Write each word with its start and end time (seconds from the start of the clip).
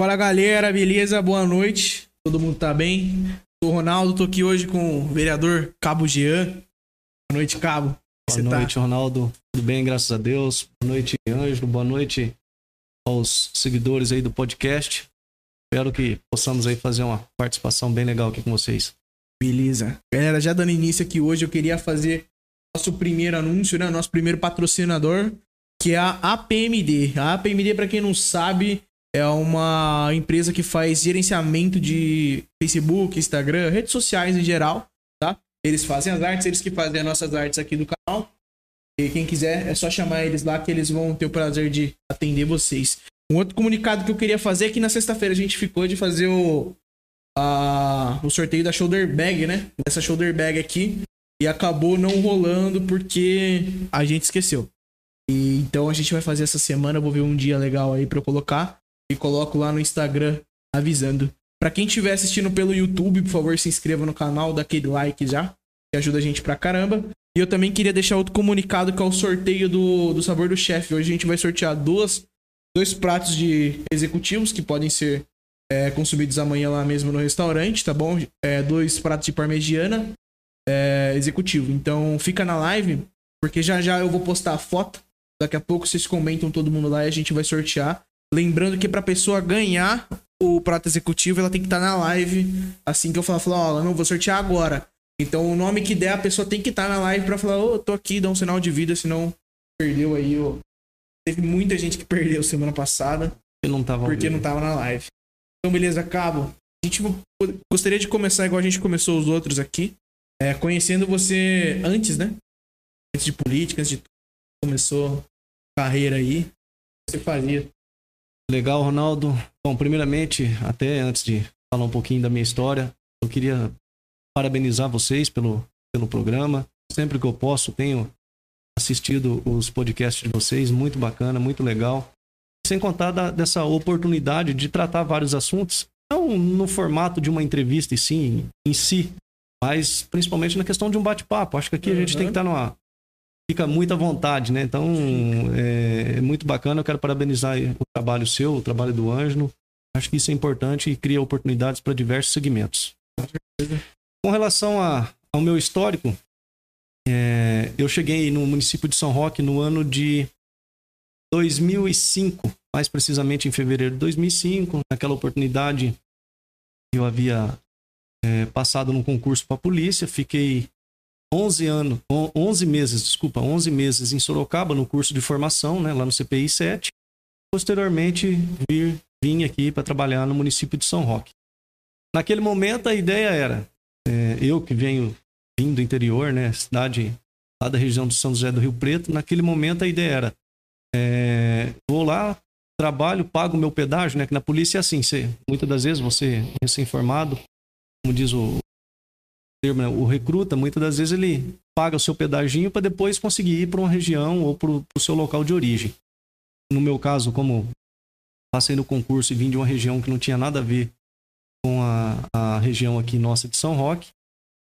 Fala 0.00 0.14
galera, 0.14 0.72
beleza? 0.72 1.20
Boa 1.20 1.44
noite. 1.44 2.08
Todo 2.24 2.38
mundo 2.38 2.56
tá 2.56 2.72
bem? 2.72 3.24
Sou 3.60 3.72
o 3.72 3.74
Ronaldo, 3.74 4.14
tô 4.14 4.22
aqui 4.22 4.44
hoje 4.44 4.64
com 4.64 5.00
o 5.00 5.08
vereador 5.08 5.74
Cabo 5.80 6.06
Jean. 6.06 6.44
Boa 6.44 7.34
noite, 7.34 7.58
Cabo. 7.58 7.88
Boa 7.88 7.98
Você 8.30 8.44
tá? 8.44 8.58
noite, 8.58 8.78
Ronaldo. 8.78 9.32
Tudo 9.52 9.64
bem, 9.64 9.82
graças 9.84 10.12
a 10.12 10.16
Deus. 10.16 10.68
Boa 10.80 10.94
noite, 10.94 11.16
Ângelo. 11.28 11.66
Boa 11.66 11.84
noite 11.84 12.32
aos 13.08 13.50
seguidores 13.54 14.12
aí 14.12 14.22
do 14.22 14.30
podcast. 14.30 15.08
Espero 15.66 15.90
que 15.90 16.20
possamos 16.32 16.68
aí 16.68 16.76
fazer 16.76 17.02
uma 17.02 17.28
participação 17.36 17.92
bem 17.92 18.04
legal 18.04 18.28
aqui 18.28 18.40
com 18.40 18.52
vocês. 18.52 18.94
Beleza. 19.42 20.00
Galera, 20.14 20.40
já 20.40 20.52
dando 20.52 20.70
início 20.70 21.04
aqui 21.04 21.20
hoje, 21.20 21.44
eu 21.44 21.48
queria 21.48 21.76
fazer 21.76 22.24
nosso 22.76 22.92
primeiro 22.92 23.36
anúncio, 23.36 23.76
né? 23.76 23.90
Nosso 23.90 24.12
primeiro 24.12 24.38
patrocinador, 24.38 25.32
que 25.82 25.94
é 25.94 25.98
a 25.98 26.10
APMD. 26.22 27.14
A 27.18 27.34
APMD, 27.34 27.74
pra 27.74 27.88
quem 27.88 28.00
não 28.00 28.14
sabe, 28.14 28.80
é 29.14 29.24
uma 29.26 30.10
empresa 30.14 30.52
que 30.52 30.62
faz 30.62 31.02
gerenciamento 31.02 31.80
de 31.80 32.44
Facebook, 32.62 33.18
Instagram, 33.18 33.70
redes 33.70 33.92
sociais 33.92 34.36
em 34.36 34.44
geral, 34.44 34.88
tá? 35.20 35.38
Eles 35.64 35.84
fazem 35.84 36.12
as 36.12 36.22
artes, 36.22 36.46
eles 36.46 36.60
que 36.60 36.70
fazem 36.70 37.00
as 37.00 37.06
nossas 37.06 37.34
artes 37.34 37.58
aqui 37.58 37.76
do 37.76 37.86
canal. 37.86 38.30
E 39.00 39.08
quem 39.08 39.24
quiser, 39.24 39.68
é 39.68 39.74
só 39.74 39.90
chamar 39.90 40.26
eles 40.26 40.42
lá 40.42 40.58
que 40.58 40.70
eles 40.70 40.90
vão 40.90 41.14
ter 41.14 41.26
o 41.26 41.30
prazer 41.30 41.70
de 41.70 41.94
atender 42.10 42.44
vocês. 42.44 42.98
Um 43.30 43.36
outro 43.36 43.54
comunicado 43.54 44.04
que 44.04 44.10
eu 44.10 44.16
queria 44.16 44.38
fazer 44.38 44.66
é 44.66 44.70
que 44.70 44.80
na 44.80 44.88
sexta-feira 44.88 45.32
a 45.32 45.36
gente 45.36 45.56
ficou 45.56 45.86
de 45.86 45.96
fazer 45.96 46.26
o, 46.26 46.74
a, 47.36 48.18
o 48.24 48.30
sorteio 48.30 48.64
da 48.64 48.72
shoulder 48.72 49.14
bag, 49.14 49.46
né? 49.46 49.70
Dessa 49.86 50.00
shoulder 50.00 50.34
bag 50.34 50.58
aqui. 50.58 51.00
E 51.40 51.46
acabou 51.46 51.96
não 51.96 52.20
rolando 52.20 52.80
porque 52.80 53.66
a 53.92 54.04
gente 54.04 54.24
esqueceu. 54.24 54.68
E, 55.30 55.58
então 55.58 55.88
a 55.88 55.92
gente 55.92 56.12
vai 56.12 56.22
fazer 56.22 56.44
essa 56.44 56.58
semana. 56.58 56.98
Vou 56.98 57.12
ver 57.12 57.20
um 57.20 57.36
dia 57.36 57.56
legal 57.56 57.92
aí 57.92 58.06
pra 58.06 58.18
eu 58.18 58.22
colocar. 58.22 58.80
E 59.10 59.16
coloco 59.16 59.58
lá 59.58 59.72
no 59.72 59.80
Instagram 59.80 60.40
avisando. 60.74 61.32
Pra 61.60 61.70
quem 61.70 61.86
estiver 61.86 62.12
assistindo 62.12 62.50
pelo 62.50 62.74
YouTube, 62.74 63.22
por 63.22 63.30
favor, 63.30 63.58
se 63.58 63.68
inscreva 63.68 64.06
no 64.06 64.14
canal, 64.14 64.52
dá 64.52 64.62
aquele 64.62 64.86
like 64.86 65.26
já. 65.26 65.54
Que 65.92 65.98
ajuda 65.98 66.18
a 66.18 66.20
gente 66.20 66.42
pra 66.42 66.56
caramba. 66.56 67.04
E 67.36 67.40
eu 67.40 67.46
também 67.46 67.72
queria 67.72 67.92
deixar 67.92 68.16
outro 68.16 68.32
comunicado 68.32 68.92
que 68.92 69.00
é 69.00 69.04
o 69.04 69.12
sorteio 69.12 69.68
do, 69.68 70.12
do 70.12 70.22
sabor 70.22 70.48
do 70.48 70.56
chefe. 70.56 70.94
Hoje 70.94 71.10
a 71.10 71.12
gente 71.12 71.26
vai 71.26 71.36
sortear 71.36 71.74
duas, 71.74 72.26
dois 72.76 72.92
pratos 72.92 73.34
de 73.34 73.80
executivos 73.92 74.52
que 74.52 74.60
podem 74.60 74.90
ser 74.90 75.24
é, 75.70 75.90
consumidos 75.90 76.38
amanhã 76.38 76.70
lá 76.70 76.84
mesmo 76.84 77.12
no 77.12 77.18
restaurante, 77.18 77.84
tá 77.84 77.94
bom? 77.94 78.18
É, 78.44 78.62
dois 78.62 78.98
pratos 78.98 79.26
de 79.26 79.32
parmegiana 79.32 80.12
é, 80.68 81.12
executivo. 81.16 81.72
Então 81.72 82.18
fica 82.18 82.44
na 82.44 82.56
live, 82.56 83.06
porque 83.42 83.62
já 83.62 83.80
já 83.80 83.98
eu 83.98 84.08
vou 84.08 84.20
postar 84.20 84.54
a 84.54 84.58
foto. 84.58 85.02
Daqui 85.40 85.56
a 85.56 85.60
pouco 85.60 85.86
vocês 85.86 86.06
comentam 86.06 86.50
todo 86.50 86.70
mundo 86.70 86.88
lá 86.88 87.04
e 87.04 87.08
a 87.08 87.12
gente 87.12 87.32
vai 87.32 87.44
sortear. 87.44 88.02
Lembrando 88.32 88.78
que 88.78 88.88
pra 88.88 89.00
pessoa 89.02 89.40
ganhar 89.40 90.08
o 90.40 90.60
prato 90.60 90.88
executivo, 90.88 91.40
ela 91.40 91.50
tem 91.50 91.60
que 91.60 91.66
estar 91.66 91.80
na 91.80 91.96
live. 91.96 92.46
Assim 92.86 93.12
que 93.12 93.18
eu 93.18 93.22
falar, 93.22 93.38
falar, 93.40 93.56
ó, 93.58 93.82
não 93.82 93.94
vou 93.94 94.04
sortear 94.04 94.38
agora. 94.38 94.86
Então 95.20 95.50
o 95.50 95.56
nome 95.56 95.82
que 95.82 95.94
der, 95.94 96.10
a 96.10 96.18
pessoa 96.18 96.48
tem 96.48 96.62
que 96.62 96.70
estar 96.70 96.88
na 96.88 96.98
live 97.00 97.26
pra 97.26 97.38
falar, 97.38 97.58
ô, 97.58 97.78
tô 97.78 97.92
aqui, 97.92 98.20
dá 98.20 98.30
um 98.30 98.34
sinal 98.34 98.60
de 98.60 98.70
vida, 98.70 98.94
senão 98.94 99.34
perdeu 99.80 100.14
aí, 100.14 100.38
ó. 100.38 100.56
Teve 101.26 101.42
muita 101.42 101.76
gente 101.76 101.98
que 101.98 102.04
perdeu 102.04 102.42
semana 102.42 102.72
passada 102.72 103.32
Eu 103.64 103.70
não 103.70 103.82
tava 103.82 104.04
porque 104.04 104.26
ouvindo. 104.26 104.32
não 104.36 104.40
tava 104.40 104.60
na 104.60 104.74
live. 104.76 105.06
Então, 105.58 105.72
beleza, 105.72 106.02
Cabo. 106.02 106.54
A 106.84 106.86
gente 106.86 107.02
gostaria 107.70 107.98
de 107.98 108.06
começar 108.08 108.46
igual 108.46 108.60
a 108.60 108.62
gente 108.62 108.80
começou 108.80 109.18
os 109.18 109.26
outros 109.26 109.58
aqui. 109.58 109.94
é, 110.40 110.54
conhecendo 110.54 111.06
você 111.06 111.82
antes, 111.84 112.16
né? 112.16 112.32
Antes 113.14 113.24
de 113.24 113.32
política, 113.32 113.80
antes 113.82 113.90
de 113.90 113.96
tudo. 113.96 114.08
Começou 114.64 115.24
carreira 115.76 116.16
aí. 116.16 116.42
O 116.42 116.44
que 116.44 116.52
Você 117.10 117.18
fazia. 117.18 117.68
Legal, 118.50 118.82
Ronaldo. 118.82 119.34
Bom, 119.64 119.76
primeiramente, 119.76 120.46
até 120.66 121.00
antes 121.00 121.22
de 121.22 121.42
falar 121.72 121.84
um 121.84 121.90
pouquinho 121.90 122.22
da 122.22 122.30
minha 122.30 122.42
história, 122.42 122.92
eu 123.22 123.28
queria 123.28 123.70
parabenizar 124.34 124.88
vocês 124.88 125.28
pelo, 125.28 125.64
pelo 125.92 126.06
programa. 126.06 126.66
Sempre 126.90 127.18
que 127.18 127.26
eu 127.26 127.32
posso, 127.32 127.72
tenho 127.72 128.10
assistido 128.78 129.42
os 129.44 129.68
podcasts 129.68 130.22
de 130.22 130.30
vocês, 130.30 130.70
muito 130.70 130.98
bacana, 130.98 131.38
muito 131.38 131.62
legal. 131.62 132.10
Sem 132.66 132.78
contar 132.78 133.10
da- 133.10 133.30
dessa 133.30 133.64
oportunidade 133.64 134.54
de 134.54 134.68
tratar 134.68 135.02
vários 135.02 135.34
assuntos, 135.34 135.86
não 136.10 136.38
no 136.38 136.66
formato 136.66 137.20
de 137.20 137.28
uma 137.28 137.42
entrevista 137.42 137.94
e 137.94 137.98
sim 137.98 138.48
em 138.66 138.72
si, 138.72 139.12
mas 139.62 140.02
principalmente 140.02 140.56
na 140.56 140.64
questão 140.64 140.90
de 140.90 140.96
um 140.96 141.02
bate-papo. 141.02 141.58
Acho 141.58 141.68
que 141.68 141.76
aqui 141.76 141.90
a 141.90 141.94
gente 141.94 142.12
Uhum. 142.14 142.18
tem 142.18 142.26
que 142.28 142.30
estar 142.30 142.44
numa. 142.44 142.74
Fica 143.50 143.66
muita 143.66 143.96
vontade, 143.96 144.52
né? 144.52 144.62
Então, 144.62 144.84
é, 145.56 146.18
é 146.18 146.20
muito 146.20 146.46
bacana. 146.46 146.80
Eu 146.80 146.84
quero 146.84 146.98
parabenizar 146.98 147.56
o 147.58 147.84
trabalho 147.94 148.26
seu, 148.26 148.56
o 148.56 148.62
trabalho 148.62 148.92
do 148.92 149.10
Ângelo. 149.10 149.50
Acho 149.96 150.10
que 150.10 150.16
isso 150.16 150.30
é 150.30 150.34
importante 150.34 150.90
e 150.90 150.96
cria 150.96 151.20
oportunidades 151.20 151.80
para 151.80 151.94
diversos 151.94 152.32
segmentos. 152.32 152.94
Com 154.22 154.30
relação 154.30 154.80
a- 154.80 155.12
ao 155.32 155.40
meu 155.40 155.56
histórico, 155.56 156.16
é, 157.08 157.72
eu 157.78 157.88
cheguei 157.88 158.30
no 158.30 158.46
município 158.46 158.88
de 158.88 158.94
São 158.94 159.10
Roque 159.12 159.40
no 159.40 159.60
ano 159.60 159.82
de 159.82 160.28
2005, 161.32 162.52
mais 162.74 162.86
precisamente 162.88 163.48
em 163.48 163.52
fevereiro 163.52 163.94
de 163.94 163.98
2005. 164.00 164.80
Naquela 164.92 165.14
oportunidade, 165.14 165.94
eu 166.94 167.04
havia 167.04 167.58
é, 168.24 168.46
passado 168.46 168.92
num 168.92 169.02
concurso 169.02 169.46
para 169.46 169.54
a 169.56 169.60
polícia, 169.60 170.06
fiquei 170.08 170.68
11 171.32 171.66
anos, 171.66 171.98
on- 172.10 172.30
11 172.34 172.64
meses, 172.66 173.02
desculpa, 173.02 173.40
11 173.40 173.70
meses 173.70 174.12
em 174.12 174.18
Sorocaba 174.18 174.74
no 174.74 174.86
curso 174.86 175.12
de 175.12 175.20
formação, 175.20 175.80
né, 175.82 175.92
lá 175.92 176.04
no 176.04 176.12
CPI 176.12 176.48
7. 176.48 176.90
Posteriormente, 177.52 178.36
vir, 178.70 179.00
vim 179.22 179.44
aqui 179.44 179.72
para 179.72 179.82
trabalhar 179.82 180.26
no 180.26 180.34
município 180.34 180.78
de 180.78 180.84
São 180.84 181.02
Roque. 181.02 181.32
Naquele 182.14 182.40
momento, 182.40 182.88
a 182.88 182.94
ideia 182.94 183.28
era, 183.28 183.68
é, 184.06 184.38
eu 184.40 184.60
que 184.60 184.74
venho 184.74 185.14
vim 185.58 185.74
do 185.74 185.82
interior, 185.82 186.32
né, 186.32 186.52
cidade 186.52 187.12
lá 187.62 187.68
da 187.68 187.76
região 187.78 188.06
de 188.06 188.14
São 188.14 188.34
José 188.34 188.52
do 188.52 188.60
Rio 188.60 188.72
Preto, 188.72 189.12
naquele 189.12 189.42
momento 189.42 189.82
a 189.82 189.88
ideia 189.88 190.10
era, 190.12 190.34
é, 190.94 191.74
vou 191.90 192.04
lá, 192.04 192.36
trabalho, 192.80 193.24
pago 193.24 193.56
meu 193.56 193.70
pedágio, 193.72 194.18
né, 194.18 194.26
que 194.26 194.32
na 194.32 194.40
polícia 194.40 194.78
é 194.78 194.80
assim, 194.80 195.02
você, 195.02 195.28
muitas 195.48 195.68
das 195.68 195.84
vezes 195.84 196.00
você, 196.00 196.44
recém-formado, 196.62 197.36
como 198.04 198.14
diz 198.14 198.32
o 198.32 198.58
termo, 199.62 199.82
né, 199.82 199.88
o 199.88 200.04
recruta, 200.04 200.56
muitas 200.56 200.80
das 200.80 200.98
vezes 200.98 201.12
ele 201.12 201.54
paga 201.76 201.96
o 201.96 202.00
seu 202.00 202.14
pedaginho 202.14 202.70
para 202.70 202.82
depois 202.82 203.18
conseguir 203.18 203.62
ir 203.62 203.66
para 203.68 203.80
uma 203.80 203.88
região 203.88 204.42
ou 204.42 204.56
para 204.56 204.70
o 204.70 204.84
seu 205.00 205.14
local 205.14 205.44
de 205.44 205.52
origem. 205.52 205.94
No 206.72 206.80
meu 206.80 206.98
caso, 206.98 207.32
como 207.32 207.68
passei 208.52 208.76
no 208.76 208.84
concurso 208.84 209.32
e 209.32 209.36
vim 209.36 209.50
de 209.50 209.56
uma 209.56 209.66
região 209.66 210.00
que 210.00 210.10
não 210.10 210.18
tinha 210.18 210.36
nada 210.36 210.58
a 210.60 210.62
ver 210.62 210.90
com 211.64 211.82
a, 211.82 212.16
a 212.34 212.58
região 212.58 212.98
aqui 212.98 213.18
nossa 213.18 213.48
de 213.48 213.56
São 213.56 213.74
Roque, 213.74 214.10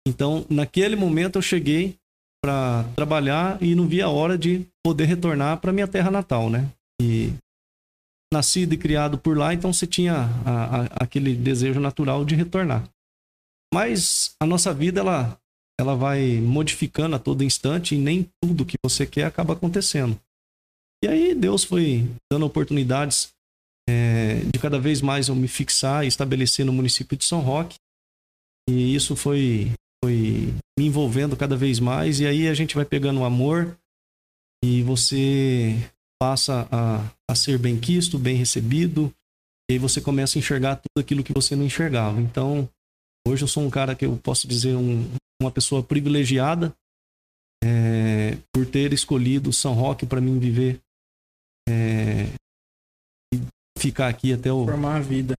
então 0.07 0.45
naquele 0.51 0.97
momento 0.97 1.37
eu 1.39 1.43
cheguei 1.43 1.97
para 2.45 2.85
trabalhar 2.97 3.63
e 3.63 3.75
não 3.75 3.87
vi 3.87 4.03
a 4.03 4.09
hora 4.09 4.37
de 4.37 4.67
poder 4.85 5.05
retornar 5.05 5.59
para 5.61 5.73
minha 5.73 5.87
terra 5.89 6.11
natal, 6.11 6.51
né? 6.51 6.69
E 7.01 7.33
nascido 8.33 8.73
e 8.73 8.77
criado 8.79 9.17
por 9.17 9.37
lá, 9.37 9.55
então 9.55 9.73
você 9.73 9.87
tinha 9.87 10.15
a- 10.45 10.81
a- 10.83 10.85
aquele 11.05 11.35
desejo 11.35 11.79
natural 11.81 12.25
de 12.25 12.35
retornar. 12.35 12.85
Mas 13.73 14.35
a 14.41 14.47
nossa 14.47 14.73
vida 14.75 15.01
ela 15.01 15.39
ela 15.81 15.97
vai 15.97 16.41
modificando 16.41 17.17
a 17.17 17.19
todo 17.19 17.43
instante 17.43 17.95
e 17.95 17.99
nem 17.99 18.29
tudo 18.41 18.67
que 18.67 18.77
você 18.85 19.07
quer 19.07 19.25
acaba 19.25 19.55
acontecendo. 19.55 20.21
E 21.03 21.09
aí 21.09 21.35
Deus 21.35 21.65
foi 21.65 22.09
dando 22.31 22.47
oportunidades 22.47 23.33
é, 23.89 24.41
de 24.53 24.59
cada 24.61 24.79
vez 24.79 25.01
mais 25.01 25.29
eu 25.29 25.35
me 25.35 25.49
fixar 25.49 26.05
e 26.05 26.09
estabelecer 26.09 26.65
no 26.65 26.73
município 26.73 27.17
de 27.17 27.25
São 27.25 27.41
Roque. 27.41 27.77
E 28.69 28.95
isso 28.95 29.17
foi 29.17 29.73
foi 30.05 30.53
me 30.79 30.87
envolvendo 30.87 31.37
cada 31.37 31.57
vez 31.57 31.79
mais 31.79 32.21
e 32.21 32.27
aí 32.27 32.49
a 32.49 32.55
gente 32.55 32.75
vai 32.75 32.85
pegando 32.85 33.21
o 33.21 33.25
amor 33.25 33.77
e 34.65 34.83
você 34.83 35.77
passa 36.21 36.69
a, 36.71 37.11
a 37.29 37.35
ser 37.35 37.59
bem 37.59 37.79
quisto, 37.79 38.19
bem 38.19 38.37
recebido 38.37 39.13
e 39.69 39.75
aí 39.75 39.79
você 39.79 40.01
começa 40.01 40.39
a 40.39 40.41
enxergar 40.41 40.77
tudo 40.77 41.01
aquilo 41.01 41.25
que 41.25 41.33
você 41.33 41.57
não 41.57 41.65
enxergava. 41.65 42.21
Então, 42.21 42.69
hoje 43.27 43.45
eu 43.45 43.49
sou 43.49 43.63
um 43.63 43.71
cara 43.71 43.95
que 43.95 44.05
eu 44.05 44.17
posso 44.17 44.47
dizer 44.47 44.77
um, 44.77 45.09
uma 45.41 45.51
pessoa 45.51 45.83
privilegiada 45.83 46.75
é, 47.63 48.37
por 48.53 48.67
ter 48.67 48.93
escolhido 48.93 49.53
São 49.53 49.73
Roque 49.75 50.07
para 50.07 50.21
mim 50.21 50.39
viver 50.39 50.81
é, 51.69 52.25
e 53.33 53.41
ficar 53.79 54.09
aqui 54.09 54.33
até 54.33 54.53
o 54.53 54.65
Formar 54.65 54.97
a 54.97 55.01
vida. 55.01 55.35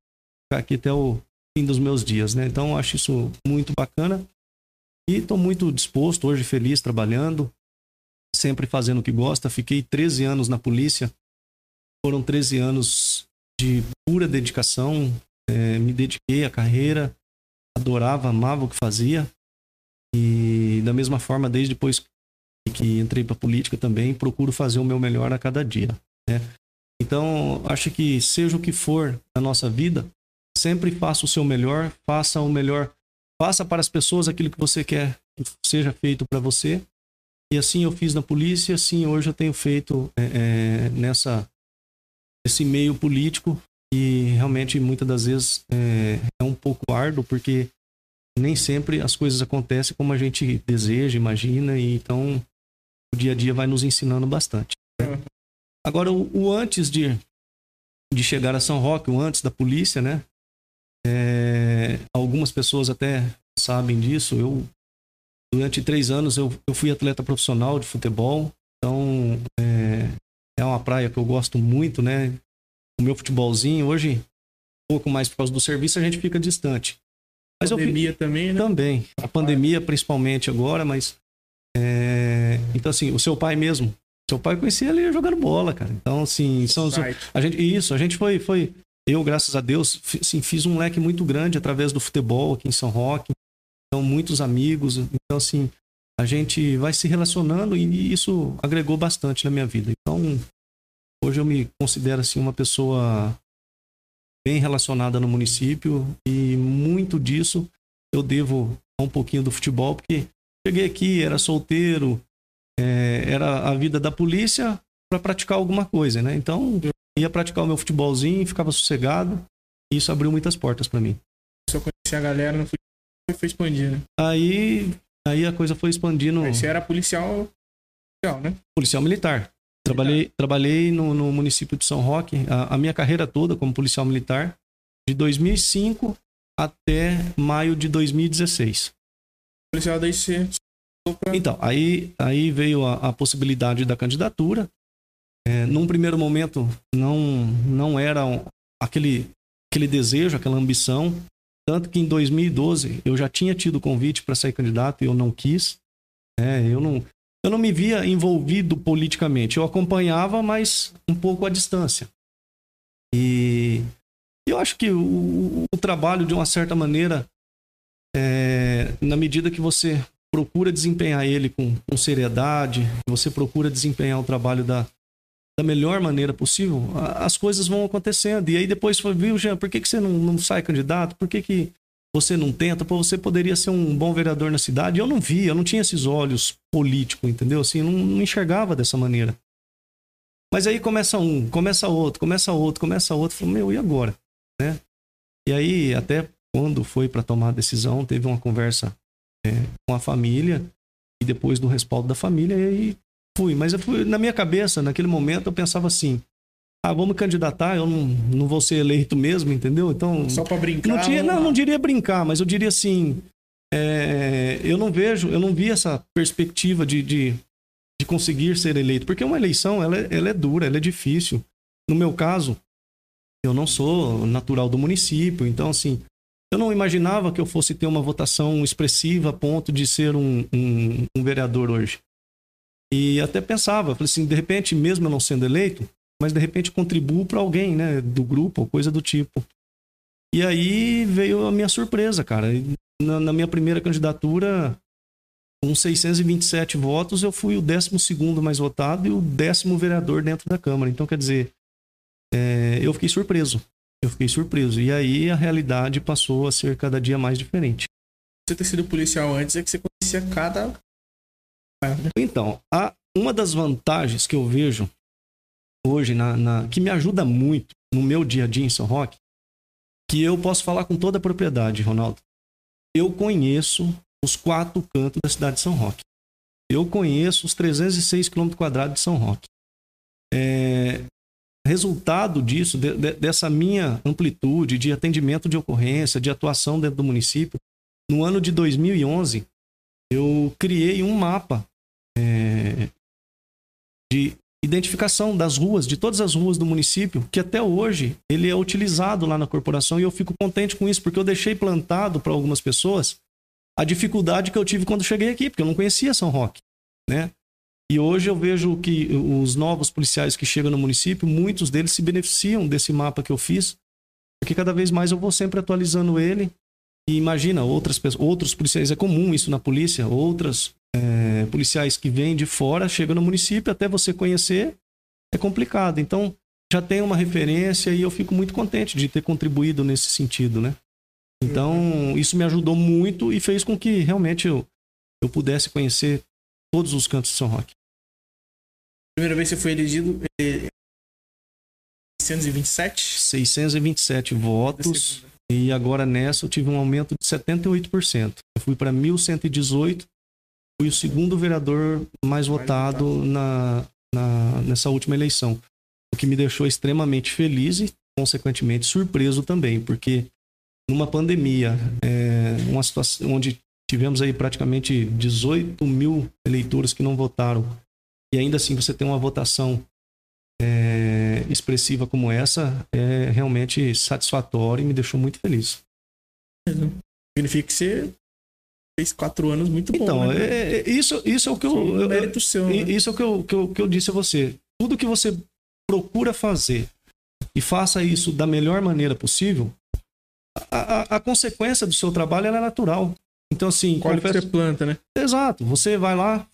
ficar 0.46 0.60
aqui 0.62 0.76
até 0.76 0.92
o 0.92 1.22
fim 1.58 1.66
dos 1.66 1.80
meus 1.80 2.04
dias, 2.04 2.34
né? 2.34 2.48
Então 2.48 2.78
acho 2.78 2.96
isso 2.96 3.32
muito 3.46 3.74
bacana 3.78 4.26
e 5.10 5.18
estou 5.18 5.38
muito 5.38 5.72
disposto 5.72 6.28
hoje, 6.28 6.44
feliz 6.44 6.82
trabalhando, 6.82 7.52
sempre 8.36 8.66
fazendo 8.66 9.00
o 9.00 9.04
que 9.04 9.12
gosta. 9.12 9.50
Fiquei 9.50 9.84
13 9.84 10.24
anos 10.24 10.48
na 10.48 10.58
polícia, 10.58 11.12
foram 12.06 12.24
13 12.24 12.58
anos 12.58 13.28
de 13.60 13.84
pura 14.08 14.28
dedicação, 14.28 15.14
é, 15.50 15.78
me 15.78 15.92
dediquei 15.92 16.46
à 16.46 16.50
carreira, 16.50 17.16
adorava, 17.78 18.30
amava 18.30 18.66
o 18.66 18.68
que 18.68 18.76
fazia 18.76 19.30
e 20.16 20.82
da 20.86 20.94
mesma 20.94 21.20
forma 21.20 21.50
desde 21.50 21.74
depois 21.74 22.04
que 22.74 23.00
entrei 23.00 23.24
para 23.24 23.36
política 23.36 23.78
também 23.78 24.14
procuro 24.14 24.52
fazer 24.52 24.80
o 24.80 24.86
meu 24.86 25.00
melhor 25.00 25.34
a 25.34 25.40
cada 25.40 25.64
dia, 25.66 25.90
né? 26.30 26.40
Então, 27.02 27.62
acho 27.66 27.92
que 27.92 28.22
seja 28.22 28.56
o 28.56 28.62
que 28.62 28.72
for 28.72 29.20
na 29.36 29.42
nossa 29.42 29.70
vida, 29.70 30.08
sempre 30.58 30.92
faça 30.92 31.26
o 31.26 31.28
seu 31.28 31.44
melhor, 31.44 31.92
faça 32.10 32.40
o 32.40 32.50
melhor, 32.50 32.94
faça 33.42 33.66
para 33.66 33.82
as 33.82 33.90
pessoas 33.90 34.28
aquilo 34.28 34.50
que 34.50 34.60
você 34.60 34.84
quer 34.84 35.20
que 35.36 35.44
seja 35.66 35.92
feito 35.92 36.26
para 36.30 36.40
você. 36.40 36.82
E 37.52 37.58
assim 37.58 37.84
eu 37.84 37.92
fiz 37.92 38.14
na 38.14 38.22
polícia, 38.22 38.76
assim 38.76 39.06
hoje 39.06 39.30
eu 39.30 39.34
tenho 39.34 39.54
feito 39.54 40.12
é, 40.18 40.24
é, 40.24 40.90
nessa 40.90 41.48
esse 42.46 42.66
meio 42.66 42.96
político 42.96 43.62
e 43.94 44.24
realmente 44.36 44.80
muitas 44.80 45.08
das 45.08 45.26
vezes 45.26 45.64
é, 45.72 46.20
é 46.42 46.44
um 46.44 46.56
pouco 46.56 46.92
árduo 46.92 47.24
porque 47.24 47.70
nem 48.38 48.56
sempre 48.56 49.00
as 49.00 49.16
coisas 49.16 49.40
acontecem 49.40 49.96
como 49.96 50.12
a 50.12 50.18
gente 50.18 50.58
deseja, 50.66 51.16
imagina, 51.16 51.78
e 51.78 51.94
então 51.94 52.44
o 53.14 53.16
dia 53.16 53.34
a 53.34 53.36
dia 53.36 53.54
vai 53.54 53.68
nos 53.68 53.84
ensinando 53.84 54.26
bastante. 54.26 54.74
Agora, 55.86 56.12
o, 56.12 56.30
o, 56.36 56.52
antes 56.52 56.90
de, 56.90 57.10
de 58.12 58.24
chegar 58.24 58.56
a 58.56 58.60
São 58.60 58.80
Roque, 58.80 59.12
o 59.12 59.20
antes 59.20 59.42
da 59.42 59.52
polícia, 59.52 60.02
né? 60.02 60.24
É, 61.06 62.00
algumas 62.16 62.52
pessoas 62.52 62.90
até 62.90 63.24
sabem 63.60 64.00
disso. 64.00 64.36
Eu, 64.36 64.68
durante 65.54 65.84
três 65.84 66.10
anos, 66.10 66.38
eu, 66.38 66.52
eu 66.68 66.74
fui 66.74 66.90
atleta 66.90 67.22
profissional 67.22 67.80
de 67.80 67.86
futebol. 67.86 68.52
Então, 68.78 69.40
é, 69.60 70.10
é 70.58 70.66
uma 70.66 70.80
praia 70.80 71.10
que 71.10 71.18
eu 71.18 71.26
gosto 71.26 71.60
muito, 71.60 72.02
né? 72.02 72.34
O 73.00 73.04
meu 73.04 73.16
futebolzinho, 73.16 73.88
hoje, 73.88 74.24
um 74.90 74.96
pouco 74.96 75.10
mais 75.10 75.28
por 75.30 75.38
causa 75.38 75.52
do 75.52 75.60
serviço, 75.60 76.00
a 76.00 76.02
gente 76.02 76.20
fica 76.20 76.40
distante. 76.40 76.98
Mas 77.62 77.70
pandemia 77.70 78.10
eu, 78.10 78.16
também, 78.16 78.54
né? 78.54 78.60
Também. 78.60 79.06
A 79.22 79.28
pandemia, 79.28 79.82
principalmente 79.82 80.50
agora, 80.50 80.84
mas. 80.84 81.16
É, 81.76 82.60
então, 82.76 82.90
assim, 82.90 83.12
o 83.12 83.20
seu 83.20 83.36
pai 83.36 83.56
mesmo. 83.56 83.94
Seu 84.30 84.40
pai 84.40 84.56
conhecia 84.56 84.90
ele 84.90 85.12
jogando 85.12 85.38
bola, 85.38 85.74
cara. 85.74 85.92
Então, 85.92 86.24
assim, 86.24 86.66
são, 86.68 86.90
a 87.34 87.42
gente, 87.42 87.76
isso, 87.76 87.94
a 87.94 87.98
gente 87.98 88.18
foi, 88.18 88.40
foi. 88.40 88.74
Eu, 89.08 89.24
graças 89.24 89.56
a 89.56 89.62
Deus, 89.62 90.02
assim, 90.20 90.42
fiz 90.42 90.66
um 90.66 90.78
leque 90.78 91.00
muito 91.00 91.26
grande 91.26 91.58
através 91.58 91.92
do 91.92 92.00
futebol 92.00 92.54
aqui 92.54 92.68
em 92.68 92.72
São 92.72 92.90
Roque. 92.90 93.34
Então, 93.88 94.02
muitos 94.02 94.40
amigos. 94.40 94.98
Então, 94.98 95.38
assim, 95.38 95.70
a 96.20 96.26
gente 96.26 96.78
vai 96.78 96.94
se 96.94 97.08
relacionando 97.08 97.76
e 97.76 98.14
isso 98.14 98.56
agregou 98.62 98.98
bastante 98.98 99.46
na 99.46 99.52
minha 99.52 99.66
vida. 99.66 99.92
Então, 99.92 100.40
hoje 101.24 101.40
eu 101.40 101.46
me 101.46 101.70
considero, 101.80 102.22
assim, 102.22 102.40
uma 102.40 102.54
pessoa 102.54 103.38
bem 104.46 104.60
relacionada 104.60 105.20
no 105.20 105.28
município 105.28 106.06
e 106.28 106.58
muito 106.58 107.20
disso 107.20 107.70
eu 108.14 108.22
devo 108.22 108.78
a 109.00 109.04
um 109.04 109.10
pouquinho 109.10 109.42
do 109.42 109.52
futebol, 109.52 109.96
porque 109.96 110.28
cheguei 110.68 110.86
aqui, 110.86 111.24
era 111.24 111.38
solteiro, 111.38 112.22
é, 112.80 113.24
era 113.28 113.70
a 113.70 113.74
vida 113.74 114.00
da 114.00 114.12
polícia 114.12 114.80
para 115.10 115.20
praticar 115.20 115.58
alguma 115.58 115.86
coisa, 115.86 116.22
né? 116.22 116.36
Então, 116.36 116.80
ia 117.18 117.30
praticar 117.30 117.64
o 117.64 117.68
meu 117.68 117.78
futebolzinho, 117.78 118.46
ficava 118.46 118.72
sossegado, 118.72 119.44
e 119.92 119.98
isso 119.98 120.12
abriu 120.12 120.32
muitas 120.32 120.56
portas 120.56 120.88
para 120.88 121.00
mim. 121.00 121.18
Se 121.70 121.78
eu 121.78 121.82
conheci 121.82 122.16
a 122.16 122.20
galera 122.20 122.58
no 122.58 122.66
futebol, 122.66 123.40
foi 123.40 123.48
expandindo. 123.48 124.02
Aí, 124.20 124.94
aí 125.28 125.46
a 125.46 125.54
coisa 125.54 125.74
foi 125.74 125.90
expandindo. 125.90 126.44
Aí 126.44 126.54
você 126.54 126.68
era 126.68 126.82
policial, 126.82 127.50
policial 128.22 128.42
né? 128.42 128.56
Policial 128.76 129.02
militar. 129.02 129.52
Trabalhei, 129.86 130.32
trabalhei 130.38 130.92
no, 130.92 131.14
no, 131.14 131.32
município 131.32 131.78
de 131.78 131.84
São 131.84 132.00
Roque 132.00 132.38
a, 132.50 132.76
a, 132.76 132.78
minha 132.78 132.94
carreira 132.94 133.28
toda 133.28 133.56
como 133.56 133.74
policial 133.74 134.06
militar, 134.06 134.58
de 135.08 135.14
2005 135.14 136.18
até 136.58 137.18
maio 137.36 137.76
de 137.76 137.90
2016. 137.90 138.94
Policial 139.74 140.00
daí 140.00 140.14
você... 140.14 140.48
Então, 141.34 141.58
aí, 141.60 142.14
aí 142.18 142.50
veio 142.50 142.86
a, 142.86 143.10
a 143.10 143.14
possibilidade 143.14 143.84
da 143.84 143.98
candidatura. 143.98 144.70
É, 145.46 145.66
num 145.66 145.86
primeiro 145.86 146.18
momento, 146.18 146.70
não, 146.96 147.18
não 147.66 148.00
era 148.00 148.26
um, 148.26 148.46
aquele, 148.82 149.30
aquele 149.70 149.88
desejo, 149.88 150.38
aquela 150.38 150.56
ambição. 150.56 151.14
Tanto 151.68 151.90
que 151.90 152.00
em 152.00 152.06
2012 152.06 153.02
eu 153.04 153.18
já 153.18 153.28
tinha 153.28 153.54
tido 153.54 153.82
convite 153.82 154.24
para 154.24 154.36
sair 154.36 154.54
candidato 154.54 155.04
e 155.04 155.08
eu 155.08 155.14
não 155.14 155.30
quis. 155.30 155.78
É, 156.40 156.66
eu 156.66 156.80
não, 156.80 157.04
eu 157.44 157.52
não 157.52 157.58
me 157.58 157.72
via 157.72 158.06
envolvido 158.06 158.78
politicamente. 158.78 159.58
Eu 159.58 159.64
acompanhava, 159.64 160.42
mas 160.42 160.94
um 161.10 161.16
pouco 161.16 161.46
à 161.46 161.50
distância. 161.50 162.08
E 163.14 163.84
eu 164.48 164.58
acho 164.58 164.78
que 164.78 164.90
o, 164.90 165.66
o 165.74 165.78
trabalho, 165.78 166.26
de 166.26 166.34
uma 166.34 166.46
certa 166.46 166.74
maneira, 166.74 167.28
é, 168.16 168.94
na 169.02 169.18
medida 169.18 169.52
que 169.52 169.62
você 169.62 170.04
procura 170.34 170.72
desempenhar 170.72 171.26
ele 171.26 171.50
com, 171.50 171.76
com, 171.88 171.98
seriedade, 171.98 172.88
você 173.08 173.30
procura 173.30 173.70
desempenhar 173.70 174.20
o 174.20 174.24
trabalho 174.24 174.64
da, 174.64 174.88
da 175.60 175.64
melhor 175.64 176.02
maneira 176.02 176.34
possível, 176.34 176.90
as 177.16 177.38
coisas 177.38 177.68
vão 177.68 177.86
acontecendo. 177.86 178.50
E 178.50 178.58
aí 178.58 178.66
depois 178.66 179.00
foi, 179.00 179.14
viu, 179.14 179.38
Jean, 179.38 179.58
por 179.58 179.70
que, 179.70 179.80
que 179.80 179.88
você 179.88 180.00
não, 180.00 180.10
não 180.10 180.38
sai 180.40 180.64
candidato? 180.64 181.16
Por 181.16 181.28
que, 181.28 181.42
que 181.42 181.72
você 182.16 182.38
não 182.38 182.52
tenta, 182.52 182.86
pô, 182.86 182.98
você 182.98 183.18
poderia 183.18 183.56
ser 183.56 183.72
um 183.72 183.98
bom 183.98 184.14
vereador 184.14 184.52
na 184.52 184.58
cidade. 184.58 185.00
Eu 185.00 185.08
não 185.08 185.20
via, 185.20 185.48
eu 185.48 185.56
não 185.56 185.64
tinha 185.64 185.82
esses 185.82 186.06
olhos 186.06 186.58
políticos, 186.72 187.28
entendeu? 187.30 187.62
Assim, 187.62 187.80
eu 187.80 187.86
não, 187.86 187.92
não 187.92 188.22
enxergava 188.22 188.76
dessa 188.76 188.96
maneira. 188.96 189.36
Mas 190.54 190.68
aí 190.68 190.80
começa 190.80 191.18
um, 191.18 191.50
começa 191.50 191.88
outro, 191.88 192.20
começa 192.20 192.52
outro, 192.52 192.80
começa 192.80 193.16
outro. 193.16 193.36
Falei, 193.36 193.56
meu, 193.56 193.74
e 193.74 193.78
agora? 193.78 194.16
Né? 194.62 194.80
E 195.48 195.52
aí, 195.52 195.96
até 195.96 196.30
quando 196.56 196.84
foi 196.84 197.10
para 197.10 197.24
tomar 197.24 197.50
a 197.50 197.54
decisão, 197.54 198.06
teve 198.06 198.28
uma 198.28 198.40
conversa 198.40 198.96
é, 199.44 199.50
com 199.88 199.96
a 199.96 200.00
família 200.00 200.64
e 201.22 201.26
depois 201.26 201.58
do 201.60 201.68
respaldo 201.68 202.08
da 202.08 202.14
família, 202.14 202.56
e 202.56 202.68
aí 202.68 202.98
fui. 203.36 203.56
Mas 203.56 203.74
fui, 203.74 204.06
na 204.06 204.20
minha 204.20 204.32
cabeça, 204.32 204.84
naquele 204.84 205.08
momento, 205.08 205.48
eu 205.48 205.54
pensava 205.54 205.88
assim: 205.88 206.22
ah, 206.86 206.92
vamos 206.92 207.16
candidatar, 207.16 207.78
eu 207.78 207.88
não, 207.88 208.06
não 208.06 208.46
vou 208.46 208.60
ser 208.60 208.76
eleito 208.76 209.16
mesmo, 209.16 209.54
entendeu? 209.54 209.90
Então. 209.90 210.30
Só 210.30 210.44
para 210.44 210.58
brincar. 210.58 210.90
Não, 210.90 211.02
tinha, 211.02 211.24
não, 211.24 211.42
não 211.42 211.54
diria 211.54 211.80
brincar, 211.80 212.26
mas 212.26 212.42
eu 212.42 212.46
diria 212.46 212.68
assim. 212.68 213.24
É, 213.74 214.60
eu 214.64 214.78
não 214.78 214.92
vejo, 214.92 215.30
eu 215.30 215.40
não 215.40 215.56
vi 215.56 215.72
essa 215.72 216.04
perspectiva 216.14 216.86
de, 216.86 217.02
de, 217.02 217.32
de, 218.00 218.06
conseguir 218.06 218.56
ser 218.56 218.78
eleito, 218.78 219.06
porque 219.06 219.24
uma 219.24 219.38
eleição 219.38 219.82
ela 219.82 219.98
é, 219.98 220.08
ela 220.12 220.30
é 220.30 220.34
dura, 220.34 220.68
ela 220.68 220.78
é 220.78 220.80
difícil. 220.80 221.44
No 221.90 221.96
meu 221.96 222.14
caso, 222.14 222.56
eu 223.44 223.52
não 223.54 223.66
sou 223.66 224.28
natural 224.28 224.70
do 224.70 224.78
município, 224.78 225.48
então 225.48 225.70
assim, 225.70 226.00
eu 226.52 226.60
não 226.60 226.72
imaginava 226.72 227.32
que 227.32 227.42
eu 227.42 227.48
fosse 227.48 227.74
ter 227.74 227.88
uma 227.88 228.02
votação 228.02 228.64
expressiva 228.64 229.30
a 229.30 229.34
ponto 229.34 229.72
de 229.72 229.88
ser 229.88 230.16
um, 230.16 230.46
um, 230.54 231.08
um 231.18 231.24
vereador 231.24 231.72
hoje. 231.72 231.98
E 232.94 233.20
até 233.20 233.42
pensava, 233.42 233.96
falei 233.96 234.06
assim, 234.06 234.24
de 234.24 234.36
repente, 234.36 234.76
mesmo 234.76 235.08
eu 235.08 235.10
não 235.10 235.20
sendo 235.20 235.46
eleito, 235.46 235.90
mas 236.22 236.34
de 236.34 236.40
repente 236.40 236.72
contribuo 236.72 237.26
para 237.26 237.40
alguém, 237.40 237.76
né, 237.76 238.02
do 238.02 238.24
grupo, 238.24 238.62
ou 238.62 238.68
coisa 238.68 238.92
do 238.92 239.02
tipo. 239.02 239.44
E 240.34 240.44
aí 240.44 241.06
veio 241.06 241.46
a 241.46 241.52
minha 241.52 241.70
surpresa, 241.70 242.24
cara. 242.24 242.48
Na, 243.02 243.20
na 243.20 243.34
minha 243.34 243.48
primeira 243.48 243.80
candidatura, 243.80 244.76
com 245.64 245.76
627 245.76 246.76
votos, 246.76 247.24
eu 247.24 247.32
fui 247.32 247.56
o 247.56 247.62
12 247.62 247.92
mais 248.42 248.58
votado 248.58 249.08
e 249.08 249.12
o 249.12 249.22
décimo 249.22 249.78
vereador 249.78 250.24
dentro 250.24 250.50
da 250.50 250.58
Câmara. 250.58 250.90
Então, 250.90 251.06
quer 251.06 251.18
dizer, 251.18 251.52
é, 252.34 252.80
eu 252.82 252.94
fiquei 252.94 253.08
surpreso. 253.08 253.62
Eu 254.04 254.10
fiquei 254.10 254.28
surpreso. 254.28 254.82
E 254.82 254.92
aí 254.92 255.30
a 255.30 255.36
realidade 255.36 256.02
passou 256.02 256.48
a 256.48 256.52
ser 256.52 256.76
cada 256.76 257.00
dia 257.00 257.18
mais 257.18 257.38
diferente. 257.38 257.86
Você 258.50 258.56
ter 258.56 258.66
sido 258.66 258.84
policial 258.84 259.34
antes 259.34 259.56
é 259.56 259.64
que 259.64 259.70
você 259.70 259.80
conhecia 259.80 260.34
cada. 260.34 260.74
Então, 262.18 262.60
a, 262.74 262.94
uma 263.16 263.32
das 263.32 263.54
vantagens 263.54 264.28
que 264.28 264.36
eu 264.36 264.46
vejo 264.46 264.90
hoje, 265.86 266.14
na, 266.14 266.38
na, 266.38 266.68
que 266.68 266.80
me 266.80 266.90
ajuda 266.90 267.26
muito 267.26 267.74
no 267.94 268.02
meu 268.02 268.24
dia 268.24 268.46
a 268.46 268.48
dia 268.48 268.66
em 268.66 268.70
São 268.70 268.86
Roque, 268.86 269.18
que 270.10 270.22
eu 270.22 270.38
posso 270.38 270.64
falar 270.64 270.86
com 270.86 270.96
toda 270.96 271.18
a 271.18 271.22
propriedade, 271.22 271.82
Ronaldo. 271.82 272.18
Eu 272.96 273.12
conheço 273.12 273.94
os 274.24 274.36
quatro 274.36 274.82
cantos 274.94 275.20
da 275.24 275.30
cidade 275.30 275.56
de 275.56 275.62
São 275.62 275.74
Roque. 275.74 276.02
Eu 276.72 276.88
conheço 276.88 277.46
os 277.46 277.54
306 277.54 278.30
km 278.30 278.50
quadrados 278.56 278.96
de 278.96 279.00
São 279.00 279.16
Roque. 279.16 279.48
É, 280.34 281.04
resultado 281.66 282.42
disso, 282.42 282.78
de, 282.78 282.96
de, 282.96 283.14
dessa 283.14 283.50
minha 283.50 284.02
amplitude 284.06 284.78
de 284.78 284.92
atendimento 284.92 285.48
de 285.48 285.58
ocorrência, 285.58 286.20
de 286.20 286.30
atuação 286.30 286.80
dentro 286.80 286.98
do 286.98 287.04
município, 287.04 287.60
no 288.10 288.24
ano 288.24 288.42
de 288.42 288.52
2011, 288.52 289.46
eu 290.12 290.54
criei 290.60 291.02
um 291.02 291.16
mapa 291.16 291.66
é, 292.18 292.90
de 294.12 294.36
identificação 294.64 295.36
das 295.36 295.58
ruas, 295.58 295.86
de 295.86 295.98
todas 295.98 296.22
as 296.22 296.36
ruas 296.36 296.58
do 296.58 296.66
município, 296.66 297.28
que 297.30 297.40
até 297.40 297.62
hoje 297.62 298.16
ele 298.32 298.50
é 298.50 298.56
utilizado 298.56 299.26
lá 299.26 299.38
na 299.38 299.46
corporação 299.46 300.00
e 300.00 300.04
eu 300.04 300.12
fico 300.12 300.34
contente 300.40 300.76
com 300.76 300.88
isso, 300.88 301.02
porque 301.02 301.20
eu 301.20 301.24
deixei 301.24 301.54
plantado 301.54 302.20
para 302.20 302.32
algumas 302.32 302.62
pessoas 302.62 303.18
a 303.78 303.84
dificuldade 303.84 304.52
que 304.52 304.58
eu 304.58 304.64
tive 304.64 304.86
quando 304.86 305.04
cheguei 305.04 305.30
aqui, 305.30 305.50
porque 305.50 305.62
eu 305.62 305.66
não 305.66 305.74
conhecia 305.74 306.14
São 306.14 306.30
Roque, 306.30 306.62
né? 307.10 307.30
E 307.92 308.00
hoje 308.00 308.30
eu 308.30 308.36
vejo 308.36 308.78
que 308.78 309.08
os 309.14 309.56
novos 309.56 309.92
policiais 309.92 310.38
que 310.38 310.46
chegam 310.46 310.72
no 310.72 310.78
município, 310.78 311.28
muitos 311.28 311.70
deles 311.70 311.92
se 311.92 312.02
beneficiam 312.02 312.66
desse 312.66 312.94
mapa 312.94 313.22
que 313.22 313.32
eu 313.32 313.38
fiz, 313.38 313.76
porque 314.42 314.56
cada 314.56 314.74
vez 314.74 314.90
mais 314.90 315.12
eu 315.12 315.18
vou 315.18 315.32
sempre 315.32 315.60
atualizando 315.60 316.20
ele. 316.20 316.50
E 317.08 317.18
imagina, 317.18 317.64
outras 317.64 318.00
pessoas, 318.00 318.24
outros 318.24 318.56
policiais, 318.56 318.90
é 318.90 318.96
comum 318.96 319.34
isso 319.34 319.52
na 319.52 319.60
polícia, 319.60 320.08
outras 320.08 320.74
é, 320.96 321.46
policiais 321.48 321.98
que 321.98 322.10
vêm 322.10 322.36
de 322.36 322.46
fora 322.46 322.88
chegam 322.88 323.16
no 323.16 323.22
município, 323.22 323.72
até 323.72 323.88
você 323.88 324.14
conhecer, 324.14 324.76
é 325.34 325.38
complicado. 325.38 326.00
Então, 326.00 326.36
já 326.72 326.82
tenho 326.82 327.06
uma 327.06 327.18
referência 327.18 327.92
e 327.92 328.02
eu 328.02 328.12
fico 328.12 328.34
muito 328.34 328.54
contente 328.54 328.98
de 328.98 329.08
ter 329.08 329.22
contribuído 329.22 329.84
nesse 329.84 330.08
sentido, 330.08 330.62
né? 330.62 330.76
Então, 331.44 332.18
isso 332.18 332.38
me 332.38 332.44
ajudou 332.44 332.76
muito 332.76 333.34
e 333.34 333.40
fez 333.40 333.64
com 333.64 333.78
que 333.78 334.00
realmente 334.00 334.48
eu, 334.48 334.66
eu 335.22 335.30
pudesse 335.30 335.70
conhecer 335.70 336.24
todos 336.74 336.94
os 336.94 337.06
cantos 337.06 337.32
de 337.32 337.38
São 337.38 337.48
Roque. 337.48 337.76
Primeira 339.16 339.36
vez 339.36 339.50
que 339.50 339.56
você 339.56 339.62
foi 339.62 339.72
elegido, 339.74 340.22
627? 342.22 343.20
627 343.20 344.34
votos. 344.34 345.24
E 345.52 345.72
agora 345.72 346.06
nessa 346.06 346.46
eu 346.46 346.50
tive 346.50 346.70
um 346.70 346.78
aumento 346.78 347.16
de 347.20 347.28
78%. 347.28 348.38
Eu 348.58 348.62
fui 348.64 348.76
para 348.76 348.92
1.118, 348.92 350.06
fui 350.80 350.90
o 350.90 350.92
segundo 350.92 351.38
vereador 351.38 352.06
mais 352.26 352.48
votado 352.48 353.24
na, 353.24 353.86
na, 354.14 354.62
nessa 354.62 354.90
última 354.90 355.16
eleição. 355.16 355.60
O 356.14 356.18
que 356.18 356.26
me 356.26 356.36
deixou 356.36 356.68
extremamente 356.68 357.32
feliz 357.32 357.80
e, 357.80 357.94
consequentemente, 358.18 358.86
surpreso 358.86 359.44
também, 359.44 359.82
porque 359.82 360.26
numa 360.90 361.08
pandemia, 361.08 361.78
é, 362.04 362.56
uma 362.70 362.84
situação 362.84 363.32
onde 363.32 363.60
tivemos 363.90 364.22
aí 364.22 364.34
praticamente 364.34 365.06
18 365.06 365.86
mil 365.86 366.30
eleitores 366.46 366.94
que 366.94 367.04
não 367.04 367.16
votaram, 367.16 367.66
e 368.34 368.38
ainda 368.38 368.58
assim 368.58 368.76
você 368.76 368.94
tem 368.94 369.08
uma 369.08 369.18
votação 369.18 369.86
é, 370.62 371.46
expressiva 371.50 372.08
como 372.08 372.32
essa, 372.32 372.86
é 372.94 373.30
realmente 373.32 373.94
satisfatório 373.96 374.84
e 374.84 374.86
me 374.86 374.94
deixou 374.94 375.20
muito 375.20 375.40
feliz. 375.40 375.84
Significa 377.38 377.68
que 377.68 377.74
você 377.74 378.14
fez 379.00 379.12
quatro 379.12 379.50
anos 379.50 379.70
muito 379.70 379.92
bom. 379.92 380.04
Então, 380.04 380.28
né? 380.28 380.38
é, 380.38 380.80
é, 380.80 380.90
isso, 380.90 381.22
isso 381.26 381.50
é 381.50 381.52
o 381.52 381.58
que 381.58 381.66
eu. 381.66 382.08
Mérito 382.08 382.40
seu, 382.40 382.68
né? 382.68 382.76
Isso 382.76 383.10
é 383.10 383.14
o 383.14 383.16
que 383.16 383.24
eu, 383.24 383.44
que, 383.44 383.56
eu, 383.56 383.68
que 383.70 383.82
eu 383.82 383.88
disse 383.88 384.10
a 384.10 384.14
você. 384.14 384.56
Tudo 384.80 384.98
que 384.98 385.06
você 385.06 385.38
procura 385.90 386.34
fazer 386.34 386.88
e 387.56 387.62
faça 387.62 388.04
isso 388.04 388.32
da 388.32 388.48
melhor 388.48 388.82
maneira 388.82 389.16
possível, 389.16 389.72
a, 390.72 390.78
a, 390.78 391.02
a 391.16 391.20
consequência 391.20 391.86
do 391.86 391.94
seu 391.94 392.12
trabalho 392.12 392.48
é 392.48 392.52
natural. 392.52 393.14
Então, 393.52 393.68
assim. 393.70 393.96
Que 393.96 394.02
confesso- 394.02 394.42
você 394.42 394.48
planta, 394.48 394.86
né? 394.86 394.98
Exato. 395.18 395.66
Você 395.66 395.98
vai 395.98 396.16
lá, 396.16 396.48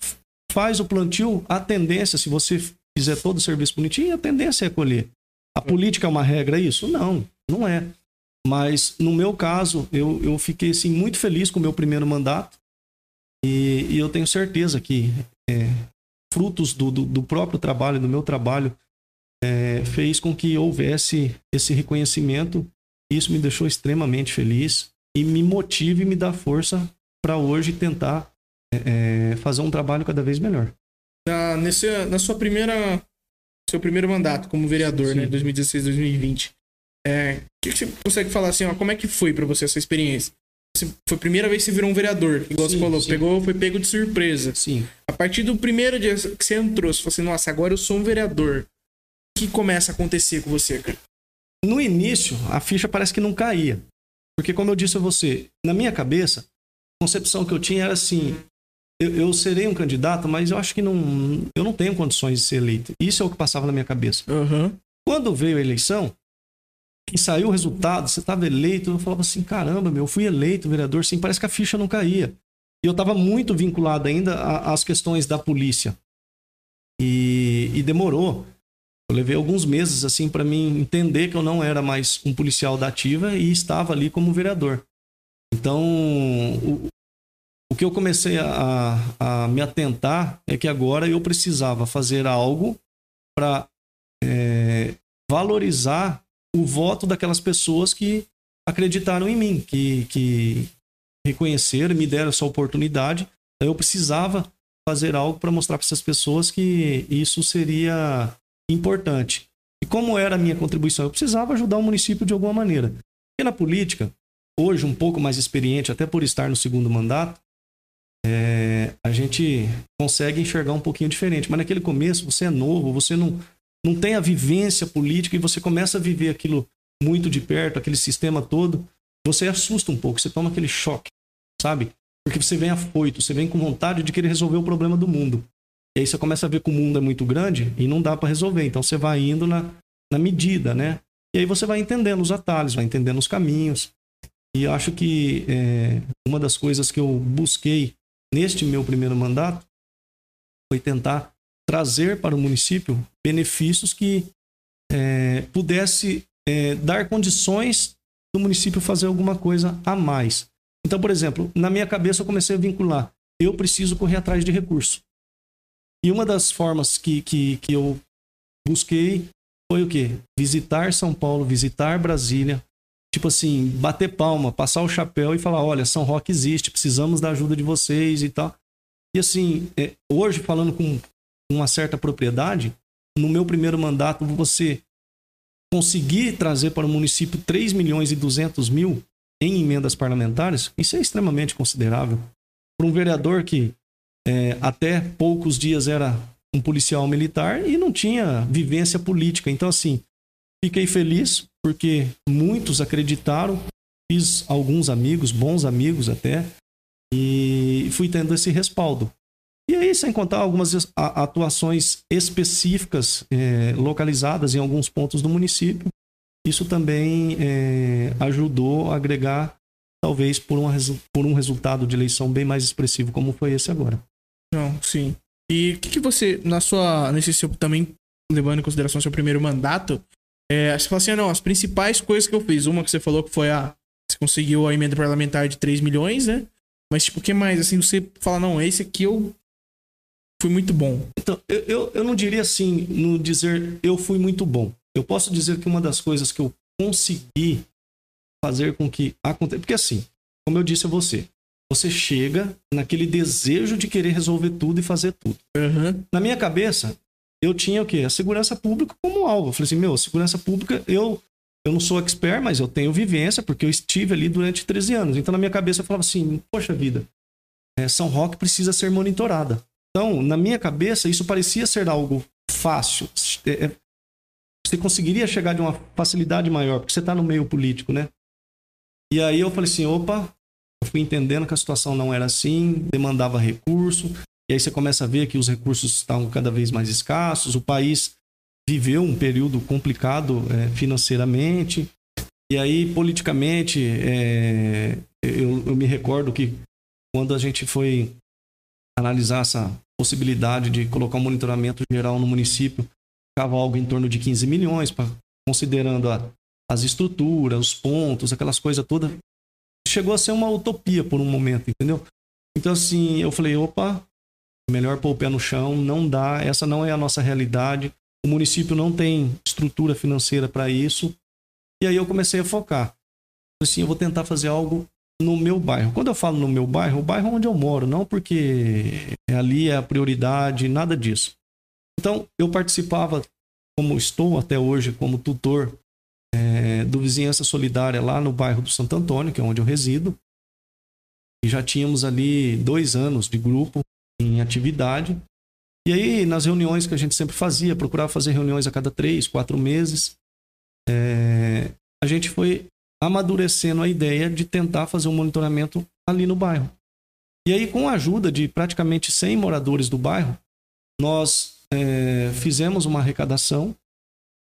faz 0.51 0.79
o 0.79 0.86
plantio, 0.86 1.46
a 1.48 1.60
tendência, 1.60 2.17
se 2.17 2.29
você 2.29 2.60
fizer 2.98 3.15
todo 3.17 3.38
o 3.38 3.41
serviço 3.41 3.75
bonitinho, 3.75 4.15
a 4.15 4.17
tendência 4.17 4.65
é 4.65 4.69
colher. 4.69 5.08
A 5.55 5.62
política 5.62 6.08
é 6.08 6.10
uma 6.10 6.24
regra 6.24 6.60
isso? 6.60 6.88
Não, 6.88 7.25
não 7.50 7.67
é. 7.67 7.86
Mas 8.50 8.96
no 8.98 9.13
meu 9.13 9.32
caso, 9.32 9.88
eu, 9.91 10.20
eu 10.24 10.39
fiquei 10.39 10.72
assim, 10.72 10.89
muito 10.89 11.20
feliz 11.20 11.51
com 11.51 11.60
o 11.60 11.62
meu 11.62 11.72
primeiro 11.72 12.08
mandato 12.08 12.58
e, 13.46 13.86
e 13.91 13.98
eu 14.00 14.10
tenho 14.10 14.25
certeza 14.25 14.82
que 14.82 15.13
é, 15.48 15.68
frutos 16.34 16.74
do, 16.74 16.89
do, 16.89 17.06
do 17.06 17.22
próprio 17.22 17.60
trabalho, 17.60 18.00
do 18.00 18.10
meu 18.10 18.24
trabalho, 18.24 18.75
é, 19.44 19.86
fez 19.86 20.20
com 20.20 20.36
que 20.36 20.58
houvesse 20.58 21.36
esse 21.53 21.75
reconhecimento. 21.75 22.65
Isso 23.12 23.32
me 23.32 23.38
deixou 23.38 23.68
extremamente 23.68 24.34
feliz 24.34 24.89
e 25.15 25.24
me 25.24 25.44
motiva 25.44 26.01
e 26.01 26.06
me 26.06 26.15
dá 26.15 26.34
força 26.34 26.89
para 27.24 27.38
hoje 27.38 27.72
tentar 27.72 28.32
é, 28.74 29.34
é, 29.34 29.36
fazer 29.36 29.62
um 29.62 29.70
trabalho 29.70 30.06
cada 30.06 30.24
vez 30.24 30.39
melhor. 30.39 30.74
Na, 31.27 31.56
nesse, 31.56 32.06
na 32.06 32.18
sua 32.18 32.36
primeira. 32.36 33.00
Seu 33.70 33.79
primeiro 33.79 34.10
mandato 34.10 34.50
como 34.50 34.68
vereador, 34.68 35.10
Sim. 35.10 35.20
né? 35.20 35.25
2016, 35.27 35.84
2020. 35.84 36.59
É, 37.10 37.38
o 37.38 37.42
que, 37.63 37.72
que 37.72 37.78
você 37.78 37.88
consegue 38.06 38.30
falar 38.30 38.50
assim, 38.50 38.66
ó? 38.66 38.75
Como 38.75 38.92
é 38.92 38.96
que 38.96 39.08
foi 39.08 39.34
pra 39.34 39.46
você 39.46 39.66
essa 39.66 39.80
experiência? 39.80 40.32
Você, 40.75 40.88
foi 41.08 41.18
a 41.18 41.20
primeira 41.20 41.50
vez 41.50 41.63
que 41.63 41.72
você 41.72 41.75
virou 41.75 41.89
um 41.89 41.94
vereador, 41.94 42.46
igual 42.50 42.70
você 42.70 42.75
Sim, 42.75 42.82
falou, 42.82 43.01
sim. 43.01 43.10
pegou, 43.10 43.44
foi 43.44 43.54
pego 43.54 43.80
de 43.80 43.88
surpresa. 43.88 44.54
Sim. 44.54 44.88
A 45.10 45.13
partir 45.13 45.44
do 45.44 45.58
primeiro 45.58 46.00
dia 46.00 46.16
que 46.16 46.46
você 46.46 46.56
entrou, 46.56 46.94
você 46.94 47.00
falou 47.01 47.13
assim, 47.13 47.22
nossa, 47.24 47.50
agora 47.50 47.74
eu 47.74 47.78
sou 47.78 47.98
um 47.98 48.04
vereador. 48.04 48.66
O 49.36 49.39
que 49.39 49.48
começa 49.48 49.92
a 49.92 49.96
acontecer 49.96 50.44
com 50.44 50.50
você, 50.50 50.80
cara? 50.80 50.98
No 51.66 51.82
início, 51.82 52.38
a 52.51 52.60
ficha 52.60 52.88
parece 52.88 53.13
que 53.13 53.20
não 53.20 53.34
caía. 53.34 53.80
Porque, 54.38 54.54
como 54.54 54.72
eu 54.72 54.75
disse 54.75 54.96
a 54.96 55.01
você, 55.01 55.48
na 55.66 55.74
minha 55.74 55.92
cabeça, 55.92 56.42
a 56.42 57.04
concepção 57.04 57.44
que 57.44 57.51
eu 57.51 57.60
tinha 57.60 57.84
era 57.84 57.94
assim: 57.94 58.38
eu, 59.01 59.13
eu 59.16 59.34
serei 59.34 59.68
um 59.68 59.74
candidato, 59.74 60.28
mas 60.28 60.51
eu 60.51 60.58
acho 60.58 60.74
que 60.74 60.82
não, 60.82 60.94
eu 61.56 61.63
não 61.63 61.74
tenho 61.74 61.96
condições 61.96 62.39
de 62.39 62.46
ser 62.46 62.56
eleito. 62.58 62.94
Isso 63.01 63.22
é 63.22 63.25
o 63.25 63.30
que 63.30 63.36
passava 63.36 63.66
na 63.66 63.74
minha 63.74 63.84
cabeça. 63.84 64.24
Aham. 64.30 64.72
Quando 65.06 65.34
veio 65.34 65.58
a 65.58 65.62
eleição, 65.62 66.13
e 67.13 67.18
saiu 67.18 67.48
o 67.48 67.51
resultado, 67.51 68.08
você 68.08 68.20
estava 68.20 68.46
eleito, 68.46 68.92
eu 68.92 69.00
falava 69.00 69.22
assim: 69.22 69.44
caramba, 69.44 69.89
meu, 69.92 70.04
eu 70.04 70.08
fui 70.08 70.25
eleito 70.25 70.70
vereador, 70.70 71.04
sim, 71.04 71.20
parece 71.20 71.39
que 71.39 71.46
a 71.46 71.50
ficha 71.50 71.78
não 71.78 71.88
caía. 71.88 72.34
E 72.84 72.88
eu 72.88 72.92
estava 72.92 73.13
muito 73.13 73.54
vinculado 73.56 74.08
ainda 74.08 74.60
às 74.60 74.84
questões 74.84 75.25
da 75.25 75.38
polícia. 75.38 75.98
E, 77.01 77.72
e 77.74 77.84
demorou. 77.84 78.46
Eu 79.10 79.16
levei 79.16 79.36
alguns 79.36 79.66
meses 79.66 80.06
assim 80.06 80.30
para 80.30 80.44
mim 80.44 80.80
entender 80.80 81.30
que 81.30 81.36
eu 81.36 81.42
não 81.42 81.63
era 81.63 81.82
mais 81.82 82.22
um 82.25 82.34
policial 82.34 82.78
da 82.78 82.88
ativa 82.88 83.36
e 83.36 83.51
estava 83.51 83.94
ali 83.94 84.10
como 84.10 84.32
vereador. 84.32 84.86
Então, 85.54 85.82
o, 85.84 86.88
o 87.72 87.75
que 87.75 87.84
eu 87.84 87.92
comecei 87.92 88.38
a, 88.38 88.98
a 89.20 89.48
me 89.48 89.62
atentar 89.62 90.42
é 90.48 90.58
que 90.58 90.68
agora 90.68 91.08
eu 91.08 91.20
precisava 91.20 91.86
fazer 91.86 92.28
algo 92.28 92.80
para 93.36 93.68
valorizar 95.30 96.24
o 96.56 96.65
voto 96.65 97.06
daquelas 97.06 97.39
pessoas 97.39 97.94
que 97.94 98.25
acreditaram 98.68 99.27
em 99.27 99.36
mim, 99.36 99.60
que, 99.60 100.06
que 100.06 100.70
reconheceram, 101.25 101.96
me 101.96 102.08
deram 102.08 102.29
essa 102.29 102.46
oportunidade. 102.46 103.27
Eu 103.62 103.75
precisava 103.75 104.51
fazer 104.88 105.15
algo 105.15 105.39
para 105.39 105.51
mostrar 105.51 105.77
para 105.77 105.86
essas 105.86 106.01
pessoas 106.01 106.50
que 106.50 107.06
isso 107.10 107.44
seria 107.44 108.34
importante. 108.70 109.48
E 109.84 109.88
como 109.88 110.18
era 110.18 110.36
a 110.36 110.38
minha 110.38 110.56
contribuição? 110.56 111.06
Eu 111.06 111.10
precisava 111.10 111.53
ajudar 111.53 111.77
o 111.77 111.84
município 111.84 112.25
de 112.25 112.34
alguma 112.34 112.53
maneira. 112.53 112.94
E 113.39 113.44
na 113.44 113.51
política, 113.51 114.12
hoje 114.60 114.86
um 114.86 114.94
pouco 114.94 115.20
mais 115.20 115.38
experiente, 115.38 115.91
até 115.91 116.06
por 116.06 116.24
estar 116.24 116.50
no 116.50 116.56
segundo 116.56 116.89
mandato, 116.89 117.39
é, 118.25 118.94
a 119.03 119.12
gente 119.12 119.70
consegue 120.00 120.41
enxergar 120.41 120.74
um 120.74 120.79
pouquinho 120.79 121.10
diferente. 121.10 121.50
Mas 121.50 121.60
naquele 121.60 121.79
começo, 121.79 122.25
você 122.25 122.46
é 122.46 122.50
novo, 122.50 122.91
você 122.91 123.15
não, 123.15 123.39
não 123.86 123.95
tem 123.95 124.15
a 124.15 124.19
vivência 124.19 124.86
política 124.86 125.36
e 125.36 125.39
você 125.39 125.62
começa 125.62 125.98
a 125.98 126.01
viver 126.01 126.29
aquilo 126.29 126.67
muito 127.01 127.29
de 127.29 127.39
perto, 127.39 127.79
aquele 127.79 127.95
sistema 127.95 128.41
todo, 128.41 128.88
você 129.25 129.48
assusta 129.48 129.91
um 129.91 129.98
pouco, 129.98 130.19
você 130.19 130.29
toma 130.29 130.50
aquele 130.50 130.67
choque, 130.67 131.09
sabe? 131.62 131.91
Porque 132.25 132.41
você 132.41 132.57
vem 132.57 132.69
afoito, 132.69 133.21
você 133.21 133.33
vem 133.33 133.48
com 133.48 133.57
vontade 133.57 134.03
de 134.03 134.12
querer 134.12 134.27
resolver 134.27 134.57
o 134.57 134.63
problema 134.63 134.98
do 134.98 135.07
mundo. 135.07 135.43
E 135.98 136.01
aí 136.01 136.07
você 136.07 136.17
começa 136.17 136.45
a 136.45 136.50
ver 136.50 136.62
que 136.62 136.69
o 136.69 136.74
mundo 136.74 136.98
é 136.98 137.01
muito 137.01 137.25
grande 137.25 137.74
e 137.77 137.88
não 137.88 138.01
dá 138.01 138.15
para 138.15 138.29
resolver. 138.29 138.65
Então 138.65 138.83
você 138.83 138.98
vai 138.98 139.19
indo 139.19 139.48
na, 139.48 139.71
na 140.12 140.19
medida, 140.19 140.74
né? 140.74 141.00
E 141.33 141.39
aí 141.39 141.45
você 141.45 141.65
vai 141.65 141.79
entendendo 141.79 142.21
os 142.21 142.31
atalhos, 142.31 142.75
vai 142.75 142.83
entendendo 142.83 143.17
os 143.17 143.27
caminhos. 143.27 143.91
E 144.55 144.67
acho 144.67 144.91
que 144.91 145.45
é, 145.48 146.01
uma 146.27 146.39
das 146.39 146.57
coisas 146.57 146.91
que 146.91 147.00
eu 147.00 147.07
busquei 147.07 147.93
neste 148.33 148.65
meu 148.65 148.83
primeiro 148.83 149.15
mandato 149.15 149.65
foi 150.71 150.79
tentar 150.79 151.33
trazer 151.67 152.19
para 152.19 152.36
o 152.36 152.39
município 152.39 153.05
benefícios 153.26 153.94
que 153.94 154.26
é, 154.92 155.42
pudesse 155.54 156.26
é, 156.48 156.76
dar 156.76 157.08
condições 157.08 157.96
do 158.34 158.40
município 158.40 158.82
fazer 158.82 159.08
alguma 159.08 159.38
coisa 159.38 159.80
a 159.86 159.96
mais. 159.96 160.50
Então, 160.86 161.00
por 161.00 161.12
exemplo, 161.12 161.52
na 161.56 161.70
minha 161.70 161.86
cabeça 161.86 162.22
eu 162.22 162.26
comecei 162.26 162.56
a 162.56 162.60
vincular, 162.60 163.14
eu 163.42 163.54
preciso 163.54 163.96
correr 163.96 164.18
atrás 164.18 164.44
de 164.44 164.52
recurso. 164.52 165.02
E 166.04 166.12
uma 166.12 166.26
das 166.26 166.52
formas 166.52 166.98
que, 166.98 167.22
que, 167.22 167.58
que 167.58 167.74
eu 167.74 168.00
busquei 168.68 169.28
foi 169.72 169.84
o 169.84 169.88
quê? 169.88 170.18
Visitar 170.38 170.94
São 170.94 171.14
Paulo, 171.14 171.44
visitar 171.44 172.00
Brasília, 172.00 172.64
tipo 173.14 173.28
assim, 173.28 173.68
bater 173.78 174.16
palma, 174.16 174.52
passar 174.52 174.82
o 174.82 174.90
chapéu 174.90 175.36
e 175.36 175.40
falar, 175.40 175.64
olha, 175.64 175.86
São 175.86 176.04
Roque 176.04 176.32
existe, 176.32 176.72
precisamos 176.72 177.20
da 177.20 177.32
ajuda 177.32 177.56
de 177.56 177.64
vocês 177.64 178.24
e 178.24 178.30
tal. 178.30 178.56
E 179.16 179.20
assim, 179.20 179.70
é, 179.76 179.94
hoje 180.12 180.40
falando 180.40 180.74
com 180.74 181.00
uma 181.52 181.68
certa 181.68 181.98
propriedade, 181.98 182.74
no 183.20 183.30
meu 183.30 183.46
primeiro 183.46 183.78
mandato, 183.78 184.26
você 184.26 184.82
conseguir 185.72 186.38
trazer 186.38 186.72
para 186.72 186.86
o 186.86 186.90
município 186.90 187.40
3 187.46 187.74
milhões 187.74 188.12
e 188.12 188.16
200 188.16 188.70
mil 188.70 189.04
em 189.42 189.62
emendas 189.62 189.96
parlamentares, 189.96 190.72
isso 190.78 190.96
é 190.96 191.00
extremamente 191.00 191.56
considerável. 191.56 192.20
Para 192.78 192.88
um 192.88 192.92
vereador 192.92 193.44
que 193.44 193.74
é, 194.28 194.58
até 194.62 195.00
poucos 195.00 195.58
dias 195.58 195.88
era 195.88 196.18
um 196.54 196.62
policial 196.62 197.08
militar 197.08 197.68
e 197.68 197.78
não 197.78 197.92
tinha 197.92 198.42
vivência 198.50 199.00
política. 199.00 199.50
Então, 199.52 199.70
assim, 199.70 200.02
fiquei 200.64 200.88
feliz 200.88 201.48
porque 201.64 202.08
muitos 202.28 202.82
acreditaram, 202.82 203.62
fiz 204.12 204.44
alguns 204.50 204.90
amigos, 204.90 205.32
bons 205.32 205.66
amigos 205.66 206.10
até, 206.10 206.46
e 207.14 207.90
fui 207.92 208.10
tendo 208.10 208.34
esse 208.34 208.50
respaldo. 208.50 209.12
E 209.70 209.76
aí, 209.76 209.94
sem 209.94 210.12
contar 210.12 210.40
algumas 210.40 210.92
atuações 210.96 212.00
específicas 212.12 213.24
eh, 213.30 213.72
localizadas 213.78 214.56
em 214.56 214.58
alguns 214.58 214.90
pontos 214.90 215.22
do 215.22 215.30
município, 215.30 215.90
isso 216.44 216.66
também 216.66 217.38
eh, 217.40 218.12
ajudou 218.20 218.92
a 218.92 218.96
agregar, 218.96 219.56
talvez, 220.04 220.40
por, 220.40 220.58
uma 220.58 220.76
por 221.14 221.24
um 221.24 221.36
resultado 221.36 221.86
de 221.86 221.96
eleição 221.96 222.32
bem 222.32 222.44
mais 222.44 222.64
expressivo, 222.64 223.12
como 223.12 223.32
foi 223.32 223.52
esse 223.52 223.70
agora. 223.70 224.02
Não, 224.52 224.82
sim. 224.82 225.16
E 225.52 225.74
o 225.74 225.80
que, 225.80 225.90
que 225.90 226.00
você, 226.00 226.42
na 226.44 226.60
sua, 226.60 227.12
nesse 227.12 227.32
seu 227.32 227.48
também 227.50 227.90
levando 228.32 228.62
em 228.62 228.64
consideração 228.64 229.00
seu 229.00 229.12
primeiro 229.12 229.40
mandato, 229.40 230.04
é, 230.52 230.76
você 230.76 230.90
fala 230.90 230.98
assim, 230.98 231.12
ah, 231.12 231.16
não, 231.16 231.30
as 231.30 231.40
principais 231.40 232.02
coisas 232.02 232.28
que 232.28 232.34
eu 232.34 232.42
fiz, 232.42 232.66
uma 232.66 232.84
que 232.84 232.90
você 232.90 233.00
falou 233.00 233.22
que 233.22 233.30
foi 233.30 233.52
a. 233.52 233.76
Você 234.10 234.18
conseguiu 234.18 234.68
a 234.68 234.74
emenda 234.74 234.96
parlamentar 234.96 235.48
de 235.48 235.60
3 235.60 235.80
milhões, 235.80 236.26
né? 236.26 236.48
Mas, 236.92 237.06
tipo, 237.06 237.20
o 237.20 237.22
que 237.22 237.36
mais? 237.36 237.60
Assim, 237.60 237.80
você 237.80 238.04
fala, 238.20 238.40
não, 238.40 238.60
esse 238.60 238.82
aqui 238.82 239.04
eu 239.04 239.32
fui 240.41 240.50
muito 240.50 240.74
bom. 240.74 241.08
Então, 241.17 241.39
eu, 241.48 241.60
eu, 241.62 241.91
eu 241.93 242.03
não 242.03 242.15
diria 242.15 242.41
assim, 242.41 242.88
no 242.89 243.19
dizer 243.19 243.79
eu 243.84 243.98
fui 243.98 244.17
muito 244.17 244.46
bom. 244.46 244.72
Eu 244.96 245.03
posso 245.03 245.31
dizer 245.31 245.60
que 245.60 245.67
uma 245.67 245.81
das 245.81 246.01
coisas 246.01 246.31
que 246.31 246.39
eu 246.39 246.53
consegui 246.79 247.63
fazer 248.43 248.75
com 248.75 248.89
que 248.89 249.15
aconteça. 249.24 249.60
Porque 249.60 249.74
assim, 249.74 250.05
como 250.48 250.58
eu 250.58 250.63
disse 250.63 250.86
a 250.86 250.89
você, 250.89 251.27
você 251.72 251.89
chega 251.89 252.55
naquele 252.74 253.05
desejo 253.05 253.77
de 253.77 253.88
querer 253.88 254.12
resolver 254.12 254.50
tudo 254.51 254.79
e 254.79 254.84
fazer 254.84 255.12
tudo. 255.13 255.38
Uhum. 255.55 256.03
Na 256.12 256.19
minha 256.19 256.36
cabeça, 256.36 256.98
eu 257.43 257.53
tinha 257.53 257.81
o 257.81 257.86
quê? 257.86 258.00
A 258.00 258.10
segurança 258.10 258.55
pública 258.55 258.96
como 259.01 259.27
alvo. 259.27 259.50
Eu 259.50 259.53
falei 259.53 259.65
assim, 259.65 259.75
meu, 259.75 259.96
segurança 259.96 260.38
pública, 260.38 260.84
eu, 260.88 261.22
eu 261.65 261.72
não 261.72 261.79
sou 261.79 262.00
expert, 262.00 262.41
mas 262.41 262.60
eu 262.60 262.67
tenho 262.67 262.91
vivência, 262.91 263.43
porque 263.43 263.65
eu 263.65 263.69
estive 263.69 264.13
ali 264.13 264.27
durante 264.27 264.65
13 264.65 264.93
anos. 264.96 265.17
Então, 265.17 265.31
na 265.31 265.38
minha 265.38 265.51
cabeça, 265.51 265.81
eu 265.81 265.86
falava 265.86 266.01
assim, 266.01 266.41
poxa 266.51 266.74
vida, 266.74 267.05
é, 267.77 267.88
São 267.88 268.08
Roque 268.08 268.38
precisa 268.38 268.74
ser 268.74 268.89
monitorada. 268.89 269.63
Então, 270.00 270.24
na 270.24 270.38
minha 270.38 270.58
cabeça, 270.58 271.10
isso 271.10 271.25
parecia 271.25 271.68
ser 271.68 271.89
algo 271.89 272.24
fácil. 272.50 273.10
É, 273.46 273.65
é 273.65 273.72
você 274.65 274.77
conseguiria 274.77 275.27
chegar 275.27 275.53
de 275.53 275.60
uma 275.60 275.74
facilidade 275.94 276.50
maior, 276.50 276.79
porque 276.79 276.94
você 276.94 277.01
está 277.01 277.13
no 277.13 277.22
meio 277.22 277.46
político, 277.46 277.91
né? 277.91 278.08
E 279.12 279.20
aí 279.20 279.41
eu 279.41 279.51
falei 279.51 279.70
assim, 279.70 279.86
opa, 279.86 280.34
eu 280.82 280.89
fui 280.89 281.01
entendendo 281.01 281.46
que 281.46 281.53
a 281.53 281.58
situação 281.58 281.96
não 281.96 282.13
era 282.13 282.25
assim, 282.25 282.88
demandava 282.89 283.38
recurso, 283.38 284.13
e 284.50 284.53
aí 284.53 284.60
você 284.60 284.72
começa 284.72 285.03
a 285.03 285.08
ver 285.08 285.27
que 285.27 285.38
os 285.38 285.50
recursos 285.50 285.96
estavam 285.96 286.29
cada 286.29 286.50
vez 286.50 286.72
mais 286.72 286.88
escassos, 286.88 287.56
o 287.56 287.62
país 287.62 288.12
viveu 288.70 289.01
um 289.01 289.18
período 289.18 289.60
complicado 289.60 290.44
é, 290.53 290.70
financeiramente, 290.70 291.89
e 292.50 292.58
aí 292.58 292.94
politicamente, 292.94 293.84
é, 293.84 294.98
eu, 295.24 295.65
eu 295.65 295.75
me 295.75 295.86
recordo 295.86 296.32
que 296.32 296.53
quando 297.13 297.34
a 297.34 297.39
gente 297.39 297.65
foi 297.65 298.13
analisar 299.00 299.41
essa 299.41 299.72
possibilidade 300.00 300.70
de 300.70 300.88
colocar 300.88 301.18
um 301.18 301.22
monitoramento 301.22 301.84
geral 301.91 302.20
no 302.20 302.27
município, 302.27 302.88
ficava 303.32 303.56
algo 303.56 303.75
em 303.75 303.86
torno 303.86 304.08
de 304.08 304.20
15 304.20 304.48
milhões, 304.48 304.91
pra, 304.91 305.06
considerando 305.48 306.10
a, 306.10 306.29
as 306.70 306.84
estruturas, 306.84 307.60
os 307.60 307.74
pontos, 307.74 308.32
aquelas 308.32 308.60
coisas 308.60 308.86
todas. 308.86 309.12
Chegou 309.88 310.13
a 310.13 310.18
ser 310.18 310.32
uma 310.32 310.50
utopia 310.50 311.03
por 311.03 311.20
um 311.20 311.25
momento, 311.25 311.70
entendeu? 311.70 312.06
Então, 312.56 312.74
assim, 312.74 313.18
eu 313.22 313.32
falei: 313.32 313.56
opa, 313.56 314.03
melhor 314.70 315.00
pôr 315.00 315.12
o 315.12 315.15
pé 315.15 315.29
no 315.29 315.39
chão, 315.39 315.75
não 315.75 316.08
dá, 316.08 316.41
essa 316.44 316.65
não 316.65 316.86
é 316.86 316.91
a 316.91 316.98
nossa 316.98 317.22
realidade. 317.22 317.94
O 318.24 318.27
município 318.27 318.75
não 318.75 318.91
tem 318.91 319.34
estrutura 319.46 319.96
financeira 319.96 320.48
para 320.48 320.70
isso. 320.70 321.15
E 321.82 321.88
aí 321.88 321.96
eu 321.96 322.06
comecei 322.06 322.39
a 322.41 322.46
focar. 322.46 322.94
Assim, 323.62 323.82
eu 323.82 323.88
vou 323.88 323.96
tentar 323.96 324.25
fazer 324.25 324.50
algo 324.50 324.88
no 325.22 325.36
meu 325.36 325.60
bairro. 325.60 325.92
Quando 325.92 326.08
eu 326.08 326.16
falo 326.16 326.38
no 326.38 326.48
meu 326.48 326.66
bairro, 326.66 327.00
o 327.00 327.04
bairro 327.04 327.30
onde 327.30 327.48
eu 327.48 327.54
moro, 327.54 327.86
não 327.86 328.06
porque 328.06 329.16
ali 329.30 329.70
é 329.70 329.76
a 329.76 329.84
prioridade, 329.84 330.68
nada 330.68 330.96
disso. 330.96 331.34
Então, 332.00 332.28
eu 332.40 332.50
participava, 332.50 333.22
como 333.78 333.98
estou 333.98 334.40
até 334.40 334.58
hoje, 334.58 334.94
como 334.94 335.18
tutor 335.18 335.78
é, 336.34 336.86
do 336.86 337.00
Vizinhança 337.00 337.44
Solidária 337.44 338.02
lá 338.02 338.22
no 338.22 338.32
bairro 338.32 338.62
do 338.62 338.70
Santo 338.70 338.96
Antônio, 338.96 339.34
que 339.34 339.42
é 339.42 339.44
onde 339.44 339.60
eu 339.60 339.66
resido. 339.66 340.18
E 341.44 341.50
já 341.50 341.62
tínhamos 341.62 342.06
ali 342.06 342.56
dois 342.58 342.96
anos 342.96 343.28
de 343.28 343.38
grupo 343.38 343.82
em 344.22 344.40
atividade. 344.40 345.20
E 345.88 345.94
aí, 345.94 346.26
nas 346.26 346.46
reuniões 346.46 346.86
que 346.86 346.94
a 346.94 346.98
gente 346.98 347.16
sempre 347.16 347.36
fazia, 347.36 347.76
procurava 347.76 348.10
fazer 348.10 348.32
reuniões 348.32 348.68
a 348.68 348.72
cada 348.72 348.92
três, 348.92 349.28
quatro 349.28 349.58
meses, 349.58 350.16
é, 350.88 351.72
a 352.04 352.08
gente 352.08 352.30
foi 352.30 352.68
amadurecendo 353.01 353.82
a 353.82 353.88
ideia 353.88 354.29
de 354.29 354.46
tentar 354.46 354.88
fazer 354.88 355.08
um 355.08 355.15
monitoramento 355.15 355.86
ali 356.07 356.25
no 356.25 356.35
bairro. 356.35 356.70
E 357.48 357.53
aí, 357.53 357.68
com 357.68 357.88
a 357.88 357.94
ajuda 357.94 358.31
de 358.31 358.48
praticamente 358.48 359.12
100 359.12 359.38
moradores 359.38 359.90
do 359.90 359.98
bairro, 359.98 360.38
nós 361.00 361.59
é, 361.72 362.31
fizemos 362.33 362.85
uma 362.85 363.00
arrecadação 363.00 363.75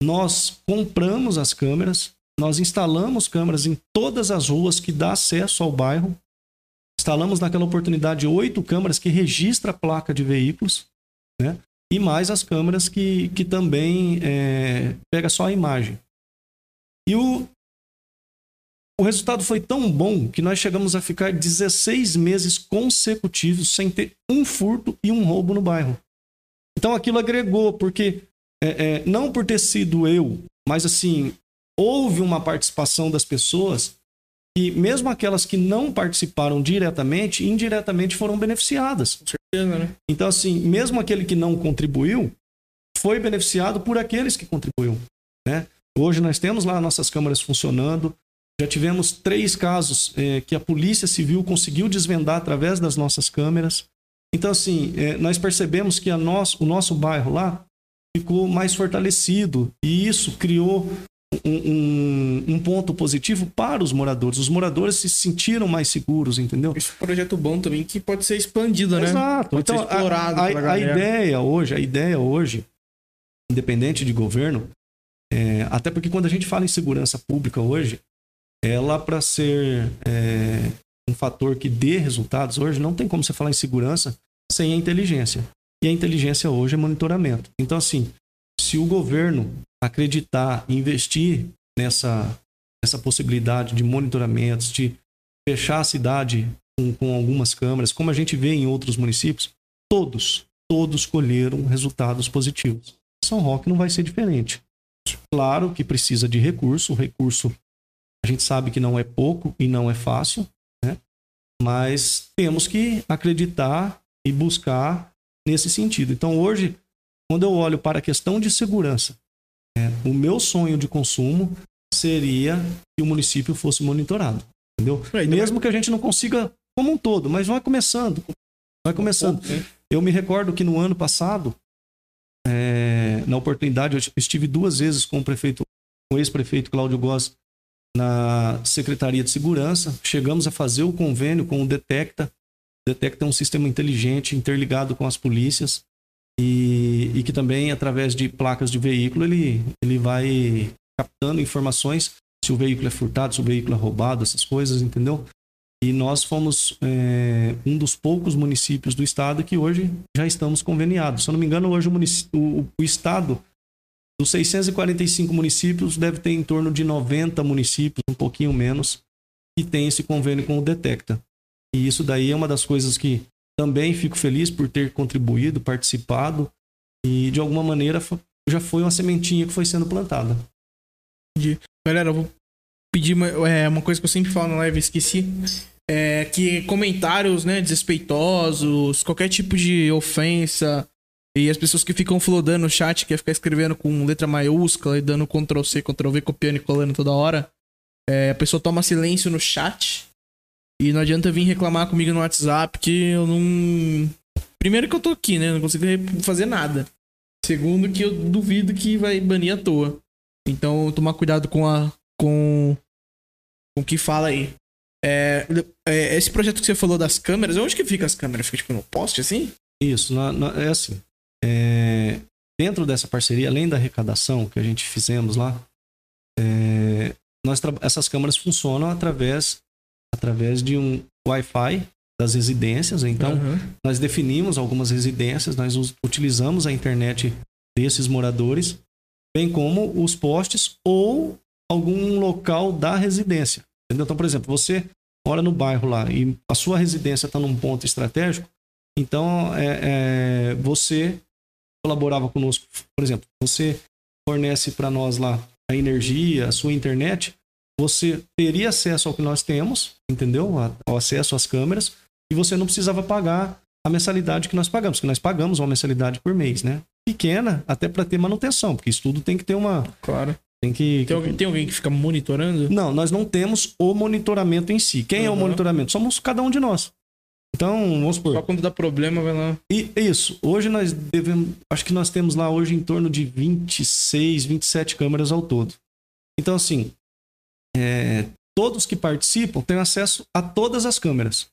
nós 0.01 0.59
compramos 0.67 1.37
as 1.37 1.53
câmeras, 1.53 2.13
nós 2.39 2.57
instalamos 2.57 3.27
câmeras 3.27 3.67
em 3.67 3.77
todas 3.93 4.31
as 4.31 4.49
ruas 4.49 4.79
que 4.79 4.91
dá 4.91 5.11
acesso 5.11 5.63
ao 5.63 5.71
bairro. 5.71 6.17
Instalamos 6.99 7.39
naquela 7.39 7.65
oportunidade 7.65 8.25
oito 8.25 8.63
câmeras 8.63 8.97
que 8.97 9.09
registram 9.09 9.71
a 9.71 9.77
placa 9.77 10.13
de 10.13 10.23
veículos, 10.23 10.87
né? 11.39 11.57
E 11.93 11.99
mais 11.99 12.31
as 12.31 12.41
câmeras 12.41 12.89
que, 12.89 13.29
que 13.29 13.45
também 13.45 14.19
é, 14.23 14.95
pega 15.11 15.29
só 15.29 15.45
a 15.45 15.51
imagem. 15.51 15.99
E 17.07 17.15
o, 17.15 17.47
o 19.01 19.03
resultado 19.03 19.43
foi 19.43 19.59
tão 19.59 19.91
bom 19.91 20.27
que 20.27 20.43
nós 20.43 20.59
chegamos 20.59 20.95
a 20.95 21.01
ficar 21.01 21.33
16 21.33 22.15
meses 22.15 22.59
consecutivos 22.59 23.73
sem 23.73 23.89
ter 23.89 24.11
um 24.29 24.45
furto 24.45 24.95
e 25.03 25.11
um 25.11 25.23
roubo 25.23 25.55
no 25.55 25.61
bairro. 25.61 25.97
Então 26.77 26.93
aquilo 26.93 27.17
agregou, 27.17 27.73
porque 27.73 28.21
é, 28.63 28.67
é, 28.69 29.03
não 29.07 29.31
por 29.31 29.43
ter 29.43 29.59
sido 29.59 30.07
eu, 30.07 30.37
mas 30.69 30.85
assim, 30.85 31.33
houve 31.75 32.21
uma 32.21 32.39
participação 32.39 33.09
das 33.09 33.25
pessoas 33.25 33.95
e 34.55 34.69
mesmo 34.69 35.09
aquelas 35.09 35.47
que 35.47 35.57
não 35.57 35.91
participaram 35.91 36.61
diretamente, 36.61 37.43
indiretamente 37.43 38.15
foram 38.15 38.37
beneficiadas. 38.37 39.15
Com 39.15 39.25
certeza, 39.25 39.79
né? 39.79 39.95
Então, 40.07 40.27
assim, 40.27 40.59
mesmo 40.59 40.99
aquele 40.99 41.25
que 41.25 41.35
não 41.35 41.55
contribuiu, 41.55 42.31
foi 42.99 43.19
beneficiado 43.19 43.79
por 43.79 43.97
aqueles 43.97 44.37
que 44.37 44.45
contribuíram. 44.45 44.95
Né? 45.47 45.65
Hoje 45.97 46.21
nós 46.21 46.37
temos 46.37 46.65
lá 46.65 46.79
nossas 46.79 47.09
câmaras 47.09 47.41
funcionando. 47.41 48.15
Já 48.61 48.67
tivemos 48.67 49.11
três 49.11 49.55
casos 49.55 50.13
é, 50.15 50.39
que 50.41 50.53
a 50.53 50.59
Polícia 50.59 51.07
Civil 51.07 51.43
conseguiu 51.43 51.89
desvendar 51.89 52.37
através 52.37 52.79
das 52.79 52.95
nossas 52.95 53.27
câmeras. 53.27 53.85
Então, 54.31 54.51
assim, 54.51 54.93
é, 54.97 55.17
nós 55.17 55.39
percebemos 55.39 55.97
que 55.97 56.11
a 56.11 56.17
nosso, 56.17 56.63
o 56.63 56.65
nosso 56.67 56.93
bairro 56.93 57.33
lá 57.33 57.65
ficou 58.15 58.47
mais 58.47 58.75
fortalecido. 58.75 59.73
E 59.83 60.07
isso 60.07 60.33
criou 60.33 60.87
um, 61.43 61.57
um, 61.57 62.43
um, 62.49 62.59
ponto 62.59 62.93
positivo 62.93 63.47
para 63.47 63.83
os 63.83 63.91
moradores. 63.91 64.37
Os 64.37 64.47
moradores 64.47 64.97
se 64.97 65.09
sentiram 65.09 65.67
mais 65.67 65.87
seguros, 65.87 66.37
entendeu? 66.37 66.73
Esse 66.75 66.91
é 66.91 66.93
um 66.93 66.97
projeto 67.07 67.35
bom 67.35 67.59
também 67.59 67.83
que 67.83 67.99
pode 67.99 68.23
ser 68.23 68.37
expandido, 68.37 68.99
né? 68.99 69.09
Exato. 69.09 69.49
Pode 69.49 69.63
então, 69.63 69.87
a, 69.89 69.95
a, 69.95 70.73
a 70.73 70.79
ideia 70.79 71.39
hoje, 71.39 71.73
a 71.73 71.79
ideia 71.79 72.19
hoje, 72.19 72.63
independente 73.51 74.05
de 74.05 74.13
governo, 74.13 74.69
é, 75.33 75.63
até 75.71 75.89
porque 75.89 76.11
quando 76.11 76.27
a 76.27 76.29
gente 76.29 76.45
fala 76.45 76.63
em 76.63 76.67
segurança 76.67 77.17
pública 77.17 77.59
hoje, 77.59 77.99
ela 78.63 78.99
para 78.99 79.21
ser 79.21 79.91
é, 80.05 80.71
um 81.09 81.13
fator 81.13 81.55
que 81.55 81.69
dê 81.69 81.97
resultados 81.97 82.57
hoje, 82.57 82.79
não 82.79 82.93
tem 82.93 83.07
como 83.07 83.23
você 83.23 83.33
falar 83.33 83.49
em 83.49 83.53
segurança 83.53 84.15
sem 84.51 84.73
a 84.73 84.75
inteligência. 84.75 85.43
E 85.83 85.87
a 85.87 85.91
inteligência 85.91 86.49
hoje 86.49 86.75
é 86.75 86.77
monitoramento. 86.77 87.49
Então, 87.59 87.77
assim, 87.77 88.11
se 88.59 88.77
o 88.77 88.85
governo 88.85 89.51
acreditar, 89.83 90.63
investir 90.69 91.47
nessa, 91.77 92.39
nessa 92.83 92.99
possibilidade 92.99 93.73
de 93.73 93.83
monitoramentos, 93.83 94.71
de 94.71 94.95
fechar 95.47 95.79
a 95.79 95.83
cidade 95.83 96.47
com, 96.77 96.93
com 96.93 97.15
algumas 97.15 97.53
câmeras, 97.53 97.91
como 97.91 98.11
a 98.11 98.13
gente 98.13 98.35
vê 98.35 98.53
em 98.53 98.67
outros 98.67 98.95
municípios, 98.95 99.49
todos, 99.89 100.45
todos 100.69 101.05
colheram 101.05 101.65
resultados 101.65 102.29
positivos. 102.29 102.95
São 103.25 103.39
Roque 103.39 103.69
não 103.69 103.75
vai 103.75 103.89
ser 103.89 104.03
diferente. 104.03 104.61
Claro 105.33 105.73
que 105.73 105.83
precisa 105.83 106.29
de 106.29 106.37
recurso, 106.37 106.93
o 106.93 106.95
recurso 106.95 107.51
a 108.23 108.27
gente 108.27 108.43
sabe 108.43 108.71
que 108.71 108.79
não 108.79 108.97
é 108.97 109.03
pouco 109.03 109.55
e 109.59 109.67
não 109.67 109.89
é 109.89 109.93
fácil, 109.93 110.47
né? 110.83 110.97
mas 111.61 112.29
temos 112.35 112.67
que 112.67 113.03
acreditar 113.09 114.01
e 114.25 114.31
buscar 114.31 115.11
nesse 115.47 115.69
sentido. 115.69 116.13
Então, 116.13 116.39
hoje, 116.39 116.77
quando 117.29 117.43
eu 117.43 117.51
olho 117.51 117.79
para 117.79 117.99
a 117.99 118.01
questão 118.01 118.39
de 118.39 118.51
segurança, 118.51 119.17
é, 119.77 119.87
o 120.07 120.13
meu 120.13 120.39
sonho 120.39 120.77
de 120.77 120.87
consumo 120.87 121.55
seria 121.93 122.57
que 122.97 123.03
o 123.03 123.05
município 123.05 123.55
fosse 123.55 123.83
monitorado. 123.83 124.43
Entendeu? 124.79 125.01
É, 125.13 125.25
Mesmo 125.25 125.59
que 125.59 125.67
a 125.67 125.71
gente 125.71 125.89
não 125.89 125.99
consiga 125.99 126.51
como 126.77 126.91
um 126.91 126.97
todo, 126.97 127.29
mas 127.29 127.47
vai 127.47 127.59
começando. 127.59 128.23
Vai 128.85 128.93
começando. 128.93 129.41
Eu 129.91 130.01
me 130.01 130.11
recordo 130.11 130.53
que 130.53 130.63
no 130.63 130.79
ano 130.79 130.95
passado, 130.95 131.55
é, 132.47 133.23
na 133.27 133.37
oportunidade, 133.37 133.95
eu 133.95 134.13
estive 134.15 134.47
duas 134.47 134.79
vezes 134.79 135.05
com 135.05 135.19
o 135.19 135.23
prefeito, 135.23 135.63
com 136.09 136.17
o 136.17 136.19
ex-prefeito 136.19 136.71
Cláudio 136.71 136.97
Goss 136.97 137.35
na 137.95 138.59
Secretaria 138.63 139.23
de 139.23 139.29
Segurança. 139.29 139.97
Chegamos 140.03 140.47
a 140.47 140.51
fazer 140.51 140.83
o 140.83 140.93
convênio 140.93 141.45
com 141.45 141.61
o 141.61 141.67
Detecta, 141.67 142.31
detecta 142.87 143.25
um 143.25 143.31
sistema 143.31 143.67
inteligente 143.67 144.35
interligado 144.35 144.95
com 144.95 145.05
as 145.05 145.17
polícias 145.17 145.83
e, 146.39 147.11
e 147.13 147.23
que 147.23 147.31
também, 147.31 147.71
através 147.71 148.15
de 148.15 148.27
placas 148.27 148.71
de 148.71 148.79
veículo, 148.79 149.25
ele, 149.25 149.63
ele 149.83 149.97
vai 149.97 150.73
captando 150.99 151.41
informações 151.41 152.15
se 152.43 152.51
o 152.51 152.55
veículo 152.55 152.87
é 152.87 152.91
furtado, 152.91 153.35
se 153.35 153.41
o 153.41 153.43
veículo 153.43 153.75
é 153.75 153.77
roubado, 153.77 154.23
essas 154.23 154.43
coisas, 154.43 154.81
entendeu? 154.81 155.25
E 155.83 155.91
nós 155.91 156.23
fomos 156.23 156.77
é, 156.81 157.55
um 157.65 157.77
dos 157.77 157.95
poucos 157.95 158.35
municípios 158.35 158.93
do 158.93 159.03
estado 159.03 159.43
que 159.43 159.57
hoje 159.57 159.91
já 160.15 160.25
estamos 160.27 160.61
conveniados. 160.61 161.23
Se 161.23 161.29
eu 161.29 161.33
não 161.33 161.39
me 161.39 161.45
engano, 161.45 161.69
hoje 161.69 161.89
o, 161.89 162.37
o, 162.37 162.67
o 162.79 162.83
estado 162.83 163.41
Dos 164.21 164.29
645 164.29 165.33
municípios, 165.33 165.97
deve 165.97 166.19
ter 166.19 166.29
em 166.29 166.43
torno 166.43 166.71
de 166.71 166.83
90 166.83 167.43
municípios, 167.43 168.03
um 168.07 168.13
pouquinho 168.13 168.53
menos, 168.53 169.01
que 169.57 169.65
tem 169.65 169.87
esse 169.87 170.03
convênio 170.03 170.45
com 170.45 170.59
o 170.59 170.61
Detecta. 170.61 171.19
E 171.75 171.87
isso 171.87 172.03
daí 172.03 172.29
é 172.29 172.35
uma 172.35 172.47
das 172.47 172.63
coisas 172.63 172.99
que 172.99 173.23
também 173.57 173.95
fico 173.95 174.15
feliz 174.15 174.51
por 174.51 174.69
ter 174.69 174.93
contribuído, 174.93 175.59
participado 175.59 176.51
e 177.03 177.31
de 177.31 177.39
alguma 177.39 177.63
maneira 177.63 177.99
já 178.47 178.59
foi 178.59 178.83
uma 178.83 178.91
sementinha 178.91 179.47
que 179.47 179.53
foi 179.53 179.65
sendo 179.65 179.87
plantada. 179.87 180.37
Entendi. 181.35 181.59
Galera, 181.83 182.09
eu 182.09 182.13
vou 182.13 182.31
pedir 182.93 183.15
uma, 183.15 183.49
é, 183.49 183.67
uma 183.67 183.81
coisa 183.81 183.99
que 183.99 184.05
eu 184.05 184.11
sempre 184.11 184.31
falo 184.31 184.49
na 184.49 184.57
live, 184.57 184.77
esqueci. 184.77 185.25
É 185.89 186.25
que 186.25 186.61
comentários, 186.65 187.43
né, 187.43 187.59
desrespeitosos, 187.59 189.01
qualquer 189.01 189.29
tipo 189.29 189.57
de 189.57 189.91
ofensa, 189.91 190.87
e 191.35 191.49
as 191.49 191.57
pessoas 191.57 191.83
que 191.83 191.93
ficam 191.93 192.19
flodando 192.19 192.63
no 192.63 192.69
chat, 192.69 193.05
que 193.05 193.13
é 193.13 193.17
ficar 193.17 193.31
escrevendo 193.31 193.75
com 193.75 194.05
letra 194.05 194.27
maiúscula 194.27 194.97
e 194.97 195.01
dando 195.01 195.25
Ctrl 195.25 195.63
C, 195.63 195.81
Ctrl 195.81 196.09
V, 196.09 196.21
copiando 196.21 196.57
e 196.57 196.59
colando 196.59 196.93
toda 196.93 197.11
hora. 197.11 197.49
É, 198.09 198.31
a 198.31 198.35
pessoa 198.35 198.59
toma 198.59 198.83
silêncio 198.83 199.31
no 199.31 199.39
chat. 199.39 200.07
E 200.81 200.91
não 200.91 200.99
adianta 200.99 201.31
vir 201.31 201.43
reclamar 201.43 201.87
comigo 201.87 202.11
no 202.11 202.19
WhatsApp 202.19 202.77
que 202.79 203.11
eu 203.11 203.27
não. 203.27 204.09
Primeiro 204.59 204.89
que 204.89 204.95
eu 204.95 204.99
tô 204.99 205.11
aqui, 205.11 205.37
né? 205.39 205.53
Não 205.53 205.61
consigo 205.61 205.85
fazer 206.21 206.45
nada. 206.45 206.87
Segundo 207.45 207.89
que 207.89 208.03
eu 208.03 208.13
duvido 208.13 208.73
que 208.73 208.97
vai 208.97 209.19
banir 209.21 209.53
à 209.53 209.57
toa. 209.57 209.99
Então, 210.47 210.91
tomar 210.91 211.13
cuidado 211.13 211.47
com 211.47 211.67
a. 211.67 211.91
com. 212.19 212.75
com 213.75 213.81
o 213.81 213.85
que 213.85 213.97
fala 213.97 214.29
aí. 214.29 214.53
É, 215.03 215.47
é, 215.87 216.15
esse 216.15 216.29
projeto 216.29 216.59
que 216.59 216.65
você 216.65 216.75
falou 216.75 216.97
das 216.97 217.17
câmeras, 217.17 217.57
onde 217.57 217.75
que 217.75 217.85
fica 217.85 218.05
as 218.05 218.15
câmeras? 218.15 218.47
Fica 218.47 218.57
tipo 218.57 218.73
no 218.73 218.83
poste 218.83 219.21
assim? 219.21 219.51
Isso, 219.81 220.13
na, 220.13 220.31
na, 220.31 220.47
é 220.61 220.67
assim. 220.67 221.01
É, 221.43 222.19
dentro 222.59 222.85
dessa 222.85 223.07
parceria, 223.07 223.49
além 223.49 223.67
da 223.67 223.77
arrecadação 223.77 224.47
que 224.47 224.59
a 224.59 224.63
gente 224.63 224.83
fizemos 224.83 225.35
lá, 225.35 225.59
é, 226.39 227.15
nós 227.45 227.61
essas 227.81 228.07
câmeras 228.07 228.37
funcionam 228.37 228.89
através, 228.89 229.61
através 230.13 230.61
de 230.61 230.77
um 230.77 231.03
Wi-Fi 231.27 231.87
das 232.19 232.35
residências. 232.35 233.03
Então, 233.03 233.33
uhum. 233.33 233.57
nós 233.83 233.97
definimos 233.97 234.57
algumas 234.57 234.91
residências, 234.91 235.55
nós 235.55 235.75
utilizamos 236.05 236.67
a 236.67 236.71
internet 236.71 237.33
desses 237.75 238.07
moradores, 238.07 238.77
bem 239.35 239.49
como 239.51 240.03
os 240.03 240.15
postes 240.15 240.75
ou 240.85 241.39
algum 241.69 242.19
local 242.19 242.71
da 242.71 242.95
residência. 242.95 243.63
Entendeu? 243.89 244.03
Então, 244.03 244.15
por 244.15 244.25
exemplo, 244.25 244.55
você 244.55 244.85
mora 245.25 245.41
no 245.41 245.51
bairro 245.51 245.87
lá 245.87 246.11
e 246.11 246.37
a 246.49 246.55
sua 246.55 246.77
residência 246.77 247.25
está 247.25 247.39
num 247.39 247.55
ponto 247.55 247.85
estratégico, 247.85 248.47
então 248.97 249.55
é, 249.55 249.79
é, 250.51 250.55
você 250.55 251.19
colaborava 251.85 252.29
conosco. 252.29 252.65
Por 252.95 253.03
exemplo, 253.03 253.27
você 253.41 253.79
fornece 254.27 254.71
para 254.71 254.89
nós 254.89 255.17
lá 255.17 255.39
a 255.69 255.75
energia, 255.75 256.47
a 256.47 256.51
sua 256.51 256.73
internet, 256.73 257.33
você 257.79 258.23
teria 258.37 258.69
acesso 258.69 259.07
ao 259.07 259.13
que 259.13 259.21
nós 259.21 259.41
temos, 259.41 259.95
entendeu? 260.09 260.55
Ao 260.85 260.97
acesso 260.97 261.35
às 261.35 261.47
câmeras, 261.47 261.93
e 262.31 262.35
você 262.35 262.55
não 262.55 262.65
precisava 262.65 263.01
pagar 263.01 263.59
a 263.85 263.89
mensalidade 263.89 264.47
que 264.47 264.55
nós 264.55 264.69
pagamos, 264.69 264.99
que 264.99 265.07
nós 265.07 265.19
pagamos 265.19 265.59
uma 265.59 265.67
mensalidade 265.67 266.19
por 266.19 266.33
mês, 266.33 266.63
né? 266.63 266.81
Pequena, 267.05 267.63
até 267.67 267.87
para 267.87 268.05
ter 268.05 268.17
manutenção, 268.17 268.75
porque 268.75 268.89
isso 268.89 269.01
tudo 269.01 269.21
tem 269.21 269.37
que 269.37 269.43
ter 269.43 269.55
uma. 269.55 269.83
Claro. 270.01 270.35
Tem 270.63 270.71
que. 270.71 271.05
Tem 271.05 271.15
alguém, 271.15 271.33
tem 271.33 271.47
alguém 271.47 271.65
que 271.65 271.73
fica 271.73 271.89
monitorando? 271.89 272.69
Não, 272.69 272.93
nós 272.93 273.09
não 273.09 273.25
temos 273.25 273.73
o 273.79 273.95
monitoramento 273.95 274.71
em 274.71 274.77
si. 274.77 275.03
Quem 275.03 275.21
uhum. 275.21 275.25
é 275.25 275.29
o 275.31 275.35
monitoramento? 275.35 275.91
Somos 275.91 276.19
cada 276.19 276.43
um 276.43 276.51
de 276.51 276.59
nós. 276.59 276.93
Então, 277.55 277.99
vamos 277.99 278.15
supor. 278.15 278.33
Só 278.33 278.41
quando 278.41 278.61
dá 278.61 278.71
problema, 278.71 279.21
vai 279.21 279.33
lá. 279.33 279.57
E 279.71 279.91
isso. 279.95 280.39
Hoje 280.41 280.69
nós 280.69 280.91
devemos. 280.93 281.49
Acho 281.71 281.85
que 281.85 281.93
nós 281.93 282.09
temos 282.09 282.35
lá 282.35 282.49
hoje 282.49 282.73
em 282.73 282.81
torno 282.81 283.09
de 283.09 283.25
26, 283.25 284.45
27 284.45 284.95
câmeras 284.95 285.31
ao 285.31 285.41
todo. 285.41 285.73
Então, 286.39 286.55
assim. 286.55 286.91
É, 287.75 288.25
todos 288.57 288.85
que 288.85 288.95
participam 288.95 289.61
têm 289.61 289.77
acesso 289.77 290.25
a 290.35 290.41
todas 290.41 290.85
as 290.85 290.99
câmeras. 290.99 291.47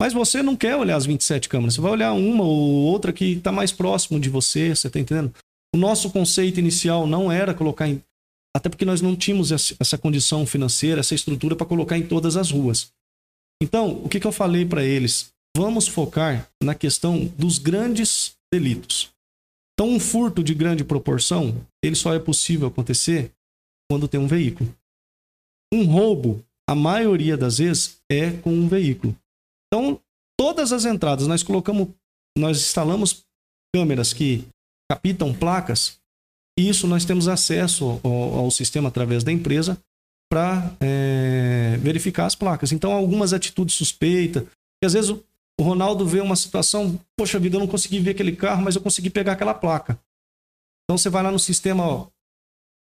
Mas 0.00 0.12
você 0.12 0.42
não 0.42 0.56
quer 0.56 0.76
olhar 0.76 0.96
as 0.96 1.06
27 1.06 1.48
câmeras. 1.48 1.74
Você 1.74 1.80
vai 1.80 1.92
olhar 1.92 2.12
uma 2.12 2.44
ou 2.44 2.84
outra 2.84 3.12
que 3.12 3.32
está 3.32 3.52
mais 3.52 3.72
próximo 3.72 4.18
de 4.18 4.28
você. 4.28 4.74
Você 4.74 4.86
está 4.86 4.98
entendendo? 4.98 5.32
O 5.74 5.78
nosso 5.78 6.10
conceito 6.10 6.60
inicial 6.60 7.06
não 7.06 7.30
era 7.32 7.54
colocar 7.54 7.88
em. 7.88 8.02
Até 8.54 8.68
porque 8.68 8.84
nós 8.84 9.00
não 9.00 9.16
tínhamos 9.16 9.50
essa 9.50 9.96
condição 9.96 10.44
financeira, 10.44 11.00
essa 11.00 11.14
estrutura 11.14 11.56
para 11.56 11.66
colocar 11.66 11.96
em 11.96 12.06
todas 12.06 12.36
as 12.36 12.50
ruas. 12.50 12.92
Então, 13.62 13.92
o 14.02 14.08
que, 14.08 14.18
que 14.18 14.26
eu 14.26 14.32
falei 14.32 14.66
para 14.66 14.82
eles? 14.82 15.32
Vamos 15.56 15.86
focar 15.86 16.50
na 16.60 16.74
questão 16.74 17.26
dos 17.38 17.58
grandes 17.58 18.34
delitos. 18.52 19.12
Então, 19.72 19.88
um 19.88 20.00
furto 20.00 20.42
de 20.42 20.52
grande 20.52 20.82
proporção, 20.82 21.64
ele 21.80 21.94
só 21.94 22.12
é 22.12 22.18
possível 22.18 22.66
acontecer 22.66 23.30
quando 23.88 24.08
tem 24.08 24.18
um 24.18 24.26
veículo. 24.26 24.74
Um 25.72 25.84
roubo, 25.84 26.44
a 26.68 26.74
maioria 26.74 27.36
das 27.36 27.58
vezes, 27.58 27.98
é 28.10 28.32
com 28.32 28.52
um 28.52 28.66
veículo. 28.66 29.16
Então, 29.68 30.00
todas 30.36 30.72
as 30.72 30.84
entradas, 30.84 31.28
nós 31.28 31.44
colocamos, 31.44 31.88
nós 32.36 32.58
instalamos 32.58 33.22
câmeras 33.72 34.12
que 34.12 34.44
captam 34.90 35.32
placas, 35.32 36.00
e 36.58 36.68
isso 36.68 36.88
nós 36.88 37.04
temos 37.04 37.28
acesso 37.28 38.00
ao, 38.02 38.12
ao 38.40 38.50
sistema 38.50 38.88
através 38.88 39.22
da 39.22 39.30
empresa 39.30 39.80
para 40.32 40.74
é, 40.80 41.76
verificar 41.82 42.24
as 42.24 42.34
placas. 42.34 42.72
Então, 42.72 42.90
algumas 42.90 43.34
atitudes 43.34 43.74
suspeitas, 43.74 44.44
que 44.44 44.86
às 44.86 44.94
vezes 44.94 45.10
o, 45.10 45.22
o 45.60 45.62
Ronaldo 45.62 46.06
vê 46.06 46.22
uma 46.22 46.36
situação, 46.36 46.98
poxa 47.14 47.38
vida, 47.38 47.56
eu 47.56 47.60
não 47.60 47.66
consegui 47.66 48.00
ver 48.00 48.12
aquele 48.12 48.34
carro, 48.34 48.62
mas 48.62 48.74
eu 48.74 48.80
consegui 48.80 49.10
pegar 49.10 49.32
aquela 49.32 49.52
placa. 49.52 49.98
Então 50.84 50.96
você 50.96 51.10
vai 51.10 51.22
lá 51.22 51.30
no 51.30 51.38
sistema, 51.38 51.86
ó, 51.86 52.06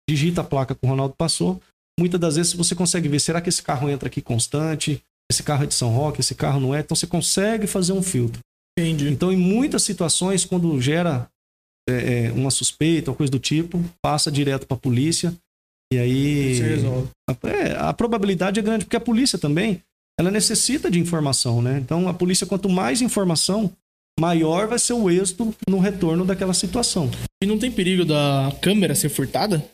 digita 0.07 0.43
a 0.43 0.45
placa 0.45 0.75
que 0.75 0.85
o 0.85 0.87
Ronaldo 0.87 1.15
passou. 1.17 1.63
Muitas 1.99 2.21
das 2.21 2.37
vezes 2.37 2.53
você 2.53 2.75
consegue 2.75 3.09
ver, 3.09 3.19
será 3.21 3.41
que 3.41 3.49
esse 3.49 3.63
carro 3.63 3.89
entra 3.89 4.09
aqui 4.09 4.21
constante? 4.21 5.03
Esse 5.33 5.43
carro 5.43 5.65
é 5.65 5.67
de 5.67 5.73
São 5.73 5.89
Roque, 5.89 6.21
esse 6.21 6.35
carro 6.35 6.61
não 6.61 6.75
é? 6.75 6.81
Então 6.81 6.95
você 6.95 7.07
consegue 7.07 7.67
fazer 7.67 7.95
um 7.95 8.03
filtro. 8.03 8.43
Entendi. 8.79 9.09
Então, 9.09 9.33
em 9.33 9.37
muitas 9.37 9.83
situações, 9.83 10.45
quando 10.45 10.79
gera 10.79 11.27
é, 11.89 12.27
é 12.27 12.33
uma 12.33 12.51
suspeita 12.51 13.11
ou 13.11 13.17
coisa 13.17 13.31
do 13.31 13.39
tipo, 13.39 13.83
passa 14.03 14.31
direto 14.31 14.67
para 14.67 14.77
a 14.77 14.81
polícia 14.81 15.35
e 15.93 15.99
aí. 15.99 16.55
Se 16.55 16.63
resolve. 16.63 17.09
A, 17.29 17.49
é, 17.49 17.77
a 17.77 17.93
probabilidade 17.93 18.61
é 18.61 18.63
grande, 18.63 18.85
porque 18.85 18.97
a 18.97 19.01
polícia 19.01 19.39
também 19.39 19.83
ela 20.19 20.31
necessita 20.31 20.91
de 20.91 21.01
informação, 21.01 21.63
né? 21.63 21.79
Então 21.79 22.09
a 22.09 22.15
polícia, 22.15 22.47
quanto 22.47 22.69
mais 22.69 23.01
informação, 23.01 23.73
maior 24.19 24.69
vai 24.69 24.79
ser 24.79 24.93
o 24.93 25.11
êxito 25.11 25.55
no 25.69 25.79
retorno 25.79 26.25
daquela 26.25 26.53
situação. 26.53 27.11
E 27.43 27.47
não 27.47 27.59
tem 27.59 27.73
perigo 27.73 28.05
da 28.05 28.53
câmera 28.61 28.95
ser 28.95 29.09
furtada? 29.09 29.65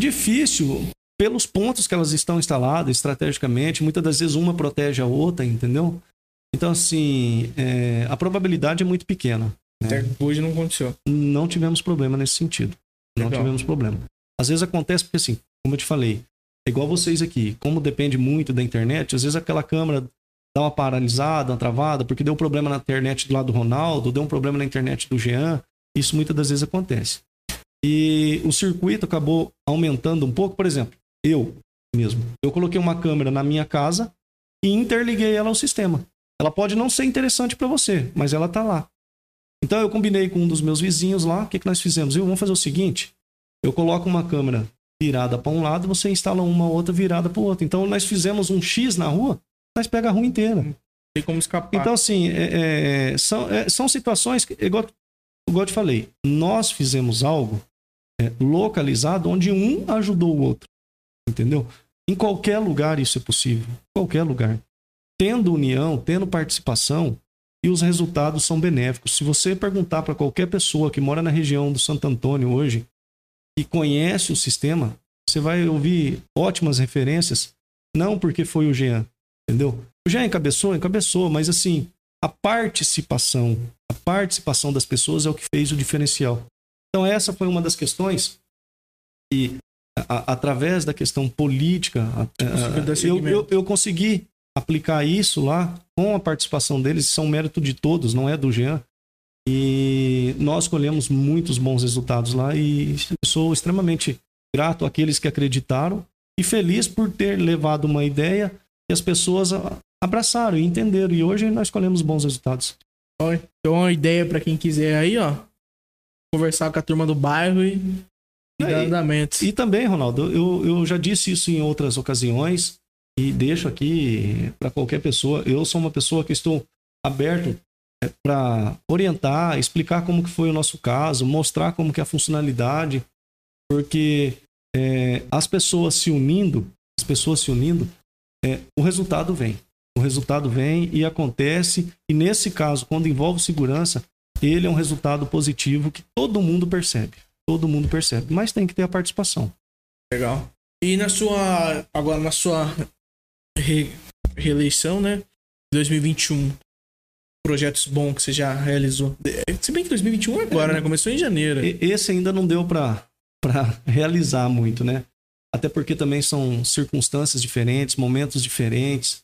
Difícil, 0.00 0.88
pelos 1.18 1.46
pontos 1.46 1.86
que 1.86 1.94
elas 1.94 2.12
estão 2.12 2.38
instaladas 2.38 2.96
estrategicamente, 2.96 3.82
muitas 3.82 4.02
das 4.02 4.20
vezes 4.20 4.34
uma 4.34 4.54
protege 4.54 5.00
a 5.00 5.06
outra, 5.06 5.44
entendeu? 5.44 6.00
Então, 6.54 6.70
assim, 6.72 7.52
é, 7.56 8.06
a 8.08 8.16
probabilidade 8.16 8.82
é 8.82 8.86
muito 8.86 9.06
pequena. 9.06 9.54
Né? 9.82 9.86
Até 9.86 10.04
hoje 10.18 10.40
não 10.40 10.50
aconteceu. 10.50 10.94
Não 11.06 11.46
tivemos 11.46 11.82
problema 11.82 12.16
nesse 12.16 12.34
sentido. 12.34 12.76
Legal. 13.16 13.30
Não 13.30 13.38
tivemos 13.38 13.62
problema. 13.62 13.98
Às 14.40 14.48
vezes 14.48 14.62
acontece 14.62 15.04
porque, 15.04 15.16
assim, 15.16 15.38
como 15.64 15.74
eu 15.74 15.78
te 15.78 15.84
falei, 15.84 16.22
é 16.66 16.70
igual 16.70 16.86
vocês 16.86 17.22
aqui. 17.22 17.56
Como 17.60 17.80
depende 17.80 18.16
muito 18.16 18.52
da 18.52 18.62
internet, 18.62 19.16
às 19.16 19.22
vezes 19.22 19.36
aquela 19.36 19.62
câmera 19.62 20.02
dá 20.56 20.62
uma 20.62 20.70
paralisada, 20.70 21.52
uma 21.52 21.58
travada, 21.58 22.04
porque 22.04 22.24
deu 22.24 22.34
um 22.34 22.36
problema 22.36 22.70
na 22.70 22.76
internet 22.76 23.26
do 23.26 23.34
lado 23.34 23.52
do 23.52 23.58
Ronaldo, 23.58 24.12
deu 24.12 24.22
um 24.22 24.26
problema 24.26 24.58
na 24.58 24.64
internet 24.64 25.08
do 25.08 25.18
Jean. 25.18 25.62
Isso 25.96 26.14
muitas 26.14 26.34
das 26.34 26.50
vezes 26.50 26.62
acontece. 26.62 27.20
E 27.84 28.40
o 28.44 28.52
circuito 28.52 29.06
acabou 29.06 29.52
aumentando 29.66 30.26
um 30.26 30.32
pouco. 30.32 30.56
Por 30.56 30.66
exemplo, 30.66 30.98
eu 31.24 31.56
mesmo. 31.94 32.22
Eu 32.42 32.50
coloquei 32.50 32.80
uma 32.80 33.00
câmera 33.00 33.30
na 33.30 33.42
minha 33.42 33.64
casa 33.64 34.12
e 34.64 34.68
interliguei 34.68 35.34
ela 35.34 35.48
ao 35.48 35.54
sistema. 35.54 36.04
Ela 36.40 36.50
pode 36.50 36.74
não 36.74 36.88
ser 36.88 37.04
interessante 37.04 37.56
para 37.56 37.66
você, 37.66 38.10
mas 38.14 38.32
ela 38.32 38.46
está 38.46 38.62
lá. 38.62 38.88
Então 39.62 39.80
eu 39.80 39.90
combinei 39.90 40.28
com 40.28 40.40
um 40.40 40.48
dos 40.48 40.60
meus 40.60 40.80
vizinhos 40.80 41.24
lá. 41.24 41.44
O 41.44 41.48
que, 41.48 41.58
que 41.58 41.66
nós 41.66 41.80
fizemos? 41.80 42.14
Eu, 42.14 42.24
vamos 42.24 42.38
fazer 42.38 42.52
o 42.52 42.56
seguinte: 42.56 43.12
eu 43.68 43.72
coloco 43.72 44.08
uma 44.08 44.24
câmera 44.24 44.66
virada 45.00 45.38
para 45.38 45.52
um 45.52 45.62
lado, 45.62 45.86
você 45.86 46.10
instala 46.10 46.42
uma 46.42 46.68
outra 46.68 46.92
virada 46.92 47.28
para 47.28 47.40
o 47.40 47.44
outro. 47.44 47.64
Então 47.64 47.86
nós 47.86 48.04
fizemos 48.04 48.50
um 48.50 48.60
X 48.60 48.96
na 48.96 49.06
rua, 49.06 49.40
nós 49.76 49.86
pega 49.86 50.08
a 50.08 50.12
rua 50.12 50.26
inteira. 50.26 50.64
Tem 51.14 51.22
como 51.22 51.38
escapar. 51.38 51.78
Então, 51.78 51.92
assim, 51.92 52.28
é, 52.28 53.12
é, 53.12 53.18
são, 53.18 53.50
é, 53.50 53.68
são 53.68 53.88
situações 53.88 54.44
que, 54.44 54.56
igual, 54.64 54.86
igual 55.48 55.62
eu 55.62 55.66
te 55.66 55.72
falei, 55.72 56.08
nós 56.24 56.70
fizemos 56.70 57.22
algo 57.22 57.60
é, 58.20 58.32
localizado 58.40 59.28
onde 59.28 59.52
um 59.52 59.84
ajudou 59.92 60.36
o 60.36 60.40
outro. 60.40 60.68
Entendeu? 61.28 61.66
Em 62.08 62.14
qualquer 62.14 62.58
lugar 62.58 62.98
isso 62.98 63.18
é 63.18 63.20
possível. 63.20 63.66
Em 63.66 64.00
qualquer 64.00 64.22
lugar. 64.22 64.58
Tendo 65.20 65.52
união, 65.52 65.98
tendo 65.98 66.26
participação, 66.26 67.18
e 67.64 67.68
os 67.68 67.82
resultados 67.82 68.44
são 68.44 68.60
benéficos. 68.60 69.16
Se 69.16 69.24
você 69.24 69.54
perguntar 69.54 70.02
para 70.02 70.14
qualquer 70.14 70.46
pessoa 70.46 70.90
que 70.90 71.00
mora 71.00 71.22
na 71.22 71.30
região 71.30 71.72
do 71.72 71.78
Santo 71.78 72.06
Antônio 72.06 72.52
hoje, 72.52 72.86
e 73.58 73.64
conhece 73.64 74.30
o 74.30 74.36
sistema, 74.36 74.96
você 75.28 75.40
vai 75.40 75.66
ouvir 75.66 76.22
ótimas 76.36 76.78
referências, 76.78 77.52
não 77.96 78.16
porque 78.16 78.44
foi 78.44 78.68
o 78.68 78.72
Jean, 78.72 79.04
entendeu? 79.50 79.84
O 80.06 80.10
Jean 80.10 80.24
encabeçou, 80.24 80.76
encabeçou, 80.76 81.28
mas 81.28 81.48
assim, 81.48 81.90
a 82.22 82.28
participação, 82.28 83.58
a 83.90 83.94
participação 83.94 84.72
das 84.72 84.86
pessoas 84.86 85.26
é 85.26 85.30
o 85.30 85.34
que 85.34 85.44
fez 85.52 85.72
o 85.72 85.76
diferencial. 85.76 86.46
Então 86.88 87.04
essa 87.04 87.32
foi 87.32 87.48
uma 87.48 87.60
das 87.60 87.74
questões 87.74 88.38
E 89.32 89.56
a, 90.08 90.32
através 90.32 90.84
da 90.84 90.94
questão 90.94 91.28
política, 91.28 92.04
a, 92.14 93.06
eu, 93.06 93.26
eu, 93.28 93.46
eu 93.50 93.64
consegui 93.64 94.24
aplicar 94.56 95.04
isso 95.04 95.44
lá 95.44 95.74
com 95.96 96.14
a 96.14 96.20
participação 96.20 96.80
deles, 96.80 97.06
isso 97.06 97.20
é 97.20 97.24
um 97.24 97.28
mérito 97.28 97.60
de 97.60 97.74
todos, 97.74 98.14
não 98.14 98.28
é 98.28 98.36
do 98.36 98.52
Jean. 98.52 98.82
E 99.50 100.34
nós 100.38 100.68
colhemos 100.68 101.08
muitos 101.08 101.56
bons 101.56 101.82
resultados 101.82 102.34
lá 102.34 102.54
e 102.54 102.96
sou 103.24 103.50
extremamente 103.50 104.20
grato 104.54 104.84
àqueles 104.84 105.18
que 105.18 105.26
acreditaram 105.26 106.04
e 106.38 106.42
feliz 106.42 106.86
por 106.86 107.10
ter 107.10 107.40
levado 107.40 107.86
uma 107.86 108.04
ideia 108.04 108.52
e 108.90 108.92
as 108.92 109.00
pessoas 109.00 109.52
abraçaram 110.04 110.58
e 110.58 110.64
entenderam. 110.64 111.14
E 111.14 111.24
hoje 111.24 111.50
nós 111.50 111.70
colhemos 111.70 112.02
bons 112.02 112.24
resultados. 112.24 112.76
Então, 113.22 113.72
uma 113.72 113.90
ideia 113.90 114.26
para 114.26 114.38
quem 114.38 114.54
quiser 114.54 114.96
aí, 114.96 115.16
ó, 115.16 115.34
conversar 116.32 116.70
com 116.70 116.78
a 116.78 116.82
turma 116.82 117.06
do 117.06 117.14
bairro 117.14 117.64
e, 117.64 117.80
e 118.60 118.64
dar 118.66 118.84
andamento. 118.84 119.42
E 119.42 119.50
também, 119.50 119.86
Ronaldo, 119.86 120.30
eu, 120.30 120.66
eu 120.66 120.84
já 120.84 120.98
disse 120.98 121.32
isso 121.32 121.50
em 121.50 121.62
outras 121.62 121.96
ocasiões 121.96 122.78
e 123.18 123.32
deixo 123.32 123.66
aqui 123.66 124.52
para 124.58 124.70
qualquer 124.70 125.00
pessoa. 125.00 125.42
Eu 125.46 125.64
sou 125.64 125.80
uma 125.80 125.90
pessoa 125.90 126.22
que 126.22 126.34
estou 126.34 126.62
aberto 127.02 127.58
para 128.24 128.76
orientar, 128.90 129.58
explicar 129.58 130.04
como 130.04 130.22
que 130.22 130.30
foi 130.30 130.50
o 130.50 130.52
nosso 130.52 130.78
caso, 130.78 131.26
mostrar 131.26 131.72
como 131.72 131.92
que 131.92 132.00
é 132.00 132.02
a 132.02 132.06
funcionalidade, 132.06 133.04
porque 133.70 134.38
é, 134.74 135.22
as 135.30 135.46
pessoas 135.46 135.94
se 135.96 136.10
unindo, 136.10 136.70
as 136.98 137.04
pessoas 137.04 137.40
se 137.40 137.50
unindo, 137.50 137.88
é, 138.44 138.60
o 138.78 138.82
resultado 138.82 139.34
vem. 139.34 139.58
O 139.96 140.00
resultado 140.00 140.48
vem 140.48 140.88
e 140.92 141.04
acontece, 141.04 141.92
e 142.08 142.14
nesse 142.14 142.52
caso, 142.52 142.86
quando 142.86 143.08
envolve 143.08 143.40
segurança, 143.40 144.04
ele 144.40 144.66
é 144.66 144.70
um 144.70 144.74
resultado 144.74 145.26
positivo 145.26 145.90
que 145.90 146.04
todo 146.14 146.40
mundo 146.40 146.66
percebe. 146.66 147.16
Todo 147.48 147.66
mundo 147.66 147.88
percebe, 147.88 148.32
mas 148.32 148.52
tem 148.52 148.66
que 148.66 148.74
ter 148.74 148.82
a 148.82 148.88
participação. 148.88 149.52
Legal. 150.12 150.48
E 150.82 150.96
na 150.96 151.08
sua, 151.08 151.84
agora 151.92 152.20
na 152.20 152.30
sua 152.30 152.66
re, 153.58 153.90
reeleição, 154.36 155.00
né? 155.00 155.22
2021, 155.72 156.52
projetos 157.48 157.86
bons 157.86 158.12
que 158.12 158.22
você 158.22 158.30
já 158.30 158.52
realizou? 158.52 159.16
Se 159.58 159.72
bem 159.72 159.82
que 159.82 159.88
2021 159.88 160.40
é 160.40 160.42
agora, 160.42 160.72
é, 160.72 160.74
né? 160.74 160.82
Começou 160.82 161.10
em 161.10 161.16
janeiro. 161.16 161.60
Esse 161.80 162.12
ainda 162.12 162.30
não 162.30 162.46
deu 162.46 162.62
para 162.62 163.02
realizar 163.86 164.50
muito, 164.50 164.84
né? 164.84 165.02
Até 165.54 165.66
porque 165.66 165.96
também 165.96 166.20
são 166.20 166.62
circunstâncias 166.62 167.40
diferentes, 167.40 167.96
momentos 167.96 168.42
diferentes. 168.42 169.22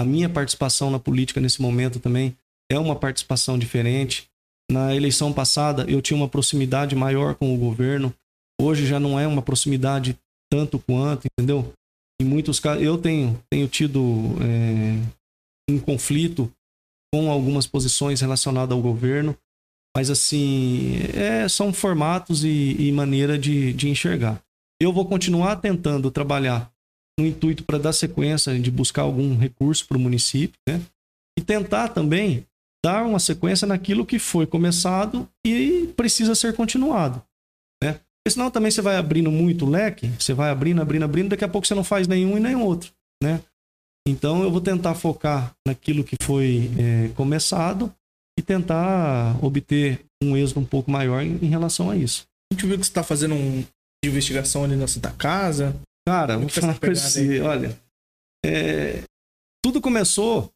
A 0.00 0.04
minha 0.04 0.30
participação 0.30 0.90
na 0.90 0.98
política 0.98 1.42
nesse 1.42 1.60
momento 1.60 2.00
também 2.00 2.34
é 2.72 2.78
uma 2.78 2.96
participação 2.96 3.58
diferente. 3.58 4.26
Na 4.72 4.96
eleição 4.96 5.30
passada, 5.30 5.84
eu 5.90 6.00
tinha 6.00 6.16
uma 6.16 6.28
proximidade 6.28 6.96
maior 6.96 7.34
com 7.34 7.54
o 7.54 7.58
governo. 7.58 8.14
Hoje 8.58 8.86
já 8.86 8.98
não 8.98 9.20
é 9.20 9.26
uma 9.26 9.42
proximidade 9.42 10.18
tanto 10.50 10.78
quanto, 10.78 11.26
entendeu? 11.26 11.70
Em 12.18 12.24
muitos 12.24 12.58
casos, 12.58 12.82
eu 12.82 12.96
tenho, 12.96 13.38
tenho 13.50 13.68
tido 13.68 14.00
é, 14.40 14.98
um 15.70 15.78
conflito 15.78 16.50
com 17.12 17.30
algumas 17.30 17.66
posições 17.66 18.20
relacionadas 18.20 18.72
ao 18.72 18.82
governo, 18.82 19.36
mas 19.96 20.10
assim, 20.10 20.98
é, 21.14 21.48
são 21.48 21.72
formatos 21.72 22.44
e, 22.44 22.76
e 22.78 22.92
maneira 22.92 23.38
de, 23.38 23.72
de 23.72 23.88
enxergar. 23.88 24.40
Eu 24.80 24.92
vou 24.92 25.06
continuar 25.06 25.56
tentando 25.56 26.10
trabalhar 26.10 26.70
no 27.18 27.26
intuito 27.26 27.64
para 27.64 27.78
dar 27.78 27.92
sequência 27.92 28.58
de 28.58 28.70
buscar 28.70 29.02
algum 29.02 29.36
recurso 29.36 29.86
para 29.86 29.96
o 29.96 30.00
município, 30.00 30.58
né? 30.68 30.80
E 31.36 31.42
tentar 31.42 31.88
também 31.88 32.46
dar 32.84 33.04
uma 33.04 33.18
sequência 33.18 33.66
naquilo 33.66 34.06
que 34.06 34.18
foi 34.18 34.46
começado 34.46 35.28
e 35.44 35.92
precisa 35.96 36.34
ser 36.34 36.54
continuado, 36.54 37.22
né? 37.82 37.94
Porque 37.94 38.34
senão 38.34 38.50
também 38.50 38.70
você 38.70 38.80
vai 38.80 38.96
abrindo 38.96 39.32
muito 39.32 39.66
leque, 39.66 40.08
você 40.18 40.32
vai 40.32 40.50
abrindo, 40.50 40.80
abrindo, 40.80 41.04
abrindo, 41.04 41.30
daqui 41.30 41.44
a 41.44 41.48
pouco 41.48 41.66
você 41.66 41.74
não 41.74 41.82
faz 41.82 42.06
nenhum 42.06 42.36
e 42.36 42.40
nenhum 42.40 42.62
outro, 42.62 42.92
né? 43.22 43.40
Então 44.08 44.42
eu 44.42 44.50
vou 44.50 44.60
tentar 44.60 44.94
focar 44.94 45.54
naquilo 45.66 46.02
que 46.02 46.16
foi 46.22 46.70
é, 46.78 47.08
começado 47.14 47.92
e 48.38 48.42
tentar 48.42 49.42
obter 49.44 50.04
um 50.22 50.36
êxito 50.36 50.60
um 50.60 50.64
pouco 50.64 50.90
maior 50.90 51.22
em, 51.22 51.36
em 51.44 51.48
relação 51.48 51.90
a 51.90 51.96
isso. 51.96 52.24
A 52.50 52.54
gente 52.54 52.66
viu 52.66 52.78
que 52.78 52.84
você 52.84 52.90
está 52.90 53.02
fazendo 53.02 53.34
um 53.34 53.62
de 53.62 54.10
investigação 54.10 54.64
ali 54.64 54.76
na 54.76 54.86
Santa 54.86 55.10
Casa. 55.12 55.76
Cara, 56.06 56.38
vou 56.38 56.48
falar 56.48 56.78
pra 56.78 56.94
você, 56.94 57.40
olha, 57.40 57.78
é, 58.44 59.02
tudo 59.62 59.80
começou, 59.80 60.50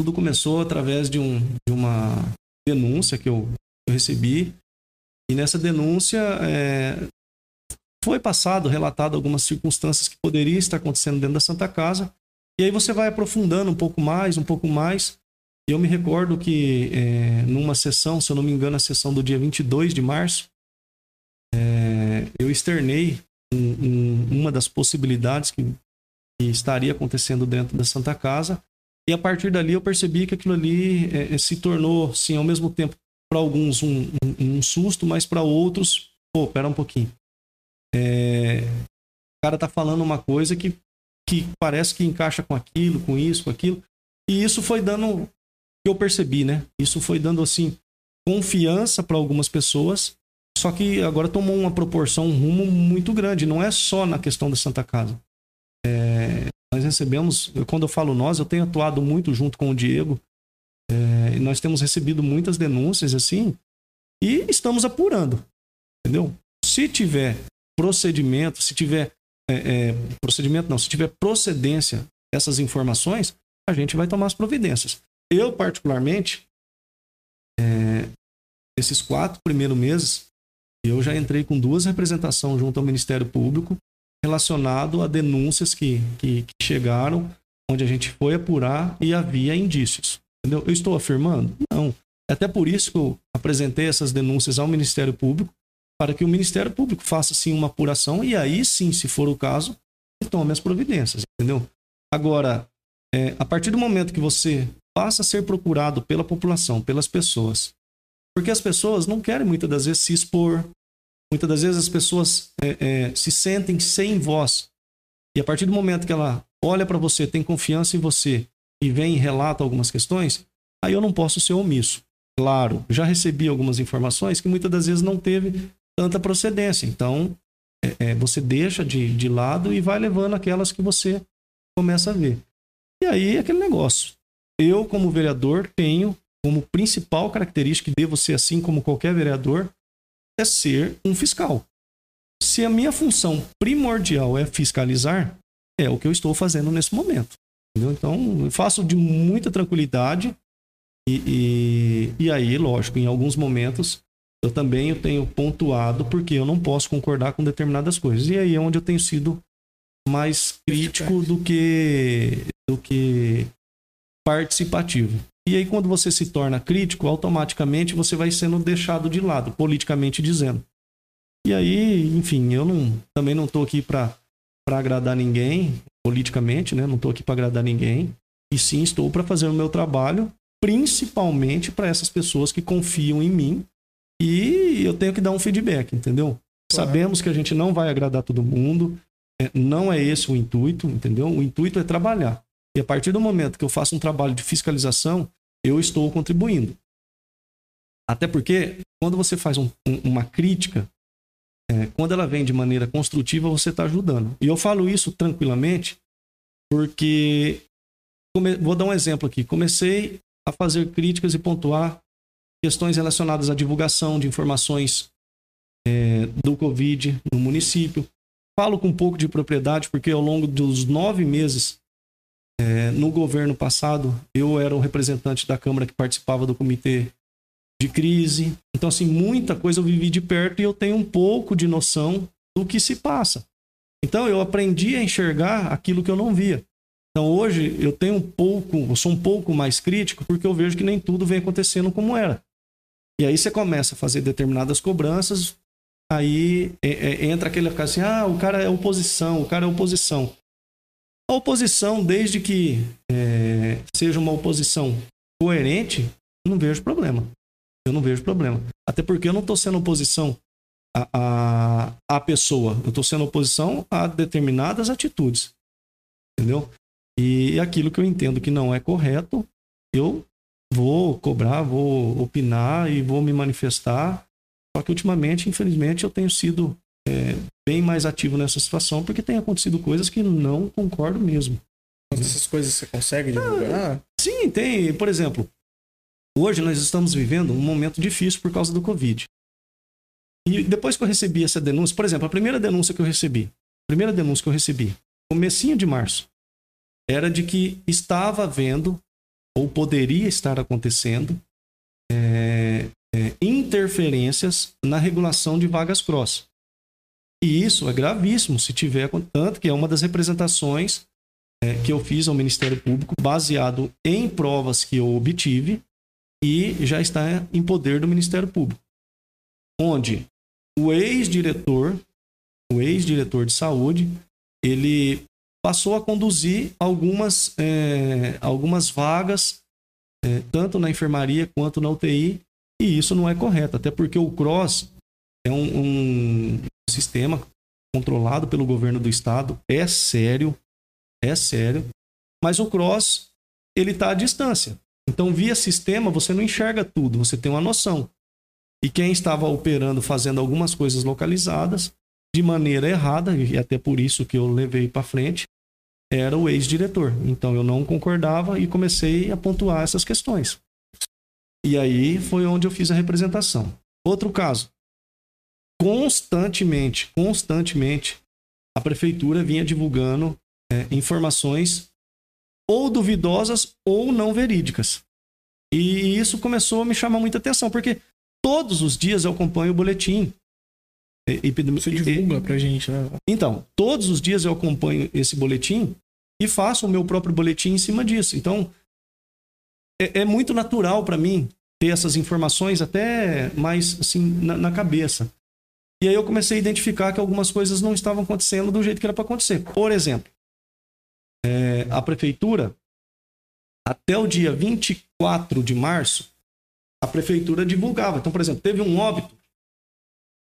tudo 0.00 0.12
começou 0.12 0.60
através 0.60 1.08
de, 1.08 1.18
um, 1.18 1.38
de 1.38 1.72
uma 1.72 2.16
denúncia 2.66 3.16
que 3.16 3.28
eu, 3.28 3.48
eu 3.86 3.92
recebi 3.92 4.52
e 5.30 5.34
nessa 5.34 5.58
denúncia 5.58 6.18
é, 6.42 6.96
foi 8.02 8.18
passado, 8.18 8.68
relatado 8.68 9.14
algumas 9.14 9.42
circunstâncias 9.42 10.08
que 10.08 10.16
poderiam 10.22 10.58
estar 10.58 10.78
acontecendo 10.78 11.20
dentro 11.20 11.34
da 11.34 11.40
Santa 11.40 11.68
Casa 11.68 12.12
e 12.58 12.64
aí 12.64 12.70
você 12.70 12.92
vai 12.92 13.08
aprofundando 13.08 13.70
um 13.70 13.74
pouco 13.74 14.00
mais, 14.00 14.36
um 14.36 14.42
pouco 14.42 14.66
mais. 14.66 15.18
Eu 15.68 15.78
me 15.78 15.86
recordo 15.86 16.36
que 16.36 16.90
é, 16.92 17.42
numa 17.42 17.74
sessão, 17.74 18.20
se 18.20 18.32
eu 18.32 18.36
não 18.36 18.42
me 18.42 18.50
engano, 18.50 18.76
a 18.76 18.80
sessão 18.80 19.12
do 19.14 19.22
dia 19.22 19.38
22 19.38 19.94
de 19.94 20.02
março, 20.02 20.48
é, 21.54 22.26
eu 22.38 22.50
externei 22.50 23.20
um, 23.52 23.58
um, 23.58 24.40
uma 24.40 24.52
das 24.52 24.66
possibilidades 24.66 25.50
que, 25.50 25.62
que, 26.40 26.48
estaria 26.48 26.92
acontecendo 26.92 27.46
dentro 27.46 27.76
da 27.76 27.84
Santa 27.84 28.14
Casa. 28.14 28.62
E 29.08 29.12
a 29.12 29.18
partir 29.18 29.50
dali 29.50 29.74
eu 29.74 29.80
percebi 29.80 30.26
que 30.26 30.34
aquilo 30.34 30.54
ali 30.54 31.06
é, 31.14 31.38
se 31.38 31.56
tornou, 31.56 32.14
sim, 32.14 32.36
ao 32.36 32.44
mesmo 32.44 32.70
tempo, 32.70 32.96
para 33.30 33.38
alguns 33.38 33.82
um, 33.82 34.10
um, 34.38 34.60
susto, 34.62 35.06
mas 35.06 35.26
para 35.26 35.42
outros, 35.42 36.10
pô, 36.34 36.46
pera 36.46 36.66
um 36.66 36.72
pouquinho. 36.72 37.10
É, 37.94 38.62
o 38.62 39.44
cara 39.44 39.58
tá 39.58 39.68
falando 39.68 40.02
uma 40.02 40.18
coisa 40.18 40.56
que 40.56 40.74
que 41.28 41.46
parece 41.60 41.94
que 41.94 42.04
encaixa 42.04 42.42
com 42.42 42.54
aquilo, 42.54 43.00
com 43.00 43.18
isso, 43.18 43.44
com 43.44 43.50
aquilo. 43.50 43.82
E 44.28 44.42
isso 44.42 44.62
foi 44.62 44.80
dando, 44.80 45.28
eu 45.86 45.94
percebi, 45.94 46.42
né? 46.42 46.64
Isso 46.80 47.00
foi 47.00 47.18
dando 47.18 47.42
assim 47.42 47.76
confiança 48.26 49.02
para 49.02 49.16
algumas 49.16 49.48
pessoas, 49.48 50.16
só 50.56 50.72
que 50.72 51.02
agora 51.02 51.28
tomou 51.28 51.56
uma 51.56 51.70
proporção, 51.70 52.26
um 52.26 52.38
rumo 52.38 52.66
muito 52.66 53.12
grande. 53.12 53.46
Não 53.46 53.62
é 53.62 53.70
só 53.70 54.06
na 54.06 54.18
questão 54.18 54.50
da 54.50 54.56
Santa 54.56 54.82
Casa. 54.82 55.20
É, 55.86 56.48
nós 56.72 56.82
recebemos, 56.82 57.52
quando 57.66 57.82
eu 57.82 57.88
falo 57.88 58.14
nós, 58.14 58.38
eu 58.38 58.44
tenho 58.44 58.64
atuado 58.64 59.00
muito 59.02 59.32
junto 59.34 59.56
com 59.58 59.70
o 59.70 59.74
Diego. 59.74 60.18
É, 60.90 61.38
nós 61.38 61.60
temos 61.60 61.82
recebido 61.82 62.22
muitas 62.22 62.56
denúncias 62.56 63.14
assim 63.14 63.54
e 64.22 64.46
estamos 64.48 64.84
apurando, 64.84 65.44
entendeu? 66.00 66.34
Se 66.64 66.88
tiver 66.88 67.36
procedimento, 67.78 68.62
se 68.62 68.74
tiver 68.74 69.12
é, 69.50 69.54
é, 69.54 69.94
procedimento, 70.20 70.68
não, 70.68 70.78
se 70.78 70.88
tiver 70.88 71.10
procedência 71.20 72.06
essas 72.32 72.58
informações, 72.58 73.34
a 73.68 73.72
gente 73.72 73.96
vai 73.96 74.06
tomar 74.06 74.26
as 74.26 74.34
providências. 74.34 75.00
Eu, 75.32 75.52
particularmente, 75.52 76.46
é, 77.58 78.08
esses 78.78 79.02
quatro 79.02 79.40
primeiros 79.42 79.76
meses, 79.76 80.26
eu 80.84 81.02
já 81.02 81.14
entrei 81.16 81.44
com 81.44 81.58
duas 81.58 81.84
representações 81.84 82.60
junto 82.60 82.78
ao 82.78 82.86
Ministério 82.86 83.26
Público 83.26 83.76
relacionado 84.24 85.02
a 85.02 85.06
denúncias 85.06 85.74
que, 85.74 86.00
que, 86.18 86.42
que 86.42 86.54
chegaram, 86.62 87.30
onde 87.70 87.84
a 87.84 87.86
gente 87.86 88.10
foi 88.10 88.34
apurar 88.34 88.96
e 89.00 89.14
havia 89.14 89.54
indícios. 89.54 90.20
Entendeu? 90.44 90.64
Eu 90.66 90.72
estou 90.72 90.94
afirmando? 90.94 91.54
Não. 91.72 91.94
Até 92.30 92.46
por 92.46 92.68
isso 92.68 92.92
que 92.92 92.98
eu 92.98 93.18
apresentei 93.34 93.86
essas 93.86 94.12
denúncias 94.12 94.58
ao 94.58 94.68
Ministério 94.68 95.12
Público, 95.12 95.52
para 96.00 96.14
que 96.14 96.24
o 96.24 96.28
Ministério 96.28 96.70
Público 96.70 97.02
faça 97.02 97.34
sim 97.34 97.52
uma 97.52 97.66
apuração 97.66 98.22
e 98.22 98.36
aí 98.36 98.64
sim, 98.64 98.92
se 98.92 99.08
for 99.08 99.28
o 99.28 99.36
caso, 99.36 99.76
tome 100.30 100.52
as 100.52 100.60
providências, 100.60 101.22
entendeu? 101.34 101.66
Agora, 102.12 102.68
é, 103.14 103.34
a 103.38 103.44
partir 103.44 103.70
do 103.70 103.78
momento 103.78 104.12
que 104.12 104.20
você 104.20 104.68
passa 104.96 105.22
a 105.22 105.24
ser 105.24 105.44
procurado 105.44 106.02
pela 106.02 106.24
população, 106.24 106.80
pelas 106.80 107.06
pessoas, 107.06 107.72
porque 108.36 108.50
as 108.50 108.60
pessoas 108.60 109.06
não 109.06 109.20
querem 109.20 109.46
muitas 109.46 109.68
das 109.68 109.86
vezes 109.86 110.02
se 110.02 110.12
expor, 110.12 110.64
muitas 111.32 111.48
das 111.48 111.62
vezes 111.62 111.78
as 111.78 111.88
pessoas 111.88 112.50
é, 112.62 112.76
é, 112.80 113.14
se 113.14 113.30
sentem 113.30 113.78
sem 113.80 114.18
voz. 114.18 114.68
E 115.36 115.40
a 115.40 115.44
partir 115.44 115.66
do 115.66 115.72
momento 115.72 116.06
que 116.06 116.12
ela 116.12 116.44
olha 116.64 116.86
para 116.86 116.98
você, 116.98 117.26
tem 117.26 117.42
confiança 117.42 117.96
em 117.96 118.00
você 118.00 118.46
e 118.82 118.90
vem 118.90 119.14
e 119.14 119.18
relata 119.18 119.62
algumas 119.62 119.90
questões, 119.90 120.46
aí 120.84 120.92
eu 120.92 121.00
não 121.00 121.12
posso 121.12 121.40
ser 121.40 121.52
omisso. 121.52 122.02
Claro, 122.38 122.84
já 122.88 123.04
recebi 123.04 123.48
algumas 123.48 123.80
informações 123.80 124.40
que 124.40 124.48
muitas 124.48 124.70
das 124.70 124.86
vezes 124.86 125.02
não 125.02 125.16
teve 125.16 125.68
tanta 125.98 126.20
procedência. 126.20 126.86
Então, 126.86 127.36
é, 127.84 128.10
é, 128.10 128.14
você 128.14 128.40
deixa 128.40 128.84
de, 128.84 129.12
de 129.12 129.28
lado 129.28 129.74
e 129.74 129.80
vai 129.80 129.98
levando 129.98 130.34
aquelas 130.34 130.70
que 130.70 130.80
você 130.80 131.20
começa 131.76 132.10
a 132.10 132.12
ver. 132.12 132.38
E 133.02 133.06
aí, 133.06 133.36
aquele 133.36 133.58
negócio. 133.58 134.14
Eu, 134.60 134.84
como 134.84 135.10
vereador, 135.10 135.68
tenho 135.74 136.16
como 136.44 136.62
principal 136.62 137.32
característica, 137.32 137.90
e 137.90 137.94
devo 137.96 138.16
ser 138.16 138.34
assim 138.34 138.60
como 138.60 138.80
qualquer 138.80 139.12
vereador, 139.12 139.68
é 140.38 140.44
ser 140.44 140.96
um 141.04 141.16
fiscal. 141.16 141.64
Se 142.40 142.64
a 142.64 142.70
minha 142.70 142.92
função 142.92 143.44
primordial 143.60 144.38
é 144.38 144.46
fiscalizar, 144.46 145.36
é 145.80 145.90
o 145.90 145.98
que 145.98 146.06
eu 146.06 146.12
estou 146.12 146.32
fazendo 146.32 146.70
nesse 146.70 146.94
momento. 146.94 147.34
Entendeu? 147.76 147.92
Então, 147.92 148.44
eu 148.44 148.50
faço 148.52 148.84
de 148.84 148.94
muita 148.94 149.50
tranquilidade 149.50 150.34
e, 151.08 152.12
e, 152.18 152.24
e 152.24 152.30
aí, 152.30 152.56
lógico, 152.56 153.00
em 153.00 153.06
alguns 153.06 153.34
momentos 153.34 154.00
eu 154.44 154.50
também 154.50 154.90
eu 154.90 155.00
tenho 155.00 155.26
pontuado 155.26 156.04
porque 156.04 156.34
eu 156.34 156.46
não 156.46 156.58
posso 156.58 156.88
concordar 156.88 157.32
com 157.32 157.42
determinadas 157.42 157.98
coisas. 157.98 158.28
E 158.28 158.38
aí 158.38 158.54
é 158.54 158.60
onde 158.60 158.78
eu 158.78 158.82
tenho 158.82 159.00
sido 159.00 159.42
mais 160.08 160.60
crítico 160.66 161.22
do 161.22 161.38
que 161.38 162.46
do 162.68 162.76
que 162.76 163.46
participativo. 164.24 165.18
E 165.48 165.56
aí 165.56 165.66
quando 165.66 165.88
você 165.88 166.10
se 166.10 166.26
torna 166.26 166.60
crítico, 166.60 167.08
automaticamente 167.08 167.94
você 167.94 168.14
vai 168.14 168.30
sendo 168.30 168.58
deixado 168.58 169.08
de 169.08 169.20
lado, 169.20 169.52
politicamente 169.52 170.22
dizendo. 170.22 170.62
E 171.46 171.54
aí, 171.54 172.06
enfim, 172.16 172.52
eu 172.52 172.64
não 172.64 173.02
também 173.14 173.34
não 173.34 173.44
estou 173.44 173.62
aqui 173.62 173.80
para 173.80 174.14
para 174.66 174.80
agradar 174.80 175.16
ninguém, 175.16 175.80
politicamente, 176.04 176.74
né? 176.74 176.86
Não 176.86 176.96
estou 176.96 177.10
aqui 177.10 177.22
para 177.22 177.32
agradar 177.32 177.64
ninguém. 177.64 178.14
E 178.52 178.58
sim, 178.58 178.82
estou 178.82 179.10
para 179.10 179.24
fazer 179.24 179.46
o 179.46 179.52
meu 179.52 179.70
trabalho, 179.70 180.30
principalmente 180.62 181.72
para 181.72 181.88
essas 181.88 182.10
pessoas 182.10 182.52
que 182.52 182.60
confiam 182.60 183.22
em 183.22 183.30
mim. 183.30 183.64
E 184.20 184.82
eu 184.84 184.94
tenho 184.94 185.12
que 185.12 185.20
dar 185.20 185.30
um 185.30 185.38
feedback, 185.38 185.94
entendeu? 185.94 186.38
Claro. 186.70 186.88
Sabemos 186.88 187.22
que 187.22 187.28
a 187.28 187.32
gente 187.32 187.54
não 187.54 187.72
vai 187.72 187.88
agradar 187.88 188.22
todo 188.22 188.42
mundo, 188.42 188.98
é, 189.40 189.50
não 189.54 189.92
é 189.92 190.02
esse 190.02 190.30
o 190.30 190.36
intuito, 190.36 190.88
entendeu? 190.88 191.28
O 191.28 191.42
intuito 191.42 191.78
é 191.78 191.84
trabalhar. 191.84 192.42
E 192.76 192.80
a 192.80 192.84
partir 192.84 193.12
do 193.12 193.20
momento 193.20 193.58
que 193.58 193.64
eu 193.64 193.68
faço 193.68 193.94
um 193.94 193.98
trabalho 193.98 194.34
de 194.34 194.42
fiscalização, 194.42 195.28
eu 195.64 195.78
estou 195.78 196.10
contribuindo. 196.10 196.76
Até 198.08 198.26
porque, 198.26 198.78
quando 199.00 199.16
você 199.16 199.36
faz 199.36 199.58
um, 199.58 199.70
um, 199.86 199.96
uma 200.04 200.24
crítica, 200.24 200.88
é, 201.70 201.86
quando 201.94 202.12
ela 202.12 202.26
vem 202.26 202.44
de 202.44 202.52
maneira 202.52 202.86
construtiva, 202.86 203.48
você 203.48 203.70
está 203.70 203.84
ajudando. 203.84 204.36
E 204.40 204.46
eu 204.46 204.56
falo 204.56 204.88
isso 204.88 205.12
tranquilamente 205.12 205.98
porque. 206.70 207.60
Come... 208.34 208.56
Vou 208.56 208.74
dar 208.74 208.86
um 208.86 208.92
exemplo 208.92 209.28
aqui. 209.28 209.44
Comecei 209.44 210.20
a 210.46 210.52
fazer 210.52 210.90
críticas 210.90 211.34
e 211.34 211.38
pontuar 211.38 212.00
questões 212.62 212.96
relacionadas 212.96 213.50
à 213.50 213.54
divulgação 213.54 214.18
de 214.18 214.26
informações 214.26 215.10
é, 215.86 216.26
do 216.44 216.56
Covid 216.56 217.20
no 217.32 217.38
município. 217.38 218.06
Falo 218.58 218.78
com 218.78 218.88
um 218.88 218.96
pouco 218.96 219.16
de 219.16 219.28
propriedade, 219.28 219.88
porque 219.88 220.10
ao 220.10 220.20
longo 220.20 220.46
dos 220.46 220.84
nove 220.84 221.24
meses 221.24 221.78
é, 222.60 222.90
no 222.90 223.10
governo 223.10 223.54
passado, 223.54 224.18
eu 224.34 224.58
era 224.60 224.74
o 224.74 224.80
representante 224.80 225.46
da 225.46 225.56
Câmara 225.56 225.86
que 225.86 225.92
participava 225.92 226.44
do 226.44 226.54
comitê 226.54 227.06
de 227.80 227.88
crise. 227.88 228.56
Então, 228.74 228.88
assim, 228.88 229.06
muita 229.06 229.54
coisa 229.54 229.78
eu 229.78 229.84
vivi 229.84 230.10
de 230.10 230.20
perto 230.20 230.60
e 230.60 230.64
eu 230.64 230.74
tenho 230.74 230.96
um 230.96 231.04
pouco 231.04 231.54
de 231.54 231.68
noção 231.68 232.28
do 232.56 232.66
que 232.66 232.80
se 232.80 232.96
passa. 232.96 233.46
Então, 234.04 234.28
eu 234.28 234.40
aprendi 234.40 234.96
a 234.96 235.02
enxergar 235.02 235.72
aquilo 235.72 236.02
que 236.02 236.10
eu 236.10 236.16
não 236.16 236.34
via. 236.34 236.64
Então, 237.10 237.30
hoje, 237.30 237.76
eu 237.80 237.92
tenho 237.92 238.16
um 238.16 238.20
pouco, 238.20 238.76
eu 238.76 238.96
sou 238.96 239.12
um 239.12 239.20
pouco 239.20 239.54
mais 239.54 239.80
crítico 239.80 240.24
porque 240.24 240.46
eu 240.46 240.54
vejo 240.54 240.76
que 240.76 240.84
nem 240.84 240.98
tudo 240.98 241.24
vem 241.24 241.38
acontecendo 241.38 241.92
como 241.92 242.16
era. 242.16 242.42
E 243.20 243.26
aí 243.26 243.36
você 243.36 243.50
começa 243.50 243.94
a 243.94 243.98
fazer 243.98 244.20
determinadas 244.20 244.80
cobranças, 244.80 245.56
aí 246.10 246.72
é, 246.82 246.88
é, 246.88 247.24
entra 247.26 247.48
aquele 247.48 247.68
assim, 247.68 248.00
ah, 248.00 248.26
o 248.26 248.38
cara 248.38 248.62
é 248.62 248.68
oposição, 248.68 249.42
o 249.42 249.48
cara 249.48 249.66
é 249.66 249.68
oposição. 249.68 250.34
A 251.30 251.34
oposição, 251.34 252.02
desde 252.02 252.40
que 252.40 252.78
é, 253.10 253.82
seja 253.94 254.18
uma 254.18 254.32
oposição 254.32 254.96
coerente, 255.40 256.02
eu 256.46 256.50
não 256.50 256.58
vejo 256.58 256.82
problema. 256.82 257.26
Eu 257.86 257.92
não 257.92 258.00
vejo 258.00 258.22
problema. 258.22 258.60
Até 258.88 259.02
porque 259.02 259.28
eu 259.28 259.32
não 259.32 259.40
estou 259.40 259.56
sendo 259.56 259.78
oposição 259.78 260.36
à, 260.96 261.08
à, 261.12 262.16
à 262.16 262.20
pessoa, 262.20 262.76
eu 262.84 262.88
estou 262.88 263.04
sendo 263.04 263.24
oposição 263.24 263.86
a 263.90 264.06
determinadas 264.06 264.88
atitudes. 264.88 265.50
Entendeu? 266.38 266.70
E 267.18 267.58
aquilo 267.58 267.90
que 267.90 267.98
eu 267.98 268.04
entendo 268.04 268.40
que 268.40 268.50
não 268.50 268.74
é 268.74 268.78
correto, 268.78 269.44
eu 269.94 270.24
vou 270.72 271.18
cobrar, 271.18 271.62
vou 271.62 272.20
opinar 272.22 272.90
e 272.90 273.02
vou 273.02 273.22
me 273.22 273.32
manifestar. 273.32 274.24
Só 274.76 274.82
que 274.82 274.90
ultimamente, 274.90 275.48
infelizmente, 275.48 276.04
eu 276.04 276.10
tenho 276.10 276.30
sido 276.30 276.76
é, 277.06 277.34
bem 277.66 277.82
mais 277.82 278.06
ativo 278.06 278.36
nessa 278.36 278.60
situação 278.60 279.04
porque 279.04 279.22
tem 279.22 279.38
acontecido 279.38 279.78
coisas 279.78 280.08
que 280.08 280.22
não 280.22 280.68
concordo 280.68 281.18
mesmo. 281.18 281.60
Essas 282.12 282.46
coisas 282.46 282.74
você 282.74 282.86
consegue 282.86 283.32
divulgar? 283.32 283.96
Ah, 283.96 284.00
sim, 284.20 284.50
tem. 284.50 284.92
Por 284.94 285.08
exemplo, 285.08 285.48
Hoje 286.40 286.62
nós 286.62 286.78
estamos 286.78 287.14
vivendo 287.14 287.52
um 287.52 287.60
momento 287.60 288.00
difícil 288.00 288.40
por 288.40 288.52
causa 288.52 288.72
do 288.72 288.80
Covid. 288.80 289.24
E 290.46 290.62
depois 290.62 290.96
que 290.96 291.02
eu 291.02 291.08
recebi 291.08 291.42
essa 291.42 291.60
denúncia, 291.60 291.96
por 291.96 292.04
exemplo, 292.04 292.26
a 292.26 292.30
primeira 292.30 292.60
denúncia 292.60 292.94
que 292.94 293.00
eu 293.00 293.04
recebi, 293.04 293.50
a 293.86 293.86
primeira 293.88 294.12
denúncia 294.12 294.44
que 294.44 294.48
eu 294.48 294.52
recebi, 294.52 294.94
comecinho 295.28 295.76
de 295.76 295.84
março, 295.84 296.28
era 297.10 297.28
de 297.28 297.42
que 297.42 297.82
estava 297.88 298.44
havendo, 298.44 299.02
ou 299.56 299.68
poderia 299.68 300.28
estar 300.28 300.58
acontecendo, 300.58 301.40
é, 302.10 302.88
é, 303.14 303.34
interferências 303.40 304.74
na 304.84 304.98
regulação 304.98 305.58
de 305.58 305.66
vagas 305.66 306.00
cross. 306.00 306.46
E 307.42 307.62
isso 307.62 307.88
é 307.88 307.92
gravíssimo 307.92 308.58
se 308.58 308.72
tiver, 308.72 309.08
tanto 309.32 309.60
que 309.60 309.68
é 309.68 309.72
uma 309.72 309.88
das 309.88 310.02
representações 310.02 311.06
é, 311.62 311.74
que 311.82 311.92
eu 311.92 312.04
fiz 312.04 312.28
ao 312.28 312.34
Ministério 312.34 312.80
Público, 312.80 313.14
baseado 313.20 313.92
em 314.04 314.28
provas 314.28 314.84
que 314.84 314.96
eu 314.96 315.14
obtive, 315.14 315.82
e 316.42 316.86
já 316.86 317.00
está 317.00 317.46
em 317.52 317.62
poder 317.62 318.00
do 318.00 318.08
Ministério 318.08 318.48
Público, 318.48 318.80
onde 319.80 320.24
o 320.78 320.92
ex-diretor, 320.92 321.98
o 322.72 322.80
ex-diretor 322.80 323.44
de 323.44 323.52
saúde, 323.52 324.08
ele 324.62 325.24
passou 325.64 325.94
a 325.94 326.00
conduzir 326.00 326.72
algumas, 326.78 327.54
é, 327.58 328.38
algumas 328.40 328.90
vagas, 328.90 329.60
é, 330.24 330.40
tanto 330.52 330.78
na 330.78 330.90
enfermaria 330.90 331.48
quanto 331.56 331.80
na 331.80 331.90
UTI, 331.90 332.40
e 332.80 332.98
isso 332.98 333.14
não 333.14 333.28
é 333.28 333.34
correto, 333.34 333.76
até 333.76 333.90
porque 333.90 334.18
o 334.18 334.30
CROSS 334.30 334.88
é 335.46 335.50
um, 335.50 336.56
um 336.56 336.62
sistema 336.90 337.40
controlado 337.94 338.46
pelo 338.46 338.66
governo 338.66 339.00
do 339.00 339.08
estado, 339.08 339.58
é 339.68 339.86
sério, 339.86 340.56
é 341.22 341.34
sério, 341.34 341.88
mas 342.42 342.58
o 342.58 342.66
CROSS 342.66 343.28
ele 343.76 343.92
está 343.92 344.10
à 344.10 344.14
distância. 344.14 344.78
Então, 345.08 345.32
via 345.32 345.54
sistema, 345.54 346.10
você 346.10 346.34
não 346.34 346.42
enxerga 346.42 346.84
tudo, 346.84 347.18
você 347.18 347.36
tem 347.36 347.50
uma 347.50 347.60
noção. 347.60 348.10
E 348.84 348.90
quem 348.90 349.10
estava 349.10 349.48
operando, 349.48 350.02
fazendo 350.02 350.40
algumas 350.40 350.74
coisas 350.74 351.02
localizadas, 351.02 351.92
de 352.38 352.42
maneira 352.42 352.88
errada, 352.88 353.36
e 353.36 353.58
até 353.58 353.76
por 353.76 353.98
isso 353.98 354.24
que 354.24 354.38
eu 354.38 354.46
levei 354.46 354.86
para 354.86 355.02
frente, 355.02 355.44
era 356.12 356.38
o 356.38 356.48
ex-diretor. 356.48 357.12
Então, 357.26 357.52
eu 357.52 357.64
não 357.64 357.84
concordava 357.84 358.60
e 358.60 358.66
comecei 358.68 359.32
a 359.32 359.36
pontuar 359.36 359.82
essas 359.82 360.04
questões. 360.04 360.56
E 361.66 361.76
aí 361.76 362.20
foi 362.20 362.46
onde 362.46 362.64
eu 362.64 362.70
fiz 362.70 362.92
a 362.92 362.94
representação. 362.94 363.76
Outro 364.06 364.30
caso. 364.30 364.70
Constantemente, 365.82 367.10
constantemente, 367.12 368.20
a 368.76 368.80
prefeitura 368.80 369.42
vinha 369.42 369.64
divulgando 369.64 370.38
é, 370.72 370.86
informações 370.92 371.90
ou 372.70 372.88
duvidosas 372.88 373.74
ou 373.84 374.12
não 374.12 374.32
verídicas. 374.32 375.02
E 375.74 376.16
isso 376.16 376.38
começou 376.38 376.82
a 376.82 376.84
me 376.84 376.94
chamar 376.94 377.18
muita 377.18 377.38
atenção, 377.38 377.68
porque 377.68 378.00
todos 378.40 378.80
os 378.80 378.96
dias 378.96 379.24
eu 379.24 379.32
acompanho 379.32 379.72
o 379.72 379.74
boletim. 379.74 380.32
Você 381.80 381.90
divulga 381.90 382.40
pra 382.40 382.58
gente, 382.58 382.90
né? 382.90 383.10
Então, 383.28 383.66
todos 383.76 384.08
os 384.08 384.20
dias 384.20 384.44
eu 384.44 384.52
acompanho 384.52 385.10
esse 385.12 385.36
boletim 385.36 385.94
e 386.40 386.48
faço 386.48 386.86
o 386.86 386.88
meu 386.88 387.04
próprio 387.04 387.34
boletim 387.34 387.70
em 387.70 387.78
cima 387.78 388.04
disso. 388.04 388.36
Então, 388.36 388.70
é, 390.00 390.20
é 390.20 390.24
muito 390.24 390.54
natural 390.54 391.04
para 391.04 391.18
mim 391.18 391.48
ter 391.80 391.88
essas 391.88 392.16
informações 392.16 392.82
até 392.82 393.50
mais 393.54 394.00
assim 394.00 394.20
na, 394.42 394.56
na, 394.56 394.72
cabeça. 394.72 395.32
E 396.02 396.08
aí 396.08 396.14
eu 396.14 396.24
comecei 396.24 396.56
a 396.56 396.60
identificar 396.60 397.12
que 397.12 397.20
algumas 397.20 397.50
coisas 397.50 397.80
não 397.80 397.92
estavam 397.92 398.22
acontecendo 398.22 398.70
do 398.70 398.82
jeito 398.82 399.00
que 399.00 399.06
era 399.06 399.12
para 399.12 399.24
acontecer. 399.24 399.60
Por 399.60 399.90
exemplo, 399.90 400.30
é, 401.44 401.86
a 401.90 402.00
prefeitura, 402.00 402.74
até 403.86 404.16
o 404.16 404.26
dia 404.26 404.52
24 404.52 405.62
de 405.62 405.74
março, 405.74 406.30
a 407.02 407.06
prefeitura 407.06 407.64
divulgava. 407.64 408.18
Então, 408.18 408.30
por 408.30 408.40
exemplo, 408.40 408.60
teve 408.60 408.80
um 408.80 408.98
óbito. 408.98 409.37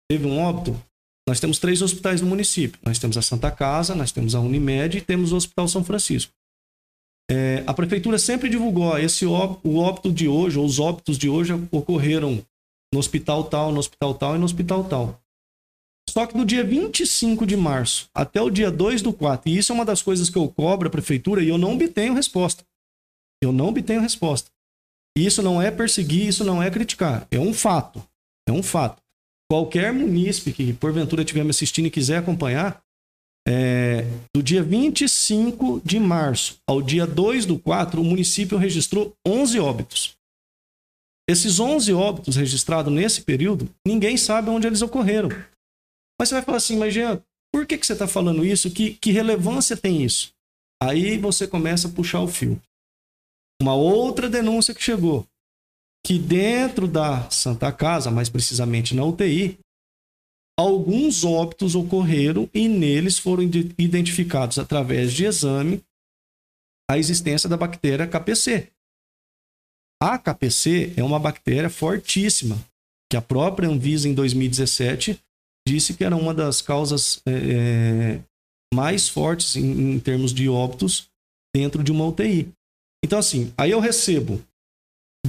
Teve 0.10 0.26
um 0.26 0.40
óbito. 0.40 0.80
Nós 1.28 1.40
temos 1.40 1.60
três 1.60 1.82
hospitais 1.82 2.22
no 2.22 2.28
município. 2.28 2.80
Nós 2.84 2.98
temos 2.98 3.18
a 3.18 3.22
Santa 3.22 3.52
Casa, 3.52 3.94
nós 3.94 4.12
temos 4.12 4.34
a 4.34 4.40
Unimed 4.40 4.98
e 4.98 5.02
temos 5.02 5.34
o 5.34 5.36
Hospital 5.36 5.68
São 5.68 5.84
Francisco. 5.84 6.32
É, 7.30 7.62
a 7.68 7.74
prefeitura 7.74 8.18
sempre 8.18 8.50
divulgou 8.50 8.98
esse 8.98 9.26
óbito, 9.26 9.68
o 9.68 9.76
óbito 9.78 10.12
de 10.12 10.30
hoje, 10.30 10.58
ou 10.58 10.66
os 10.66 10.80
óbitos 10.80 11.18
de 11.18 11.28
hoje 11.28 11.54
ocorreram 11.72 12.42
no 12.94 13.00
hospital 13.00 13.44
tal, 13.44 13.74
no 13.74 13.80
hospital 13.80 14.14
tal 14.16 14.36
e 14.36 14.40
no 14.40 14.46
hospital 14.46 14.86
tal. 14.86 15.22
Só 16.10 16.26
que 16.26 16.38
do 16.38 16.46
dia 16.46 16.64
25 16.64 17.46
de 17.46 17.58
março 17.58 18.10
até 18.16 18.42
o 18.42 18.50
dia 18.50 18.72
2 18.72 19.02
do 19.02 19.12
4, 19.12 19.50
e 19.50 19.58
isso 19.58 19.74
é 19.74 19.76
uma 19.76 19.84
das 19.84 20.02
coisas 20.02 20.30
que 20.30 20.38
eu 20.38 20.48
cobro 20.48 20.88
a 20.88 20.92
prefeitura 20.92 21.44
e 21.44 21.50
eu 21.50 21.58
não 21.58 21.74
obtenho 21.74 22.14
resposta. 22.14 22.64
Eu 23.44 23.52
não 23.52 23.68
obtenho 23.68 24.02
resposta. 24.02 24.50
E 25.18 25.26
isso 25.26 25.44
não 25.44 25.62
é 25.62 25.70
perseguir, 25.70 26.28
isso 26.28 26.46
não 26.46 26.64
é 26.64 26.72
criticar. 26.72 27.28
É 27.30 27.38
um 27.38 27.54
fato. 27.54 28.02
É 28.48 28.52
um 28.54 28.64
fato. 28.64 29.02
Qualquer 29.50 29.94
munícipe 29.94 30.52
que 30.52 30.74
porventura 30.74 31.22
estiver 31.22 31.44
me 31.44 31.52
assistindo 31.52 31.86
e 31.86 31.92
quiser 31.92 32.18
acompanhar, 32.18 32.82
é, 33.48 34.02
do 34.36 34.44
dia 34.44 34.62
25 34.62 35.82
de 35.86 36.00
março 36.00 36.58
ao 36.68 36.82
dia 36.82 37.08
2 37.08 37.46
do 37.46 37.58
4, 37.58 38.02
o 38.02 38.04
município 38.04 38.58
registrou 38.58 39.14
11 39.26 39.60
óbitos. 39.60 40.18
Esses 41.30 41.60
11 41.60 41.94
óbitos 41.94 42.36
registrados 42.36 42.92
nesse 42.92 43.22
período, 43.22 43.70
ninguém 43.86 44.18
sabe 44.18 44.50
onde 44.50 44.68
eles 44.68 44.82
ocorreram. 44.82 45.30
Mas 46.20 46.30
você 46.30 46.36
vai 46.36 46.44
falar 46.44 46.58
assim, 46.58 46.78
mas 46.78 46.94
Jean, 46.94 47.22
por 47.54 47.66
que, 47.66 47.78
que 47.78 47.86
você 47.86 47.94
está 47.94 48.08
falando 48.08 48.46
isso? 48.46 48.70
Que, 48.70 48.96
que 48.96 49.12
relevância 49.12 49.78
tem 49.78 50.04
isso? 50.04 50.32
Aí 50.82 51.18
você 51.18 51.48
começa 51.48 51.88
a 51.88 51.92
puxar 51.92 52.22
o 52.22 52.28
fio. 52.28 52.62
Uma 53.62 53.76
outra 53.76 54.30
denúncia 54.30 54.74
que 54.74 54.84
chegou, 54.84 55.26
que 56.08 56.18
dentro 56.18 56.88
da 56.88 57.30
Santa 57.30 57.70
Casa, 57.70 58.10
mais 58.10 58.30
precisamente 58.30 58.96
na 58.96 59.04
UTI, 59.04 59.60
alguns 60.58 61.26
óbitos 61.26 61.76
ocorreram 61.76 62.50
e 62.54 62.70
neles 62.70 63.20
foram 63.20 63.44
identificados 63.78 64.58
através 64.58 65.12
de 65.12 65.26
exame 65.26 65.84
a 66.90 66.98
existência 66.98 67.50
da 67.50 67.58
bactéria 67.58 68.08
KPC. 68.08 68.70
A 70.02 70.18
KPC 70.18 70.94
é 70.96 71.04
uma 71.04 71.20
bactéria 71.20 71.70
fortíssima, 71.70 72.58
que 73.12 73.18
a 73.18 73.22
própria 73.22 73.68
Anvisa 73.68 74.08
em 74.08 74.14
2017 74.14 75.20
disse 75.68 75.94
que 75.94 76.06
era 76.06 76.16
uma 76.16 76.34
das 76.34 76.62
causas 76.62 77.22
é, 77.28 77.32
é, 77.34 78.24
mais 78.74 79.10
fortes 79.10 79.58
em, 79.58 79.96
em 79.96 80.00
termos 80.00 80.34
de 80.34 80.48
óbitos 80.48 81.10
dentro 81.54 81.84
de 81.84 81.92
uma 81.92 82.06
UTI. 82.06 82.48
Então, 83.04 83.20
assim, 83.20 83.54
aí 83.58 83.72
eu 83.72 83.82
recebo 83.82 84.42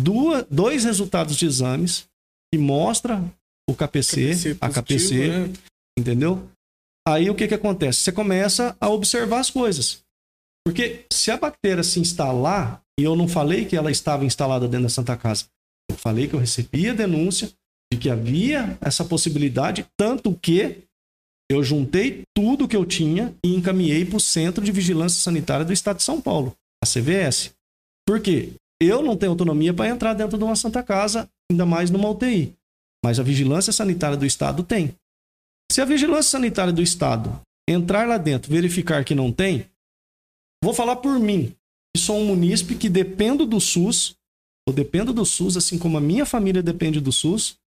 duas, 0.02 0.46
dois 0.50 0.84
resultados 0.84 1.36
de 1.36 1.46
exames 1.46 2.06
que 2.52 2.58
mostra 2.58 3.22
o 3.68 3.74
KPC, 3.74 4.28
KPC 4.28 4.56
a 4.60 4.70
KPC, 4.70 5.28
né? 5.28 5.52
entendeu? 5.98 6.48
Aí 7.06 7.28
o 7.30 7.34
que, 7.34 7.48
que 7.48 7.54
acontece? 7.54 8.00
Você 8.00 8.12
começa 8.12 8.76
a 8.80 8.88
observar 8.88 9.40
as 9.40 9.50
coisas. 9.50 10.02
Porque 10.66 11.06
se 11.10 11.30
a 11.30 11.36
bactéria 11.36 11.82
se 11.82 12.00
instalar, 12.00 12.82
e 12.98 13.04
eu 13.04 13.16
não 13.16 13.28
falei 13.28 13.64
que 13.64 13.76
ela 13.76 13.90
estava 13.90 14.24
instalada 14.24 14.68
dentro 14.68 14.84
da 14.84 14.90
Santa 14.90 15.16
Casa, 15.16 15.46
eu 15.90 15.96
falei 15.96 16.28
que 16.28 16.34
eu 16.34 16.40
recebi 16.40 16.88
a 16.88 16.94
denúncia 16.94 17.50
de 17.90 17.98
que 17.98 18.10
havia 18.10 18.76
essa 18.80 19.04
possibilidade, 19.04 19.86
tanto 19.96 20.34
que 20.34 20.82
eu 21.50 21.64
juntei 21.64 22.24
tudo 22.36 22.68
que 22.68 22.76
eu 22.76 22.84
tinha 22.84 23.34
e 23.42 23.54
encaminhei 23.54 24.04
para 24.04 24.18
o 24.18 24.20
Centro 24.20 24.62
de 24.62 24.70
Vigilância 24.70 25.22
Sanitária 25.22 25.64
do 25.64 25.72
Estado 25.72 25.96
de 25.96 26.02
São 26.02 26.20
Paulo, 26.20 26.54
a 26.82 26.86
CVS. 26.86 27.52
Por 28.06 28.20
quê? 28.20 28.52
Eu 28.80 29.02
não 29.02 29.16
tenho 29.16 29.32
autonomia 29.32 29.74
para 29.74 29.88
entrar 29.88 30.14
dentro 30.14 30.38
de 30.38 30.44
uma 30.44 30.56
Santa 30.56 30.82
Casa, 30.82 31.28
ainda 31.50 31.66
mais 31.66 31.90
numa 31.90 32.08
UTI. 32.08 32.54
Mas 33.04 33.18
a 33.18 33.22
Vigilância 33.22 33.72
Sanitária 33.72 34.16
do 34.16 34.26
Estado 34.26 34.62
tem. 34.62 34.94
Se 35.70 35.80
a 35.80 35.84
Vigilância 35.84 36.30
Sanitária 36.30 36.72
do 36.72 36.82
Estado 36.82 37.40
entrar 37.68 38.06
lá 38.06 38.16
dentro, 38.16 38.50
verificar 38.50 39.04
que 39.04 39.14
não 39.14 39.32
tem, 39.32 39.66
vou 40.62 40.72
falar 40.72 40.96
por 40.96 41.18
mim, 41.18 41.54
que 41.94 42.02
sou 42.02 42.18
um 42.18 42.26
munícipe 42.26 42.74
que 42.74 42.88
dependo 42.88 43.44
do 43.44 43.60
SUS, 43.60 44.16
ou 44.66 44.74
dependo 44.74 45.12
do 45.12 45.24
SUS, 45.24 45.56
assim 45.56 45.78
como 45.78 45.98
a 45.98 46.00
minha 46.00 46.24
família 46.24 46.62
depende 46.62 47.00
do 47.00 47.12
SUS, 47.12 47.58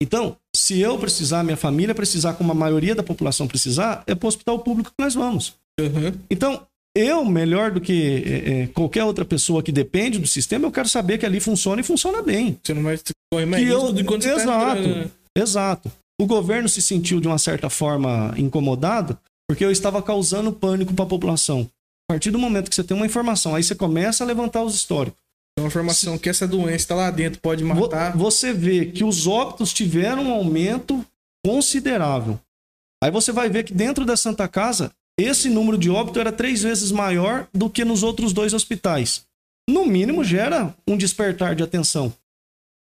então, 0.00 0.36
se 0.54 0.78
eu 0.78 0.98
precisar, 0.98 1.42
minha 1.42 1.56
família 1.56 1.94
precisar, 1.94 2.34
como 2.34 2.52
a 2.52 2.54
maioria 2.54 2.94
da 2.94 3.02
população 3.02 3.48
precisar, 3.48 4.04
é 4.06 4.14
para 4.14 4.26
o 4.26 4.28
hospital 4.28 4.58
público 4.58 4.90
que 4.90 5.02
nós 5.02 5.14
vamos. 5.14 5.54
Uhum. 5.80 6.20
Então, 6.30 6.66
eu, 6.96 7.24
melhor 7.24 7.70
do 7.70 7.80
que 7.80 8.24
é, 8.24 8.62
é, 8.62 8.66
qualquer 8.68 9.04
outra 9.04 9.24
pessoa 9.24 9.62
que 9.62 9.70
depende 9.70 10.18
do 10.18 10.26
sistema, 10.26 10.66
eu 10.66 10.72
quero 10.72 10.88
saber 10.88 11.18
que 11.18 11.26
ali 11.26 11.40
funciona 11.40 11.80
e 11.80 11.84
funciona 11.84 12.22
bem. 12.22 12.58
Você 12.62 12.72
não 12.72 12.82
vai 12.82 12.98
correr 13.32 13.46
mais 13.46 13.62
risco 13.62 13.86
eu, 13.86 13.98
enquanto 13.98 14.24
Exato, 14.24 14.82
tá 14.82 14.88
né? 14.88 15.10
exato. 15.36 15.92
O 16.20 16.26
governo 16.26 16.68
se 16.68 16.80
sentiu, 16.80 17.20
de 17.20 17.28
uma 17.28 17.38
certa 17.38 17.68
forma, 17.68 18.34
incomodado, 18.38 19.18
porque 19.48 19.64
eu 19.64 19.70
estava 19.70 20.00
causando 20.02 20.52
pânico 20.52 20.94
para 20.94 21.04
a 21.04 21.08
população. 21.08 21.68
A 22.08 22.14
partir 22.14 22.30
do 22.30 22.38
momento 22.38 22.68
que 22.70 22.74
você 22.74 22.84
tem 22.84 22.96
uma 22.96 23.06
informação, 23.06 23.54
aí 23.54 23.62
você 23.62 23.74
começa 23.74 24.24
a 24.24 24.26
levantar 24.26 24.62
os 24.62 24.74
históricos. 24.74 25.18
É 25.58 25.62
uma 25.62 25.68
informação 25.68 26.18
que 26.18 26.28
essa 26.28 26.46
doença 26.46 26.76
está 26.76 26.94
lá 26.94 27.10
dentro, 27.10 27.40
pode 27.40 27.64
matar. 27.64 28.16
Você 28.16 28.52
vê 28.52 28.86
que 28.86 29.02
os 29.02 29.26
óbitos 29.26 29.72
tiveram 29.72 30.24
um 30.24 30.32
aumento 30.32 31.04
considerável. 31.44 32.38
Aí 33.02 33.10
você 33.10 33.32
vai 33.32 33.48
ver 33.48 33.64
que 33.64 33.74
dentro 33.74 34.04
da 34.04 34.16
Santa 34.16 34.46
Casa, 34.48 34.92
esse 35.18 35.48
número 35.48 35.78
de 35.78 35.90
óbito 35.90 36.20
era 36.20 36.30
três 36.30 36.62
vezes 36.62 36.92
maior 36.92 37.48
do 37.52 37.70
que 37.70 37.84
nos 37.84 38.02
outros 38.02 38.32
dois 38.32 38.52
hospitais. 38.52 39.24
No 39.68 39.86
mínimo, 39.86 40.22
gera 40.22 40.74
um 40.86 40.96
despertar 40.96 41.54
de 41.54 41.62
atenção. 41.62 42.12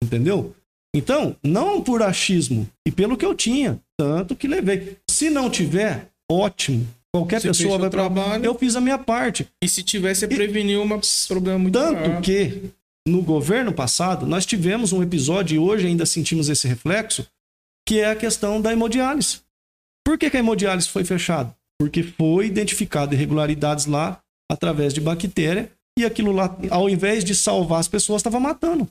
Entendeu? 0.03 0.55
Então, 0.95 1.35
não 1.43 1.81
por 1.81 2.01
achismo, 2.01 2.67
e 2.85 2.91
pelo 2.91 3.15
que 3.15 3.25
eu 3.25 3.33
tinha, 3.33 3.79
tanto 3.97 4.35
que 4.35 4.47
levei. 4.47 4.97
Se 5.09 5.29
não 5.29 5.49
tiver, 5.49 6.09
ótimo. 6.29 6.87
Qualquer 7.13 7.41
Você 7.41 7.49
pessoa 7.49 7.77
vai 7.77 7.89
trabalhar. 7.89 8.43
Eu 8.43 8.55
fiz 8.55 8.75
a 8.75 8.81
minha 8.81 8.97
parte. 8.97 9.47
E 9.61 9.67
se 9.67 9.83
tivesse, 9.83 10.27
prevenir 10.27 10.79
um 10.79 10.99
problema 11.27 11.59
muito 11.59 11.77
Tanto 11.77 11.99
maior. 11.99 12.21
que 12.21 12.71
no 13.07 13.21
governo 13.21 13.73
passado 13.73 14.25
nós 14.25 14.45
tivemos 14.45 14.93
um 14.93 15.03
episódio 15.03 15.55
e 15.55 15.59
hoje 15.59 15.87
ainda 15.87 16.05
sentimos 16.05 16.49
esse 16.49 16.67
reflexo, 16.67 17.27
que 17.85 17.99
é 17.99 18.11
a 18.11 18.15
questão 18.15 18.61
da 18.61 18.71
hemodiálise. 18.71 19.39
Por 20.05 20.17
que, 20.17 20.29
que 20.29 20.37
a 20.37 20.39
hemodiálise 20.39 20.87
foi 20.87 21.03
fechada? 21.03 21.55
Porque 21.81 22.03
foi 22.03 22.45
identificado 22.45 23.15
irregularidades 23.15 23.87
lá 23.87 24.21
através 24.51 24.93
de 24.93 25.01
bactéria 25.01 25.71
e 25.97 26.05
aquilo 26.05 26.31
lá, 26.31 26.55
ao 26.69 26.87
invés 26.87 27.23
de 27.23 27.33
salvar 27.33 27.79
as 27.79 27.87
pessoas, 27.87 28.19
estava 28.19 28.39
matando. 28.39 28.87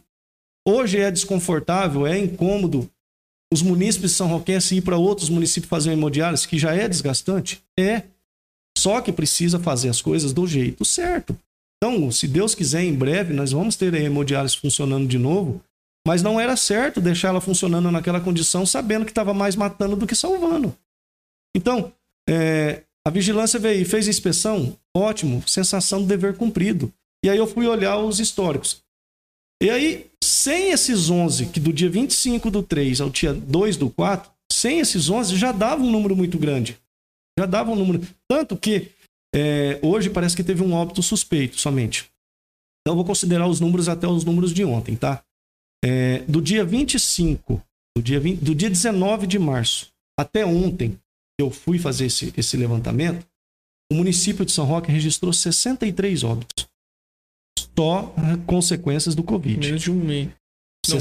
Hoje 0.67 0.99
é 0.99 1.09
desconfortável, 1.09 2.05
é 2.05 2.19
incômodo 2.19 2.91
os 3.53 3.63
munícipes 3.63 4.11
de 4.11 4.17
São 4.17 4.27
Roquense 4.27 4.75
ir 4.77 4.81
para 4.81 4.97
outros 4.97 5.29
municípios 5.29 5.71
fazer 5.71 5.93
hemodiálise, 5.93 6.49
que 6.49 6.59
já 6.59 6.75
é 6.75 6.89
desgastante? 6.89 7.63
É. 7.79 8.03
Só 8.77 9.01
que 9.01 9.13
precisa 9.13 9.61
fazer 9.61 9.89
as 9.89 10.03
coisas 10.03 10.33
do 10.33 10.45
jeito 10.45 10.85
certo. 10.85 11.39
Então, 11.77 12.11
se 12.11 12.27
Deus 12.27 12.57
quiser, 12.57 12.83
em 12.83 12.93
breve 12.93 13.33
nós 13.33 13.53
vamos 13.53 13.77
ter 13.77 13.95
a 13.95 14.01
hemodiálise 14.01 14.57
funcionando 14.57 15.07
de 15.07 15.17
novo, 15.17 15.63
mas 16.05 16.25
não 16.25 16.41
era 16.41 16.57
certo 16.57 17.01
deixar 17.01 17.29
ela 17.29 17.41
funcionando 17.41 17.89
naquela 17.89 18.21
condição, 18.21 18.67
sabendo 18.67 19.05
que 19.05 19.13
estava 19.13 19.33
mais 19.33 19.55
matando 19.55 19.95
do 19.95 20.09
que 20.09 20.17
salvando. 20.17 20.77
Então, 21.55 21.93
é, 22.31 22.85
a 23.07 23.11
vigilância 23.11 23.59
veio 23.59 23.85
fez 23.85 24.07
inspeção, 24.07 24.79
ótimo, 24.97 25.43
sensação 25.49 26.01
do 26.01 26.07
dever 26.07 26.37
cumprido. 26.37 26.93
E 27.25 27.29
aí 27.29 27.37
eu 27.37 27.47
fui 27.47 27.67
olhar 27.67 27.99
os 27.99 28.21
históricos. 28.21 28.83
E 29.63 29.69
aí, 29.69 30.07
sem 30.23 30.71
esses 30.71 31.11
11, 31.11 31.47
que 31.47 31.61
do 31.61 31.73
dia 31.73 31.91
25 31.91 32.51
do 32.51 32.63
3 32.63 33.01
ao 33.01 33.11
dia 33.11 33.35
2 33.35 33.77
do 33.77 33.91
4, 33.91 34.31
sem 34.51 34.79
esses 34.79 35.11
11 35.11 35.37
já 35.37 35.53
dava 35.53 35.83
um 35.83 35.91
número 35.91 36.17
muito 36.17 36.39
grande. 36.39 36.79
Já 37.39 37.47
dava 37.47 37.71
um 37.71 37.77
número. 37.77 38.07
Tanto 38.29 38.57
que 38.57 38.91
é, 39.35 39.79
hoje 39.83 40.09
parece 40.09 40.37
que 40.37 40.45
teve 40.45 40.63
um 40.63 40.73
óbito 40.73 41.03
suspeito 41.03 41.59
somente. 41.59 42.09
Então, 42.81 42.97
vou 42.97 43.05
considerar 43.05 43.47
os 43.49 43.61
números 43.61 43.89
até 43.89 44.07
os 44.07 44.25
números 44.25 44.53
de 44.53 44.65
ontem, 44.65 44.97
tá? 44.97 45.23
É, 45.85 46.19
do 46.21 46.41
dia 46.41 46.65
25, 46.65 47.63
do 47.97 48.03
dia, 48.03 48.19
20, 48.19 48.41
do 48.41 48.55
dia 48.55 48.71
19 48.71 49.27
de 49.27 49.39
março 49.39 49.89
até 50.19 50.45
ontem, 50.45 50.99
eu 51.41 51.51
fui 51.51 51.79
fazer 51.79 52.07
esse, 52.07 52.33
esse 52.37 52.57
levantamento, 52.57 53.27
o 53.91 53.95
município 53.95 54.45
de 54.45 54.53
São 54.53 54.65
Roque 54.65 54.91
registrou 54.93 55.33
63 55.33 56.25
óbitos 56.25 56.71
só 57.81 58.15
consequências 58.47 59.15
do 59.15 59.23
Covid. 59.23 59.67
Menos 59.67 59.83
de 59.83 59.91
um 59.91 59.95
mês. 59.95 60.29
Não, 60.89 60.99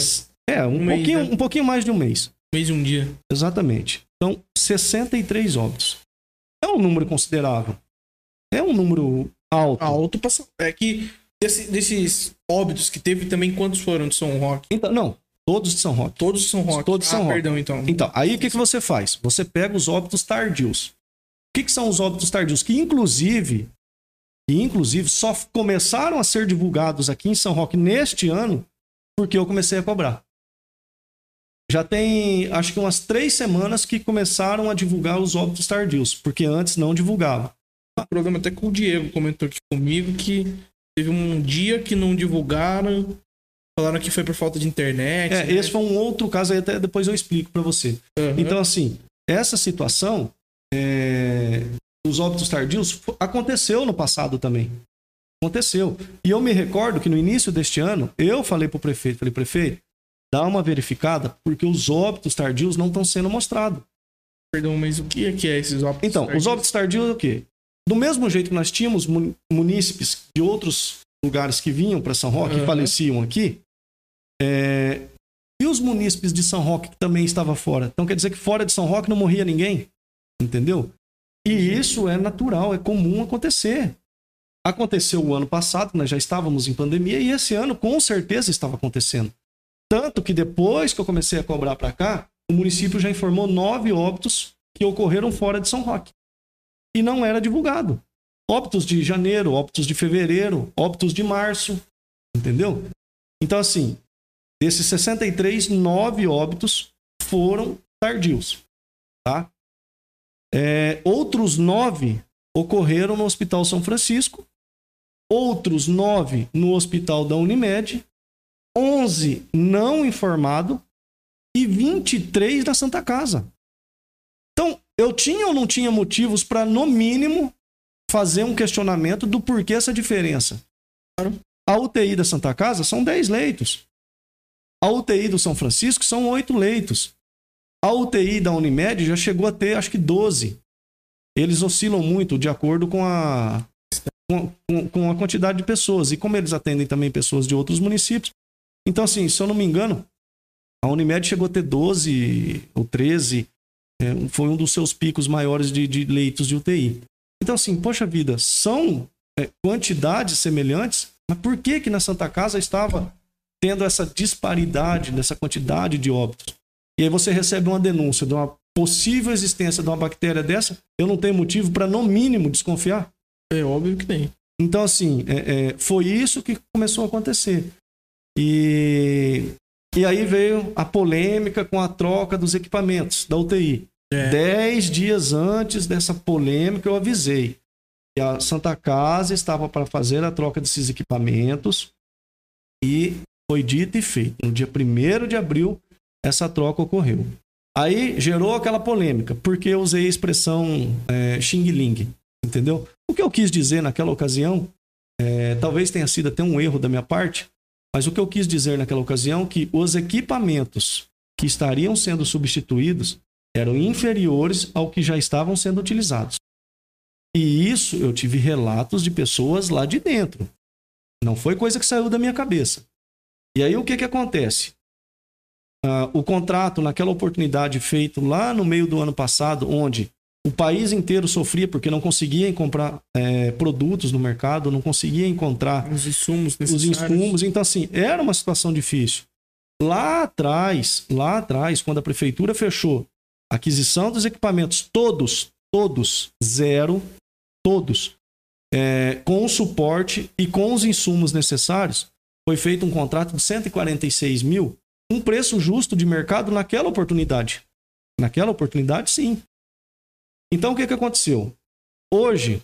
é, 0.56 0.66
um, 0.66 0.76
um 0.76 0.88
pouquinho, 0.88 1.18
mês, 1.18 1.28
né? 1.28 1.34
um 1.34 1.38
pouquinho 1.38 1.64
mais 1.66 1.86
de 1.86 1.92
um 1.92 1.98
mês. 1.98 2.28
Um 2.28 2.58
mês 2.58 2.70
e 2.70 2.72
um 2.72 2.82
dia. 2.82 3.08
Exatamente. 3.32 4.08
Então, 4.16 4.42
63 4.58 5.58
óbitos. 5.58 5.98
É 6.64 6.68
um 6.68 6.80
número 6.80 7.06
considerável. 7.06 7.78
É 8.54 8.64
um 8.64 8.74
número 8.74 9.30
alto. 9.52 9.84
Alto 9.84 10.20
É 10.60 10.72
que 10.72 11.12
desse, 11.42 11.70
desses 11.70 12.36
óbitos 12.50 12.90
que 12.90 13.00
teve 13.00 13.26
também, 13.26 13.54
quantos 13.54 13.82
foram 13.82 14.08
de 14.08 14.16
São 14.16 14.38
Roque? 14.40 14.68
Então, 14.72 14.92
não. 14.92 15.18
Todos 15.50 15.74
de 15.74 15.80
São 15.80 15.94
Roque. 15.94 16.20
Todos 16.20 16.42
de 16.44 16.48
São 16.50 16.62
Roque. 16.62 16.86
Todos 16.86 17.08
de 17.08 17.12
São 17.12 17.22
ah, 17.22 17.24
Roque. 17.24 17.34
perdão, 17.34 17.58
então. 17.58 17.84
Então, 17.88 18.12
aí 18.14 18.36
o 18.36 18.38
que, 18.38 18.52
que 18.52 18.56
você 18.56 18.80
faz? 18.80 19.18
Você 19.24 19.44
pega 19.44 19.76
os 19.76 19.88
óbitos 19.88 20.22
tardios. 20.22 20.90
O 20.90 20.94
que, 21.58 21.64
que 21.64 21.72
são 21.72 21.90
os 21.90 22.00
óbitos 22.00 22.30
tardios? 22.30 22.62
Que, 22.62 22.78
inclusive, 22.78 23.68
e, 24.48 24.62
inclusive, 24.62 25.10
só 25.10 25.36
começaram 25.52 26.20
a 26.20 26.24
ser 26.24 26.46
divulgados 26.46 27.10
aqui 27.10 27.30
em 27.30 27.34
São 27.34 27.54
Roque 27.54 27.76
neste 27.76 28.30
ano 28.30 28.64
porque 29.18 29.40
eu 29.40 29.46
comecei 29.46 29.80
a 29.80 29.84
cobrar. 29.84 30.24
Já 31.72 31.84
tem, 31.84 32.46
acho 32.52 32.72
que 32.72 32.80
umas 32.80 33.00
três 33.00 33.34
semanas 33.34 33.86
que 33.86 34.00
começaram 34.00 34.70
a 34.70 34.76
divulgar 34.76 35.20
os 35.20 35.36
óbitos 35.36 35.66
tardios, 35.66 36.14
porque 36.14 36.46
antes 36.46 36.78
não 36.78 36.94
divulgava. 36.94 37.56
O 38.00 38.06
programa 38.08 38.38
até 38.38 38.52
com 38.52 38.68
o 38.68 38.72
Diego 38.72 39.12
comentou 39.12 39.48
aqui 39.48 39.58
comigo 39.72 40.16
que 40.16 40.46
teve 40.96 41.10
um 41.10 41.42
dia 41.42 41.82
que 41.82 41.96
não 41.96 42.16
divulgaram, 42.16 43.18
falaram 43.80 44.00
que 44.00 44.12
foi 44.12 44.24
por 44.24 44.36
falta 44.36 44.60
de 44.60 44.68
internet. 44.68 45.34
É, 45.34 45.46
né? 45.46 45.54
esse 45.54 45.72
foi 45.72 45.82
um 45.82 45.96
outro 45.96 46.28
caso, 46.28 46.54
aí 46.54 46.60
até 46.60 46.80
depois 46.80 47.08
eu 47.08 47.14
explico 47.14 47.50
para 47.50 47.62
você. 47.62 47.98
Uhum. 48.18 48.36
Então, 48.38 48.60
assim, 48.60 48.98
essa 49.28 49.56
situação 49.58 50.32
é, 50.74 51.64
os 52.06 52.20
óbitos 52.20 52.50
tardios 52.50 53.02
aconteceu 53.20 53.86
no 53.86 53.94
passado 53.94 54.38
também. 54.38 54.72
Aconteceu. 55.42 55.98
E 56.26 56.30
eu 56.30 56.42
me 56.42 56.52
recordo 56.52 57.00
que 57.00 57.10
no 57.10 57.18
início 57.18 57.52
deste 57.52 57.80
ano, 57.80 58.12
eu 58.18 58.44
falei 58.44 58.68
para 58.68 58.78
o 58.78 58.82
prefeito, 58.82 59.20
falei, 59.20 59.34
prefeito, 59.34 59.82
dá 60.34 60.44
uma 60.46 60.62
verificada, 60.62 61.36
porque 61.44 61.66
os 61.66 61.90
óbitos 61.90 62.36
tardios 62.36 62.76
não 62.76 62.88
estão 62.88 63.06
sendo 63.06 63.30
mostrados. 63.30 63.82
Perdão, 64.54 64.76
mas 64.78 65.00
o 65.00 65.06
que 65.06 65.26
é, 65.26 65.32
que 65.32 65.48
é 65.48 65.58
esses 65.58 65.82
óbitos 65.84 66.10
Então, 66.10 66.26
tardios? 66.26 66.44
os 66.44 66.48
óbitos 66.48 66.72
tardios 66.72 67.10
é 67.10 67.12
o 67.12 67.16
quê? 67.16 67.44
Do 67.88 67.96
mesmo 67.96 68.30
jeito 68.30 68.50
que 68.50 68.56
nós 68.56 68.70
tínhamos 68.70 69.08
munícipes 69.52 70.26
de 70.36 70.42
outros 70.42 71.00
lugares 71.24 71.60
que 71.60 71.72
vinham 71.72 72.02
para 72.02 72.14
São 72.14 72.30
Roque 72.30 72.56
uhum. 72.56 72.64
e 72.64 72.66
faleciam 72.66 73.22
aqui, 73.22 73.60
É, 74.42 75.08
e 75.62 75.66
os 75.66 75.80
munícipes 75.80 76.32
de 76.32 76.42
São 76.42 76.62
Roque 76.62 76.90
que 76.90 76.98
também 76.98 77.26
estava 77.26 77.56
fora? 77.56 77.88
Então 77.88 78.06
quer 78.06 78.16
dizer 78.16 78.30
que 78.30 78.38
fora 78.38 78.66
de 78.66 78.72
São 78.72 78.86
Roque 78.86 79.10
não 79.10 79.18
morria 79.18 79.44
ninguém? 79.44 79.88
Entendeu? 80.42 80.92
E 81.46 81.52
isso 81.52 82.08
é 82.08 82.18
natural, 82.18 82.74
é 82.74 82.78
comum 82.78 83.22
acontecer. 83.22 83.96
Aconteceu 84.66 85.24
o 85.26 85.34
ano 85.34 85.48
passado, 85.48 85.92
nós 85.96 86.10
já 86.10 86.18
estávamos 86.18 86.68
em 86.68 86.74
pandemia, 86.74 87.20
e 87.20 87.32
esse 87.32 87.56
ano 87.56 87.76
com 87.76 88.00
certeza 88.00 88.52
estava 88.52 88.76
acontecendo. 88.76 89.34
Tanto 89.90 90.22
que 90.22 90.34
depois 90.34 90.94
que 90.94 91.02
eu 91.02 91.06
comecei 91.06 91.40
a 91.40 91.44
cobrar 91.44 91.76
para 91.76 91.92
cá, 91.92 92.30
o 92.50 92.54
município 92.54 93.00
já 93.00 93.10
informou 93.10 93.48
nove 93.48 93.92
óbitos 93.92 94.54
que 94.76 94.86
ocorreram 94.86 95.32
fora 95.32 95.60
de 95.60 95.68
São 95.68 95.82
Roque. 95.82 96.12
E 96.96 97.02
não 97.02 97.26
era 97.26 97.42
divulgado. 97.42 98.02
Óbitos 98.50 98.86
de 98.86 99.04
janeiro, 99.04 99.54
óbitos 99.54 99.86
de 99.86 99.94
fevereiro, 99.94 100.72
óbitos 100.78 101.14
de 101.14 101.24
março. 101.24 101.82
Entendeu? 102.36 102.84
Então, 103.42 103.58
assim, 103.60 103.98
desses 104.62 104.86
63, 104.88 105.70
nove 105.70 106.28
óbitos 106.28 106.94
foram 107.22 107.78
tardios. 108.02 108.66
Tá? 109.26 109.52
É, 110.54 111.02
outros 111.04 111.58
nove 111.58 112.24
ocorreram 112.56 113.16
no 113.16 113.26
Hospital 113.26 113.64
São 113.64 113.84
Francisco, 113.84 114.48
outros 115.32 115.88
nove 115.88 116.50
no 116.54 116.74
Hospital 116.74 117.26
da 117.26 117.36
Unimed, 117.36 118.06
11 118.76 119.48
não 119.54 120.06
informado 120.06 120.82
e 121.56 121.66
23 121.66 122.66
na 122.66 122.74
Santa 122.74 123.04
Casa. 123.04 123.52
Então, 124.54 124.80
eu 124.98 125.14
tinha 125.14 125.48
ou 125.48 125.54
não 125.54 125.66
tinha 125.66 125.92
motivos 125.92 126.44
para, 126.44 126.66
no 126.66 126.86
mínimo, 126.86 127.54
fazer 128.10 128.44
um 128.44 128.56
questionamento 128.56 129.26
do 129.26 129.40
porquê 129.40 129.74
essa 129.74 129.94
diferença? 129.94 130.62
A 131.68 131.78
UTI 131.78 132.16
da 132.16 132.24
Santa 132.24 132.54
Casa 132.54 132.84
são 132.84 133.04
10 133.04 133.30
leitos. 133.30 133.88
A 134.84 134.90
UTI 134.90 135.28
do 135.28 135.38
São 135.38 135.54
Francisco 135.54 136.06
são 136.06 136.30
8 136.30 136.56
leitos. 136.58 137.14
A 137.84 137.94
UTI 137.94 138.40
da 138.40 138.52
Unimed 138.52 139.06
já 139.06 139.16
chegou 139.16 139.48
a 139.48 139.52
ter, 139.52 139.78
acho 139.78 139.92
que 139.92 139.98
12. 139.98 140.60
Eles 141.38 141.62
oscilam 141.62 142.02
muito 142.02 142.38
de 142.38 142.50
acordo 142.50 142.88
com 142.88 143.06
a, 143.06 143.66
com, 144.30 144.90
com 144.90 145.12
a 145.12 145.16
quantidade 145.16 145.58
de 145.58 145.64
pessoas. 145.64 146.12
E 146.12 146.18
como 146.18 146.38
eles 146.38 146.54
atendem 146.54 146.88
também 146.88 147.12
pessoas 147.12 147.48
de 147.48 147.56
outros 147.56 147.80
municípios. 147.80 148.32
Então, 148.88 149.04
assim, 149.04 149.28
se 149.28 149.42
eu 149.42 149.48
não 149.48 149.56
me 149.56 149.64
engano, 149.64 150.06
a 150.84 150.88
Unimed 150.88 151.28
chegou 151.28 151.46
a 151.46 151.50
ter 151.50 151.62
12 151.62 152.64
ou 152.74 152.86
13. 152.86 153.48
É, 154.02 154.28
foi 154.30 154.48
um 154.48 154.56
dos 154.56 154.72
seus 154.72 154.94
picos 154.94 155.28
maiores 155.28 155.72
de, 155.72 155.88
de, 155.88 156.06
leitos 156.06 156.48
de 156.48 156.56
UTI. 156.56 157.02
Então, 157.42 157.56
assim, 157.56 157.80
poxa 157.80 158.06
vida, 158.06 158.38
são 158.38 159.10
é, 159.38 159.50
quantidades 159.64 160.40
semelhantes, 160.40 161.12
mas 161.30 161.40
por 161.40 161.58
que 161.58 161.80
que 161.80 161.90
na 161.90 162.00
Santa 162.00 162.30
Casa 162.30 162.58
estava 162.58 163.14
tendo 163.62 163.84
essa 163.84 164.06
disparidade 164.06 165.12
nessa 165.12 165.36
quantidade 165.36 165.98
de 165.98 166.10
óbitos? 166.10 166.56
E 167.00 167.04
aí 167.04 167.10
você 167.10 167.32
recebe 167.32 167.70
uma 167.70 167.80
denúncia 167.80 168.26
de 168.26 168.34
uma 168.34 168.56
possível 168.76 169.32
existência 169.34 169.84
de 169.84 169.90
uma 169.90 169.98
bactéria 169.98 170.44
dessa, 170.44 170.78
eu 171.00 171.08
não 171.08 171.18
tenho 171.18 171.34
motivo 171.34 171.72
para, 171.72 171.88
no 171.88 172.04
mínimo, 172.04 172.50
desconfiar? 172.50 173.10
É 173.52 173.64
óbvio 173.64 173.98
que 173.98 174.06
tem. 174.06 174.32
Então, 174.62 174.84
assim, 174.84 175.26
é, 175.28 175.70
é, 175.72 175.78
foi 175.78 176.06
isso 176.06 176.44
que 176.44 176.58
começou 176.74 177.04
a 177.04 177.08
acontecer. 177.08 177.72
E, 178.38 179.54
e 179.96 180.06
aí 180.06 180.26
veio 180.26 180.72
a 180.76 180.86
polêmica 180.86 181.66
com 181.66 181.80
a 181.80 181.88
troca 181.88 182.38
dos 182.38 182.54
equipamentos 182.54 183.26
da 183.26 183.38
UTI. 183.38 183.88
É. 184.12 184.30
Dez 184.30 184.90
dias 184.90 185.34
antes 185.34 185.86
dessa 185.86 186.14
polêmica, 186.14 186.90
eu 186.90 186.96
avisei 186.96 187.58
que 188.16 188.22
a 188.22 188.40
Santa 188.40 188.76
Casa 188.76 189.34
estava 189.34 189.70
para 189.70 189.86
fazer 189.86 190.24
a 190.24 190.32
troca 190.32 190.60
desses 190.60 190.90
equipamentos 190.90 191.92
e 192.84 193.18
foi 193.50 193.64
dito 193.64 193.98
e 193.98 194.02
feito. 194.02 194.36
No 194.46 194.52
dia 194.52 194.68
1 194.68 195.28
de 195.28 195.36
abril, 195.36 195.82
essa 196.24 196.48
troca 196.48 196.82
ocorreu. 196.82 197.26
Aí 197.76 198.20
gerou 198.20 198.54
aquela 198.54 198.80
polêmica, 198.80 199.34
porque 199.36 199.70
eu 199.70 199.82
usei 199.82 200.06
a 200.06 200.10
expressão 200.10 200.96
é, 201.08 201.40
Xing 201.42 201.64
Ling, 201.72 202.14
entendeu? 202.46 202.88
O 203.10 203.14
que 203.14 203.22
eu 203.22 203.32
quis 203.32 203.50
dizer 203.50 203.82
naquela 203.82 204.12
ocasião, 204.12 204.68
é, 205.20 205.56
talvez 205.56 205.90
tenha 205.90 206.08
sido 206.08 206.28
até 206.28 206.44
um 206.44 206.60
erro 206.60 206.78
da 206.78 206.90
minha 206.90 207.02
parte, 207.02 207.48
mas 207.96 208.06
o 208.06 208.12
que 208.12 208.20
eu 208.20 208.28
quis 208.28 208.48
dizer 208.48 208.78
naquela 208.78 209.02
ocasião 209.02 209.44
é 209.44 209.46
que 209.46 209.70
os 209.72 209.96
equipamentos 209.96 211.08
que 211.40 211.46
estariam 211.46 211.96
sendo 211.96 212.26
substituídos 212.26 213.20
eram 213.56 213.76
inferiores 213.76 214.70
ao 214.74 214.92
que 214.92 215.02
já 215.02 215.18
estavam 215.18 215.56
sendo 215.56 215.80
utilizados. 215.80 216.38
E 217.36 217.70
isso 217.70 217.96
eu 217.96 218.12
tive 218.12 218.38
relatos 218.38 219.04
de 219.04 219.10
pessoas 219.10 219.70
lá 219.70 219.86
de 219.86 220.00
dentro. 220.00 220.48
Não 221.24 221.36
foi 221.36 221.56
coisa 221.56 221.80
que 221.80 221.86
saiu 221.86 222.10
da 222.10 222.20
minha 222.20 222.34
cabeça. 222.34 222.84
E 223.60 223.64
aí 223.64 223.76
o 223.76 223.84
que, 223.84 223.98
que 223.98 224.06
acontece? 224.06 224.72
Uh, 225.86 226.08
o 226.14 226.24
contrato, 226.24 226.82
naquela 226.82 227.12
oportunidade 227.12 227.78
feito 227.82 228.22
lá 228.22 228.54
no 228.54 228.64
meio 228.64 228.88
do 228.88 229.02
ano 229.02 229.12
passado, 229.12 229.70
onde 229.70 230.10
o 230.48 230.52
país 230.52 230.94
inteiro 230.94 231.28
sofria 231.28 231.68
porque 231.68 231.92
não 231.92 232.00
conseguia 232.00 232.54
comprar 232.54 233.02
é, 233.14 233.52
produtos 233.52 234.14
no 234.14 234.20
mercado, 234.20 234.72
não 234.72 234.82
conseguia 234.82 235.28
encontrar 235.28 235.92
os 235.92 236.08
insumos 236.08 236.58
necessários. 236.58 236.84
Os 236.86 237.12
insumos. 237.12 237.44
Então, 237.44 237.62
assim, 237.62 237.90
era 237.92 238.22
uma 238.22 238.34
situação 238.34 238.72
difícil. 238.72 239.24
Lá 239.84 240.24
atrás, 240.24 241.06
lá 241.12 241.40
atrás, 241.40 241.82
quando 241.82 241.98
a 241.98 242.02
prefeitura 242.02 242.56
fechou 242.56 243.06
a 243.52 243.58
aquisição 243.58 244.10
dos 244.10 244.24
equipamentos, 244.24 244.88
todos, 244.90 245.52
todos, 245.70 246.32
zero, 246.42 247.02
todos, 247.62 248.16
é, 248.74 249.22
com 249.26 249.44
o 249.44 249.50
suporte 249.50 250.30
e 250.38 250.48
com 250.48 250.74
os 250.74 250.86
insumos 250.86 251.34
necessários, 251.34 252.08
foi 252.50 252.58
feito 252.58 252.84
um 252.84 252.90
contrato 252.90 253.36
de 253.36 253.44
146 253.44 254.42
mil 254.42 254.76
um 255.12 255.22
preço 255.22 255.60
justo 255.60 255.96
de 255.96 256.04
mercado 256.04 256.52
naquela 256.52 256.90
oportunidade. 256.90 257.64
Naquela 258.20 258.50
oportunidade, 258.50 259.12
sim. 259.12 259.40
Então, 260.52 260.74
o 260.74 260.76
que, 260.76 260.88
que 260.88 260.94
aconteceu? 260.96 261.56
Hoje, 262.12 262.64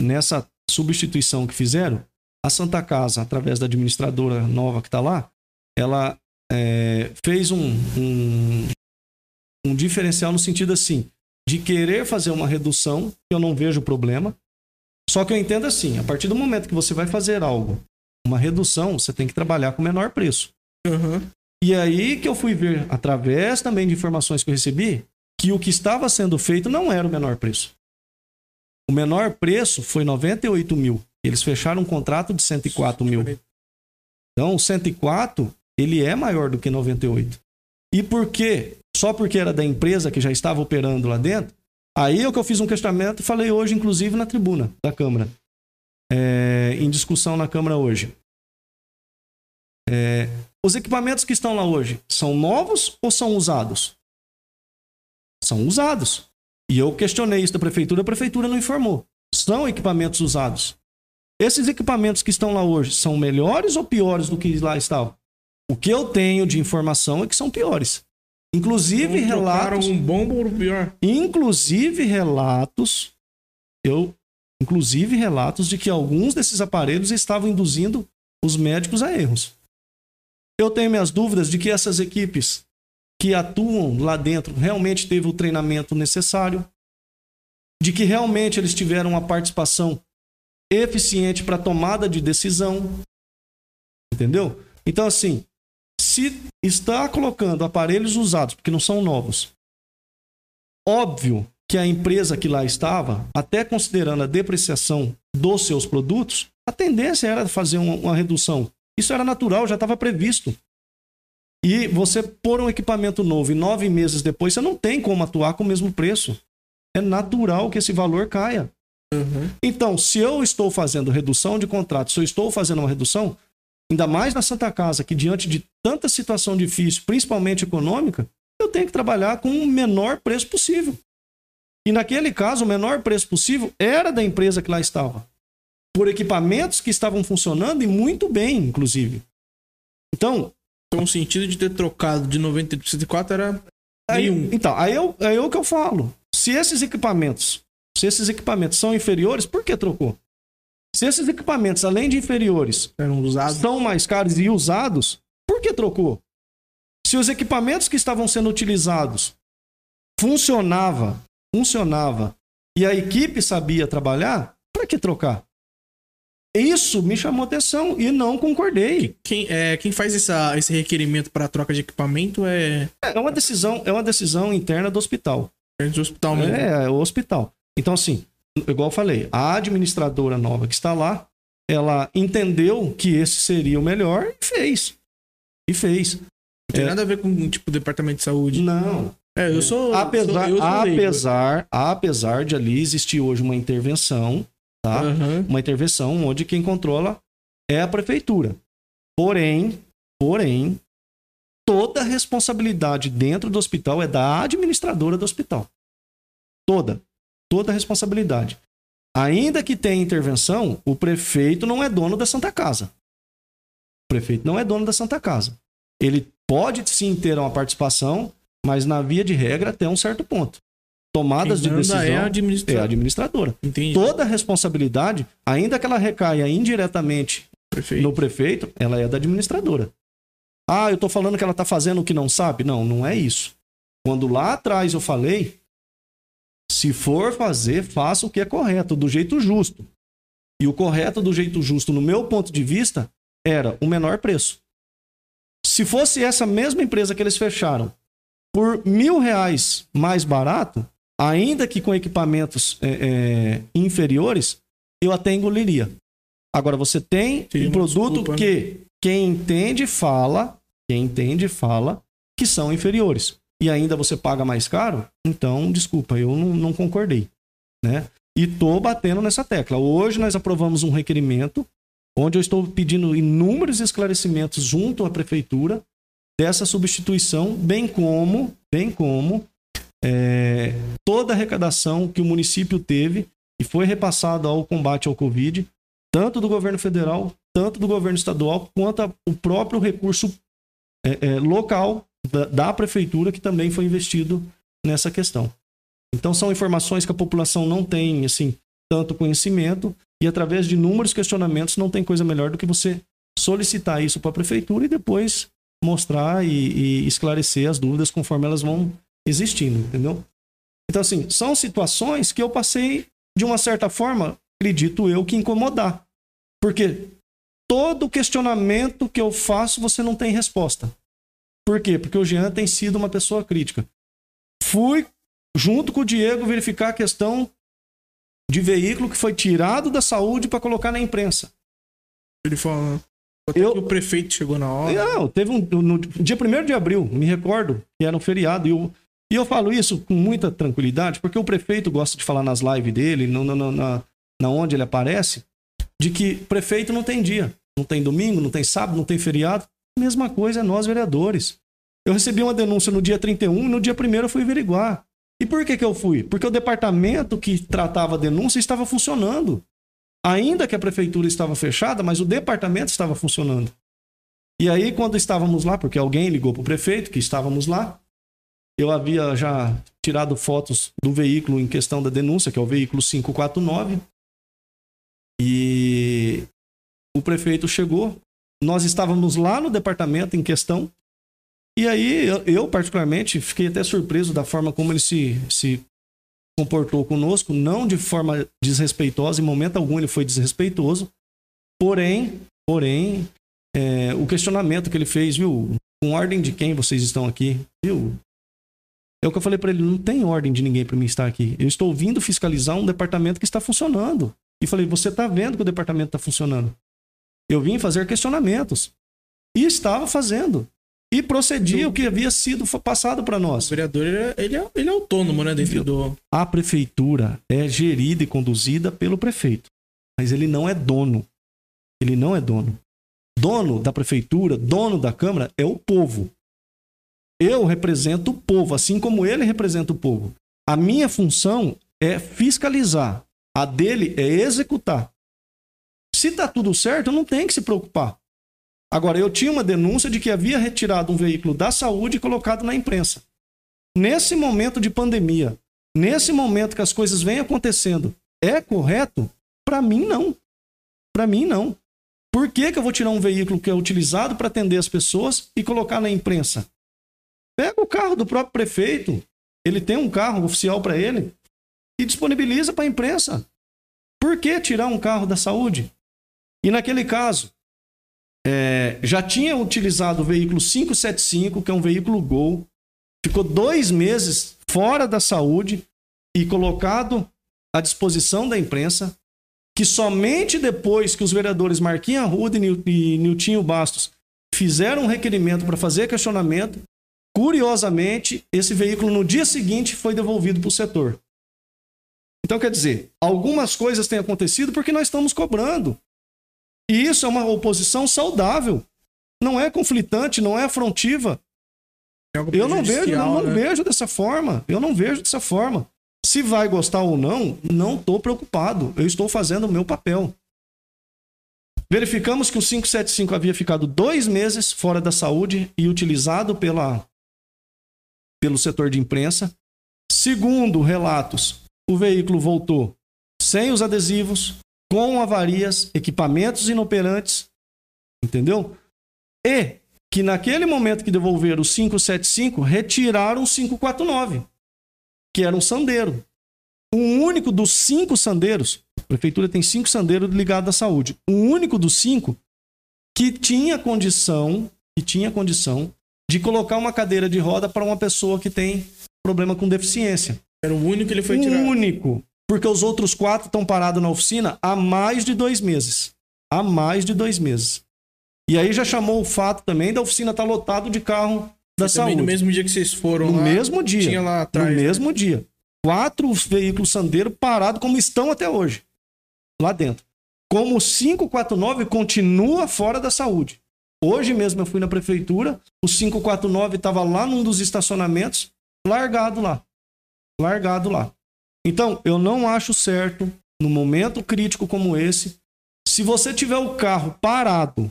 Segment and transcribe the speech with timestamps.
[0.00, 2.04] nessa substituição que fizeram,
[2.44, 5.30] a Santa Casa, através da administradora nova que está lá,
[5.78, 6.18] ela
[6.52, 8.68] é, fez um, um,
[9.66, 11.10] um diferencial no sentido assim,
[11.48, 14.36] de querer fazer uma redução, que eu não vejo problema.
[15.08, 17.82] Só que eu entendo assim, a partir do momento que você vai fazer algo,
[18.26, 20.50] uma redução, você tem que trabalhar com menor preço.
[20.86, 21.20] Uhum.
[21.62, 25.04] E aí que eu fui ver, através também de informações que eu recebi,
[25.40, 27.74] que o que estava sendo feito não era o menor preço.
[28.88, 31.02] O menor preço foi 98 mil.
[31.24, 33.22] Eles fecharam um contrato de 104 mil.
[34.32, 37.40] Então, o 104, ele é maior do que 98.
[37.94, 38.76] E por quê?
[38.96, 41.54] Só porque era da empresa que já estava operando lá dentro?
[41.96, 45.28] Aí é que eu fiz um questionamento e falei hoje, inclusive, na tribuna da Câmara.
[46.12, 48.16] É, em discussão na Câmara hoje.
[49.88, 50.28] É,
[50.64, 53.96] os equipamentos que estão lá hoje são novos ou são usados?
[55.42, 56.30] São usados.
[56.70, 59.06] E eu questionei isso da prefeitura, a prefeitura não informou.
[59.34, 60.76] São equipamentos usados.
[61.40, 65.14] Esses equipamentos que estão lá hoje são melhores ou piores do que lá estavam?
[65.70, 68.04] O que eu tenho de informação é que são piores.
[68.54, 69.86] Inclusive Não relatos.
[69.88, 70.94] um bom por pior.
[71.02, 73.12] Inclusive relatos.
[73.84, 74.14] Eu.
[74.62, 78.08] Inclusive relatos de que alguns desses aparelhos estavam induzindo
[78.44, 79.54] os médicos a erros.
[80.58, 82.64] Eu tenho minhas dúvidas de que essas equipes
[83.20, 86.68] que atuam lá dentro realmente teve o treinamento necessário,
[87.82, 90.00] de que realmente eles tiveram uma participação
[90.72, 92.82] eficiente para tomada de decisão.
[94.12, 94.62] Entendeu?
[94.86, 95.44] Então, assim,
[96.00, 99.52] se está colocando aparelhos usados, porque não são novos,
[100.86, 106.70] óbvio que a empresa que lá estava, até considerando a depreciação dos seus produtos, a
[106.70, 110.54] tendência era fazer uma, uma redução isso era natural, já estava previsto.
[111.64, 115.54] E você pôr um equipamento novo e nove meses depois, você não tem como atuar
[115.54, 116.38] com o mesmo preço.
[116.96, 118.70] É natural que esse valor caia.
[119.12, 119.50] Uhum.
[119.62, 123.36] Então, se eu estou fazendo redução de contrato, se eu estou fazendo uma redução,
[123.90, 128.28] ainda mais na Santa Casa, que diante de tanta situação difícil, principalmente econômica,
[128.60, 130.96] eu tenho que trabalhar com o menor preço possível.
[131.86, 135.26] E naquele caso, o menor preço possível era da empresa que lá estava.
[135.94, 139.22] Por equipamentos que estavam funcionando e muito bem, inclusive.
[140.14, 140.52] Então,
[140.92, 143.64] Então o sentido de ter trocado de 90 para 104 era
[144.10, 144.48] Aí, nenhum.
[144.52, 146.14] então, aí eu, aí é o que eu falo.
[146.34, 147.62] Se esses equipamentos,
[147.96, 150.18] se esses equipamentos são inferiores, por que trocou?
[150.96, 153.58] Se esses equipamentos, além de inferiores, Eram usados.
[153.58, 155.18] são mais caros e usados,
[155.48, 156.20] por que trocou?
[157.06, 159.34] Se os equipamentos que estavam sendo utilizados
[160.20, 161.20] funcionava,
[161.54, 162.34] funcionava
[162.76, 165.44] e a equipe sabia trabalhar, para que trocar?
[166.56, 169.16] Isso me chamou atenção e não concordei.
[169.24, 173.82] Quem, é, quem faz essa, esse requerimento para troca de equipamento é É uma decisão,
[173.84, 175.48] é uma decisão interna do hospital.
[175.80, 176.54] é do hospital mesmo.
[176.56, 177.52] É, é o hospital.
[177.78, 178.24] Então, assim,
[178.68, 181.26] igual eu falei, a administradora nova que está lá,
[181.70, 184.94] ela entendeu que esse seria o melhor e fez.
[185.68, 186.14] E fez.
[186.16, 186.88] Não tem É.
[186.88, 188.60] nada a ver com tipo departamento de saúde.
[188.60, 189.14] Não.
[189.36, 189.94] É, eu sou.
[189.94, 194.46] Apesar, sou, eu apesar, apesar de ali existir hoje uma intervenção,
[194.82, 195.00] tá?
[195.00, 195.44] Aham.
[195.48, 197.20] Uma intervenção onde quem controla
[197.68, 198.54] é a prefeitura.
[199.16, 199.82] Porém,
[200.20, 200.80] porém,
[201.66, 205.68] toda a responsabilidade dentro do hospital é da administradora do hospital.
[206.66, 207.00] Toda.
[207.50, 208.58] Toda a responsabilidade.
[209.16, 212.86] Ainda que tenha intervenção, o prefeito não é dono da Santa Casa.
[212.86, 215.58] O prefeito não é dono da Santa Casa.
[216.00, 218.32] Ele pode sim ter uma participação,
[218.64, 220.60] mas na via de regra até um certo ponto.
[221.14, 222.84] Tomadas Quem de decisão é a é a administradora.
[222.84, 223.56] administradora
[223.92, 228.02] toda a responsabilidade, ainda que ela recaia indiretamente Perfeito.
[228.02, 229.90] no prefeito, ela é da administradora.
[230.68, 232.64] Ah, eu tô falando que ela tá fazendo o que não sabe?
[232.64, 233.54] Não, não é isso.
[234.04, 235.60] Quando lá atrás eu falei,
[236.70, 239.86] se for fazer, faça o que é correto, do jeito justo.
[240.60, 243.10] E o correto do jeito justo, no meu ponto de vista,
[243.46, 244.58] era o menor preço.
[245.64, 247.92] Se fosse essa mesma empresa que eles fecharam
[248.54, 250.86] por mil reais mais barato,
[251.20, 254.58] ainda que com equipamentos é, é, inferiores,
[255.02, 255.90] eu até engoliria.
[256.54, 258.38] Agora, você tem Seria um produto desculpa, né?
[258.38, 260.56] que quem entende fala,
[260.88, 262.00] quem entende fala
[262.38, 263.36] que são inferiores.
[263.60, 265.06] E ainda você paga mais caro?
[265.26, 267.28] Então, desculpa, eu não, não concordei.
[267.84, 268.06] Né?
[268.38, 269.78] E tô batendo nessa tecla.
[269.78, 271.66] Hoje nós aprovamos um requerimento
[272.16, 275.82] onde eu estou pedindo inúmeros esclarecimentos junto à prefeitura
[276.38, 279.46] dessa substituição, bem como, bem como
[280.04, 280.72] é,
[281.06, 283.26] toda a arrecadação que o município teve
[283.60, 285.66] e foi repassada ao combate ao Covid,
[286.12, 290.32] tanto do governo federal, tanto do governo estadual, quanto a- o próprio recurso
[291.06, 294.42] é, é, local da, da prefeitura que também foi investido
[294.84, 295.52] nessa questão.
[296.14, 298.54] Então são informações que a população não tem assim
[298.90, 303.00] tanto conhecimento e através de inúmeros questionamentos não tem coisa melhor do que você
[303.38, 305.48] solicitar isso para a prefeitura e depois
[305.84, 308.92] mostrar e, e esclarecer as dúvidas conforme elas vão
[309.26, 310.24] existindo, entendeu?
[310.90, 313.06] Então assim são situações que eu passei
[313.36, 316.06] de uma certa forma, acredito eu, que incomodar,
[316.62, 317.08] porque
[317.68, 320.90] todo questionamento que eu faço você não tem resposta.
[321.66, 321.98] Por quê?
[321.98, 323.88] Porque o Jean tem sido uma pessoa crítica.
[324.62, 325.06] Fui
[325.56, 327.50] junto com o Diego verificar a questão
[328.50, 331.52] de veículo que foi tirado da saúde para colocar na imprensa.
[332.44, 333.02] Ele fala.
[333.48, 335.04] Até Eu- o prefeito chegou na hora.
[335.14, 335.58] Não, teve um.
[335.82, 338.92] No dia 1 de abril, me recordo, que era um feriado, e eu,
[339.32, 342.92] e eu falo isso com muita tranquilidade, porque o prefeito gosta de falar nas lives
[342.92, 344.02] dele, no- no- na,
[344.40, 345.44] na onde ele aparece,
[346.00, 347.52] de que prefeito não tem dia.
[347.78, 349.64] Não tem domingo, não tem sábado, não tem feriado.
[349.98, 351.58] Mesma coisa é nós, vereadores.
[352.06, 355.04] Eu recebi uma denúncia no dia 31 e no dia 1 eu fui averiguar.
[355.42, 356.22] E por que, que eu fui?
[356.22, 359.62] Porque o departamento que tratava a denúncia estava funcionando.
[360.24, 363.70] Ainda que a prefeitura estava fechada, mas o departamento estava funcionando.
[364.60, 368.00] E aí, quando estávamos lá, porque alguém ligou para o prefeito que estávamos lá,
[368.78, 373.02] eu havia já tirado fotos do veículo em questão da denúncia, que é o veículo
[373.02, 374.00] 549.
[375.40, 376.44] E
[377.16, 378.18] o prefeito chegou,
[378.62, 380.90] nós estávamos lá no departamento em questão.
[381.78, 385.84] E aí, eu, particularmente, fiquei até surpreso da forma como ele se, se
[386.58, 391.10] comportou conosco, não de forma desrespeitosa, em momento algum ele foi desrespeitoso.
[391.80, 393.28] Porém, porém,
[393.76, 395.76] é, o questionamento que ele fez, viu?
[396.02, 398.14] Com ordem de quem vocês estão aqui, viu?
[399.22, 401.26] É o que eu falei para ele, não tem ordem de ninguém para mim estar
[401.26, 401.56] aqui.
[401.58, 404.34] Eu estou vindo fiscalizar um departamento que está funcionando.
[404.62, 406.74] E falei, você está vendo que o departamento está funcionando?
[407.50, 408.92] Eu vim fazer questionamentos.
[409.56, 410.68] E estava fazendo.
[411.14, 413.68] E procedia o que havia sido passado para O nós.
[413.68, 415.54] vereador, ele é, ele é, ele é autônomo, né?
[415.54, 416.18] Dentro do.
[416.32, 419.70] A prefeitura é gerida e conduzida pelo prefeito,
[420.18, 421.24] mas ele não é dono.
[422.02, 422.76] Ele não é dono.
[423.38, 426.28] Dono da prefeitura, dono da Câmara é o povo.
[427.40, 430.34] Eu represento o povo, assim como ele representa o povo.
[430.68, 433.24] A minha função é fiscalizar,
[433.56, 435.10] a dele é executar.
[436.14, 438.18] Se tá tudo certo, não tem que se preocupar.
[438.94, 442.62] Agora, eu tinha uma denúncia de que havia retirado um veículo da saúde e colocado
[442.62, 443.24] na imprensa.
[443.98, 445.58] Nesse momento de pandemia,
[445.96, 449.28] nesse momento que as coisas vêm acontecendo, é correto?
[449.66, 450.36] Para mim, não.
[451.12, 451.76] Para mim, não.
[452.32, 455.50] Por que, que eu vou tirar um veículo que é utilizado para atender as pessoas
[455.56, 456.64] e colocar na imprensa?
[457.58, 459.20] Pega o carro do próprio prefeito,
[459.66, 461.34] ele tem um carro oficial para ele
[462.00, 463.44] e disponibiliza para a imprensa.
[464.22, 465.92] Por que tirar um carro da saúde?
[466.64, 467.52] E naquele caso,
[468.46, 472.66] é, já tinha utilizado o veículo 575, que é um veículo Gol,
[473.24, 475.82] ficou dois meses fora da saúde
[476.36, 477.28] e colocado
[477.74, 479.16] à disposição da imprensa,
[479.76, 484.10] que somente depois que os vereadores Marquinhos e Nil- e Niltinho Bastos
[484.54, 486.80] fizeram um requerimento para fazer questionamento,
[487.36, 491.18] curiosamente, esse veículo no dia seguinte foi devolvido para o setor.
[492.44, 495.98] Então, quer dizer, algumas coisas têm acontecido porque nós estamos cobrando.
[496.90, 498.84] E isso é uma oposição saudável.
[499.42, 501.40] Não é conflitante, não é afrontiva.
[502.36, 503.54] é Eu não vejo, não, não né?
[503.54, 504.64] vejo dessa forma.
[504.68, 505.88] Eu não vejo dessa forma.
[506.24, 508.92] Se vai gostar ou não, não estou preocupado.
[508.96, 510.34] Eu estou fazendo o meu papel.
[511.90, 517.06] Verificamos que o 575 havia ficado dois meses fora da saúde e utilizado pela,
[518.42, 519.54] pelo setor de imprensa.
[520.10, 522.96] Segundo relatos, o veículo voltou
[523.40, 524.54] sem os adesivos,
[524.94, 527.50] com avarias, equipamentos inoperantes,
[528.24, 528.76] entendeu?
[529.44, 529.78] E
[530.08, 534.44] que naquele momento que devolveram o 575, retiraram o 549,
[535.34, 536.24] que era um sandeiro.
[536.94, 541.76] Um único dos cinco sandeiros, a prefeitura tem cinco sandeiros ligados à saúde, um único
[541.76, 542.36] dos cinco
[543.18, 545.92] que tinha condição, que tinha condição
[546.30, 548.86] de colocar uma cadeira de roda para uma pessoa que tem
[549.24, 550.40] problema com deficiência.
[550.64, 551.64] Era o único que ele foi tirado.
[551.64, 552.22] único.
[552.48, 556.14] Porque os outros quatro estão parados na oficina há mais de dois meses.
[556.52, 557.82] Há mais de dois meses.
[558.48, 561.88] E aí já chamou o fato também da oficina estar lotado de carro da Também
[561.88, 562.16] saúde.
[562.16, 564.02] no mesmo dia que vocês foram No lá, mesmo dia.
[564.02, 564.68] Tinha lá atrás.
[564.68, 564.82] no né?
[564.82, 565.44] mesmo dia.
[565.84, 568.82] Quatro veículos sandeiros parados como estão até hoje.
[569.60, 570.04] Lá dentro.
[570.52, 573.60] Como o 549 continua fora da saúde.
[574.02, 578.52] Hoje mesmo eu fui na prefeitura, o 549 estava lá num dos estacionamentos,
[578.86, 579.62] largado lá.
[580.40, 581.10] Largado lá.
[581.66, 585.38] Então, eu não acho certo, num momento crítico como esse,
[585.88, 587.90] se você tiver o carro parado,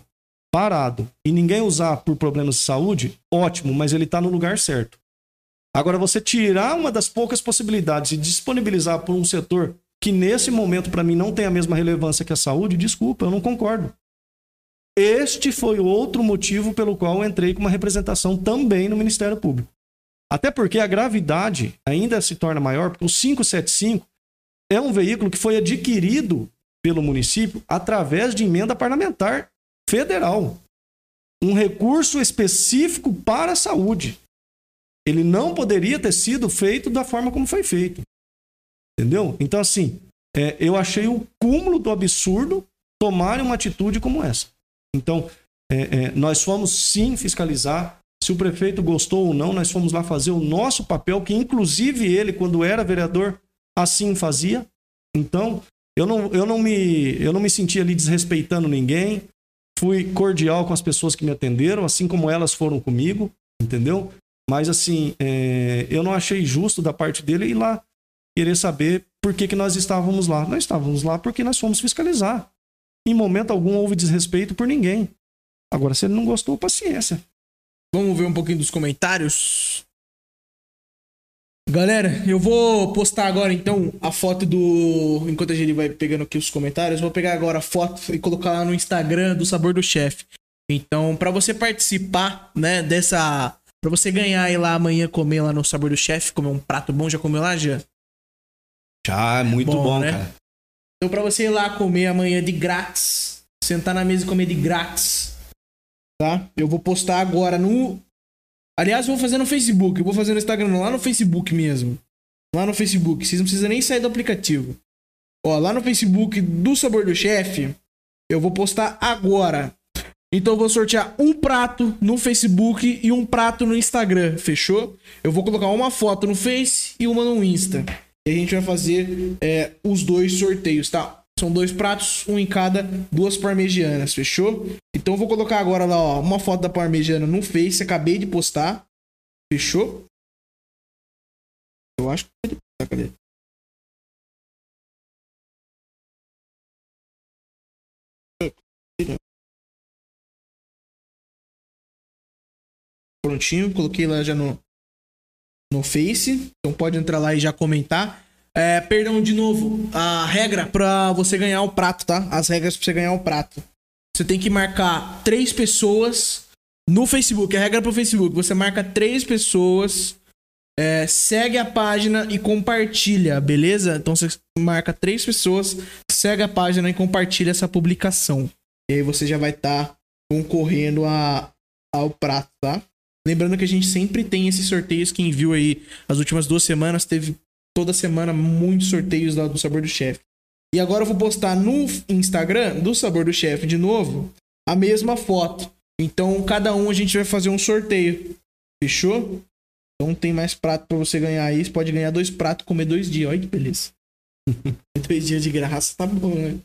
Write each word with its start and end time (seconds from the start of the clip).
parado, 0.51 1.09
e 1.25 1.31
ninguém 1.31 1.61
usar 1.61 1.97
por 1.97 2.15
problemas 2.15 2.55
de 2.55 2.61
saúde, 2.61 3.19
ótimo, 3.33 3.73
mas 3.73 3.93
ele 3.93 4.03
está 4.03 4.21
no 4.21 4.29
lugar 4.29 4.59
certo. 4.59 4.99
Agora, 5.75 5.97
você 5.97 6.21
tirar 6.21 6.75
uma 6.75 6.91
das 6.91 7.09
poucas 7.09 7.41
possibilidades 7.41 8.11
e 8.11 8.17
disponibilizar 8.17 8.99
por 8.99 9.15
um 9.15 9.25
setor 9.25 9.75
que 9.99 10.11
nesse 10.11 10.51
momento 10.51 10.91
para 10.91 11.03
mim 11.03 11.15
não 11.15 11.31
tem 11.31 11.45
a 11.45 11.49
mesma 11.49 11.75
relevância 11.75 12.25
que 12.25 12.33
a 12.33 12.35
saúde, 12.35 12.77
desculpa, 12.77 13.25
eu 13.25 13.31
não 13.31 13.41
concordo. 13.41 13.91
Este 14.95 15.51
foi 15.51 15.79
outro 15.79 16.21
motivo 16.21 16.73
pelo 16.73 16.95
qual 16.95 17.17
eu 17.17 17.27
entrei 17.27 17.53
com 17.53 17.61
uma 17.61 17.69
representação 17.69 18.37
também 18.37 18.87
no 18.87 18.95
Ministério 18.95 19.37
Público. 19.37 19.73
Até 20.33 20.49
porque 20.49 20.79
a 20.79 20.87
gravidade 20.87 21.79
ainda 21.87 22.19
se 22.19 22.35
torna 22.35 22.59
maior, 22.59 22.89
porque 22.89 23.05
o 23.05 23.07
575 23.07 24.07
é 24.71 24.81
um 24.81 24.91
veículo 24.91 25.29
que 25.29 25.37
foi 25.37 25.57
adquirido 25.57 26.49
pelo 26.83 27.03
município 27.03 27.63
através 27.67 28.33
de 28.33 28.43
emenda 28.43 28.75
parlamentar 28.75 29.51
federal. 29.87 30.57
Um 31.43 31.53
recurso 31.53 32.19
específico 32.19 33.13
para 33.13 33.51
a 33.51 33.55
saúde. 33.55 34.19
Ele 35.07 35.23
não 35.23 35.53
poderia 35.53 35.99
ter 35.99 36.11
sido 36.11 36.49
feito 36.49 36.89
da 36.89 37.03
forma 37.03 37.31
como 37.31 37.45
foi 37.45 37.61
feito. 37.61 38.01
Entendeu? 38.97 39.37
Então, 39.39 39.59
assim, 39.59 40.01
é, 40.35 40.57
eu 40.59 40.75
achei 40.75 41.07
o 41.07 41.27
cúmulo 41.39 41.77
do 41.77 41.91
absurdo 41.91 42.65
tomarem 42.99 43.45
uma 43.45 43.53
atitude 43.53 43.99
como 43.99 44.23
essa. 44.23 44.47
Então, 44.95 45.29
é, 45.71 46.05
é, 46.05 46.11
nós 46.11 46.41
fomos 46.41 46.71
sim 46.71 47.15
fiscalizar. 47.15 47.99
Se 48.23 48.31
o 48.31 48.37
prefeito 48.37 48.81
gostou 48.81 49.27
ou 49.27 49.33
não, 49.33 49.51
nós 49.51 49.69
fomos 49.69 49.91
lá 49.91 50.01
fazer 50.01 50.31
o 50.31 50.39
nosso 50.39 50.85
papel, 50.85 51.21
que 51.21 51.33
inclusive 51.33 52.05
ele, 52.05 52.31
quando 52.31 52.63
era 52.63 52.83
vereador, 52.83 53.37
assim 53.77 54.15
fazia. 54.15 54.65
Então, 55.15 55.61
eu 55.97 56.05
não, 56.05 56.27
eu 56.27 56.45
não, 56.45 56.57
me, 56.57 57.21
eu 57.21 57.33
não 57.33 57.41
me 57.41 57.49
senti 57.49 57.81
ali 57.81 57.93
desrespeitando 57.93 58.67
ninguém. 58.67 59.23
Fui 59.77 60.05
cordial 60.13 60.65
com 60.65 60.71
as 60.71 60.81
pessoas 60.81 61.15
que 61.15 61.25
me 61.25 61.31
atenderam, 61.31 61.83
assim 61.83 62.07
como 62.07 62.29
elas 62.29 62.53
foram 62.53 62.79
comigo, 62.79 63.29
entendeu? 63.61 64.11
Mas, 64.49 64.69
assim, 64.69 65.13
é, 65.19 65.85
eu 65.89 66.01
não 66.01 66.13
achei 66.13 66.45
justo 66.45 66.81
da 66.81 66.93
parte 66.93 67.23
dele 67.23 67.47
ir 67.47 67.53
lá 67.55 67.83
querer 68.37 68.55
saber 68.55 69.05
por 69.21 69.33
que, 69.33 69.47
que 69.49 69.55
nós 69.55 69.75
estávamos 69.75 70.27
lá. 70.27 70.47
Nós 70.47 70.63
estávamos 70.63 71.03
lá 71.03 71.19
porque 71.19 71.43
nós 71.43 71.59
fomos 71.59 71.79
fiscalizar. 71.79 72.49
Em 73.05 73.13
momento 73.13 73.51
algum 73.51 73.75
houve 73.75 73.95
desrespeito 73.95 74.55
por 74.55 74.65
ninguém. 74.65 75.09
Agora, 75.73 75.93
se 75.93 76.05
ele 76.05 76.13
não 76.13 76.23
gostou, 76.23 76.57
paciência. 76.57 77.21
Vamos 77.93 78.17
ver 78.17 78.25
um 78.25 78.33
pouquinho 78.33 78.57
dos 78.57 78.71
comentários. 78.71 79.83
Galera, 81.69 82.23
eu 82.27 82.39
vou 82.39 82.91
postar 82.91 83.27
agora 83.27 83.53
então 83.53 83.93
a 84.01 84.11
foto 84.11 84.45
do. 84.45 85.27
Enquanto 85.29 85.53
a 85.53 85.55
gente 85.55 85.71
vai 85.73 85.89
pegando 85.89 86.23
aqui 86.23 86.37
os 86.37 86.49
comentários, 86.49 86.99
vou 86.99 87.11
pegar 87.11 87.33
agora 87.33 87.59
a 87.59 87.61
foto 87.61 88.13
e 88.13 88.19
colocar 88.19 88.51
lá 88.51 88.65
no 88.65 88.73
Instagram 88.73 89.35
do 89.35 89.45
Sabor 89.45 89.73
do 89.73 89.81
Chefe. 89.81 90.25
Então, 90.69 91.15
pra 91.15 91.31
você 91.31 91.53
participar, 91.53 92.51
né, 92.55 92.81
dessa. 92.83 93.57
Pra 93.81 93.89
você 93.89 94.11
ganhar 94.11 94.49
e 94.49 94.57
lá 94.57 94.73
amanhã 94.73 95.07
comer 95.07 95.41
lá 95.41 95.53
no 95.53 95.63
Sabor 95.63 95.89
do 95.89 95.97
Chefe, 95.97 96.31
comer 96.33 96.47
um 96.47 96.59
prato 96.59 96.91
bom, 96.93 97.09
já 97.09 97.19
comeu 97.19 97.41
lá, 97.41 97.55
já? 97.57 97.81
Já, 99.05 99.39
é 99.39 99.43
muito 99.43 99.71
Bom, 99.71 99.83
bom, 99.83 99.99
né? 99.99 100.11
cara. 100.11 100.35
Então, 100.97 101.09
pra 101.09 101.21
você 101.21 101.43
ir 101.45 101.49
lá 101.49 101.69
comer 101.71 102.07
amanhã 102.07 102.41
de 102.41 102.53
grátis, 102.53 103.43
sentar 103.61 103.93
na 103.93 104.05
mesa 104.05 104.23
e 104.23 104.27
comer 104.27 104.45
de 104.45 104.55
grátis, 104.55 105.32
tá? 106.19 106.49
Eu 106.55 106.67
vou 106.67 106.79
postar 106.79 107.19
agora 107.19 107.57
no. 107.57 107.99
Aliás, 108.77 109.07
vou 109.07 109.17
fazer 109.17 109.37
no 109.37 109.45
Facebook. 109.45 109.99
Eu 109.99 110.05
vou 110.05 110.13
fazer 110.13 110.33
no 110.33 110.39
Instagram, 110.39 110.77
lá 110.79 110.89
no 110.89 110.99
Facebook 110.99 111.53
mesmo. 111.53 111.97
Lá 112.55 112.65
no 112.65 112.73
Facebook. 112.73 113.25
Vocês 113.25 113.39
não 113.39 113.45
precisam 113.45 113.69
nem 113.69 113.81
sair 113.81 113.99
do 113.99 114.07
aplicativo. 114.07 114.75
Ó, 115.45 115.57
lá 115.59 115.73
no 115.73 115.81
Facebook 115.81 116.39
do 116.41 116.75
Sabor 116.75 117.05
do 117.05 117.13
Chefe, 117.13 117.75
eu 118.31 118.39
vou 118.39 118.51
postar 118.51 118.97
agora. 119.01 119.75
Então 120.33 120.53
eu 120.53 120.57
vou 120.57 120.69
sortear 120.69 121.13
um 121.19 121.31
prato 121.33 121.95
no 122.01 122.17
Facebook 122.17 122.99
e 123.03 123.11
um 123.11 123.23
prato 123.23 123.67
no 123.67 123.75
Instagram, 123.75 124.37
fechou? 124.37 124.97
Eu 125.23 125.31
vou 125.31 125.43
colocar 125.43 125.67
uma 125.67 125.91
foto 125.91 126.25
no 126.25 126.33
Face 126.33 126.95
e 126.99 127.07
uma 127.07 127.23
no 127.23 127.43
Insta. 127.43 127.85
E 128.27 128.31
a 128.31 128.33
gente 128.33 128.55
vai 128.55 128.63
fazer 128.63 129.37
é, 129.41 129.71
os 129.83 130.01
dois 130.01 130.39
sorteios, 130.39 130.89
tá? 130.89 131.22
São 131.43 131.51
dois 131.51 131.73
pratos, 131.73 132.25
um 132.25 132.39
em 132.39 132.47
cada, 132.47 132.83
duas 133.11 133.35
parmegianas, 133.35 134.13
fechou? 134.13 134.65
Então 134.95 135.15
eu 135.15 135.17
vou 135.17 135.27
colocar 135.27 135.59
agora 135.59 135.83
lá, 135.83 135.97
ó, 135.97 136.21
uma 136.21 136.39
foto 136.39 136.61
da 136.61 136.69
parmegiana 136.69 137.27
no 137.27 137.41
Face, 137.41 137.83
acabei 137.83 138.17
de 138.17 138.25
postar. 138.25 138.87
Fechou? 139.51 140.05
Eu 141.99 142.09
acho 142.09 142.23
que 142.23 142.31
pode 142.41 142.55
postar, 142.55 142.89
cadê? 142.89 143.11
Prontinho, 153.21 153.73
coloquei 153.73 154.07
lá 154.07 154.23
já 154.23 154.33
no, 154.33 154.57
no 155.73 155.83
Face. 155.83 156.53
Então 156.59 156.73
pode 156.73 156.97
entrar 156.97 157.19
lá 157.19 157.35
e 157.35 157.39
já 157.41 157.51
comentar. 157.51 158.25
É, 158.55 158.79
perdão, 158.81 159.21
de 159.21 159.33
novo, 159.33 159.89
a 159.93 160.25
regra 160.25 160.67
pra 160.67 161.11
você 161.11 161.37
ganhar 161.37 161.61
o 161.63 161.71
prato, 161.71 162.05
tá? 162.05 162.27
As 162.29 162.47
regras 162.47 162.77
pra 162.77 162.85
você 162.85 162.93
ganhar 162.93 163.13
o 163.13 163.19
prato. 163.19 163.63
Você 164.15 164.23
tem 164.23 164.39
que 164.39 164.49
marcar 164.49 165.23
três 165.23 165.51
pessoas 165.51 166.45
no 166.87 167.07
Facebook. 167.07 167.57
A 167.57 167.59
regra 167.59 167.81
pro 167.81 167.91
Facebook. 167.91 168.35
Você 168.35 168.53
marca 168.53 168.83
três 168.83 169.23
pessoas, 169.23 170.15
é, 170.79 171.07
segue 171.07 171.57
a 171.57 171.65
página 171.65 172.27
e 172.31 172.37
compartilha, 172.37 173.41
beleza? 173.41 173.95
Então 173.95 174.15
você 174.15 174.27
marca 174.57 174.93
três 174.93 175.25
pessoas, 175.25 175.77
segue 176.11 176.43
a 176.43 176.47
página 176.47 176.89
e 176.89 176.93
compartilha 176.93 177.51
essa 177.51 177.67
publicação. 177.67 178.49
E 178.89 178.95
aí 178.95 179.01
você 179.01 179.25
já 179.25 179.37
vai 179.37 179.49
estar 179.49 179.85
tá 179.85 179.97
concorrendo 180.31 181.05
a, 181.05 181.51
ao 181.93 182.09
prato, 182.09 182.49
tá? 182.61 182.81
Lembrando 183.25 183.57
que 183.57 183.63
a 183.63 183.67
gente 183.67 183.85
sempre 183.85 184.23
tem 184.23 184.47
esses 184.47 184.67
sorteios. 184.67 185.11
Quem 185.11 185.31
viu 185.31 185.53
aí 185.53 185.83
as 186.07 186.17
últimas 186.17 186.45
duas 186.45 186.63
semanas, 186.63 187.05
teve 187.05 187.35
toda 187.75 187.93
semana 187.93 188.33
muitos 188.33 188.89
sorteios 188.89 189.35
lá 189.35 189.47
do 189.47 189.57
Sabor 189.57 189.81
do 189.81 189.87
Chefe. 189.87 190.19
E 190.73 190.79
agora 190.79 191.03
eu 191.03 191.07
vou 191.07 191.17
postar 191.17 191.55
no 191.55 191.85
Instagram 192.09 192.79
do 192.79 192.95
Sabor 192.95 193.25
do 193.25 193.33
Chefe 193.33 193.67
de 193.67 193.77
novo 193.77 194.33
a 194.67 194.75
mesma 194.75 195.15
foto. 195.15 195.71
Então 195.99 196.43
cada 196.43 196.75
um 196.75 196.89
a 196.89 196.93
gente 196.93 197.15
vai 197.15 197.25
fazer 197.25 197.49
um 197.49 197.59
sorteio. 197.59 198.35
Fechou? 198.83 199.41
Então 199.95 200.15
tem 200.15 200.33
mais 200.33 200.53
prato 200.53 200.87
para 200.87 200.97
você 200.97 201.19
ganhar 201.19 201.45
aí. 201.45 201.63
Você 201.63 201.71
pode 201.71 201.91
ganhar 201.91 202.11
dois 202.11 202.29
pratos 202.29 202.65
comer 202.65 202.85
dois 202.85 203.09
dias. 203.09 203.29
Olha 203.29 203.39
que 203.39 203.47
beleza. 203.47 203.91
dois 205.07 205.27
dias 205.27 205.43
de 205.43 205.51
graça 205.51 205.95
tá 205.95 206.05
bom, 206.05 206.33
né? 206.33 206.59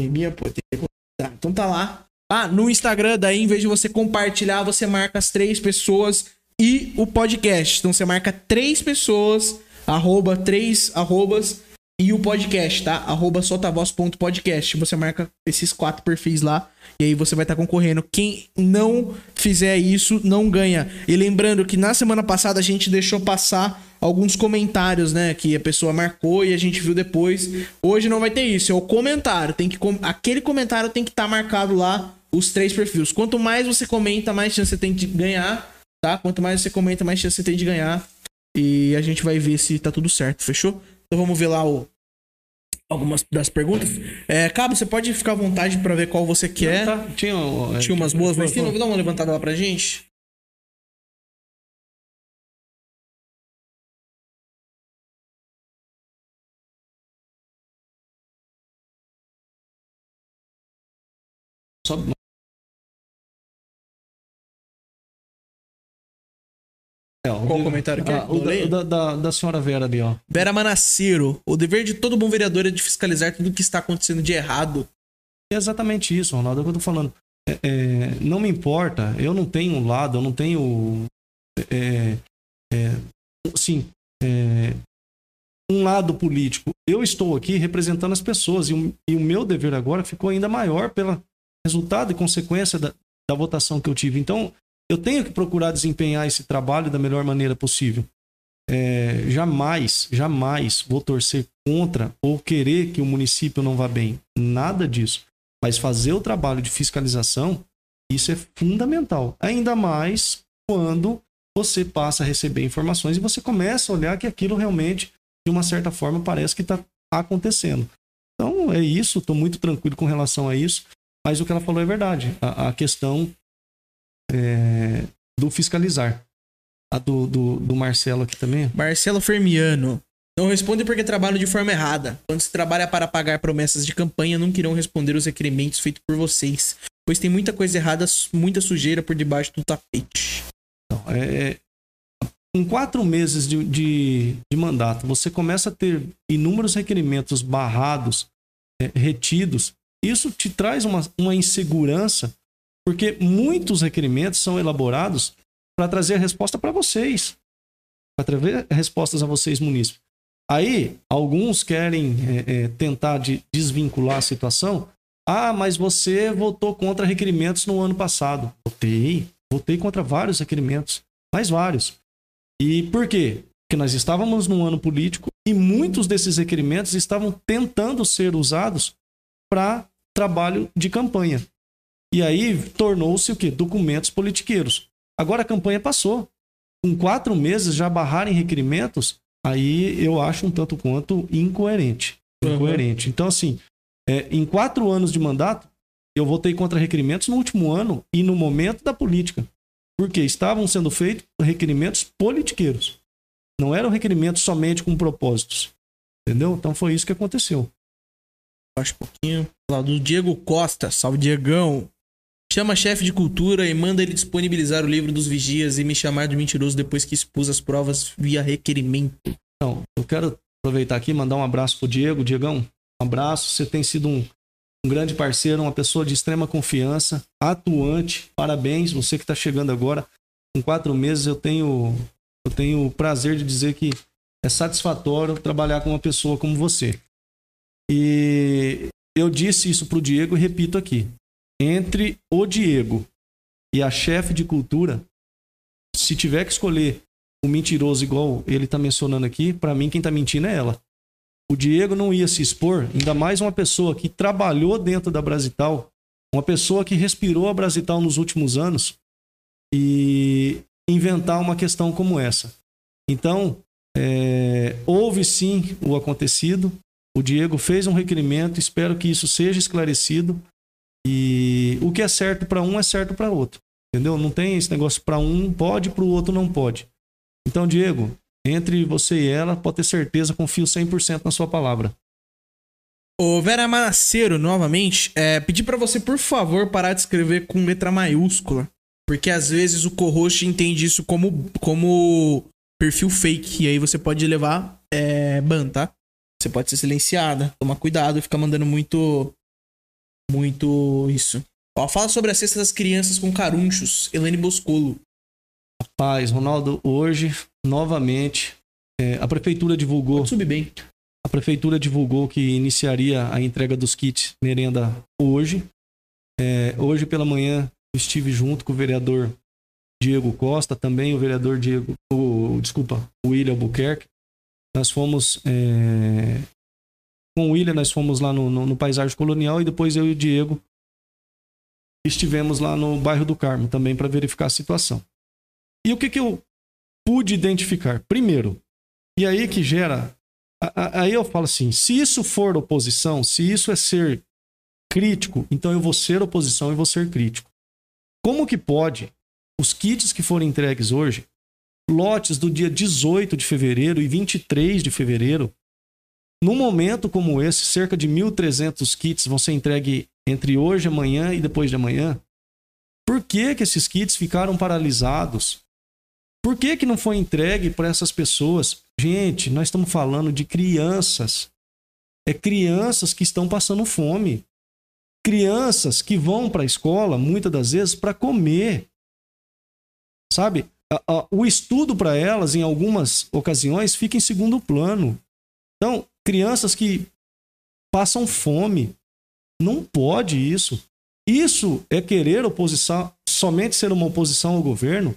Minha, 0.00 0.30
pô, 0.30 0.44
tem 0.44 0.62
que... 0.72 0.86
Então 1.20 1.52
tá 1.52 1.66
lá. 1.66 2.06
Ah, 2.30 2.46
no 2.46 2.68
Instagram, 2.68 3.18
daí, 3.18 3.40
em 3.40 3.46
vez 3.46 3.62
de 3.62 3.66
você 3.66 3.88
compartilhar, 3.88 4.62
você 4.62 4.86
marca 4.86 5.18
as 5.18 5.30
três 5.30 5.58
pessoas 5.58 6.26
e 6.60 6.92
o 6.96 7.06
podcast. 7.06 7.78
Então 7.78 7.92
você 7.92 8.04
marca 8.04 8.32
três 8.32 8.82
pessoas, 8.82 9.58
arroba, 9.88 10.36
três 10.36 10.92
arrobas 10.94 11.62
e 12.00 12.12
o 12.12 12.18
podcast, 12.20 12.84
tá? 12.84 12.96
Arroba 13.06 13.42
soltavoz.podcast. 13.42 14.76
Você 14.76 14.94
marca 14.94 15.28
esses 15.46 15.72
quatro 15.72 16.02
perfis 16.04 16.42
lá 16.42 16.70
e 17.00 17.06
aí 17.06 17.14
você 17.14 17.34
vai 17.34 17.42
estar 17.42 17.56
tá 17.56 17.60
concorrendo. 17.60 18.04
Quem 18.12 18.46
não 18.56 19.14
fizer 19.34 19.76
isso, 19.76 20.20
não 20.22 20.48
ganha. 20.48 20.88
E 21.08 21.16
lembrando 21.16 21.64
que 21.64 21.76
na 21.76 21.92
semana 21.94 22.22
passada 22.22 22.60
a 22.60 22.62
gente 22.62 22.88
deixou 22.88 23.18
passar 23.18 23.82
alguns 24.00 24.36
comentários, 24.36 25.12
né? 25.12 25.34
Que 25.34 25.56
a 25.56 25.60
pessoa 25.60 25.92
marcou 25.92 26.44
e 26.44 26.54
a 26.54 26.56
gente 26.56 26.80
viu 26.80 26.94
depois. 26.94 27.50
Hoje 27.82 28.08
não 28.08 28.20
vai 28.20 28.30
ter 28.30 28.44
isso, 28.44 28.70
é 28.70 28.74
o 28.74 28.80
comentário. 28.80 29.54
Tem 29.54 29.68
que 29.68 29.78
Aquele 30.02 30.40
comentário 30.40 30.90
tem 30.90 31.02
que 31.02 31.10
estar 31.10 31.24
tá 31.24 31.28
marcado 31.28 31.74
lá 31.74 32.14
os 32.30 32.52
três 32.52 32.72
perfis. 32.72 33.10
Quanto 33.10 33.38
mais 33.38 33.66
você 33.66 33.86
comenta, 33.86 34.32
mais 34.32 34.52
chance 34.52 34.70
você 34.70 34.76
tem 34.76 34.92
de 34.92 35.06
ganhar, 35.06 35.68
tá? 36.00 36.16
Quanto 36.16 36.40
mais 36.40 36.60
você 36.60 36.70
comenta, 36.70 37.04
mais 37.04 37.18
chance 37.18 37.34
você 37.36 37.42
tem 37.42 37.56
de 37.56 37.64
ganhar. 37.64 38.08
E 38.58 38.96
a 38.96 39.00
gente 39.00 39.22
vai 39.22 39.38
ver 39.38 39.56
se 39.58 39.78
tá 39.78 39.92
tudo 39.92 40.08
certo, 40.08 40.42
fechou? 40.42 40.82
Então 41.06 41.18
vamos 41.18 41.38
ver 41.38 41.46
lá 41.46 41.64
o, 41.64 41.86
algumas 42.88 43.24
das 43.30 43.48
perguntas. 43.48 43.88
É, 44.26 44.48
Cabo, 44.48 44.74
você 44.74 44.86
pode 44.86 45.12
ficar 45.14 45.32
à 45.32 45.36
vontade 45.36 45.78
para 45.78 45.94
ver 45.94 46.08
qual 46.08 46.26
você 46.26 46.48
quer. 46.48 46.84
Não, 46.86 46.98
tá. 46.98 47.06
Tinha, 47.14 47.34
é, 47.76 47.78
Tinha 47.78 47.94
umas 47.94 48.12
boas, 48.12 48.36
mas 48.36 48.54
vou 48.54 48.78
dar 48.78 48.86
uma 48.86 48.96
levantada 48.96 49.30
lá 49.30 49.38
pra 49.38 49.54
gente. 49.54 50.07
Qual 67.34 67.60
o 67.60 67.64
comentário 67.64 68.04
que 68.04 68.10
é? 68.10 68.24
O 68.24 68.68
da, 68.68 68.82
da, 68.82 69.16
da, 69.16 69.32
senhora 69.32 69.60
Vera 69.60 69.84
ali, 69.84 70.00
ó. 70.00 70.14
Vera 70.28 70.52
Manaciro. 70.52 71.40
O 71.46 71.56
dever 71.56 71.84
de 71.84 71.94
todo 71.94 72.16
bom 72.16 72.28
vereador 72.28 72.66
é 72.66 72.70
de 72.70 72.82
fiscalizar 72.82 73.34
tudo 73.34 73.52
que 73.52 73.62
está 73.62 73.78
acontecendo 73.78 74.22
de 74.22 74.32
errado. 74.32 74.88
É 75.52 75.56
exatamente 75.56 76.16
isso, 76.16 76.36
Ronaldo. 76.36 76.60
É 76.60 76.62
o 76.62 76.64
que 76.64 76.70
eu 76.70 76.74
tô 76.74 76.80
falando. 76.80 77.12
É, 77.48 77.58
é, 77.62 78.14
não 78.20 78.38
me 78.38 78.48
importa, 78.48 79.14
eu 79.18 79.32
não 79.32 79.46
tenho 79.46 79.74
um 79.74 79.86
lado, 79.86 80.18
eu 80.18 80.22
não 80.22 80.32
tenho. 80.32 81.06
É, 81.70 82.16
é 82.72 82.90
assim, 83.54 83.88
é, 84.22 84.74
um 85.70 85.82
lado 85.82 86.14
político. 86.14 86.70
Eu 86.86 87.02
estou 87.02 87.36
aqui 87.36 87.56
representando 87.56 88.12
as 88.12 88.20
pessoas 88.20 88.68
e 88.68 88.74
o, 88.74 88.94
e 89.08 89.16
o 89.16 89.20
meu 89.20 89.44
dever 89.44 89.74
agora 89.74 90.04
ficou 90.04 90.30
ainda 90.30 90.48
maior 90.48 90.90
pelo 90.90 91.22
resultado 91.66 92.12
e 92.12 92.14
consequência 92.14 92.78
da, 92.78 92.92
da 93.28 93.36
votação 93.36 93.80
que 93.80 93.88
eu 93.88 93.94
tive. 93.94 94.18
Então, 94.18 94.52
eu 94.90 94.98
tenho 94.98 95.24
que 95.24 95.30
procurar 95.30 95.72
desempenhar 95.72 96.26
esse 96.26 96.44
trabalho 96.44 96.90
da 96.90 96.98
melhor 96.98 97.22
maneira 97.24 97.54
possível. 97.54 98.04
É, 98.70 99.24
jamais, 99.28 100.08
jamais 100.12 100.82
vou 100.82 101.00
torcer 101.00 101.46
contra 101.66 102.14
ou 102.22 102.38
querer 102.38 102.92
que 102.92 103.00
o 103.00 103.06
município 103.06 103.62
não 103.62 103.76
vá 103.76 103.88
bem. 103.88 104.20
Nada 104.36 104.86
disso. 104.86 105.26
Mas 105.62 105.78
fazer 105.78 106.12
o 106.12 106.20
trabalho 106.20 106.62
de 106.62 106.70
fiscalização, 106.70 107.64
isso 108.12 108.30
é 108.30 108.36
fundamental. 108.56 109.36
Ainda 109.40 109.74
mais 109.74 110.44
quando 110.68 111.20
você 111.56 111.84
passa 111.84 112.22
a 112.22 112.26
receber 112.26 112.64
informações 112.64 113.16
e 113.16 113.20
você 113.20 113.40
começa 113.40 113.90
a 113.90 113.96
olhar 113.96 114.18
que 114.18 114.26
aquilo 114.26 114.54
realmente, 114.54 115.12
de 115.46 115.50
uma 115.50 115.62
certa 115.62 115.90
forma, 115.90 116.20
parece 116.20 116.54
que 116.54 116.62
está 116.62 116.78
acontecendo. 117.12 117.88
Então 118.34 118.72
é 118.72 118.80
isso, 118.80 119.18
estou 119.18 119.34
muito 119.34 119.58
tranquilo 119.58 119.96
com 119.96 120.04
relação 120.04 120.48
a 120.48 120.54
isso. 120.54 120.84
Mas 121.26 121.40
o 121.40 121.44
que 121.44 121.52
ela 121.52 121.60
falou 121.60 121.82
é 121.82 121.86
verdade. 121.86 122.36
A, 122.40 122.68
a 122.68 122.72
questão 122.72 123.30
é, 124.32 125.04
do 125.38 125.50
fiscalizar. 125.50 126.24
A 126.92 126.98
do, 126.98 127.26
do, 127.26 127.56
do 127.60 127.76
Marcelo 127.76 128.22
aqui 128.22 128.36
também. 128.36 128.70
Marcelo 128.74 129.20
Fermiano. 129.20 130.00
Não 130.38 130.46
responde 130.46 130.84
porque 130.84 131.02
trabalham 131.02 131.38
de 131.38 131.46
forma 131.46 131.72
errada. 131.72 132.18
Quando 132.26 132.40
se 132.40 132.50
trabalha 132.50 132.86
para 132.86 133.08
pagar 133.08 133.40
promessas 133.40 133.84
de 133.84 133.94
campanha, 133.94 134.38
não 134.38 134.52
querão 134.52 134.72
responder 134.72 135.16
os 135.16 135.26
requerimentos 135.26 135.80
feitos 135.80 136.00
por 136.06 136.16
vocês. 136.16 136.76
Pois 137.06 137.18
tem 137.18 137.28
muita 137.28 137.52
coisa 137.52 137.76
errada, 137.76 138.06
muita 138.32 138.60
sujeira 138.60 139.02
por 139.02 139.16
debaixo 139.16 139.52
do 139.52 139.64
tapete. 139.64 140.44
Então, 140.86 141.04
é, 141.08 141.56
em 142.54 142.64
quatro 142.64 143.04
meses 143.04 143.48
de, 143.48 143.62
de, 143.64 144.36
de, 144.50 144.56
mandato, 144.56 145.06
você 145.06 145.30
começa 145.30 145.70
a 145.70 145.72
ter 145.72 146.02
inúmeros 146.30 146.74
requerimentos 146.74 147.42
barrados, 147.42 148.28
é, 148.80 148.90
retidos. 148.94 149.74
Isso 150.04 150.30
te 150.30 150.48
traz 150.48 150.84
uma, 150.84 151.00
uma 151.18 151.34
insegurança 151.34 152.32
porque 152.88 153.18
muitos 153.20 153.82
requerimentos 153.82 154.40
são 154.40 154.58
elaborados 154.58 155.34
para 155.76 155.86
trazer 155.86 156.14
a 156.14 156.18
resposta 156.18 156.56
para 156.56 156.72
vocês, 156.72 157.36
para 158.16 158.24
trazer 158.24 158.66
respostas 158.70 159.22
a 159.22 159.26
vocês, 159.26 159.60
munícipes. 159.60 160.00
Aí, 160.50 160.96
alguns 161.06 161.62
querem 161.62 162.16
é, 162.26 162.64
é, 162.64 162.68
tentar 162.68 163.18
de 163.18 163.44
desvincular 163.52 164.16
a 164.16 164.22
situação. 164.22 164.88
Ah, 165.28 165.52
mas 165.52 165.76
você 165.76 166.32
votou 166.32 166.74
contra 166.74 167.04
requerimentos 167.04 167.66
no 167.66 167.78
ano 167.78 167.94
passado. 167.94 168.50
Votei. 168.66 169.28
Votei 169.52 169.76
contra 169.76 170.02
vários 170.02 170.38
requerimentos. 170.38 171.02
Mais 171.30 171.50
vários. 171.50 171.92
E 172.58 172.84
por 172.84 173.06
quê? 173.06 173.44
Porque 173.68 173.76
nós 173.76 173.92
estávamos 173.92 174.48
num 174.48 174.64
ano 174.64 174.78
político 174.78 175.28
e 175.46 175.52
muitos 175.52 176.06
desses 176.06 176.38
requerimentos 176.38 176.94
estavam 176.94 177.38
tentando 177.46 178.02
ser 178.06 178.34
usados 178.34 178.94
para 179.52 179.86
trabalho 180.16 180.70
de 180.74 180.88
campanha. 180.88 181.46
E 182.12 182.22
aí 182.22 182.56
tornou-se 182.70 183.30
o 183.30 183.36
quê? 183.36 183.50
Documentos 183.50 184.10
politiqueiros. 184.10 184.88
Agora 185.18 185.42
a 185.42 185.44
campanha 185.44 185.80
passou. 185.80 186.28
Com 186.84 186.96
quatro 186.96 187.34
meses 187.34 187.74
já 187.74 187.90
barrarem 187.90 188.32
requerimentos, 188.32 189.18
aí 189.44 190.02
eu 190.02 190.20
acho 190.20 190.46
um 190.46 190.50
tanto 190.50 190.76
quanto 190.76 191.28
incoerente. 191.30 192.18
Uhum. 192.44 192.54
Incoerente. 192.54 193.08
Então, 193.08 193.26
assim, 193.26 193.58
é, 194.08 194.28
em 194.30 194.46
quatro 194.46 194.90
anos 194.90 195.12
de 195.12 195.18
mandato, 195.18 195.68
eu 196.16 196.24
votei 196.24 196.54
contra 196.54 196.78
requerimentos 196.78 197.28
no 197.28 197.36
último 197.36 197.70
ano 197.70 198.04
e 198.14 198.22
no 198.22 198.34
momento 198.34 198.82
da 198.82 198.94
política. 198.94 199.46
Porque 199.98 200.20
estavam 200.20 200.66
sendo 200.66 200.90
feitos 200.90 201.26
requerimentos 201.40 202.04
politiqueiros. 202.04 203.00
Não 203.60 203.74
eram 203.74 203.90
requerimentos 203.90 204.42
somente 204.42 204.82
com 204.84 204.96
propósitos. 204.96 205.74
Entendeu? 206.26 206.54
Então 206.54 206.74
foi 206.74 206.94
isso 206.94 207.04
que 207.04 207.12
aconteceu. 207.12 207.68
Acho 208.78 208.94
um 208.94 208.98
pouquinho. 208.98 209.50
Lá 209.68 209.82
do 209.82 209.98
Diego 209.98 210.36
Costa. 210.36 210.90
Salve, 210.90 211.18
Diegão. 211.18 211.90
Chama 212.50 212.74
chefe 212.74 213.04
de 213.04 213.12
cultura 213.12 213.68
e 213.68 213.74
manda 213.74 214.02
ele 214.02 214.14
disponibilizar 214.14 214.82
o 214.82 214.88
livro 214.88 215.12
dos 215.12 215.26
vigias 215.26 215.78
e 215.78 215.84
me 215.84 215.94
chamar 215.94 216.26
de 216.26 216.34
mentiroso 216.34 216.74
depois 216.74 217.04
que 217.04 217.14
expus 217.14 217.48
as 217.50 217.60
provas 217.60 218.12
via 218.16 218.40
requerimento. 218.40 219.14
Então, 219.56 219.82
eu 219.96 220.02
quero 220.02 220.38
aproveitar 220.64 220.96
aqui 220.96 221.12
mandar 221.12 221.36
um 221.36 221.42
abraço 221.44 221.78
pro 221.78 221.86
Diego. 221.86 222.24
Diegão, 222.24 222.66
um 223.00 223.04
abraço. 223.04 223.50
Você 223.50 223.66
tem 223.66 223.82
sido 223.82 224.08
um, 224.08 224.26
um 224.84 224.88
grande 224.88 225.12
parceiro, 225.12 225.60
uma 225.60 225.72
pessoa 225.72 226.06
de 226.06 226.14
extrema 226.14 226.46
confiança, 226.46 227.22
atuante. 227.40 228.30
Parabéns, 228.34 228.92
você 228.92 229.18
que 229.18 229.24
está 229.24 229.34
chegando 229.34 229.70
agora. 229.70 230.06
Com 230.56 230.62
quatro 230.62 230.94
meses 230.94 231.26
eu 231.26 231.36
tenho, 231.36 231.94
eu 232.46 232.50
tenho 232.50 232.86
o 232.86 232.90
prazer 232.90 233.36
de 233.36 233.44
dizer 233.44 233.74
que 233.74 233.90
é 234.42 234.48
satisfatório 234.48 235.38
trabalhar 235.38 235.82
com 235.82 235.90
uma 235.90 235.98
pessoa 235.98 236.38
como 236.38 236.56
você. 236.56 236.98
E 237.90 238.88
eu 239.14 239.28
disse 239.28 239.68
isso 239.68 239.84
pro 239.84 240.00
Diego 240.00 240.34
e 240.34 240.40
repito 240.40 240.78
aqui 240.78 241.06
entre 241.60 242.18
o 242.32 242.46
Diego 242.46 243.04
e 243.74 243.82
a 243.82 243.90
chefe 243.90 244.32
de 244.32 244.44
cultura, 244.44 245.04
se 245.94 246.14
tiver 246.14 246.44
que 246.44 246.52
escolher 246.52 247.02
um 247.44 247.48
mentiroso 247.48 248.04
igual 248.04 248.42
ele 248.46 248.64
está 248.64 248.78
mencionando 248.78 249.26
aqui, 249.26 249.52
para 249.52 249.74
mim 249.74 249.90
quem 249.90 249.98
está 249.98 250.10
mentindo 250.10 250.46
é 250.46 250.54
ela. 250.54 250.80
O 251.50 251.56
Diego 251.56 251.94
não 251.94 252.12
ia 252.12 252.28
se 252.28 252.42
expor, 252.42 252.88
ainda 252.92 253.14
mais 253.14 253.40
uma 253.40 253.50
pessoa 253.50 253.94
que 253.94 254.08
trabalhou 254.08 254.78
dentro 254.78 255.10
da 255.10 255.22
Brasital, 255.22 255.90
uma 256.34 256.42
pessoa 256.42 256.84
que 256.84 256.94
respirou 256.94 257.48
a 257.48 257.54
Brasital 257.54 258.00
nos 258.00 258.18
últimos 258.18 258.58
anos 258.58 258.98
e 259.74 260.62
inventar 260.88 261.40
uma 261.40 261.56
questão 261.56 261.90
como 261.90 262.18
essa. 262.18 262.54
Então, 263.08 263.62
é, 263.96 264.76
houve 264.86 265.24
sim 265.24 265.76
o 265.80 265.96
acontecido, 265.96 266.70
o 267.16 267.22
Diego 267.22 267.56
fez 267.56 267.86
um 267.86 267.92
requerimento, 267.92 268.60
espero 268.60 268.96
que 268.96 269.08
isso 269.08 269.26
seja 269.26 269.58
esclarecido. 269.58 270.40
E 271.06 271.78
o 271.82 271.92
que 271.92 272.02
é 272.02 272.08
certo 272.08 272.46
para 272.46 272.62
um 272.62 272.78
é 272.78 272.82
certo 272.82 273.14
para 273.14 273.30
outro. 273.30 273.60
Entendeu? 273.94 274.18
Não 274.18 274.30
tem 274.30 274.56
esse 274.56 274.70
negócio 274.70 275.02
para 275.02 275.18
um 275.18 275.52
pode, 275.52 275.90
para 275.90 276.04
o 276.04 276.08
outro 276.08 276.32
não 276.32 276.50
pode. 276.50 276.88
Então, 277.46 277.66
Diego, 277.66 278.14
entre 278.46 278.84
você 278.84 279.20
e 279.20 279.28
ela, 279.28 279.56
pode 279.56 279.76
ter 279.76 279.84
certeza, 279.84 280.34
confio 280.34 280.64
100% 280.64 281.22
na 281.24 281.30
sua 281.30 281.46
palavra. 281.46 281.94
Ô, 283.20 283.42
Vera 283.42 283.66
Manaceiro, 283.66 284.38
novamente, 284.38 285.10
é, 285.16 285.40
pedir 285.40 285.64
para 285.64 285.76
você, 285.76 285.98
por 285.98 286.18
favor, 286.18 286.70
parar 286.70 286.92
de 286.92 287.00
escrever 287.00 287.46
com 287.46 287.64
letra 287.64 287.90
maiúscula. 287.90 288.68
Porque 289.08 289.30
às 289.30 289.48
vezes 289.48 289.84
o 289.84 289.90
co-host 289.90 290.46
entende 290.46 290.84
isso 290.84 291.02
como, 291.02 291.50
como 291.60 292.44
perfil 292.78 293.08
fake. 293.08 293.64
E 293.64 293.66
aí 293.66 293.78
você 293.78 293.98
pode 293.98 294.26
levar 294.26 294.80
é, 294.92 295.40
ban, 295.40 295.68
tá? 295.68 295.90
Você 296.40 296.48
pode 296.48 296.70
ser 296.70 296.76
silenciada. 296.76 297.52
Toma 297.58 297.74
cuidado, 297.74 298.22
ficar 298.22 298.38
mandando 298.38 298.66
muito 298.66 299.32
muito 300.30 301.08
isso. 301.10 301.42
Ó, 301.76 301.86
fala 301.86 302.08
sobre 302.08 302.30
a 302.30 302.34
cesta 302.34 302.58
das 302.58 302.72
crianças 302.72 303.18
com 303.18 303.32
carunchos, 303.32 304.10
Helene 304.12 304.36
Boscolo. 304.36 304.98
Rapaz, 305.80 306.30
Ronaldo, 306.30 306.80
hoje, 306.82 307.34
novamente, 307.64 308.56
é, 309.00 309.14
a 309.16 309.28
prefeitura 309.28 309.76
divulgou. 309.76 310.18
Pode 310.18 310.30
subir 310.30 310.44
bem. 310.44 310.72
A 311.24 311.28
prefeitura 311.28 311.78
divulgou 311.78 312.26
que 312.26 312.40
iniciaria 312.40 313.32
a 313.32 313.40
entrega 313.40 313.76
dos 313.76 313.94
kits 313.94 314.34
merenda 314.42 314.92
hoje. 315.20 315.64
É, 316.40 316.74
hoje 316.78 317.06
pela 317.06 317.24
manhã 317.24 317.70
estive 317.94 318.32
junto 318.32 318.64
com 318.64 318.72
o 318.72 318.76
vereador 318.76 319.30
Diego 320.02 320.32
Costa, 320.32 320.76
também 320.76 321.14
o 321.14 321.18
vereador 321.18 321.58
Diego, 321.58 321.94
o, 322.12 322.60
desculpa, 322.60 323.10
o 323.24 323.30
William 323.30 323.52
Albuquerque. 323.52 324.06
Nós 324.76 324.90
fomos 324.90 325.40
é, 325.44 326.40
com 327.38 327.50
o 327.50 327.52
William, 327.52 327.72
nós 327.72 327.92
fomos 327.92 328.18
lá 328.18 328.32
no, 328.32 328.50
no, 328.50 328.66
no 328.66 328.76
Paisagem 328.76 329.16
Colonial 329.16 329.60
e 329.60 329.64
depois 329.64 329.94
eu 329.94 330.04
e 330.04 330.10
o 330.10 330.14
Diego 330.16 330.60
estivemos 332.04 332.58
lá 332.58 332.74
no 332.74 332.98
bairro 332.98 333.24
do 333.24 333.36
Carmo 333.36 333.68
também 333.68 333.94
para 333.94 334.08
verificar 334.08 334.46
a 334.46 334.50
situação. 334.50 335.00
E 335.86 335.92
o 335.92 335.96
que, 335.96 336.10
que 336.10 336.18
eu 336.18 336.42
pude 337.06 337.34
identificar? 337.34 338.02
Primeiro, 338.08 338.60
e 339.16 339.24
aí 339.24 339.46
que 339.46 339.62
gera. 339.62 340.12
Aí 340.74 341.12
eu 341.12 341.24
falo 341.24 341.44
assim: 341.44 341.70
se 341.70 341.96
isso 341.96 342.24
for 342.24 342.56
oposição, 342.56 343.22
se 343.22 343.48
isso 343.48 343.70
é 343.70 343.76
ser 343.76 344.20
crítico, 344.90 345.46
então 345.48 345.70
eu 345.70 345.78
vou 345.78 345.92
ser 345.92 346.20
oposição 346.20 346.72
e 346.72 346.74
vou 346.74 346.86
ser 346.86 347.08
crítico. 347.08 347.48
Como 348.20 348.48
que 348.48 348.58
pode 348.58 349.12
os 349.60 349.72
kits 349.72 350.12
que 350.12 350.24
foram 350.24 350.44
entregues 350.44 350.90
hoje, 350.90 351.24
lotes 351.88 352.36
do 352.36 352.50
dia 352.50 352.68
18 352.68 353.36
de 353.36 353.44
fevereiro 353.44 354.02
e 354.02 354.08
23 354.08 354.82
de 354.82 354.90
fevereiro, 354.90 355.54
num 356.42 356.54
momento 356.54 357.08
como 357.08 357.42
esse, 357.42 357.64
cerca 357.64 357.96
de 357.96 358.08
1.300 358.08 358.96
kits 358.96 359.26
vão 359.26 359.38
ser 359.38 359.52
entregues 359.52 360.06
entre 360.26 360.56
hoje, 360.56 360.88
amanhã 360.88 361.32
e 361.34 361.40
depois 361.40 361.70
de 361.70 361.76
amanhã. 361.76 362.20
Por 363.06 363.22
que, 363.22 363.54
que 363.54 363.62
esses 363.62 363.88
kits 363.88 364.16
ficaram 364.16 364.56
paralisados? 364.56 365.60
Por 366.44 366.56
que, 366.56 366.76
que 366.76 366.86
não 366.86 366.96
foi 366.96 367.16
entregue 367.16 367.70
para 367.70 367.88
essas 367.88 368.12
pessoas? 368.12 368.82
Gente, 369.00 369.50
nós 369.50 369.68
estamos 369.68 369.90
falando 369.90 370.32
de 370.32 370.44
crianças. 370.44 371.50
É 372.26 372.34
crianças 372.34 373.12
que 373.12 373.22
estão 373.22 373.48
passando 373.48 373.84
fome. 373.84 374.44
Crianças 375.24 376.00
que 376.00 376.16
vão 376.16 376.48
para 376.48 376.62
a 376.62 376.66
escola, 376.66 377.18
muitas 377.18 377.50
das 377.50 377.72
vezes, 377.72 377.94
para 377.94 378.14
comer. 378.14 378.86
Sabe? 380.32 380.66
O 381.30 381.44
estudo 381.44 381.96
para 381.96 382.16
elas, 382.16 382.54
em 382.54 382.62
algumas 382.62 383.28
ocasiões, 383.32 383.94
fica 383.94 384.16
em 384.16 384.20
segundo 384.20 384.60
plano. 384.60 385.20
Então, 385.76 386.06
crianças 386.28 386.74
que 386.74 387.06
passam 387.90 388.26
fome. 388.26 388.94
Não 389.58 389.82
pode 389.82 390.36
isso. 390.36 390.78
Isso 391.26 391.82
é 391.88 392.02
querer 392.02 392.44
oposição, 392.44 393.10
somente 393.26 393.74
ser 393.74 393.92
uma 393.92 394.04
oposição 394.04 394.56
ao 394.56 394.62
governo? 394.62 395.16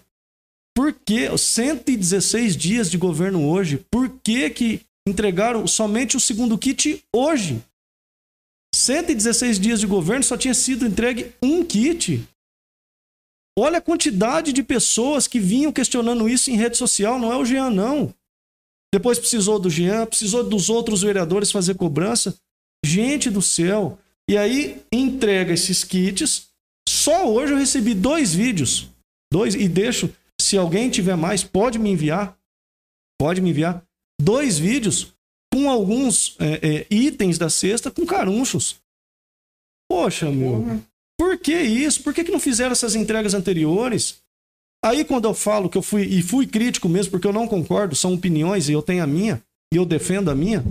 Por 0.73 0.93
que 0.93 1.37
116 1.37 2.55
dias 2.55 2.89
de 2.89 2.97
governo 2.97 3.45
hoje? 3.45 3.77
Por 3.91 4.09
que, 4.23 4.49
que 4.51 4.85
entregaram 5.05 5.67
somente 5.67 6.15
o 6.15 6.19
segundo 6.19 6.57
kit 6.57 7.03
hoje? 7.13 7.61
116 8.73 9.59
dias 9.59 9.81
de 9.81 9.87
governo 9.87 10.23
só 10.23 10.37
tinha 10.37 10.53
sido 10.53 10.87
entregue 10.87 11.33
um 11.43 11.65
kit. 11.65 12.25
Olha 13.59 13.79
a 13.79 13.81
quantidade 13.81 14.53
de 14.53 14.63
pessoas 14.63 15.27
que 15.27 15.41
vinham 15.41 15.73
questionando 15.73 16.29
isso 16.29 16.49
em 16.49 16.55
rede 16.55 16.77
social, 16.77 17.19
não 17.19 17.33
é 17.33 17.35
o 17.35 17.43
Jean, 17.43 17.69
não. 17.69 18.13
Depois 18.93 19.17
precisou 19.17 19.57
do 19.57 19.69
Jean, 19.69 20.05
precisou 20.05 20.43
dos 20.43 20.69
outros 20.69 21.01
vereadores 21.01 21.51
fazer 21.51 21.75
cobrança. 21.75 22.35
Gente 22.85 23.29
do 23.29 23.41
céu. 23.41 23.97
E 24.29 24.37
aí 24.37 24.81
entrega 24.91 25.53
esses 25.53 25.83
kits. 25.83 26.49
Só 26.87 27.31
hoje 27.31 27.53
eu 27.53 27.57
recebi 27.57 27.93
dois 27.93 28.33
vídeos. 28.33 28.89
Dois, 29.31 29.55
e 29.55 29.67
deixo. 29.67 30.13
Se 30.39 30.57
alguém 30.57 30.89
tiver 30.89 31.15
mais, 31.15 31.43
pode 31.43 31.79
me 31.79 31.89
enviar. 31.89 32.37
Pode 33.19 33.39
me 33.39 33.51
enviar. 33.51 33.83
Dois 34.19 34.59
vídeos 34.59 35.13
com 35.53 35.69
alguns 35.69 36.35
é, 36.39 36.67
é, 36.67 36.87
itens 36.89 37.37
da 37.37 37.49
cesta 37.49 37.91
com 37.91 38.05
carunchos. 38.05 38.81
Poxa, 39.89 40.29
meu. 40.31 40.81
Por 41.19 41.37
que 41.37 41.53
isso? 41.53 42.01
Por 42.03 42.13
que, 42.13 42.23
que 42.23 42.31
não 42.31 42.39
fizeram 42.39 42.71
essas 42.71 42.95
entregas 42.95 43.33
anteriores? 43.33 44.21
Aí 44.83 45.05
quando 45.05 45.25
eu 45.25 45.33
falo 45.33 45.69
que 45.69 45.77
eu 45.77 45.81
fui 45.81 46.03
e 46.03 46.23
fui 46.23 46.47
crítico 46.47 46.89
mesmo, 46.89 47.11
porque 47.11 47.27
eu 47.27 47.33
não 47.33 47.47
concordo, 47.47 47.95
são 47.95 48.13
opiniões 48.13 48.67
e 48.67 48.73
eu 48.73 48.81
tenho 48.81 49.03
a 49.03 49.07
minha 49.07 49.41
e 49.71 49.77
eu 49.77 49.85
defendo 49.85 50.31
a 50.31 50.35
minha. 50.35 50.63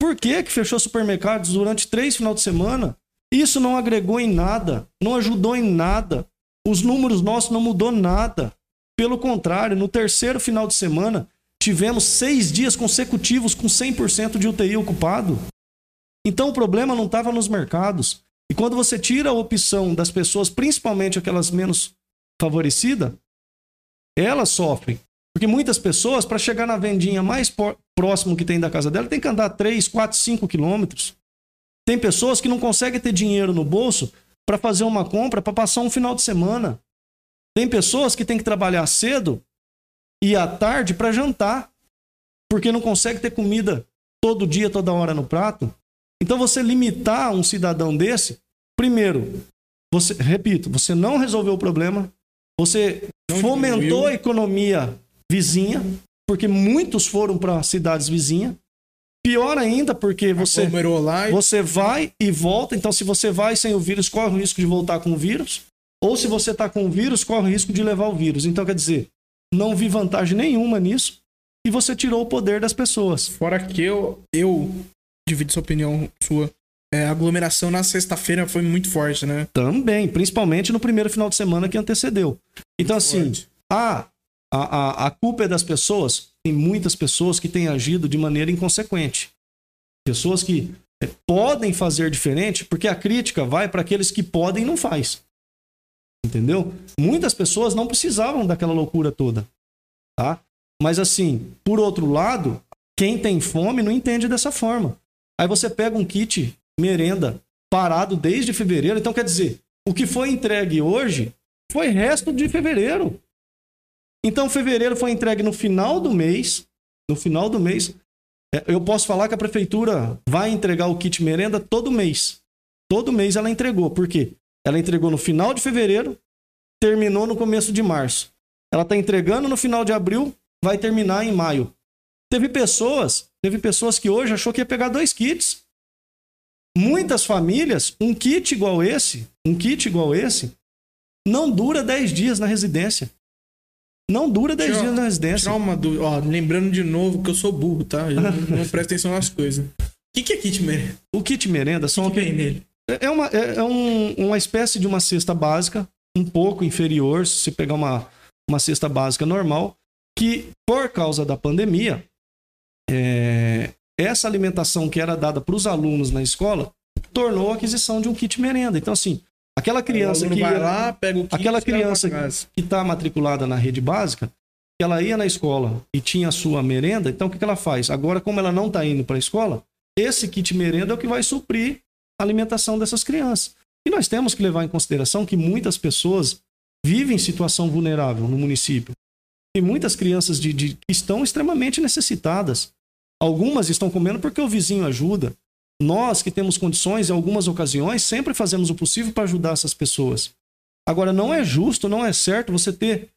Por 0.00 0.14
que 0.16 0.42
que 0.42 0.52
fechou 0.52 0.78
supermercados 0.78 1.52
durante 1.52 1.88
três 1.88 2.16
final 2.16 2.32
de 2.32 2.40
semana? 2.40 2.96
Isso 3.32 3.60
não 3.60 3.76
agregou 3.76 4.18
em 4.18 4.32
nada, 4.32 4.88
não 5.02 5.14
ajudou 5.14 5.54
em 5.56 5.62
nada. 5.62 6.26
Os 6.66 6.82
números 6.82 7.20
nossos 7.22 7.50
não 7.50 7.60
mudou 7.60 7.92
nada. 7.92 8.52
Pelo 8.96 9.18
contrário, 9.18 9.76
no 9.76 9.88
terceiro 9.88 10.38
final 10.38 10.66
de 10.66 10.74
semana, 10.74 11.28
tivemos 11.62 12.04
seis 12.04 12.52
dias 12.52 12.76
consecutivos 12.76 13.54
com 13.54 13.66
100% 13.66 14.38
de 14.38 14.48
UTI 14.48 14.76
ocupado. 14.76 15.38
Então 16.26 16.48
o 16.48 16.52
problema 16.52 16.94
não 16.94 17.06
estava 17.06 17.32
nos 17.32 17.48
mercados. 17.48 18.22
E 18.50 18.54
quando 18.54 18.76
você 18.76 18.98
tira 18.98 19.30
a 19.30 19.34
opção 19.34 19.94
das 19.94 20.10
pessoas, 20.10 20.50
principalmente 20.50 21.18
aquelas 21.18 21.50
menos 21.50 21.94
favorecidas, 22.40 23.12
elas 24.20 24.50
sofrem. 24.50 24.98
Porque 25.34 25.46
muitas 25.46 25.78
pessoas, 25.78 26.24
para 26.24 26.38
chegar 26.38 26.66
na 26.66 26.76
vendinha 26.76 27.22
mais 27.22 27.52
próximo 27.96 28.36
que 28.36 28.44
tem 28.44 28.58
da 28.58 28.70
casa 28.70 28.90
dela, 28.90 29.08
tem 29.08 29.20
que 29.20 29.28
andar 29.28 29.50
3, 29.50 29.86
4, 29.88 30.16
5 30.16 30.48
quilômetros. 30.48 31.16
Tem 31.86 31.98
pessoas 31.98 32.40
que 32.40 32.48
não 32.48 32.58
conseguem 32.58 33.00
ter 33.00 33.12
dinheiro 33.12 33.52
no 33.52 33.64
bolso 33.64 34.12
para 34.46 34.58
fazer 34.58 34.84
uma 34.84 35.08
compra, 35.08 35.40
para 35.40 35.52
passar 35.52 35.80
um 35.82 35.90
final 35.90 36.14
de 36.14 36.22
semana. 36.22 36.80
Tem 37.56 37.68
pessoas 37.68 38.14
que 38.14 38.24
têm 38.24 38.38
que 38.38 38.44
trabalhar 38.44 38.86
cedo 38.86 39.42
e 40.22 40.36
à 40.36 40.46
tarde 40.46 40.94
para 40.94 41.12
jantar, 41.12 41.72
porque 42.50 42.72
não 42.72 42.80
consegue 42.80 43.20
ter 43.20 43.30
comida 43.30 43.86
todo 44.22 44.46
dia, 44.46 44.68
toda 44.68 44.92
hora 44.92 45.14
no 45.14 45.24
prato. 45.24 45.72
Então 46.22 46.38
você 46.38 46.62
limitar 46.62 47.32
um 47.32 47.42
cidadão 47.42 47.96
desse, 47.96 48.40
primeiro, 48.76 49.42
você, 49.92 50.14
repito, 50.14 50.68
você 50.68 50.94
não 50.94 51.16
resolveu 51.16 51.54
o 51.54 51.58
problema, 51.58 52.12
você 52.58 53.08
fomentou 53.30 54.06
a 54.06 54.14
economia 54.14 54.98
vizinha, 55.30 55.82
porque 56.28 56.48
muitos 56.48 57.06
foram 57.06 57.38
para 57.38 57.62
cidades 57.62 58.08
vizinhas. 58.08 58.54
Pior 59.24 59.58
ainda, 59.58 59.94
porque 59.94 60.32
você, 60.32 60.62
você 61.30 61.62
vai 61.62 62.12
e 62.20 62.30
volta. 62.30 62.74
Então, 62.74 62.90
se 62.90 63.04
você 63.04 63.30
vai 63.30 63.54
sem 63.54 63.74
o 63.74 63.78
vírus, 63.78 64.08
corre 64.08 64.34
o 64.34 64.38
risco 64.38 64.60
de 64.60 64.66
voltar 64.66 65.00
com 65.00 65.12
o 65.12 65.16
vírus. 65.16 65.62
ou 66.02 66.16
se 66.16 66.26
você 66.26 66.52
está 66.52 66.68
com 66.68 66.86
o 66.86 66.90
vírus, 66.90 67.22
corre 67.22 67.48
o 67.48 67.50
risco 67.50 67.72
de 67.72 67.82
levar 67.82 68.08
o 68.08 68.14
vírus. 68.14 68.46
Então, 68.46 68.64
quer 68.64 68.74
dizer, 68.74 69.08
não 69.52 69.76
vi 69.76 69.88
vantagem 69.88 70.36
nenhuma 70.36 70.80
nisso 70.80 71.18
e 71.66 71.70
você 71.70 71.94
tirou 71.94 72.22
o 72.22 72.26
poder 72.26 72.60
das 72.60 72.72
pessoas. 72.72 73.28
Fora 73.28 73.62
que 73.64 73.82
eu, 73.82 74.22
eu 74.34 74.70
divido 75.28 75.52
sua 75.52 75.62
opinião 75.62 76.10
sua. 76.22 76.50
É, 76.92 77.04
a 77.04 77.12
aglomeração 77.12 77.70
na 77.70 77.84
sexta-feira 77.84 78.48
foi 78.48 78.62
muito 78.62 78.90
forte, 78.90 79.24
né? 79.24 79.46
Também, 79.52 80.08
principalmente 80.08 80.72
no 80.72 80.80
primeiro 80.80 81.08
final 81.08 81.28
de 81.28 81.36
semana 81.36 81.68
que 81.68 81.78
antecedeu. 81.78 82.36
Então, 82.78 82.96
assim, 82.96 83.26
Forte. 83.26 83.48
ah, 83.70 84.08
a, 84.52 84.58
a, 84.58 85.06
a 85.06 85.10
culpa 85.10 85.44
é 85.44 85.48
das 85.48 85.62
pessoas. 85.62 86.30
Tem 86.44 86.52
muitas 86.52 86.96
pessoas 86.96 87.38
que 87.38 87.48
têm 87.48 87.68
agido 87.68 88.08
de 88.08 88.18
maneira 88.18 88.50
inconsequente. 88.50 89.30
Pessoas 90.04 90.42
que 90.42 90.74
é, 91.02 91.08
podem 91.26 91.72
fazer 91.72 92.10
diferente, 92.10 92.64
porque 92.64 92.88
a 92.88 92.94
crítica 92.94 93.44
vai 93.44 93.68
para 93.68 93.82
aqueles 93.82 94.10
que 94.10 94.22
podem 94.22 94.64
e 94.64 94.66
não 94.66 94.76
faz. 94.76 95.22
Entendeu? 96.26 96.74
Muitas 96.98 97.32
pessoas 97.32 97.74
não 97.74 97.86
precisavam 97.86 98.46
daquela 98.46 98.72
loucura 98.72 99.12
toda, 99.12 99.46
tá? 100.18 100.40
Mas 100.82 100.98
assim, 100.98 101.54
por 101.64 101.78
outro 101.78 102.10
lado, 102.10 102.62
quem 102.98 103.18
tem 103.18 103.40
fome 103.40 103.82
não 103.82 103.92
entende 103.92 104.28
dessa 104.28 104.50
forma. 104.50 104.98
Aí 105.40 105.48
você 105.48 105.70
pega 105.70 105.96
um 105.96 106.04
kit 106.04 106.54
merenda 106.78 107.40
parado 107.72 108.16
desde 108.16 108.52
fevereiro, 108.52 108.98
então 108.98 109.12
quer 109.12 109.24
dizer, 109.24 109.60
o 109.88 109.94
que 109.94 110.06
foi 110.06 110.30
entregue 110.30 110.82
hoje 110.82 111.34
foi 111.70 111.88
resto 111.88 112.32
de 112.32 112.48
fevereiro. 112.48 113.20
Então 114.24 114.50
fevereiro 114.50 114.96
foi 114.96 115.12
entregue 115.12 115.42
no 115.42 115.52
final 115.52 116.00
do 116.00 116.12
mês, 116.12 116.66
no 117.08 117.16
final 117.16 117.48
do 117.48 117.58
mês. 117.60 117.94
É, 118.54 118.64
Eu 118.66 118.80
posso 118.80 119.06
falar 119.06 119.28
que 119.28 119.34
a 119.34 119.38
prefeitura 119.38 120.20
vai 120.28 120.50
entregar 120.50 120.88
o 120.88 120.98
kit 120.98 121.22
merenda 121.22 121.60
todo 121.60 121.90
mês. 121.90 122.42
Todo 122.90 123.12
mês 123.12 123.36
ela 123.36 123.48
entregou. 123.48 123.90
Por 123.90 124.08
quê? 124.08 124.32
Ela 124.66 124.78
entregou 124.78 125.10
no 125.10 125.16
final 125.16 125.54
de 125.54 125.62
fevereiro, 125.62 126.18
terminou 126.82 127.26
no 127.26 127.36
começo 127.36 127.72
de 127.72 127.82
março. 127.82 128.32
Ela 128.72 128.82
está 128.82 128.96
entregando 128.96 129.48
no 129.48 129.56
final 129.56 129.84
de 129.84 129.92
abril, 129.92 130.34
vai 130.62 130.76
terminar 130.76 131.24
em 131.24 131.32
maio. 131.32 131.72
Teve 132.30 132.48
pessoas, 132.48 133.28
teve 133.42 133.58
pessoas 133.58 133.98
que 133.98 134.10
hoje 134.10 134.34
achou 134.34 134.52
que 134.52 134.60
ia 134.60 134.66
pegar 134.66 134.88
dois 134.88 135.12
kits. 135.12 135.59
Muitas 136.76 137.24
famílias, 137.24 137.94
um 138.00 138.14
kit 138.14 138.54
igual 138.54 138.82
esse, 138.82 139.26
um 139.46 139.54
kit 139.56 139.86
igual 139.88 140.14
esse, 140.14 140.52
não 141.26 141.50
dura 141.50 141.82
10 141.82 142.12
dias 142.12 142.38
na 142.38 142.46
residência. 142.46 143.10
Não 144.10 144.28
dura 144.30 144.56
10 144.56 144.70
Tira- 144.70 144.82
dias 144.82 144.94
na 144.96 145.04
residência. 145.04 145.52
Uma 145.52 145.76
dúvida. 145.76 146.02
Ó, 146.02 146.18
lembrando 146.18 146.70
de 146.70 146.82
novo 146.82 147.22
que 147.22 147.30
eu 147.30 147.34
sou 147.34 147.52
burro, 147.52 147.84
tá? 147.84 148.10
Eu 148.10 148.20
não, 148.20 148.30
não 148.32 148.66
presto 148.68 148.92
atenção 148.92 149.12
nas 149.12 149.28
coisas. 149.28 149.64
O 149.64 149.72
que, 150.14 150.22
que 150.22 150.32
é 150.32 150.36
kit 150.36 150.62
merenda? 150.62 150.96
O 151.14 151.22
kit 151.22 151.48
merenda 151.48 151.86
O 151.86 151.88
são 151.88 152.10
que, 152.10 152.14
que 152.18 152.20
vem 152.26 152.32
nele? 152.32 152.66
É 153.00 153.08
uma, 153.08 153.26
é 153.28 153.56
é 153.56 153.62
um- 153.62 154.14
uma 154.26 154.36
espécie 154.38 154.78
de 154.80 154.86
uma 154.86 154.98
cesta 154.98 155.32
básica, 155.32 155.88
um 156.16 156.24
pouco 156.24 156.64
inferior, 156.64 157.24
se 157.26 157.34
você 157.34 157.50
pegar 157.52 157.74
uma, 157.74 158.08
uma 158.48 158.58
cesta 158.58 158.88
básica 158.88 159.24
normal, 159.24 159.76
que 160.18 160.48
por 160.66 160.88
causa 160.88 161.24
da 161.24 161.36
pandemia, 161.36 162.04
é, 162.90 163.72
essa 164.00 164.26
alimentação 164.26 164.88
que 164.88 165.00
era 165.00 165.16
dada 165.16 165.40
para 165.40 165.54
os 165.54 165.66
alunos 165.66 166.10
na 166.10 166.22
escola 166.22 166.70
tornou 167.12 167.50
a 167.52 167.54
aquisição 167.54 168.00
de 168.00 168.08
um 168.08 168.14
kit 168.14 168.40
merenda. 168.40 168.78
Então, 168.78 168.92
assim, 168.92 169.20
aquela 169.58 169.82
criança 169.82 170.26
que 170.28 170.34
ia- 170.40 170.58
lá, 170.58 170.92
pega 170.92 171.18
o 171.18 171.22
kit 171.24 171.34
aquela 171.34 171.58
e 171.58 171.62
criança 171.62 172.08
que 172.54 172.60
está 172.60 172.82
matriculada 172.84 173.46
na 173.46 173.56
rede 173.56 173.80
básica, 173.80 174.30
ela 174.80 175.02
ia 175.02 175.16
na 175.16 175.26
escola 175.26 175.82
e 175.94 176.00
tinha 176.00 176.28
a 176.28 176.32
sua 176.32 176.62
merenda, 176.62 177.10
então 177.10 177.26
o 177.26 177.30
que, 177.30 177.36
que 177.38 177.44
ela 177.44 177.56
faz? 177.56 177.90
Agora, 177.90 178.20
como 178.20 178.40
ela 178.40 178.50
não 178.52 178.68
está 178.68 178.84
indo 178.84 179.04
para 179.04 179.16
a 179.16 179.18
escola, 179.18 179.62
esse 179.98 180.26
kit 180.28 180.54
merenda 180.56 180.92
é 180.92 180.94
o 180.94 180.98
que 180.98 181.06
vai 181.06 181.22
suprir 181.22 181.80
a 182.18 182.24
alimentação 182.24 182.78
dessas 182.78 183.04
crianças. 183.04 183.54
E 183.86 183.90
nós 183.90 184.08
temos 184.08 184.34
que 184.34 184.42
levar 184.42 184.64
em 184.64 184.68
consideração 184.68 185.26
que 185.26 185.36
muitas 185.36 185.76
pessoas 185.76 186.40
vivem 186.86 187.16
em 187.16 187.18
situação 187.18 187.68
vulnerável 187.70 188.26
no 188.28 188.38
município. 188.38 188.94
Tem 189.54 189.62
muitas 189.62 189.96
crianças 189.96 190.38
de, 190.40 190.52
de- 190.52 190.74
que 190.74 190.80
estão 190.90 191.22
extremamente 191.24 191.80
necessitadas. 191.80 192.72
Algumas 193.20 193.68
estão 193.68 193.90
comendo 193.90 194.18
porque 194.18 194.40
o 194.40 194.48
vizinho 194.48 194.86
ajuda. 194.86 195.34
Nós 195.82 196.22
que 196.22 196.30
temos 196.30 196.58
condições, 196.58 197.08
em 197.08 197.12
algumas 197.12 197.48
ocasiões, 197.48 198.02
sempre 198.02 198.34
fazemos 198.34 198.70
o 198.70 198.74
possível 198.74 199.12
para 199.12 199.24
ajudar 199.24 199.52
essas 199.52 199.72
pessoas. 199.74 200.30
Agora, 200.88 201.12
não 201.12 201.32
é 201.32 201.44
justo, 201.44 201.88
não 201.88 202.04
é 202.04 202.12
certo 202.12 202.52
você 202.52 202.72
ter 202.72 203.08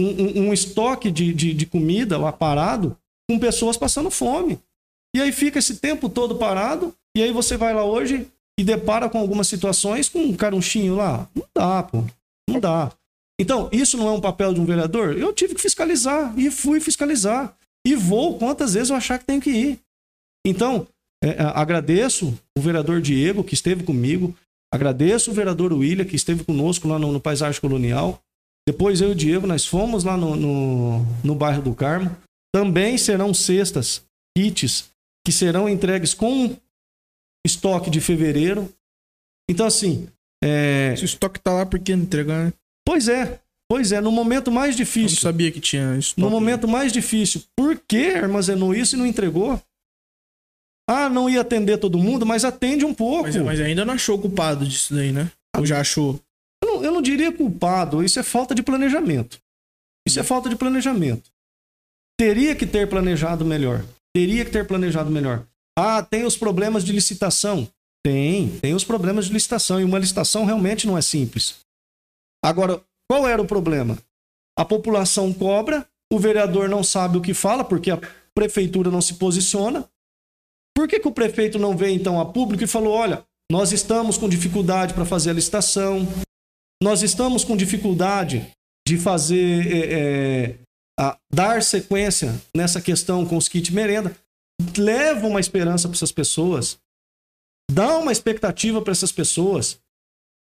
um, 0.00 0.06
um- 0.06 0.48
um 0.48 0.52
estoque 0.52 1.10
de, 1.10 1.32
de, 1.34 1.52
de 1.54 1.66
comida 1.66 2.16
lá 2.18 2.32
parado 2.32 2.96
com 3.28 3.38
pessoas 3.38 3.76
passando 3.76 4.10
fome. 4.10 4.58
E 5.14 5.20
aí 5.20 5.32
fica 5.32 5.58
esse 5.58 5.76
tempo 5.76 6.08
todo 6.08 6.36
parado, 6.36 6.94
e 7.16 7.22
aí 7.22 7.32
você 7.32 7.56
vai 7.56 7.74
lá 7.74 7.84
hoje 7.84 8.26
e 8.58 8.64
depara 8.64 9.08
com 9.08 9.18
algumas 9.18 9.46
situações 9.48 10.08
com 10.08 10.20
um 10.20 10.34
carunchinho 10.34 10.96
lá. 10.96 11.28
Não 11.34 11.44
dá, 11.54 11.82
pô. 11.82 12.04
Não 12.48 12.60
dá. 12.60 12.92
Então, 13.40 13.68
isso 13.70 13.96
não 13.96 14.08
é 14.08 14.12
um 14.12 14.20
papel 14.20 14.52
de 14.52 14.60
um 14.60 14.64
vereador? 14.64 15.16
Eu 15.16 15.32
tive 15.32 15.54
que 15.54 15.60
fiscalizar 15.62 16.32
e 16.36 16.50
fui 16.50 16.80
fiscalizar. 16.80 17.56
E 17.86 17.94
vou 17.94 18.38
quantas 18.38 18.74
vezes 18.74 18.90
eu 18.90 18.96
achar 18.96 19.18
que 19.18 19.24
tenho 19.24 19.40
que 19.40 19.50
ir. 19.50 19.80
Então, 20.46 20.86
é, 21.22 21.30
é, 21.30 21.42
agradeço 21.42 22.38
o 22.56 22.60
vereador 22.60 23.00
Diego, 23.00 23.44
que 23.44 23.54
esteve 23.54 23.84
comigo. 23.84 24.36
Agradeço 24.72 25.30
o 25.30 25.34
vereador 25.34 25.72
William, 25.72 26.04
que 26.04 26.16
esteve 26.16 26.44
conosco 26.44 26.86
lá 26.86 26.98
no, 26.98 27.12
no 27.12 27.20
Paisagem 27.20 27.60
Colonial. 27.60 28.20
Depois 28.66 29.00
eu 29.00 29.08
e 29.08 29.12
o 29.12 29.16
Diego, 29.16 29.46
nós 29.46 29.64
fomos 29.64 30.04
lá 30.04 30.16
no, 30.16 30.36
no, 30.36 31.06
no 31.24 31.34
bairro 31.34 31.62
do 31.62 31.74
Carmo. 31.74 32.14
Também 32.52 32.98
serão 32.98 33.32
cestas, 33.32 34.02
kits, 34.36 34.90
que 35.24 35.32
serão 35.32 35.68
entregues 35.68 36.12
com 36.12 36.56
estoque 37.46 37.88
de 37.90 38.00
fevereiro. 38.00 38.72
Então, 39.50 39.66
assim, 39.66 40.08
é, 40.42 40.94
Se 40.96 41.02
o 41.02 41.06
estoque 41.06 41.40
tá 41.40 41.52
lá, 41.52 41.66
por 41.66 41.78
que 41.78 41.94
não 41.94 42.04
entregar, 42.04 42.46
né? 42.46 42.52
pois 42.84 43.08
é, 43.08 43.40
pois 43.70 43.92
é, 43.92 44.00
no 44.00 44.10
momento 44.10 44.50
mais 44.50 44.74
Eu 44.74 44.78
não 44.78 44.84
difícil, 44.84 45.18
sabia 45.18 45.50
que 45.52 45.60
tinha 45.60 45.96
estoque. 45.96 46.20
no 46.20 46.30
momento 46.30 46.66
mais 46.66 46.92
difícil, 46.92 47.42
por 47.56 47.78
que 47.78 48.12
armazenou 48.12 48.74
isso 48.74 48.96
e 48.96 48.98
não 48.98 49.06
entregou? 49.06 49.60
Ah, 50.88 51.08
não 51.10 51.28
ia 51.28 51.42
atender 51.42 51.76
todo 51.78 51.98
mundo, 51.98 52.24
mas 52.24 52.44
atende 52.44 52.84
um 52.84 52.94
pouco. 52.94 53.24
Mas, 53.24 53.36
mas 53.36 53.60
ainda 53.60 53.84
não 53.84 53.94
achou 53.94 54.18
culpado 54.18 54.66
disso 54.66 54.94
daí, 54.94 55.12
né? 55.12 55.30
Ou 55.56 55.66
já 55.66 55.80
achou? 55.80 56.18
Eu 56.64 56.74
não, 56.74 56.84
eu 56.84 56.92
não 56.92 57.02
diria 57.02 57.30
culpado, 57.30 58.02
isso 58.02 58.18
é 58.18 58.22
falta 58.22 58.54
de 58.54 58.62
planejamento. 58.62 59.38
Isso 60.06 60.18
é 60.18 60.22
falta 60.22 60.48
de 60.48 60.56
planejamento. 60.56 61.30
Teria 62.18 62.54
que 62.56 62.66
ter 62.66 62.88
planejado 62.88 63.44
melhor. 63.44 63.84
Teria 64.14 64.44
que 64.44 64.50
ter 64.50 64.66
planejado 64.66 65.10
melhor. 65.10 65.46
Ah, 65.78 66.02
tem 66.02 66.24
os 66.24 66.36
problemas 66.36 66.82
de 66.82 66.92
licitação. 66.92 67.68
Tem, 68.02 68.48
tem 68.58 68.74
os 68.74 68.84
problemas 68.84 69.26
de 69.26 69.32
licitação. 69.32 69.80
E 69.80 69.84
uma 69.84 69.98
licitação 69.98 70.46
realmente 70.46 70.86
não 70.86 70.96
é 70.96 71.02
simples. 71.02 71.56
Agora, 72.42 72.80
qual 73.10 73.26
era 73.26 73.40
o 73.40 73.46
problema? 73.46 73.98
A 74.58 74.64
população 74.64 75.32
cobra, 75.32 75.86
o 76.12 76.18
vereador 76.18 76.68
não 76.68 76.82
sabe 76.82 77.16
o 77.16 77.20
que 77.22 77.32
fala, 77.34 77.64
porque 77.64 77.90
a 77.90 78.00
prefeitura 78.34 78.90
não 78.90 79.00
se 79.00 79.14
posiciona. 79.14 79.88
Por 80.76 80.86
que, 80.86 81.00
que 81.00 81.08
o 81.08 81.12
prefeito 81.12 81.58
não 81.58 81.76
veio 81.76 81.94
então 81.94 82.20
a 82.20 82.26
público 82.26 82.64
e 82.64 82.66
falou: 82.68 82.92
olha, 82.92 83.24
nós 83.50 83.72
estamos 83.72 84.16
com 84.18 84.28
dificuldade 84.28 84.94
para 84.94 85.04
fazer 85.04 85.30
a 85.30 85.34
licitação, 85.34 86.06
nós 86.82 87.02
estamos 87.02 87.44
com 87.44 87.56
dificuldade 87.56 88.50
de 88.86 88.96
fazer, 88.98 89.66
é, 89.66 89.92
é, 90.50 90.58
a- 90.98 91.18
dar 91.32 91.62
sequência 91.62 92.40
nessa 92.56 92.80
questão 92.80 93.26
com 93.26 93.36
os 93.36 93.48
kits 93.48 93.70
merenda. 93.70 94.16
Leva 94.76 95.26
uma 95.26 95.40
esperança 95.40 95.88
para 95.88 95.96
essas 95.96 96.10
pessoas, 96.12 96.78
dá 97.70 97.98
uma 97.98 98.12
expectativa 98.12 98.82
para 98.82 98.92
essas 98.92 99.12
pessoas. 99.12 99.78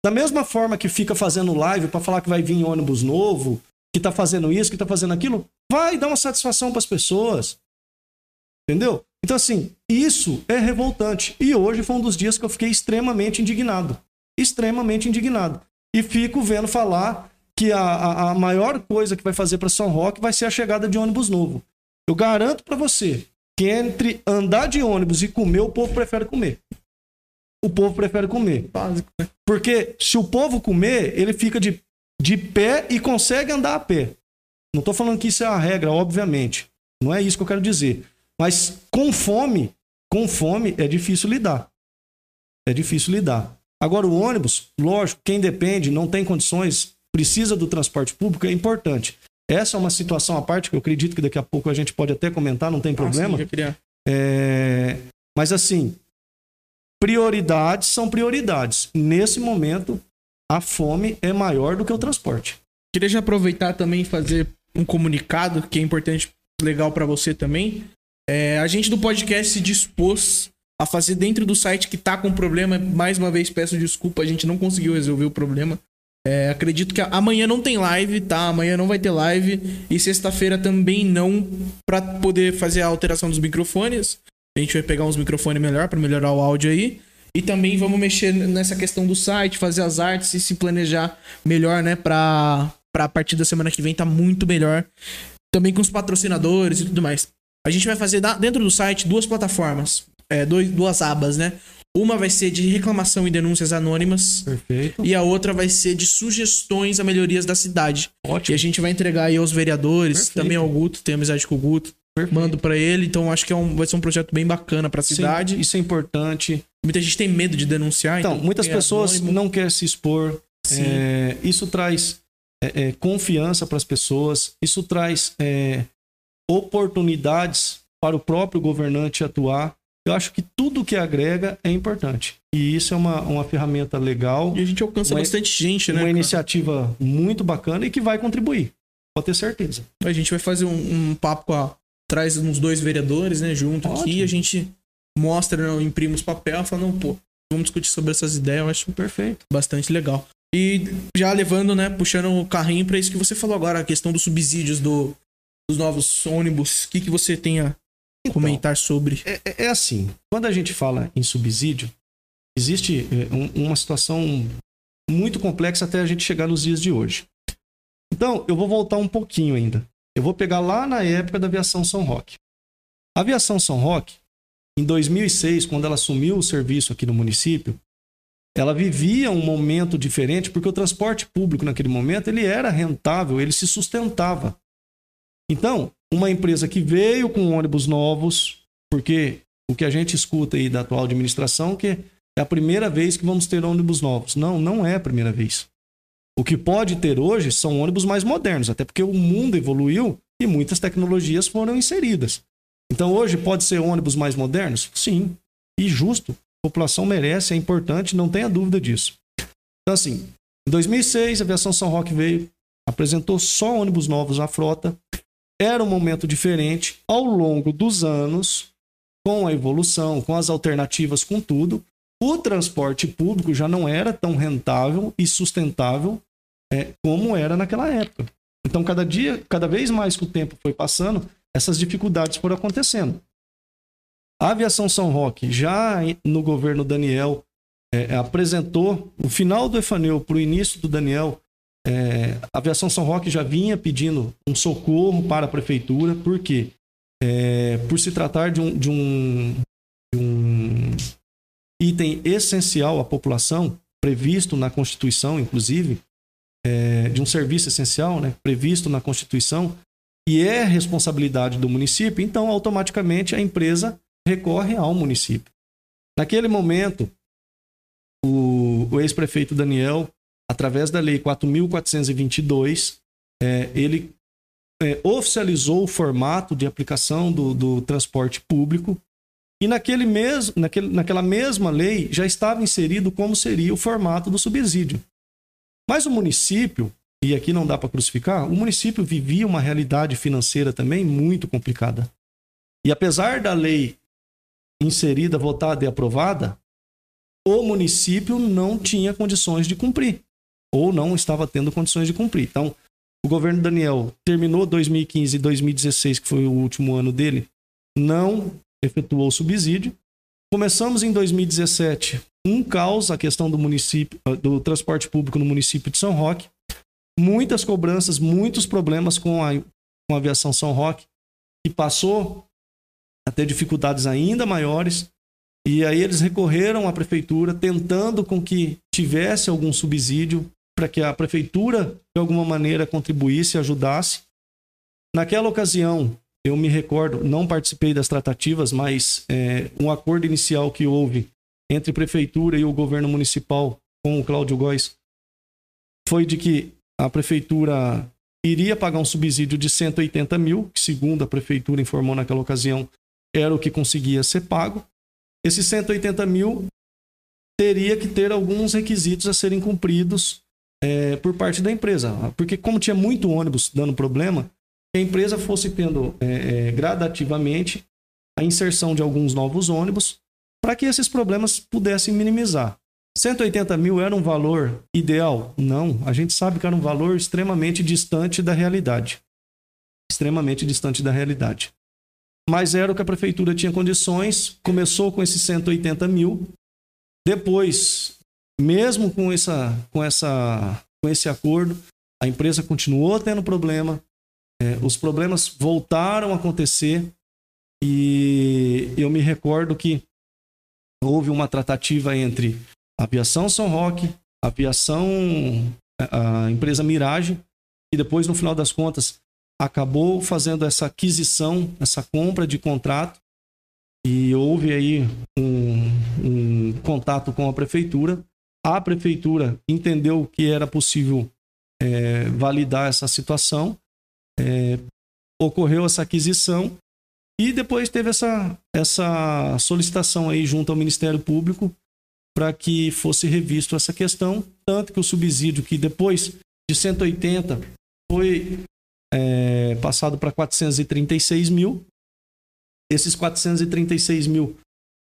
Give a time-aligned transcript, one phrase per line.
[0.03, 3.61] Da mesma forma que fica fazendo live para falar que vai vir ônibus novo,
[3.93, 7.57] que está fazendo isso, que está fazendo aquilo, vai dar uma satisfação para as pessoas.
[8.67, 9.05] Entendeu?
[9.23, 11.35] Então, assim, isso é revoltante.
[11.39, 13.97] E hoje foi um dos dias que eu fiquei extremamente indignado.
[14.37, 15.61] Extremamente indignado.
[15.95, 19.89] E fico vendo falar que a, a, a maior coisa que vai fazer para São
[19.89, 21.63] Roque vai ser a chegada de ônibus novo.
[22.09, 23.25] Eu garanto para você
[23.57, 26.59] que entre andar de ônibus e comer, o povo prefere comer.
[27.63, 28.67] O povo prefere comer.
[28.73, 29.27] Básico, né?
[29.47, 31.79] Porque se o povo comer, ele fica de,
[32.21, 34.09] de pé e consegue andar a pé.
[34.75, 36.67] Não estou falando que isso é a regra, obviamente.
[37.01, 38.03] Não é isso que eu quero dizer.
[38.39, 39.71] Mas com fome,
[40.11, 41.69] com fome é difícil lidar.
[42.67, 43.55] É difícil lidar.
[43.81, 49.17] Agora, o ônibus, lógico, quem depende, não tem condições, precisa do transporte público, é importante.
[49.49, 51.93] Essa é uma situação à parte que eu acredito que daqui a pouco a gente
[51.93, 53.35] pode até comentar, não tem problema.
[53.35, 53.77] Ah, sim, já queria-
[54.07, 54.97] É,
[55.37, 55.95] Mas assim,
[57.03, 58.89] prioridades são prioridades.
[58.95, 59.99] Nesse momento,
[60.49, 62.55] a fome é maior do que o transporte.
[62.95, 66.29] Queria já aproveitar também e fazer um comunicado que é importante,
[66.61, 67.83] legal para você também.
[68.29, 70.49] É, a gente do podcast se dispôs
[70.81, 72.79] a fazer dentro do site que tá com problema.
[72.79, 75.77] Mais uma vez peço desculpa, a gente não conseguiu resolver o problema.
[76.25, 78.47] É, acredito que amanhã não tem live, tá?
[78.47, 79.59] Amanhã não vai ter live.
[79.89, 81.45] E sexta-feira também não,
[81.85, 84.19] para poder fazer a alteração dos microfones.
[84.55, 87.01] A gente vai pegar uns microfones melhor para melhorar o áudio aí.
[87.35, 91.81] E também vamos mexer nessa questão do site, fazer as artes e se planejar melhor,
[91.81, 91.95] né?
[91.95, 94.85] Pra, pra partir da semana que vem tá muito melhor.
[95.51, 97.27] Também com os patrocinadores e tudo mais.
[97.65, 101.53] A gente vai fazer dentro do site duas plataformas, é, dois, duas abas, né?
[101.95, 104.41] Uma vai ser de reclamação e denúncias anônimas.
[104.41, 105.05] Perfeito.
[105.05, 108.09] E a outra vai ser de sugestões a melhorias da cidade.
[108.25, 108.53] Ótimo.
[108.53, 110.35] E a gente vai entregar aí aos vereadores, Perfeito.
[110.35, 111.93] também ao Guto, tenho amizade com o Guto.
[112.15, 112.35] Perfeito.
[112.39, 115.01] Mando pra ele, então acho que é um, vai ser um projeto bem bacana pra
[115.01, 115.59] Sim, cidade.
[115.59, 116.63] isso é importante.
[116.85, 118.19] Muita gente tem medo de denunciar.
[118.19, 119.31] Então, muitas tem pessoas anônimo.
[119.31, 120.39] não querem se expor.
[120.65, 120.83] Sim.
[120.85, 122.19] É, isso traz
[122.63, 124.53] é, é, confiança para as pessoas.
[124.63, 125.85] Isso traz é,
[126.49, 129.75] oportunidades para o próprio governante atuar.
[130.05, 132.35] Eu acho que tudo que agrega é importante.
[132.53, 135.99] E isso é uma, uma ferramenta legal, E a gente alcança Uma- bastante gente, né?
[135.99, 136.09] uma cara?
[136.11, 138.73] iniciativa muito bacana e que vai contribuir.
[139.15, 139.83] Pode ter certeza.
[140.03, 141.75] A gente vai fazer um, um papo com a.
[142.13, 143.55] Traz uns dois vereadores, né?
[143.55, 143.99] Junto aqui.
[144.01, 144.23] Ótimo.
[144.23, 144.67] A gente
[145.17, 147.17] mostra, né, imprime os papéis fala, não, pô,
[147.51, 148.59] vamos discutir sobre essas ideias.
[148.61, 149.45] Eu acho Perfeito.
[149.51, 150.27] bastante legal.
[150.53, 150.83] E
[151.17, 154.21] já levando, né, puxando o carrinho pra isso que você falou agora, a questão dos
[154.21, 155.15] subsídios do,
[155.67, 156.83] dos novos ônibus.
[156.83, 157.75] O que, que você tem a
[158.23, 159.23] Então, comentar sobre?
[159.25, 161.91] É, é- é assim, quando a gente fala em subsídio,
[162.55, 164.47] existe é, um- uma situação
[165.09, 167.25] muito complexa até a gente chegar nos dias de hoje.
[168.13, 169.83] Então, eu vou voltar um pouquinho ainda.
[170.15, 172.37] Eu vou pegar lá na época da aviação São Roque.
[173.15, 174.15] A aviação São Roque,
[174.77, 177.79] em 2006, quando ela assumiu o serviço aqui no município,
[178.55, 183.51] ela vivia um momento diferente porque o transporte público naquele momento ele era rentável, ele
[183.51, 184.55] se sustentava.
[185.49, 188.59] Então, uma empresa que veio com ônibus novos,
[188.91, 191.97] porque o que a gente escuta aí da atual administração que
[192.37, 194.35] é a primeira vez que vamos ter ônibus novos.
[194.35, 195.67] Não, não é a primeira vez.
[196.37, 200.47] O que pode ter hoje são ônibus mais modernos, até porque o mundo evoluiu e
[200.47, 202.41] muitas tecnologias foram inseridas.
[202.91, 204.89] Então hoje pode ser ônibus mais modernos?
[204.93, 205.37] Sim.
[205.79, 206.31] E justo.
[206.31, 209.13] A população merece, é importante, não tenha dúvida disso.
[209.39, 210.27] Então assim,
[210.67, 212.49] em 2006 a Aviação São Roque veio,
[212.87, 214.97] apresentou só ônibus novos à frota.
[215.61, 216.99] Era um momento diferente.
[217.07, 218.71] Ao longo dos anos,
[219.25, 221.83] com a evolução, com as alternativas, com tudo,
[222.23, 226.21] o transporte público já não era tão rentável e sustentável
[226.71, 228.25] é, como era naquela época.
[228.65, 233.21] Então, cada dia, cada vez mais que o tempo foi passando, essas dificuldades foram acontecendo.
[234.41, 237.43] A aviação São Roque, já no governo Daniel,
[237.93, 241.39] é, apresentou o final do Efaneu para o início do Daniel.
[241.85, 246.69] é, a aviação São Roque já vinha pedindo um socorro para a prefeitura, por quê?
[247.21, 249.55] É, por se tratar de um, de um,
[250.13, 250.91] de um
[251.83, 256.01] item essencial à população, previsto na Constituição, inclusive,
[256.65, 259.77] é, de um serviço essencial, né, previsto na Constituição,
[260.27, 265.51] e é responsabilidade do município, então automaticamente a empresa recorre ao município.
[266.17, 267.11] Naquele momento,
[268.25, 270.09] o, o ex-prefeito Daniel,
[270.49, 272.99] através da Lei 4.422,
[273.41, 274.15] é, ele
[274.81, 278.99] é, oficializou o formato de aplicação do, do transporte público
[279.63, 284.37] e naquele mesmo, naquele, naquela mesma lei já estava inserido como seria o formato do
[284.37, 285.01] subsídio.
[285.89, 286.91] Mas o município,
[287.23, 292.11] e aqui não dá para crucificar, o município vivia uma realidade financeira também muito complicada.
[292.85, 293.97] E apesar da lei
[294.81, 296.57] inserida, votada e aprovada,
[297.47, 300.19] o município não tinha condições de cumprir,
[300.73, 302.49] ou não estava tendo condições de cumprir.
[302.49, 302.75] Então,
[303.25, 307.47] o governo Daniel terminou 2015 e 2016, que foi o último ano dele,
[307.97, 309.95] não efetuou o subsídio.
[310.51, 315.97] Começamos em 2017 um caos a questão do município do transporte público no município de
[315.97, 316.49] São Roque.
[317.17, 321.05] Muitas cobranças, muitos problemas com a, com a aviação São Roque,
[321.65, 322.45] que passou
[323.27, 325.09] a ter dificuldades ainda maiores.
[325.65, 331.13] E aí eles recorreram à prefeitura tentando com que tivesse algum subsídio para que a
[331.13, 334.23] prefeitura de alguma maneira contribuísse, ajudasse.
[335.15, 340.85] Naquela ocasião, eu me recordo, não participei das tratativas, mas é, um acordo inicial que
[340.85, 341.29] houve
[341.71, 344.95] entre prefeitura e o governo municipal com o Cláudio Góes
[346.07, 348.09] foi de que a prefeitura
[348.45, 352.87] iria pagar um subsídio de 180 mil, que segundo a prefeitura informou naquela ocasião,
[353.33, 354.85] era o que conseguia ser pago.
[355.45, 356.67] Esses 180 mil
[357.57, 360.41] teria que ter alguns requisitos a serem cumpridos
[360.83, 362.13] é, por parte da empresa.
[362.35, 364.49] Porque, como tinha muito ônibus dando problema,
[364.93, 367.83] que a empresa fosse tendo é, é, gradativamente
[368.37, 370.19] a inserção de alguns novos ônibus
[370.63, 372.77] para que esses problemas pudessem minimizar.
[373.17, 375.53] 180 mil era um valor ideal?
[375.57, 376.01] Não.
[376.05, 379.21] A gente sabe que era um valor extremamente distante da realidade.
[380.11, 381.71] Extremamente distante da realidade.
[382.49, 384.57] Mas era o que a prefeitura tinha condições.
[384.63, 386.47] Começou com esses 180 mil.
[387.25, 388.19] Depois,
[388.59, 391.77] mesmo com, essa, com, essa, com esse acordo,
[392.21, 394.01] a empresa continuou tendo problema.
[394.63, 397.11] É, os problemas voltaram a acontecer.
[397.83, 400.03] E eu me recordo que
[401.03, 402.57] houve uma tratativa entre
[402.97, 404.07] a Aviação São Roque,
[404.41, 405.05] a Aviação,
[405.99, 407.37] a empresa Mirage,
[407.93, 409.19] e depois, no final das contas,
[409.61, 413.19] acabou fazendo essa aquisição, essa compra de contrato,
[414.05, 415.01] e houve aí
[415.37, 415.89] um,
[416.23, 418.23] um contato com a prefeitura.
[418.65, 421.29] A prefeitura entendeu que era possível
[421.81, 423.77] é, validar essa situação,
[424.39, 424.79] é,
[425.41, 426.75] ocorreu essa aquisição
[427.39, 431.73] e depois teve essa, essa solicitação aí junto ao Ministério Público
[432.35, 436.33] para que fosse revisto essa questão, tanto que o subsídio que depois
[436.69, 437.59] de 180
[438.11, 438.63] foi
[439.13, 441.85] é, passado para 436 mil.
[442.91, 444.57] Esses 436 mil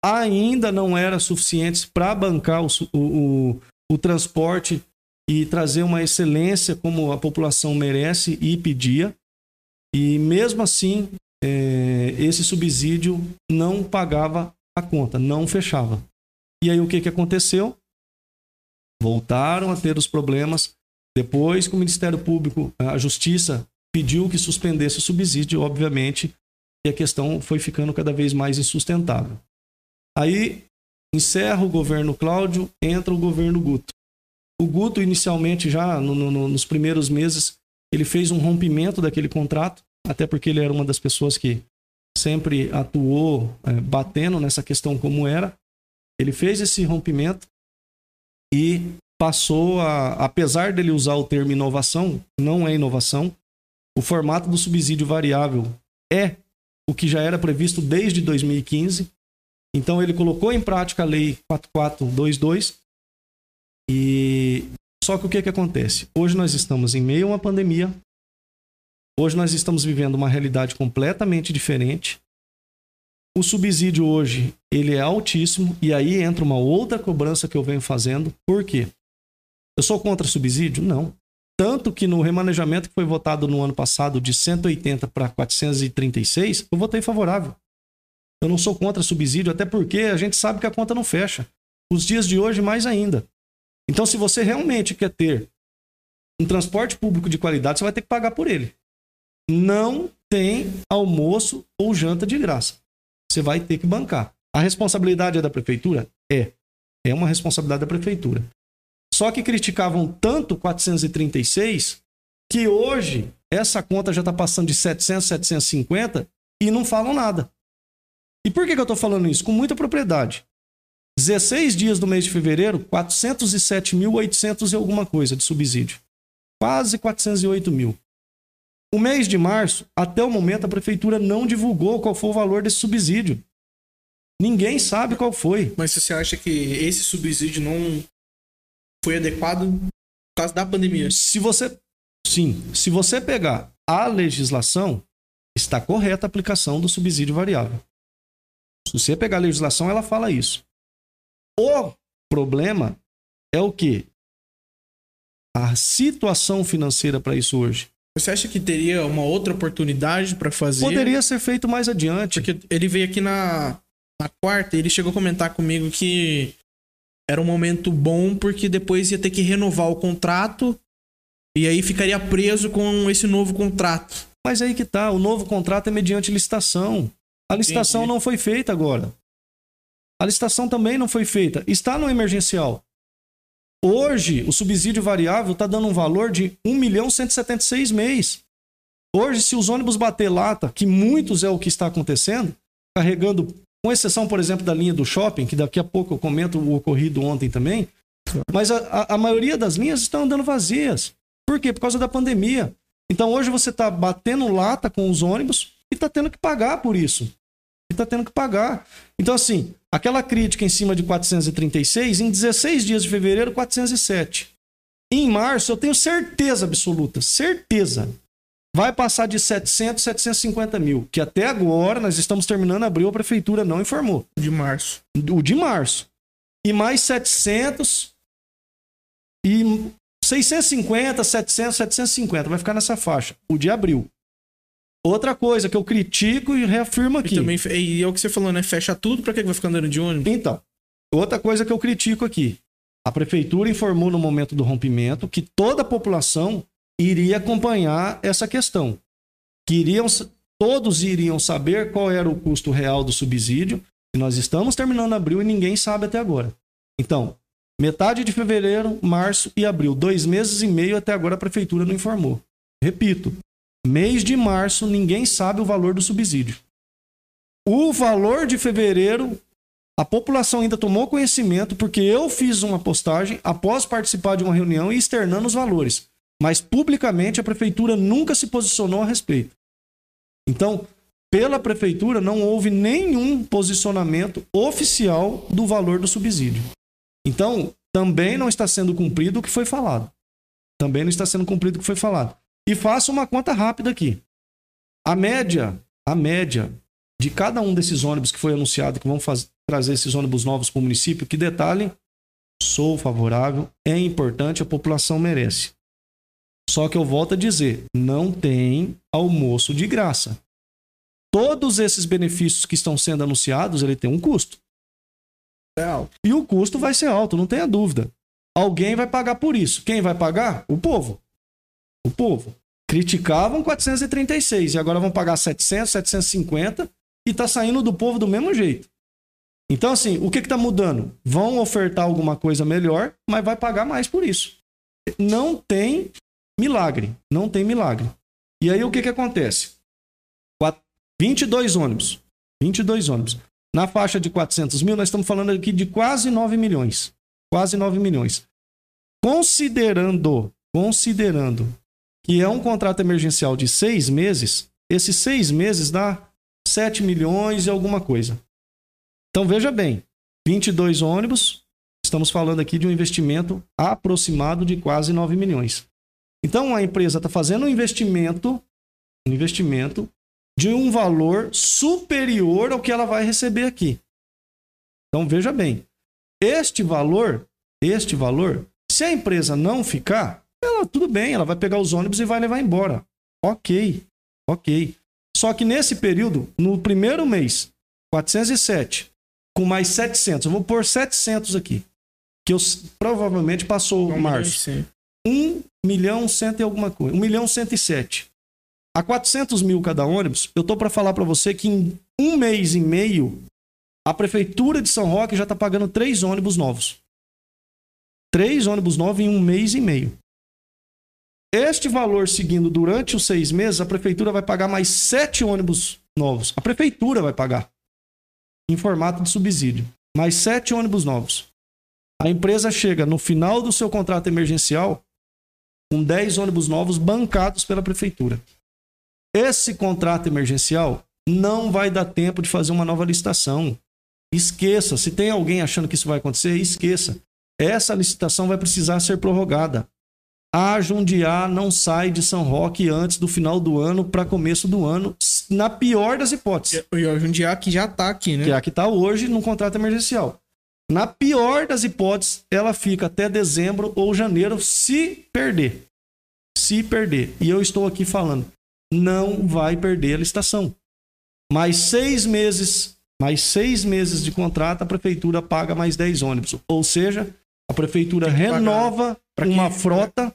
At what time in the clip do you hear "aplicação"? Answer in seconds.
146.29-146.79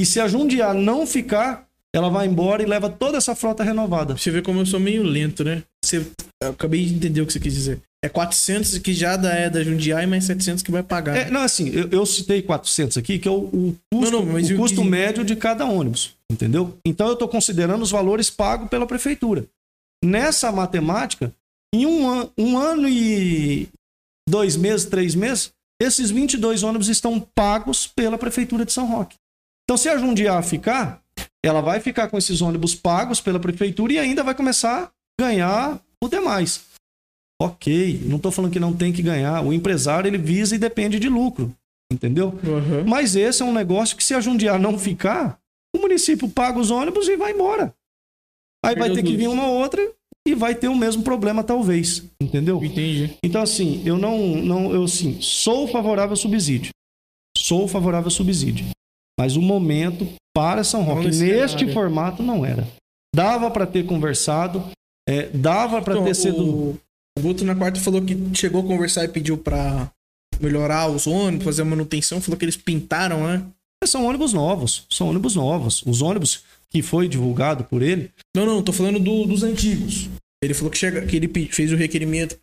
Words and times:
e 0.00 0.06
se 0.06 0.18
a 0.18 0.26
Jundiá 0.26 0.72
não 0.72 1.06
ficar, 1.06 1.66
ela 1.94 2.08
vai 2.08 2.26
embora 2.26 2.62
e 2.62 2.66
leva 2.66 2.88
toda 2.88 3.18
essa 3.18 3.34
frota 3.34 3.62
renovada. 3.62 4.16
Você 4.16 4.30
vê 4.30 4.40
como 4.40 4.60
eu 4.60 4.66
sou 4.66 4.80
meio 4.80 5.02
lento, 5.02 5.44
né? 5.44 5.62
Você... 5.84 6.06
Eu 6.42 6.52
acabei 6.52 6.86
de 6.86 6.94
entender 6.94 7.20
o 7.20 7.26
que 7.26 7.34
você 7.34 7.40
quis 7.40 7.52
dizer. 7.52 7.82
É 8.02 8.08
400 8.08 8.78
que 8.78 8.94
já 8.94 9.12
é 9.12 9.50
da 9.50 9.62
Jundiaí, 9.62 10.06
mais 10.06 10.24
700 10.24 10.62
que 10.62 10.70
vai 10.70 10.82
pagar. 10.82 11.14
É, 11.14 11.30
não, 11.30 11.42
assim, 11.42 11.68
eu, 11.68 11.86
eu, 11.90 12.06
citei 12.06 12.40
400 12.40 12.96
aqui, 12.96 13.18
que 13.18 13.28
é 13.28 13.30
o, 13.30 13.40
o 13.40 13.76
custo, 13.92 14.10
não, 14.10 14.24
não, 14.24 14.40
o 14.40 14.56
custo 14.56 14.82
médio 14.82 15.22
de 15.22 15.36
cada 15.36 15.66
ônibus, 15.66 16.14
entendeu? 16.32 16.78
Então 16.82 17.08
eu 17.08 17.12
estou 17.12 17.28
considerando 17.28 17.82
os 17.82 17.90
valores 17.90 18.30
pagos 18.30 18.70
pela 18.70 18.86
prefeitura. 18.86 19.44
Nessa 20.02 20.50
matemática, 20.50 21.30
em 21.74 21.84
um, 21.84 22.08
an, 22.08 22.30
um 22.38 22.56
ano 22.56 22.88
e 22.88 23.68
dois 24.26 24.56
meses, 24.56 24.86
três 24.86 25.14
meses, 25.14 25.52
esses 25.80 26.10
22 26.10 26.62
ônibus 26.62 26.88
estão 26.88 27.20
pagos 27.34 27.86
pela 27.86 28.18
Prefeitura 28.18 28.64
de 28.64 28.72
São 28.72 28.86
Roque. 28.86 29.16
Então, 29.70 29.78
se 29.78 29.88
a 29.88 29.96
Jundiá 29.96 30.42
ficar, 30.42 31.00
ela 31.46 31.60
vai 31.60 31.78
ficar 31.78 32.08
com 32.08 32.18
esses 32.18 32.42
ônibus 32.42 32.74
pagos 32.74 33.20
pela 33.20 33.38
Prefeitura 33.38 33.92
e 33.92 34.00
ainda 34.00 34.24
vai 34.24 34.34
começar 34.34 34.82
a 34.82 35.22
ganhar 35.22 35.80
o 36.02 36.08
demais. 36.08 36.62
Ok, 37.40 38.00
não 38.04 38.16
estou 38.16 38.32
falando 38.32 38.52
que 38.52 38.58
não 38.58 38.74
tem 38.74 38.92
que 38.92 39.00
ganhar. 39.00 39.40
O 39.46 39.52
empresário 39.52 40.08
ele 40.08 40.18
visa 40.18 40.56
e 40.56 40.58
depende 40.58 40.98
de 40.98 41.08
lucro, 41.08 41.54
entendeu? 41.88 42.36
Uhum. 42.42 42.84
Mas 42.84 43.14
esse 43.14 43.42
é 43.42 43.44
um 43.44 43.52
negócio 43.52 43.96
que 43.96 44.02
se 44.02 44.12
a 44.12 44.20
Jundiaí 44.20 44.58
não 44.58 44.76
ficar, 44.76 45.38
o 45.72 45.78
município 45.78 46.28
paga 46.28 46.58
os 46.58 46.72
ônibus 46.72 47.06
e 47.06 47.16
vai 47.16 47.30
embora. 47.30 47.72
Aí 48.66 48.74
vai 48.74 48.92
ter 48.92 49.04
que 49.04 49.16
vir 49.16 49.28
uma 49.28 49.46
outra 49.46 49.80
e 50.26 50.34
vai 50.34 50.52
ter 50.52 50.66
o 50.66 50.74
mesmo 50.74 51.04
problema 51.04 51.44
talvez, 51.44 52.02
entendeu? 52.20 52.56
Entendi. 52.56 53.16
Então 53.22 53.40
assim, 53.40 53.84
eu 53.86 53.96
não, 53.96 54.18
não 54.18 54.74
eu 54.74 54.82
assim, 54.82 55.20
sou 55.20 55.68
favorável 55.68 56.10
ao 56.10 56.16
subsídio. 56.16 56.72
Sou 57.38 57.68
favorável 57.68 58.08
ao 58.08 58.10
subsídio. 58.10 58.66
Mas 59.20 59.36
o 59.36 59.42
momento 59.42 60.08
para 60.34 60.64
São 60.64 60.82
Roque 60.82 61.08
neste 61.08 61.18
cenário. 61.58 61.72
formato 61.74 62.22
não 62.22 62.44
era. 62.46 62.66
Dava 63.14 63.50
para 63.50 63.66
ter 63.66 63.84
conversado, 63.84 64.64
é, 65.06 65.28
dava 65.28 65.82
para 65.82 65.92
Então, 65.94 66.04
ter 66.06 66.14
sido 66.14 66.42
o, 66.42 66.78
o 67.18 67.20
Guto 67.20 67.44
na 67.44 67.54
quarta 67.54 67.78
falou 67.80 68.00
que 68.00 68.16
chegou 68.34 68.62
a 68.62 68.66
conversar 68.66 69.04
e 69.04 69.08
pediu 69.08 69.36
pra 69.36 69.90
melhorar 70.40 70.88
os 70.88 71.06
ônibus, 71.06 71.44
fazer 71.44 71.62
a 71.62 71.66
manutenção. 71.66 72.20
Falou 72.20 72.38
que 72.38 72.44
eles 72.46 72.56
pintaram, 72.56 73.26
né? 73.26 73.44
são 73.84 74.06
ônibus 74.06 74.32
novos, 74.32 74.86
são 74.88 75.08
ônibus 75.10 75.34
novos. 75.36 75.82
Os 75.84 76.00
ônibus 76.00 76.44
que 76.70 76.80
foi 76.80 77.08
divulgado 77.08 77.64
por 77.64 77.82
ele, 77.82 78.10
Não, 78.34 78.46
não, 78.46 78.62
tô 78.62 78.72
falando 78.72 78.98
do- 78.98 79.26
dos 79.26 79.42
antigos. 79.42 80.08
Ele 80.42 80.54
falou 80.54 80.70
que, 80.70 80.78
chega, 80.78 81.04
que 81.04 81.16
ele 81.16 81.28
fez 81.50 81.72
o 81.72 81.76
requerimento 81.76 82.38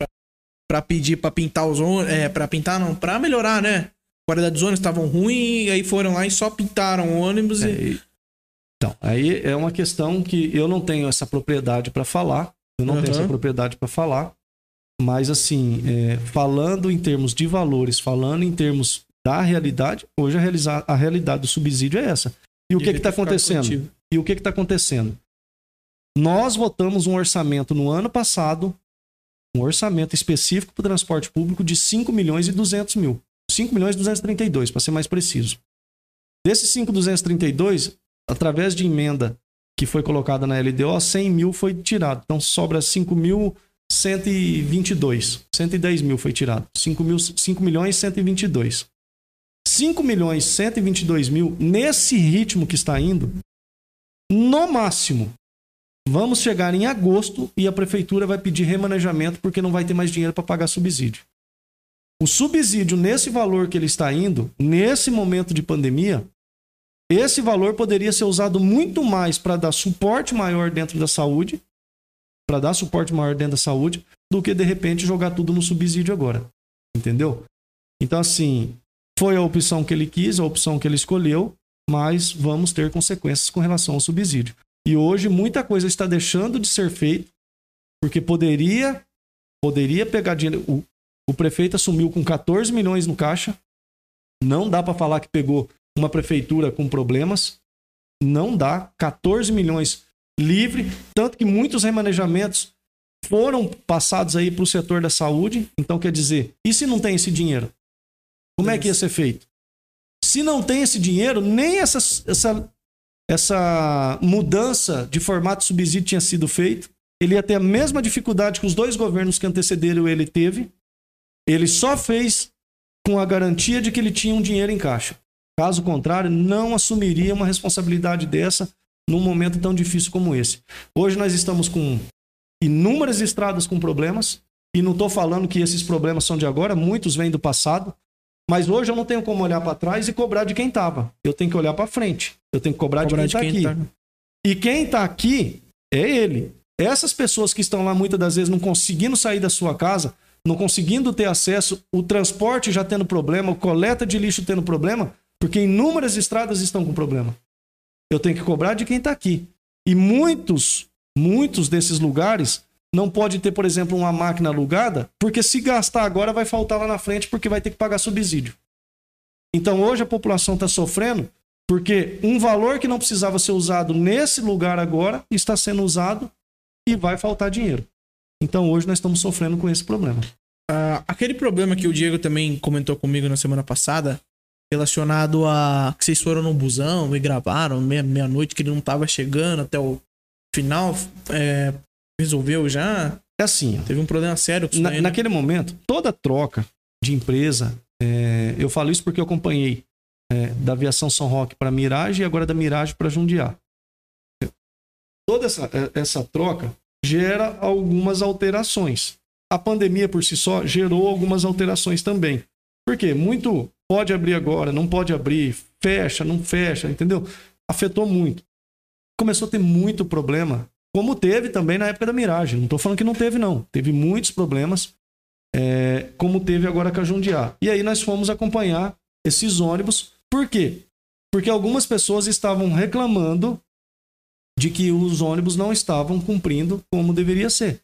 pra 0.70 0.80
pedir 0.82 1.16
pra 1.16 1.30
pintar 1.32 1.66
os 1.66 1.80
ônibus. 1.80 2.12
É, 2.12 2.28
pra 2.28 2.46
pintar 2.46 2.78
não, 2.78 2.94
pra 2.94 3.18
melhorar, 3.18 3.60
né? 3.62 3.90
A 4.28 4.34
qualidade 4.34 4.52
dos 4.52 4.62
ônibus 4.62 4.80
estavam 4.80 5.06
ruim, 5.06 5.64
e 5.64 5.70
aí 5.70 5.82
foram 5.82 6.12
lá 6.12 6.26
e 6.26 6.30
só 6.30 6.50
pintaram 6.50 7.08
o 7.14 7.18
ônibus 7.20 7.62
e. 7.62 7.66
É, 7.70 7.82
e- 7.92 8.00
Então, 8.76 8.94
aí 9.00 9.40
é 9.42 9.56
uma 9.56 9.72
questão 9.72 10.22
que 10.22 10.54
eu 10.54 10.68
não 10.68 10.80
tenho 10.82 11.08
essa 11.08 11.26
propriedade 11.26 11.90
para 11.90 12.04
falar. 12.04 12.52
Eu 12.78 12.84
não 12.86 12.94
tenho 12.96 13.08
Aham. 13.08 13.18
essa 13.20 13.26
propriedade 13.28 13.76
para 13.78 13.88
falar. 13.88 14.32
Mas, 15.00 15.30
assim, 15.30 15.82
é, 15.88 16.16
falando 16.18 16.90
em 16.90 16.98
termos 16.98 17.34
de 17.34 17.46
valores, 17.46 17.98
falando 17.98 18.42
em 18.44 18.52
termos 18.52 19.02
da 19.26 19.40
realidade, 19.40 20.06
hoje 20.20 20.36
a, 20.36 20.40
realiza- 20.40 20.84
a 20.86 20.94
realidade 20.94 21.40
do 21.42 21.46
subsídio 21.48 21.98
é 21.98 22.04
essa. 22.04 22.32
E 22.70 22.76
o 22.76 22.78
que 22.78 22.84
devia 22.84 22.98
está 22.98 23.08
acontecendo? 23.08 23.62
contigo. 23.62 23.88
E 24.12 24.18
o 24.18 24.22
que 24.24 24.32
está 24.32 24.50
acontecendo? 24.50 25.18
Nós 26.16 26.54
votamos 26.54 27.06
um 27.06 27.14
orçamento 27.14 27.74
no 27.74 27.88
ano 27.90 28.10
passado, 28.10 28.74
um 29.56 29.62
orçamento 29.62 30.14
específico 30.14 30.72
para 30.74 30.82
o 30.82 30.84
transporte 30.84 31.30
público 31.30 31.64
de 31.64 31.74
5 31.74 32.12
milhões 32.12 32.46
e 32.46 32.52
200 32.52 32.94
mil. 32.96 33.20
5 33.50 33.74
milhões 33.74 33.94
e 33.94 33.98
232, 33.98 34.70
para 34.70 34.80
ser 34.80 34.90
mais 34.90 35.06
preciso. 35.06 35.58
Desses 36.46 36.70
5,232, 36.70 37.98
através 38.28 38.74
de 38.74 38.86
emenda 38.86 39.38
que 39.78 39.86
foi 39.86 40.02
colocada 40.02 40.46
na 40.46 40.58
LDO, 40.58 41.00
100 41.00 41.30
mil 41.30 41.52
foi 41.52 41.74
tirado. 41.74 42.22
Então 42.24 42.40
sobra 42.40 42.80
5.122. 42.80 45.42
110 45.54 46.02
mil 46.02 46.18
foi 46.18 46.32
tirado. 46.32 46.66
5, 46.76 47.04
mil, 47.04 47.16
5 47.18 47.62
milhões 47.62 47.96
e 47.96 48.00
122. 48.00 48.86
5 49.68 50.02
milhões 50.02 50.44
e 50.44 50.48
122 50.48 51.28
mil, 51.28 51.56
nesse 51.60 52.16
ritmo 52.16 52.66
que 52.66 52.74
está 52.74 52.98
indo, 52.98 53.30
no 54.30 54.72
máximo, 54.72 55.32
vamos 56.08 56.40
chegar 56.40 56.74
em 56.74 56.86
agosto 56.86 57.50
e 57.56 57.68
a 57.68 57.72
prefeitura 57.72 58.26
vai 58.26 58.38
pedir 58.38 58.64
remanejamento 58.64 59.38
porque 59.40 59.62
não 59.62 59.70
vai 59.70 59.84
ter 59.84 59.94
mais 59.94 60.10
dinheiro 60.10 60.32
para 60.32 60.42
pagar 60.42 60.66
subsídio. 60.66 61.22
O 62.20 62.26
subsídio, 62.26 62.96
nesse 62.96 63.30
valor 63.30 63.68
que 63.68 63.78
ele 63.78 63.86
está 63.86 64.12
indo, 64.12 64.52
nesse 64.58 65.10
momento 65.10 65.54
de 65.54 65.62
pandemia, 65.62 66.26
esse 67.10 67.40
valor 67.40 67.74
poderia 67.74 68.12
ser 68.12 68.24
usado 68.24 68.58
muito 68.58 69.02
mais 69.04 69.38
para 69.38 69.56
dar 69.56 69.72
suporte 69.72 70.34
maior 70.34 70.70
dentro 70.70 70.98
da 70.98 71.06
saúde, 71.06 71.62
para 72.46 72.58
dar 72.58 72.74
suporte 72.74 73.14
maior 73.14 73.34
dentro 73.34 73.52
da 73.52 73.56
saúde, 73.56 74.04
do 74.30 74.42
que 74.42 74.52
de 74.52 74.64
repente 74.64 75.06
jogar 75.06 75.30
tudo 75.30 75.52
no 75.52 75.62
subsídio 75.62 76.12
agora. 76.12 76.44
Entendeu? 76.96 77.44
Então, 78.02 78.18
assim, 78.18 78.76
foi 79.18 79.36
a 79.36 79.40
opção 79.40 79.84
que 79.84 79.94
ele 79.94 80.06
quis, 80.06 80.38
a 80.38 80.44
opção 80.44 80.78
que 80.78 80.86
ele 80.86 80.96
escolheu, 80.96 81.54
mas 81.88 82.32
vamos 82.32 82.72
ter 82.72 82.90
consequências 82.90 83.48
com 83.48 83.60
relação 83.60 83.94
ao 83.94 84.00
subsídio. 84.00 84.54
E 84.86 84.96
hoje 84.96 85.28
muita 85.28 85.64
coisa 85.64 85.86
está 85.86 86.06
deixando 86.06 86.58
de 86.58 86.68
ser 86.68 86.90
feita, 86.90 87.28
porque 88.02 88.20
poderia 88.20 89.02
poderia 89.62 90.06
pegar 90.06 90.34
dinheiro. 90.34 90.64
O, 90.68 90.84
o 91.28 91.34
prefeito 91.34 91.76
assumiu 91.76 92.10
com 92.10 92.24
14 92.24 92.72
milhões 92.72 93.06
no 93.06 93.14
caixa. 93.14 93.54
Não 94.42 94.68
dá 94.68 94.82
para 94.82 94.94
falar 94.94 95.20
que 95.20 95.28
pegou 95.28 95.68
uma 95.96 96.08
prefeitura 96.08 96.72
com 96.72 96.88
problemas. 96.88 97.60
Não 98.22 98.56
dá. 98.56 98.90
14 98.96 99.52
milhões 99.52 100.04
livre. 100.40 100.90
Tanto 101.14 101.36
que 101.36 101.44
muitos 101.44 101.82
remanejamentos 101.82 102.72
foram 103.26 103.68
passados 103.86 104.36
aí 104.36 104.50
para 104.50 104.62
o 104.62 104.66
setor 104.66 105.02
da 105.02 105.10
saúde. 105.10 105.68
Então, 105.78 105.98
quer 105.98 106.10
dizer, 106.10 106.54
e 106.66 106.72
se 106.72 106.86
não 106.86 106.98
tem 106.98 107.14
esse 107.14 107.30
dinheiro? 107.30 107.70
Como 108.58 108.70
é 108.70 108.78
que 108.78 108.88
ia 108.88 108.94
ser 108.94 109.10
feito? 109.10 109.46
Se 110.24 110.42
não 110.42 110.62
tem 110.62 110.82
esse 110.82 110.98
dinheiro, 110.98 111.42
nem 111.42 111.78
essa, 111.78 111.98
essa, 112.26 112.72
essa 113.30 114.18
mudança 114.22 115.06
de 115.10 115.20
formato 115.20 115.60
de 115.60 115.66
subsídio 115.66 116.08
tinha 116.08 116.20
sido 116.22 116.48
feita. 116.48 116.88
Ele 117.20 117.34
ia 117.34 117.42
ter 117.42 117.54
a 117.54 117.60
mesma 117.60 118.00
dificuldade 118.00 118.60
que 118.60 118.66
os 118.66 118.74
dois 118.74 118.96
governos 118.96 119.38
que 119.38 119.46
antecederam 119.46 120.08
ele 120.08 120.26
teve. 120.26 120.72
Ele 121.48 121.66
só 121.66 121.96
fez 121.96 122.50
com 123.06 123.18
a 123.18 123.24
garantia 123.24 123.80
de 123.80 123.90
que 123.90 123.98
ele 123.98 124.12
tinha 124.12 124.34
um 124.34 124.42
dinheiro 124.42 124.70
em 124.70 124.76
caixa. 124.78 125.16
Caso 125.58 125.82
contrário, 125.82 126.30
não 126.30 126.74
assumiria 126.74 127.32
uma 127.34 127.46
responsabilidade 127.46 128.26
dessa 128.26 128.68
num 129.08 129.20
momento 129.20 129.58
tão 129.58 129.74
difícil 129.74 130.10
como 130.12 130.34
esse. 130.34 130.60
Hoje 130.94 131.16
nós 131.16 131.32
estamos 131.32 131.68
com 131.68 131.98
inúmeras 132.62 133.20
estradas 133.20 133.66
com 133.66 133.80
problemas, 133.80 134.42
e 134.76 134.82
não 134.82 134.92
estou 134.92 135.08
falando 135.08 135.48
que 135.48 135.60
esses 135.60 135.82
problemas 135.82 136.24
são 136.24 136.36
de 136.36 136.44
agora, 136.44 136.76
muitos 136.76 137.16
vêm 137.16 137.30
do 137.30 137.38
passado, 137.38 137.94
mas 138.50 138.68
hoje 138.68 138.92
eu 138.92 138.96
não 138.96 139.04
tenho 139.04 139.22
como 139.22 139.42
olhar 139.42 139.60
para 139.60 139.74
trás 139.74 140.08
e 140.08 140.12
cobrar 140.12 140.44
de 140.44 140.54
quem 140.54 140.68
estava. 140.68 141.12
Eu 141.24 141.32
tenho 141.32 141.50
que 141.50 141.56
olhar 141.56 141.72
para 141.74 141.86
frente. 141.86 142.34
Eu 142.52 142.60
tenho 142.60 142.74
que 142.74 142.78
cobrar, 142.78 143.04
Cobrar 143.04 143.26
de 143.26 143.32
quem 143.36 143.50
de 143.52 143.58
está 143.58 143.70
quem 143.70 143.76
aqui. 143.76 143.84
tá. 143.84 143.90
E 144.46 144.54
quem 144.54 144.84
está 144.84 145.04
aqui 145.04 145.62
é 145.92 146.00
ele. 146.00 146.54
Essas 146.78 147.12
pessoas 147.12 147.52
que 147.52 147.60
estão 147.60 147.84
lá 147.84 147.94
muitas 147.94 148.18
das 148.18 148.36
vezes 148.36 148.48
não 148.48 148.58
conseguindo 148.58 149.16
sair 149.16 149.40
da 149.40 149.50
sua 149.50 149.74
casa, 149.74 150.14
não 150.48 150.56
conseguindo 150.56 151.12
ter 151.12 151.26
acesso, 151.26 151.84
o 151.92 152.02
transporte 152.02 152.72
já 152.72 152.82
tendo 152.82 153.04
problema, 153.04 153.52
o 153.52 153.56
coleta 153.56 154.06
de 154.06 154.18
lixo 154.18 154.44
tendo 154.44 154.62
problema, 154.62 155.14
porque 155.38 155.60
inúmeras 155.60 156.16
estradas 156.16 156.60
estão 156.60 156.84
com 156.84 156.92
problema. 156.92 157.36
Eu 158.10 158.18
tenho 158.18 158.34
que 158.34 158.42
cobrar 158.42 158.74
de 158.74 158.84
quem 158.84 158.96
está 158.96 159.10
aqui. 159.10 159.46
E 159.86 159.94
muitos, 159.94 160.88
muitos 161.16 161.68
desses 161.68 162.00
lugares 162.00 162.64
não 162.94 163.10
pode 163.10 163.38
ter, 163.38 163.52
por 163.52 163.66
exemplo, 163.66 163.96
uma 163.96 164.12
máquina 164.12 164.48
alugada, 164.48 165.10
porque 165.18 165.42
se 165.42 165.60
gastar 165.60 166.04
agora 166.04 166.32
vai 166.32 166.46
faltar 166.46 166.78
lá 166.78 166.86
na 166.86 166.98
frente 166.98 167.28
porque 167.28 167.48
vai 167.48 167.60
ter 167.60 167.70
que 167.70 167.76
pagar 167.76 167.98
subsídio. 167.98 168.54
Então 169.54 169.82
hoje 169.82 170.02
a 170.02 170.06
população 170.06 170.54
está 170.54 170.66
sofrendo 170.66 171.28
porque 171.68 172.18
um 172.22 172.38
valor 172.38 172.78
que 172.78 172.88
não 172.88 172.98
precisava 172.98 173.38
ser 173.38 173.52
usado 173.52 173.92
nesse 173.92 174.40
lugar 174.40 174.78
agora 174.78 175.22
está 175.30 175.54
sendo 175.56 175.82
usado 175.82 176.30
e 176.88 176.96
vai 176.96 177.18
faltar 177.18 177.50
dinheiro. 177.50 177.86
Então 178.42 178.70
hoje 178.70 178.86
nós 178.86 178.98
estamos 178.98 179.20
sofrendo 179.20 179.58
com 179.58 179.68
esse 179.68 179.84
problema. 179.84 180.20
Ah, 180.70 181.02
aquele 181.08 181.34
problema 181.34 181.74
que 181.74 181.88
o 181.88 181.92
Diego 181.92 182.18
também 182.18 182.58
comentou 182.58 182.94
comigo 182.96 183.28
na 183.28 183.36
semana 183.36 183.62
passada, 183.62 184.20
relacionado 184.72 185.46
a 185.46 185.94
que 185.98 186.04
vocês 186.04 186.20
foram 186.20 186.42
no 186.42 186.52
busão 186.52 187.14
e 187.16 187.18
gravaram 187.18 187.80
meia- 187.80 188.02
meia-noite, 188.02 188.54
que 188.54 188.62
ele 188.62 188.70
não 188.70 188.80
tava 188.80 189.06
chegando 189.06 189.62
até 189.62 189.78
o 189.78 190.00
final, 190.54 190.94
é, 191.30 191.72
resolveu 192.20 192.68
já? 192.68 193.18
É 193.40 193.44
assim, 193.44 193.78
ó, 193.80 193.82
Teve 193.84 194.00
um 194.00 194.06
problema 194.06 194.36
sério 194.36 194.68
com 194.68 194.76
Na- 194.78 194.90
daí, 194.90 194.98
né? 194.98 195.02
naquele 195.02 195.28
momento, 195.28 195.74
toda 195.86 196.12
troca 196.12 196.66
de 197.02 197.14
empresa, 197.14 197.78
é, 198.02 198.54
eu 198.58 198.68
falo 198.68 198.90
isso 198.90 199.02
porque 199.04 199.20
eu 199.20 199.24
acompanhei 199.24 199.84
é, 200.30 200.48
da 200.48 200.72
aviação 200.72 201.08
São 201.08 201.26
Roque 201.28 201.54
para 201.54 201.70
Mirage 201.70 202.20
e 202.20 202.24
agora 202.24 202.44
da 202.44 202.52
Mirage 202.52 202.94
para 202.94 203.08
Jundiá. 203.08 203.54
Toda 205.26 205.46
essa, 205.46 205.66
é, 205.72 205.98
essa 206.00 206.24
troca 206.24 206.74
gera 207.04 207.56
algumas 207.60 208.20
alterações. 208.22 209.17
A 209.50 209.58
pandemia 209.58 210.08
por 210.08 210.22
si 210.22 210.36
só 210.36 210.66
gerou 210.66 211.06
algumas 211.06 211.44
alterações 211.44 212.02
também. 212.02 212.44
Por 212.86 212.96
quê? 212.96 213.14
Muito 213.14 213.70
pode 213.88 214.12
abrir 214.12 214.34
agora, 214.34 214.72
não 214.72 214.86
pode 214.86 215.12
abrir, 215.12 215.56
fecha, 215.82 216.24
não 216.24 216.42
fecha, 216.42 216.88
entendeu? 216.88 217.26
Afetou 217.68 218.06
muito. 218.06 218.42
Começou 219.18 219.48
a 219.48 219.50
ter 219.50 219.58
muito 219.58 220.04
problema, 220.04 220.68
como 220.94 221.14
teve 221.14 221.48
também 221.48 221.78
na 221.78 221.88
época 221.88 222.06
da 222.06 222.12
Mirage. 222.12 222.56
Não 222.56 222.64
estou 222.64 222.78
falando 222.78 222.98
que 222.98 223.04
não 223.04 223.14
teve, 223.14 223.38
não. 223.38 223.66
Teve 223.72 223.92
muitos 223.92 224.30
problemas, 224.30 224.94
é, 225.54 226.10
como 226.16 226.40
teve 226.40 226.66
agora 226.66 226.92
com 226.92 227.00
a 227.00 227.04
Jundiá. 227.04 227.54
E 227.60 227.70
aí 227.70 227.82
nós 227.82 228.02
fomos 228.02 228.30
acompanhar 228.30 228.96
esses 229.26 229.60
ônibus. 229.60 230.12
Por 230.30 230.46
quê? 230.48 230.82
Porque 231.32 231.50
algumas 231.50 231.86
pessoas 231.86 232.26
estavam 232.26 232.72
reclamando 232.72 233.60
de 234.58 234.70
que 234.70 234.90
os 234.90 235.20
ônibus 235.20 235.56
não 235.56 235.72
estavam 235.72 236.20
cumprindo 236.20 236.82
como 236.90 237.12
deveria 237.12 237.50
ser. 237.50 237.80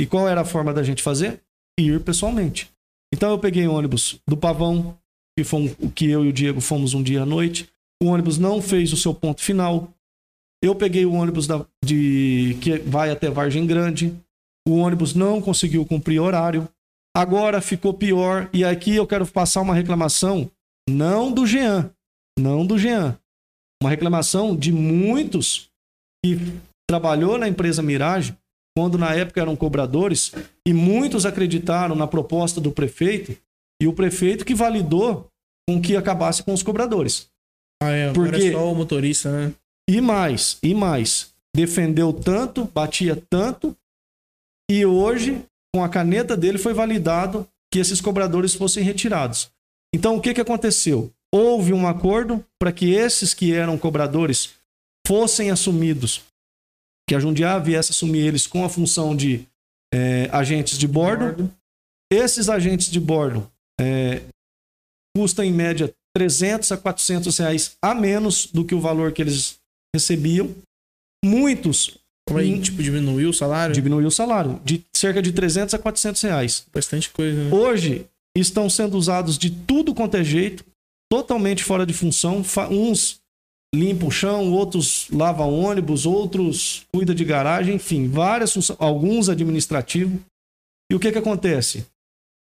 E 0.00 0.06
qual 0.06 0.28
era 0.28 0.40
a 0.42 0.44
forma 0.44 0.72
da 0.72 0.82
gente 0.82 1.02
fazer? 1.02 1.40
Ir 1.78 2.00
pessoalmente. 2.02 2.70
Então 3.12 3.30
eu 3.30 3.38
peguei 3.38 3.66
ônibus 3.66 4.20
do 4.28 4.36
Pavão, 4.36 4.96
que 5.36 5.44
foi 5.44 5.74
o 5.80 5.90
que 5.90 6.08
eu 6.10 6.24
e 6.24 6.28
o 6.28 6.32
Diego 6.32 6.60
fomos 6.60 6.94
um 6.94 7.02
dia 7.02 7.22
à 7.22 7.26
noite. 7.26 7.68
O 8.02 8.06
ônibus 8.06 8.38
não 8.38 8.60
fez 8.62 8.92
o 8.92 8.96
seu 8.96 9.14
ponto 9.14 9.40
final. 9.40 9.92
Eu 10.62 10.74
peguei 10.74 11.04
o 11.06 11.12
ônibus 11.12 11.46
da- 11.46 11.64
de, 11.84 12.56
que 12.60 12.78
vai 12.78 13.10
até 13.10 13.30
Vargem 13.30 13.66
Grande. 13.66 14.14
o 14.68 14.72
ônibus 14.76 15.14
não 15.14 15.40
conseguiu 15.40 15.86
cumprir 15.86 16.20
horário. 16.20 16.68
Agora 17.16 17.60
ficou 17.62 17.94
pior. 17.94 18.50
E 18.52 18.62
aqui 18.64 18.94
eu 18.94 19.06
quero 19.06 19.26
passar 19.26 19.62
uma 19.62 19.74
reclamação, 19.74 20.50
não 20.88 21.32
do 21.32 21.46
Jean, 21.46 21.90
não 22.38 22.66
do 22.66 22.76
Jean. 22.76 23.18
Uma 23.82 23.88
reclamação 23.90 24.54
de 24.54 24.70
muitos 24.70 25.70
que 26.22 26.36
trabalhou 26.86 27.38
na 27.38 27.48
empresa 27.48 27.82
Mirage, 27.82 28.36
quando 28.78 28.96
na 28.96 29.12
época 29.12 29.40
eram 29.40 29.56
cobradores, 29.56 30.32
e 30.64 30.72
muitos 30.72 31.26
acreditaram 31.26 31.96
na 31.96 32.06
proposta 32.06 32.60
do 32.60 32.70
prefeito, 32.70 33.36
e 33.82 33.88
o 33.88 33.92
prefeito 33.92 34.44
que 34.44 34.54
validou 34.54 35.26
com 35.68 35.82
que 35.82 35.96
acabasse 35.96 36.44
com 36.44 36.54
os 36.54 36.62
cobradores. 36.62 37.26
Ah, 37.82 37.90
é, 37.90 38.08
agora 38.08 38.30
Porque- 38.30 38.46
é 38.46 38.52
só 38.52 38.70
o 38.70 38.76
motorista, 38.76 39.32
né? 39.32 39.52
E 39.90 40.00
mais, 40.00 40.58
e 40.62 40.74
mais. 40.74 41.34
Defendeu 41.56 42.12
tanto, 42.12 42.66
batia 42.66 43.20
tanto, 43.28 43.76
e 44.70 44.86
hoje, 44.86 45.42
com 45.74 45.82
a 45.82 45.88
caneta 45.88 46.36
dele, 46.36 46.56
foi 46.56 46.72
validado 46.72 47.48
que 47.72 47.80
esses 47.80 48.00
cobradores 48.00 48.54
fossem 48.54 48.84
retirados. 48.84 49.50
Então, 49.92 50.14
o 50.14 50.20
que, 50.20 50.32
que 50.32 50.40
aconteceu? 50.40 51.10
Houve 51.34 51.72
um 51.72 51.84
acordo 51.88 52.44
para 52.60 52.70
que 52.70 52.92
esses 52.92 53.34
que 53.34 53.52
eram 53.52 53.76
cobradores 53.76 54.50
fossem 55.04 55.50
assumidos, 55.50 56.22
que 57.08 57.14
a 57.14 57.18
Jundiá 57.20 57.58
viesse 57.58 57.90
assumir 57.90 58.20
eles 58.26 58.46
com 58.46 58.62
a 58.64 58.68
função 58.68 59.16
de 59.16 59.46
eh, 59.92 60.28
agentes 60.30 60.76
de 60.78 60.86
bordo. 60.86 61.50
Esses 62.12 62.48
agentes 62.48 62.90
de 62.90 63.00
bordo 63.00 63.50
eh, 63.80 64.22
custam, 65.16 65.44
em 65.44 65.52
média, 65.52 65.92
300 66.14 66.70
a 66.72 66.76
400 66.76 67.36
reais 67.38 67.76
a 67.82 67.94
menos 67.94 68.46
do 68.46 68.64
que 68.64 68.74
o 68.74 68.80
valor 68.80 69.12
que 69.12 69.22
eles 69.22 69.56
recebiam. 69.94 70.54
Muitos 71.24 71.96
Como 72.28 72.38
aí, 72.38 72.52
Hum. 72.54 72.60
tipo, 72.60 72.82
diminuiu 72.82 73.30
o 73.30 73.32
salário? 73.32 73.74
diminuiu 73.74 74.08
o 74.08 74.10
salário, 74.10 74.60
de 74.64 74.84
cerca 74.94 75.22
de 75.22 75.32
300 75.32 75.74
a 75.74 75.78
400 75.78 76.20
reais. 76.22 76.66
Bastante 76.72 77.08
coisa, 77.10 77.44
né? 77.44 77.50
Hoje 77.54 78.04
estão 78.36 78.68
sendo 78.68 78.96
usados 78.98 79.38
de 79.38 79.50
tudo 79.50 79.94
quanto 79.94 80.16
é 80.16 80.22
jeito, 80.22 80.62
totalmente 81.10 81.64
fora 81.64 81.86
de 81.86 81.94
função. 81.94 82.42
Uns 82.70 83.18
limpam 83.74 84.06
o 84.06 84.10
chão, 84.10 84.52
outros 84.52 85.08
lavam 85.10 85.52
ônibus, 85.52 86.06
outros 86.06 86.86
cuidam 86.92 87.14
de 87.14 87.24
garagem, 87.24 87.74
enfim, 87.74 88.08
várias 88.08 88.52
funções, 88.52 88.78
alguns 88.80 89.28
administrativos. 89.28 90.20
E 90.90 90.94
o 90.94 91.00
que, 91.00 91.12
que 91.12 91.18
acontece? 91.18 91.86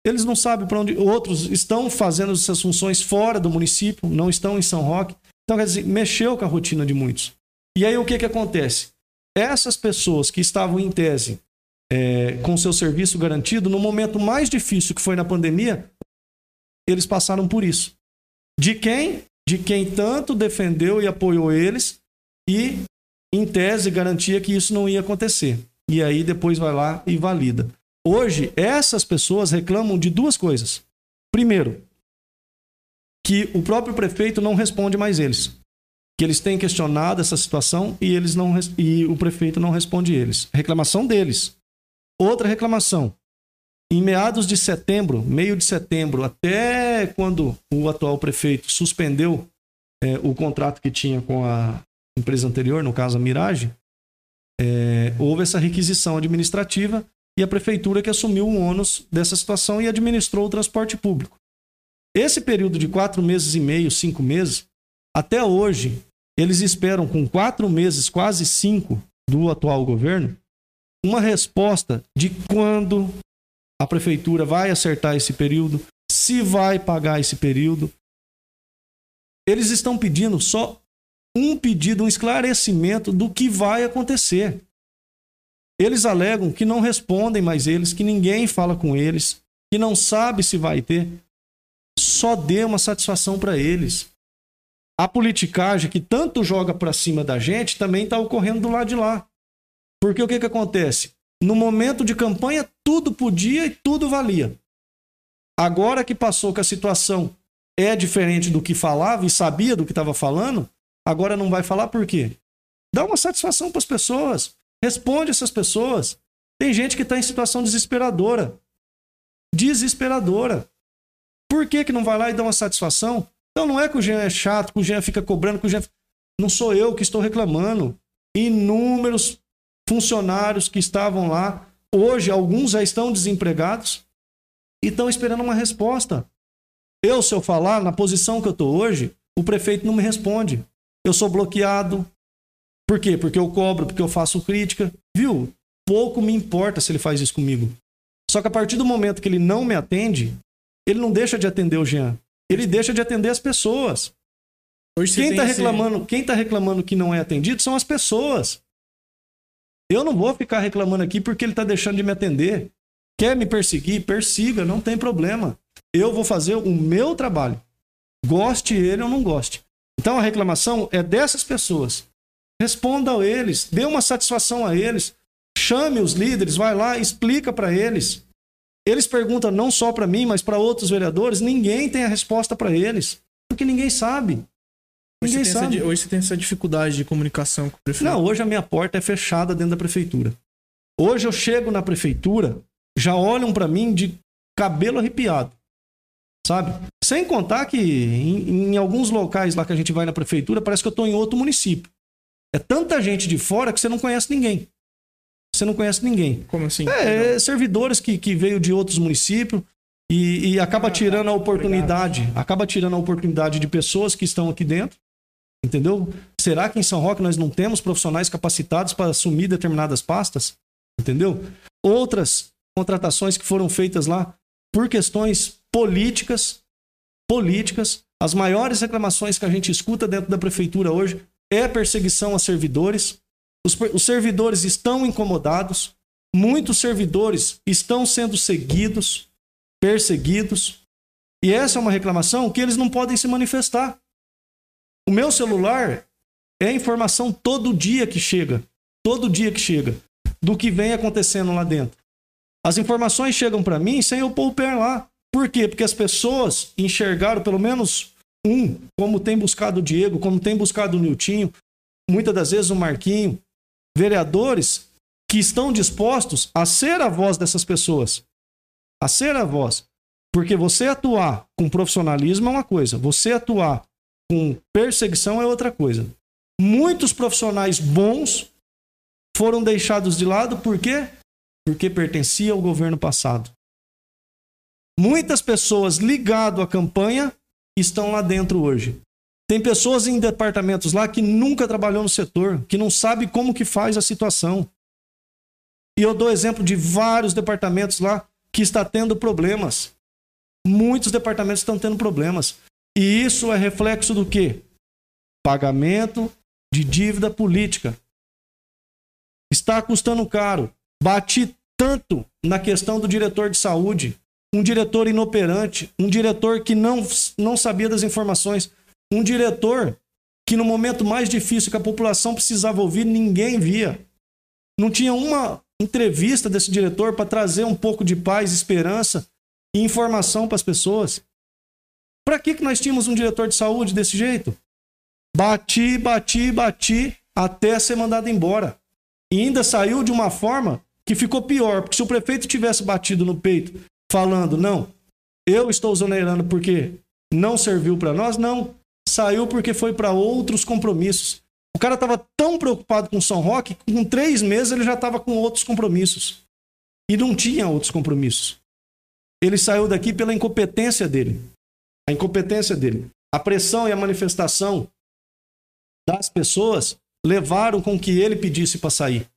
Eles 0.07 0.25
não 0.25 0.37
sabem 0.37 0.69
para 0.69 0.81
onde. 0.81 0.97
Outros 0.97 1.51
estão 1.51 1.91
fazendo 1.91 2.33
essas 2.33 2.61
funções 2.61 3.03
fora 3.03 3.41
do 3.41 3.51
município, 3.51 4.09
não 4.09 4.29
estão 4.29 4.59
em 4.59 4.63
São 4.63 4.83
Roque. 4.83 5.17
Então, 5.45 5.57
quer 5.57 5.65
dizer, 5.65 5.85
mexeu 5.85 6.37
com 6.37 6.45
a 6.45 6.49
rotina 6.49 6.85
de 6.85 6.93
muitos. 6.93 7.33
E 7.77 7.85
aí 7.85 7.97
o 7.97 8.05
que, 8.05 8.19
que 8.19 8.25
acontece? 8.25 8.89
Essas 9.37 9.77
pessoas 9.77 10.31
que 10.31 10.41
estavam 10.41 10.79
em 10.79 10.91
tese 10.91 11.41
é, 11.93 12.37
com 12.39 12.57
seu 12.57 12.73
serviço 12.73 13.19
garantido, 13.19 13.69
no 13.69 13.79
momento 13.79 14.19
mais 14.19 14.49
difícil 14.49 14.95
que 14.95 15.03
foi 15.03 15.17
na 15.17 15.25
pandemia, 15.25 15.91
eles 16.89 17.07
passaram 17.07 17.47
por 17.47 17.65
isso. 17.65 17.95
De 18.59 18.75
quem? 18.75 19.25
De 19.49 19.59
quem 19.59 19.91
tanto 19.91 20.35
defendeu 20.35 21.01
e 21.01 21.07
apoiou 21.07 21.53
eles 21.53 22.01
e, 22.49 22.79
em 23.33 23.47
tese, 23.47 23.91
garantia 23.91 24.41
que 24.41 24.55
isso 24.55 24.75
não 24.75 24.89
ia 24.89 25.01
acontecer. 25.01 25.59
E 25.89 26.03
aí 26.03 26.25
depois 26.25 26.59
vai 26.59 26.73
lá 26.73 27.03
e 27.07 27.17
valida. 27.17 27.69
Hoje, 28.07 28.53
essas 28.57 29.05
pessoas 29.05 29.51
reclamam 29.51 29.99
de 29.99 30.11
duas 30.11 30.37
coisas. 30.37 30.83
Primeiro, 31.33 31.83
que 33.25 33.51
o 33.55 33.63
próprio 33.63 33.95
prefeito 33.95 34.41
não 34.41 34.55
responde 34.55 34.97
mais 34.97 35.19
eles. 35.19 35.57
Que 36.19 36.25
eles 36.25 36.41
têm 36.41 36.59
questionado 36.59 37.21
essa 37.21 37.37
situação 37.37 37.97
e, 38.01 38.15
eles 38.15 38.35
não, 38.35 38.55
e 38.79 39.05
o 39.05 39.17
prefeito 39.17 39.61
não 39.61 39.71
responde 39.71 40.15
eles. 40.15 40.49
Reclamação 40.53 41.07
deles. 41.07 41.57
Outra 42.19 42.49
reclamação. 42.49 43.15
Em 43.93 44.03
meados 44.03 44.47
de 44.47 44.57
setembro, 44.57 45.23
meio 45.23 45.57
de 45.57 45.65
setembro, 45.65 46.25
até 46.25 47.07
quando 47.07 47.57
o 47.73 47.89
atual 47.89 48.19
prefeito 48.19 48.71
suspendeu 48.71 49.49
eh, 50.03 50.19
o 50.25 50.35
contrato 50.35 50.81
que 50.81 50.91
tinha 50.91 51.23
com 51.23 51.45
a 51.45 51.81
empresa 52.19 52.49
anterior, 52.49 52.83
no 52.83 52.93
caso 52.93 53.17
a 53.17 53.21
Mirage, 53.21 53.71
eh, 54.61 55.15
houve 55.19 55.43
essa 55.43 55.59
requisição 55.59 56.17
administrativa 56.17 57.07
e 57.39 57.43
a 57.43 57.47
prefeitura 57.47 58.03
que 58.03 58.11
assumiu 58.11 58.49
o 58.49 58.59
ônus 58.59 59.07
dessa 59.13 59.37
situação 59.37 59.81
e 59.81 59.87
administrou 59.87 60.47
o 60.47 60.51
transporte 60.51 60.97
público. 60.97 61.37
Esse 62.17 62.41
período 62.41 62.79
de 62.79 62.89
quatro 62.89 63.23
meses 63.23 63.55
e 63.55 63.61
meio, 63.61 63.91
cinco 63.91 64.23
meses, 64.23 64.67
até 65.15 65.45
hoje, 65.45 66.03
eles 66.39 66.61
esperam 66.61 67.07
com 67.07 67.29
quatro 67.29 67.69
meses, 67.69 68.09
quase 68.09 68.45
cinco, 68.45 69.01
do 69.29 69.51
atual 69.51 69.85
governo, 69.85 70.37
uma 71.05 71.21
resposta 71.21 72.03
de 72.17 72.31
quando 72.49 73.13
a 73.81 73.87
prefeitura 73.87 74.45
vai 74.45 74.71
acertar 74.71 75.17
esse 75.17 75.33
período, 75.33 75.85
se 76.11 76.43
vai 76.43 76.79
pagar 76.79 77.21
esse 77.21 77.37
período. 77.37 77.93
Eles 79.47 79.71
estão 79.71 79.97
pedindo 79.97 80.41
só 80.41 80.81
um 81.37 81.57
pedido, 81.57 82.05
um 82.05 82.09
esclarecimento 82.09 83.13
do 83.13 83.31
que 83.31 83.49
vai 83.49 83.85
acontecer. 83.85 84.61
Eles 85.79 86.07
alegam 86.07 86.51
que 86.51 86.65
não 86.65 86.81
respondem 86.81 87.43
mais 87.43 87.67
eles, 87.67 87.93
que 87.93 88.03
ninguém 88.03 88.47
fala 88.47 88.75
com 88.75 88.97
eles, 88.97 89.43
que 89.71 89.79
não 89.79 89.95
sabe 89.95 90.43
se 90.43 90.57
vai 90.57 90.81
ter. 90.81 91.07
Só 91.99 92.35
dê 92.35 92.65
uma 92.65 92.79
satisfação 92.79 93.39
para 93.39 93.59
eles. 93.59 94.11
A 94.99 95.07
politicagem 95.07 95.91
que 95.91 96.01
tanto 96.01 96.43
joga 96.43 96.73
para 96.73 96.93
cima 96.93 97.23
da 97.23 97.39
gente 97.39 97.79
também 97.79 98.05
está 98.05 98.19
ocorrendo 98.19 98.61
do 98.61 98.71
lado 98.71 98.89
de 98.89 98.95
lá. 98.95 99.29
Porque 100.01 100.23
o 100.23 100.29
que, 100.29 100.41
que 100.41 100.47
acontece? 100.47 101.16
No 101.43 101.55
momento 101.55 102.05
de 102.05 102.15
campanha, 102.15 102.69
tudo 102.85 103.13
podia 103.13 103.67
e 103.67 103.71
tudo 103.71 104.09
valia. 104.09 104.59
Agora 105.59 106.05
que 106.05 106.15
passou 106.15 106.53
que 106.53 106.61
a 106.61 106.65
situação 106.65 107.35
é 107.79 107.95
diferente 107.95 108.51
do 108.51 108.63
que 108.63 108.75
falava 108.75 109.25
e 109.27 109.31
sabia 109.31 109.77
do 109.77 109.85
que 109.85 109.93
estava 109.93 110.15
falando, 110.15 110.69
agora 111.07 111.37
não 111.37 111.51
vai 111.51 111.63
falar 111.63 111.89
por 111.89 112.07
quê? 112.07 112.37
Dá 112.95 113.05
uma 113.05 113.17
satisfação 113.17 113.71
para 113.71 113.79
as 113.79 113.85
pessoas. 113.85 114.57
Responde 114.83 115.31
essas 115.31 115.51
pessoas. 115.51 116.19
Tem 116.59 116.73
gente 116.73 116.97
que 116.97 117.03
está 117.03 117.19
em 117.19 117.23
situação 117.23 117.63
desesperadora. 117.63 118.59
Desesperadora. 119.55 120.69
Por 121.51 121.67
que, 121.69 121.85
que 121.85 121.93
não 121.93 122.05
vai 122.05 122.19
lá 122.19 122.31
e 122.31 122.35
dá 122.35 122.43
uma 122.43 122.53
satisfação? 122.53 123.29
Então 123.53 123.67
não 123.67 123.81
é 123.81 123.89
que 123.89 123.97
o 123.97 124.03
Jean 124.03 124.21
é 124.21 124.31
chato, 124.31 124.73
que 124.73 124.81
o 124.81 124.85
Jean 124.85 125.01
fica 125.01 125.23
cobrando, 125.23 125.59
que 125.59 125.67
o 125.67 125.71
Jean. 125.71 125.83
Não 126.41 126.49
sou 126.49 126.75
eu 126.75 126.95
que 126.95 127.03
estou 127.03 127.21
reclamando. 127.21 127.99
Inúmeros 128.37 129.41
funcionários 129.89 130.69
que 130.69 130.79
estavam 130.79 131.29
lá, 131.29 131.67
hoje 131.95 132.31
alguns 132.31 132.73
já 132.73 132.83
estão 132.83 133.13
desempregados 133.13 134.05
e 134.85 134.89
estão 134.89 135.09
esperando 135.09 135.43
uma 135.43 135.55
resposta. 135.55 136.29
Eu, 137.05 137.23
se 137.23 137.35
eu 137.35 137.41
falar 137.41 137.83
na 137.83 137.93
posição 137.93 138.41
que 138.41 138.49
eu 138.49 138.53
estou 138.53 138.77
hoje, 138.77 139.15
o 139.39 139.45
prefeito 139.45 139.87
não 139.87 139.95
me 139.95 140.03
responde. 140.03 140.65
Eu 141.05 141.13
sou 141.13 141.29
bloqueado. 141.29 142.05
Por 142.89 142.99
quê? 142.99 143.17
Porque 143.17 143.39
eu 143.39 143.51
cobro, 143.51 143.87
porque 143.87 144.03
eu 144.03 144.09
faço 144.09 144.41
crítica. 144.41 144.93
Viu? 145.17 145.53
Pouco 145.87 146.21
me 146.21 146.33
importa 146.33 146.81
se 146.81 146.91
ele 146.91 146.99
faz 146.99 147.21
isso 147.21 147.35
comigo. 147.35 147.73
Só 148.31 148.41
que 148.41 148.49
a 148.49 148.51
partir 148.51 148.77
do 148.77 148.85
momento 148.85 149.23
que 149.23 149.29
ele 149.29 149.39
não 149.39 149.65
me 149.65 149.75
atende, 149.75 150.37
ele 150.87 150.99
não 150.99 151.13
deixa 151.13 151.39
de 151.39 151.47
atender 151.47 151.77
o 151.77 151.85
Jean. 151.85 152.19
Ele 152.51 152.67
deixa 152.67 152.93
de 152.93 153.01
atender 153.01 153.29
as 153.29 153.39
pessoas. 153.39 154.13
Hoje 154.99 155.15
Quem 155.15 155.31
está 155.31 155.45
reclamando, 155.45 156.07
quem 156.07 156.25
tá 156.25 156.35
reclamando 156.35 156.83
que 156.83 156.97
não 156.97 157.15
é 157.15 157.21
atendido 157.21 157.63
são 157.63 157.77
as 157.77 157.85
pessoas. 157.85 158.63
Eu 159.91 160.03
não 160.03 160.17
vou 160.17 160.35
ficar 160.35 160.61
reclamando 160.61 161.05
aqui 161.05 161.21
porque 161.21 161.45
ele 161.45 161.53
está 161.53 161.65
deixando 161.65 161.97
de 161.97 162.03
me 162.03 162.13
atender. 162.13 162.71
Quer 163.19 163.37
me 163.37 163.47
perseguir? 163.47 164.05
Persiga, 164.05 164.65
não 164.65 164.81
tem 164.81 164.99
problema. 164.99 165.59
Eu 165.95 166.13
vou 166.13 166.25
fazer 166.25 166.57
o 166.57 166.71
meu 166.71 167.15
trabalho. 167.15 167.61
Goste 168.27 168.75
ele 168.75 169.03
ou 169.03 169.09
não 169.09 169.23
goste. 169.23 169.65
Então 169.99 170.19
a 170.19 170.23
reclamação 170.23 170.89
é 170.93 171.03
dessas 171.03 171.43
pessoas. 171.45 172.05
Responda 172.61 173.13
a 173.13 173.27
eles, 173.27 173.69
dê 173.71 173.85
uma 173.85 174.01
satisfação 174.01 174.67
a 174.67 174.75
eles. 174.75 175.15
Chame 175.57 176.01
os 176.01 176.13
líderes, 176.13 176.57
vai 176.57 176.75
lá, 176.75 176.99
explica 176.99 177.53
para 177.53 177.73
eles. 177.73 178.25
Eles 178.87 179.07
perguntam 179.07 179.51
não 179.51 179.71
só 179.71 179.93
para 179.93 180.07
mim, 180.07 180.27
mas 180.27 180.43
para 180.43 180.59
outros 180.59 180.91
vereadores. 180.91 181.41
Ninguém 181.41 181.89
tem 181.89 182.05
a 182.05 182.09
resposta 182.09 182.55
para 182.55 182.71
eles, 182.71 183.21
porque 183.49 183.65
ninguém 183.65 183.91
sabe. 183.91 184.45
Hoje 185.23 185.45
você, 185.45 185.51
essa, 185.51 185.67
hoje 185.85 186.03
você 186.03 186.09
tem 186.09 186.19
essa 186.19 186.37
dificuldade 186.37 186.97
de 186.97 187.05
comunicação 187.05 187.71
com 187.71 187.77
o 187.77 187.81
prefeito. 187.83 188.11
Não, 188.11 188.23
hoje 188.23 188.43
a 188.43 188.47
minha 188.47 188.63
porta 188.63 188.99
é 188.99 189.01
fechada 189.01 189.55
dentro 189.55 189.71
da 189.71 189.77
prefeitura. 189.77 190.33
Hoje 191.01 191.27
eu 191.27 191.33
chego 191.33 191.71
na 191.71 191.83
prefeitura, 191.83 192.59
já 192.99 193.15
olham 193.15 193.53
para 193.53 193.67
mim 193.67 193.95
de 193.95 194.19
cabelo 194.59 194.99
arrepiado. 194.99 195.53
Sabe? 196.47 196.73
Sem 197.03 197.25
contar 197.25 197.67
que 197.67 197.77
em, 197.77 198.73
em 198.73 198.77
alguns 198.77 199.11
locais 199.11 199.55
lá 199.55 199.65
que 199.65 199.73
a 199.73 199.77
gente 199.77 199.93
vai 199.93 200.07
na 200.07 200.13
prefeitura, 200.13 200.61
parece 200.61 200.83
que 200.83 200.89
eu 200.89 200.91
estou 200.91 201.07
em 201.07 201.15
outro 201.15 201.37
município. 201.37 201.91
É 202.55 202.59
tanta 202.59 203.03
gente 203.03 203.27
de 203.27 203.37
fora 203.37 203.73
que 203.73 203.81
você 203.81 203.89
não 203.89 203.99
conhece 203.99 204.33
ninguém. 204.33 204.69
Você 205.55 205.65
não 205.65 205.75
conhece 205.75 206.05
ninguém. 206.05 206.45
Como 206.45 206.67
assim? 206.67 206.89
É, 206.89 207.35
é 207.35 207.39
servidores 207.39 207.99
que, 207.99 208.17
que 208.17 208.35
veio 208.35 208.61
de 208.61 208.73
outros 208.73 208.99
municípios 208.99 209.63
e, 210.11 210.53
e 210.53 210.61
acaba 210.61 210.91
tirando 210.91 211.29
a 211.29 211.33
oportunidade, 211.33 212.31
acaba 212.35 212.67
tirando 212.67 212.95
a 212.95 212.99
oportunidade 212.99 213.59
de 213.59 213.67
pessoas 213.67 214.15
que 214.15 214.25
estão 214.25 214.49
aqui 214.49 214.65
dentro, 214.65 214.99
entendeu? 215.65 216.13
Será 216.41 216.69
que 216.69 216.79
em 216.79 216.83
São 216.83 217.01
Roque 217.01 217.23
nós 217.23 217.37
não 217.37 217.51
temos 217.51 217.81
profissionais 217.81 218.29
capacitados 218.29 218.93
para 218.93 219.11
assumir 219.11 219.49
determinadas 219.49 220.01
pastas? 220.03 220.57
entendeu? 220.99 221.45
Outras 221.85 222.53
contratações 222.77 223.37
que 223.37 223.45
foram 223.45 223.69
feitas 223.69 224.07
lá 224.07 224.35
por 224.73 224.89
questões 224.89 225.59
políticas, 225.73 226.61
políticas. 227.29 228.05
As 228.21 228.35
maiores 228.35 228.81
reclamações 228.81 229.39
que 229.39 229.45
a 229.45 229.51
gente 229.51 229.71
escuta 229.71 230.09
dentro 230.09 230.31
da 230.31 230.39
prefeitura 230.39 230.93
hoje 230.93 231.23
é 231.53 231.69
perseguição 231.69 232.35
a 232.35 232.39
servidores. 232.39 233.19
Os, 233.65 233.79
os 233.93 234.03
servidores 234.05 234.65
estão 234.65 235.05
incomodados, 235.05 235.95
muitos 236.35 236.79
servidores 236.79 237.61
estão 237.67 238.07
sendo 238.07 238.37
seguidos, 238.37 239.29
perseguidos. 239.81 240.81
E 241.45 241.53
essa 241.53 241.79
é 241.79 241.81
uma 241.83 241.91
reclamação 241.91 242.51
que 242.51 242.61
eles 242.61 242.77
não 242.77 242.89
podem 242.89 243.17
se 243.17 243.29
manifestar. 243.29 243.99
O 245.09 245.13
meu 245.13 245.31
celular 245.31 246.05
é 246.61 246.73
informação 246.73 247.33
todo 247.33 247.73
dia 247.73 248.07
que 248.07 248.19
chega, 248.19 248.63
todo 249.05 249.31
dia 249.31 249.53
que 249.53 249.61
chega, 249.61 249.97
do 250.43 250.57
que 250.57 250.71
vem 250.71 250.93
acontecendo 250.93 251.55
lá 251.55 251.63
dentro. 251.63 251.97
As 252.67 252.77
informações 252.77 253.37
chegam 253.37 253.63
para 253.63 253.79
mim 253.79 254.03
sem 254.03 254.19
eu 254.19 254.31
pôr 254.31 254.49
o 254.49 254.55
pé 254.55 254.75
lá. 254.75 255.09
Por 255.33 255.49
quê? 255.49 255.69
Porque 255.69 255.85
as 255.85 255.95
pessoas 255.95 256.73
enxergaram 256.77 257.41
pelo 257.41 257.59
menos 257.59 258.13
um, 258.45 258.77
como 258.99 259.21
tem 259.21 259.39
buscado 259.39 259.79
o 259.79 259.83
Diego, 259.83 260.19
como 260.19 260.41
tem 260.41 260.57
buscado 260.57 260.97
o 260.97 261.01
Niltinho, 261.01 261.53
muitas 262.11 262.35
das 262.35 262.51
vezes 262.51 262.71
o 262.71 262.75
Marquinho, 262.75 263.41
vereadores 263.97 264.89
que 265.31 265.39
estão 265.39 265.73
dispostos 265.73 266.51
a 266.53 266.67
ser 266.67 267.01
a 267.01 267.09
voz 267.09 267.37
dessas 267.37 267.65
pessoas. 267.65 268.25
A 269.01 269.07
ser 269.07 269.37
a 269.37 269.45
voz. 269.45 269.85
Porque 270.33 270.57
você 270.57 270.87
atuar 270.87 271.47
com 271.57 271.69
profissionalismo 271.69 272.49
é 272.49 272.51
uma 272.51 272.65
coisa, 272.65 272.99
você 272.99 273.33
atuar 273.33 273.86
com 274.31 274.57
perseguição 274.73 275.41
é 275.41 275.47
outra 275.47 275.71
coisa. 275.71 276.07
Muitos 276.61 277.13
profissionais 277.13 277.79
bons 277.79 278.51
foram 279.37 279.63
deixados 279.63 280.17
de 280.17 280.25
lado 280.25 280.59
por 280.59 280.79
quê? 280.79 281.09
Porque 281.67 281.91
pertencia 281.91 282.53
ao 282.53 282.61
governo 282.61 282.97
passado. 282.97 283.51
Muitas 284.99 285.43
pessoas 285.43 285.99
ligadas 285.99 286.61
à 286.61 286.67
campanha 286.67 287.33
estão 287.79 288.13
lá 288.13 288.23
dentro 288.23 288.63
hoje. 288.63 288.99
Tem 289.49 289.63
pessoas 289.63 290.07
em 290.07 290.19
departamentos 290.19 290.93
lá 290.93 291.07
que 291.07 291.21
nunca 291.23 291.69
trabalhou 291.69 292.03
no 292.03 292.09
setor, 292.09 292.65
que 292.67 292.79
não 292.79 292.91
sabe 292.91 293.29
como 293.29 293.55
que 293.55 293.65
faz 293.65 293.97
a 293.97 294.03
situação. 294.03 294.69
E 295.99 296.03
eu 296.03 296.15
dou 296.15 296.31
exemplo 296.31 296.65
de 296.65 296.75
vários 296.75 297.33
departamentos 297.33 298.01
lá 298.01 298.27
que 298.53 298.63
está 298.63 298.85
tendo 298.85 299.15
problemas. 299.15 299.95
Muitos 300.67 301.13
departamentos 301.13 301.61
estão 301.61 301.79
tendo 301.79 301.97
problemas. 301.97 302.57
E 302.97 303.23
isso 303.23 303.53
é 303.53 303.57
reflexo 303.59 304.15
do 304.15 304.25
quê? 304.25 304.63
Pagamento 305.45 306.33
de 306.73 306.83
dívida 306.83 307.31
política. 307.31 307.95
Está 309.53 309.83
custando 309.83 310.27
caro. 310.27 310.73
Bati 311.03 311.55
tanto 311.79 312.25
na 312.43 312.59
questão 312.59 312.99
do 312.99 313.07
diretor 313.07 313.51
de 313.51 313.59
saúde, 313.59 314.19
um 314.55 314.63
diretor 314.63 315.07
inoperante, 315.07 315.93
um 315.99 316.09
diretor 316.09 316.65
que 316.65 316.75
não, 316.75 317.07
não 317.39 317.55
sabia 317.55 317.89
das 317.89 318.03
informações, 318.03 318.73
um 319.13 319.23
diretor 319.23 319.99
que 320.49 320.57
no 320.57 320.65
momento 320.65 321.05
mais 321.05 321.29
difícil 321.29 321.71
que 321.71 321.77
a 321.77 321.81
população 321.81 322.35
precisava 322.35 322.81
ouvir, 322.81 323.05
ninguém 323.05 323.61
via. 323.61 324.01
Não 324.81 324.91
tinha 324.91 325.13
uma 325.13 325.63
entrevista 325.81 326.49
desse 326.49 326.71
diretor 326.71 327.15
para 327.15 327.27
trazer 327.27 327.65
um 327.65 327.75
pouco 327.75 328.03
de 328.03 328.17
paz, 328.17 328.53
esperança 328.53 329.29
e 329.75 329.81
informação 329.81 330.49
para 330.49 330.57
as 330.57 330.63
pessoas. 330.63 331.23
Para 332.27 332.39
que, 332.41 332.55
que 332.55 332.65
nós 332.65 332.81
tínhamos 332.81 333.07
um 333.07 333.15
diretor 333.15 333.47
de 333.47 333.55
saúde 333.55 333.95
desse 333.95 334.17
jeito? 334.17 334.57
Bati, 335.37 335.97
bati, 335.97 336.51
bati 336.51 337.17
até 337.37 337.79
ser 337.79 337.95
mandado 337.95 338.29
embora. 338.29 338.77
E 339.33 339.41
ainda 339.41 339.63
saiu 339.63 340.03
de 340.03 340.11
uma 340.11 340.31
forma 340.31 340.83
que 341.07 341.15
ficou 341.15 341.43
pior, 341.43 341.83
porque 341.83 341.97
se 341.97 342.03
o 342.03 342.07
prefeito 342.07 342.49
tivesse 342.49 342.83
batido 342.83 343.25
no 343.25 343.39
peito 343.39 343.81
falando, 344.11 344.57
não, 344.57 344.93
eu 345.47 345.71
estou 345.71 345.93
exonerando 345.93 346.43
porque 346.45 346.95
não 347.33 347.57
serviu 347.57 347.97
para 347.97 348.13
nós, 348.13 348.37
não. 348.37 348.75
Saiu 349.09 349.47
porque 349.47 349.73
foi 349.73 349.93
para 349.93 350.11
outros 350.11 350.65
compromissos. 350.65 351.43
O 351.77 351.79
cara 351.79 351.95
estava 351.95 352.19
tão 352.37 352.59
preocupado 352.59 353.09
com 353.09 353.21
São 353.21 353.41
Roque 353.41 353.75
que 353.75 353.93
com 353.93 354.05
três 354.05 354.43
meses 354.43 354.73
ele 354.73 354.83
já 354.83 354.95
estava 354.95 355.21
com 355.21 355.33
outros 355.37 355.63
compromissos. 355.63 356.43
E 357.09 357.17
não 357.17 357.37
tinha 357.37 357.69
outros 357.69 357.91
compromissos. 357.91 358.59
Ele 359.41 359.57
saiu 359.57 359.87
daqui 359.87 360.13
pela 360.13 360.35
incompetência 360.35 361.07
dele. 361.07 361.41
A 362.09 362.13
incompetência 362.13 362.77
dele. 362.77 363.11
A 363.35 363.39
pressão 363.39 363.89
e 363.89 363.93
a 363.93 363.97
manifestação 363.97 364.89
das 366.09 366.29
pessoas 366.29 366.97
levaram 367.25 367.83
com 367.83 367.99
que 367.99 368.21
ele 368.21 368.37
pedisse 368.37 368.79
para 368.79 368.91
sair. 368.91 369.29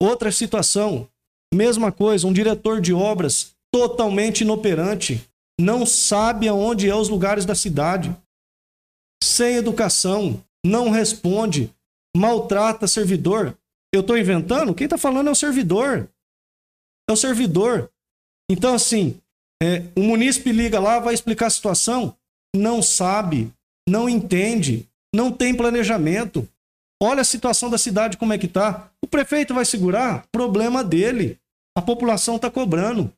Outra 0.00 0.30
situação, 0.30 1.08
mesma 1.52 1.90
coisa, 1.90 2.26
um 2.26 2.32
diretor 2.32 2.80
de 2.80 2.94
obras 2.94 3.54
totalmente 3.72 4.42
inoperante, 4.42 5.28
não 5.60 5.84
sabe 5.84 6.48
aonde 6.48 6.88
é 6.88 6.94
os 6.94 7.08
lugares 7.08 7.44
da 7.44 7.54
cidade, 7.54 8.16
sem 9.22 9.56
educação, 9.56 10.42
não 10.64 10.90
responde, 10.90 11.74
maltrata 12.16 12.86
servidor. 12.86 13.56
Eu 13.92 14.00
estou 14.00 14.16
inventando? 14.16 14.74
Quem 14.74 14.84
está 14.84 14.96
falando 14.96 15.28
é 15.28 15.30
o 15.30 15.36
servidor. 15.36 16.08
É 17.08 17.12
o 17.12 17.16
servidor. 17.16 17.90
Então, 18.50 18.74
assim, 18.74 19.20
é, 19.62 19.82
o 19.94 20.02
munícipe 20.02 20.52
liga 20.52 20.80
lá, 20.80 20.98
vai 20.98 21.12
explicar 21.12 21.46
a 21.46 21.50
situação, 21.50 22.14
não 22.54 22.82
sabe, 22.82 23.52
não 23.88 24.08
entende, 24.08 24.88
não 25.14 25.30
tem 25.30 25.54
planejamento. 25.54 26.48
Olha 27.02 27.20
a 27.20 27.24
situação 27.24 27.68
da 27.68 27.78
cidade 27.78 28.16
como 28.16 28.32
é 28.32 28.38
que 28.38 28.46
está. 28.46 28.90
O 29.02 29.06
prefeito 29.06 29.54
vai 29.54 29.64
segurar? 29.64 30.26
Problema 30.32 30.82
dele. 30.82 31.38
A 31.76 31.82
população 31.82 32.36
está 32.36 32.50
cobrando. 32.50 33.12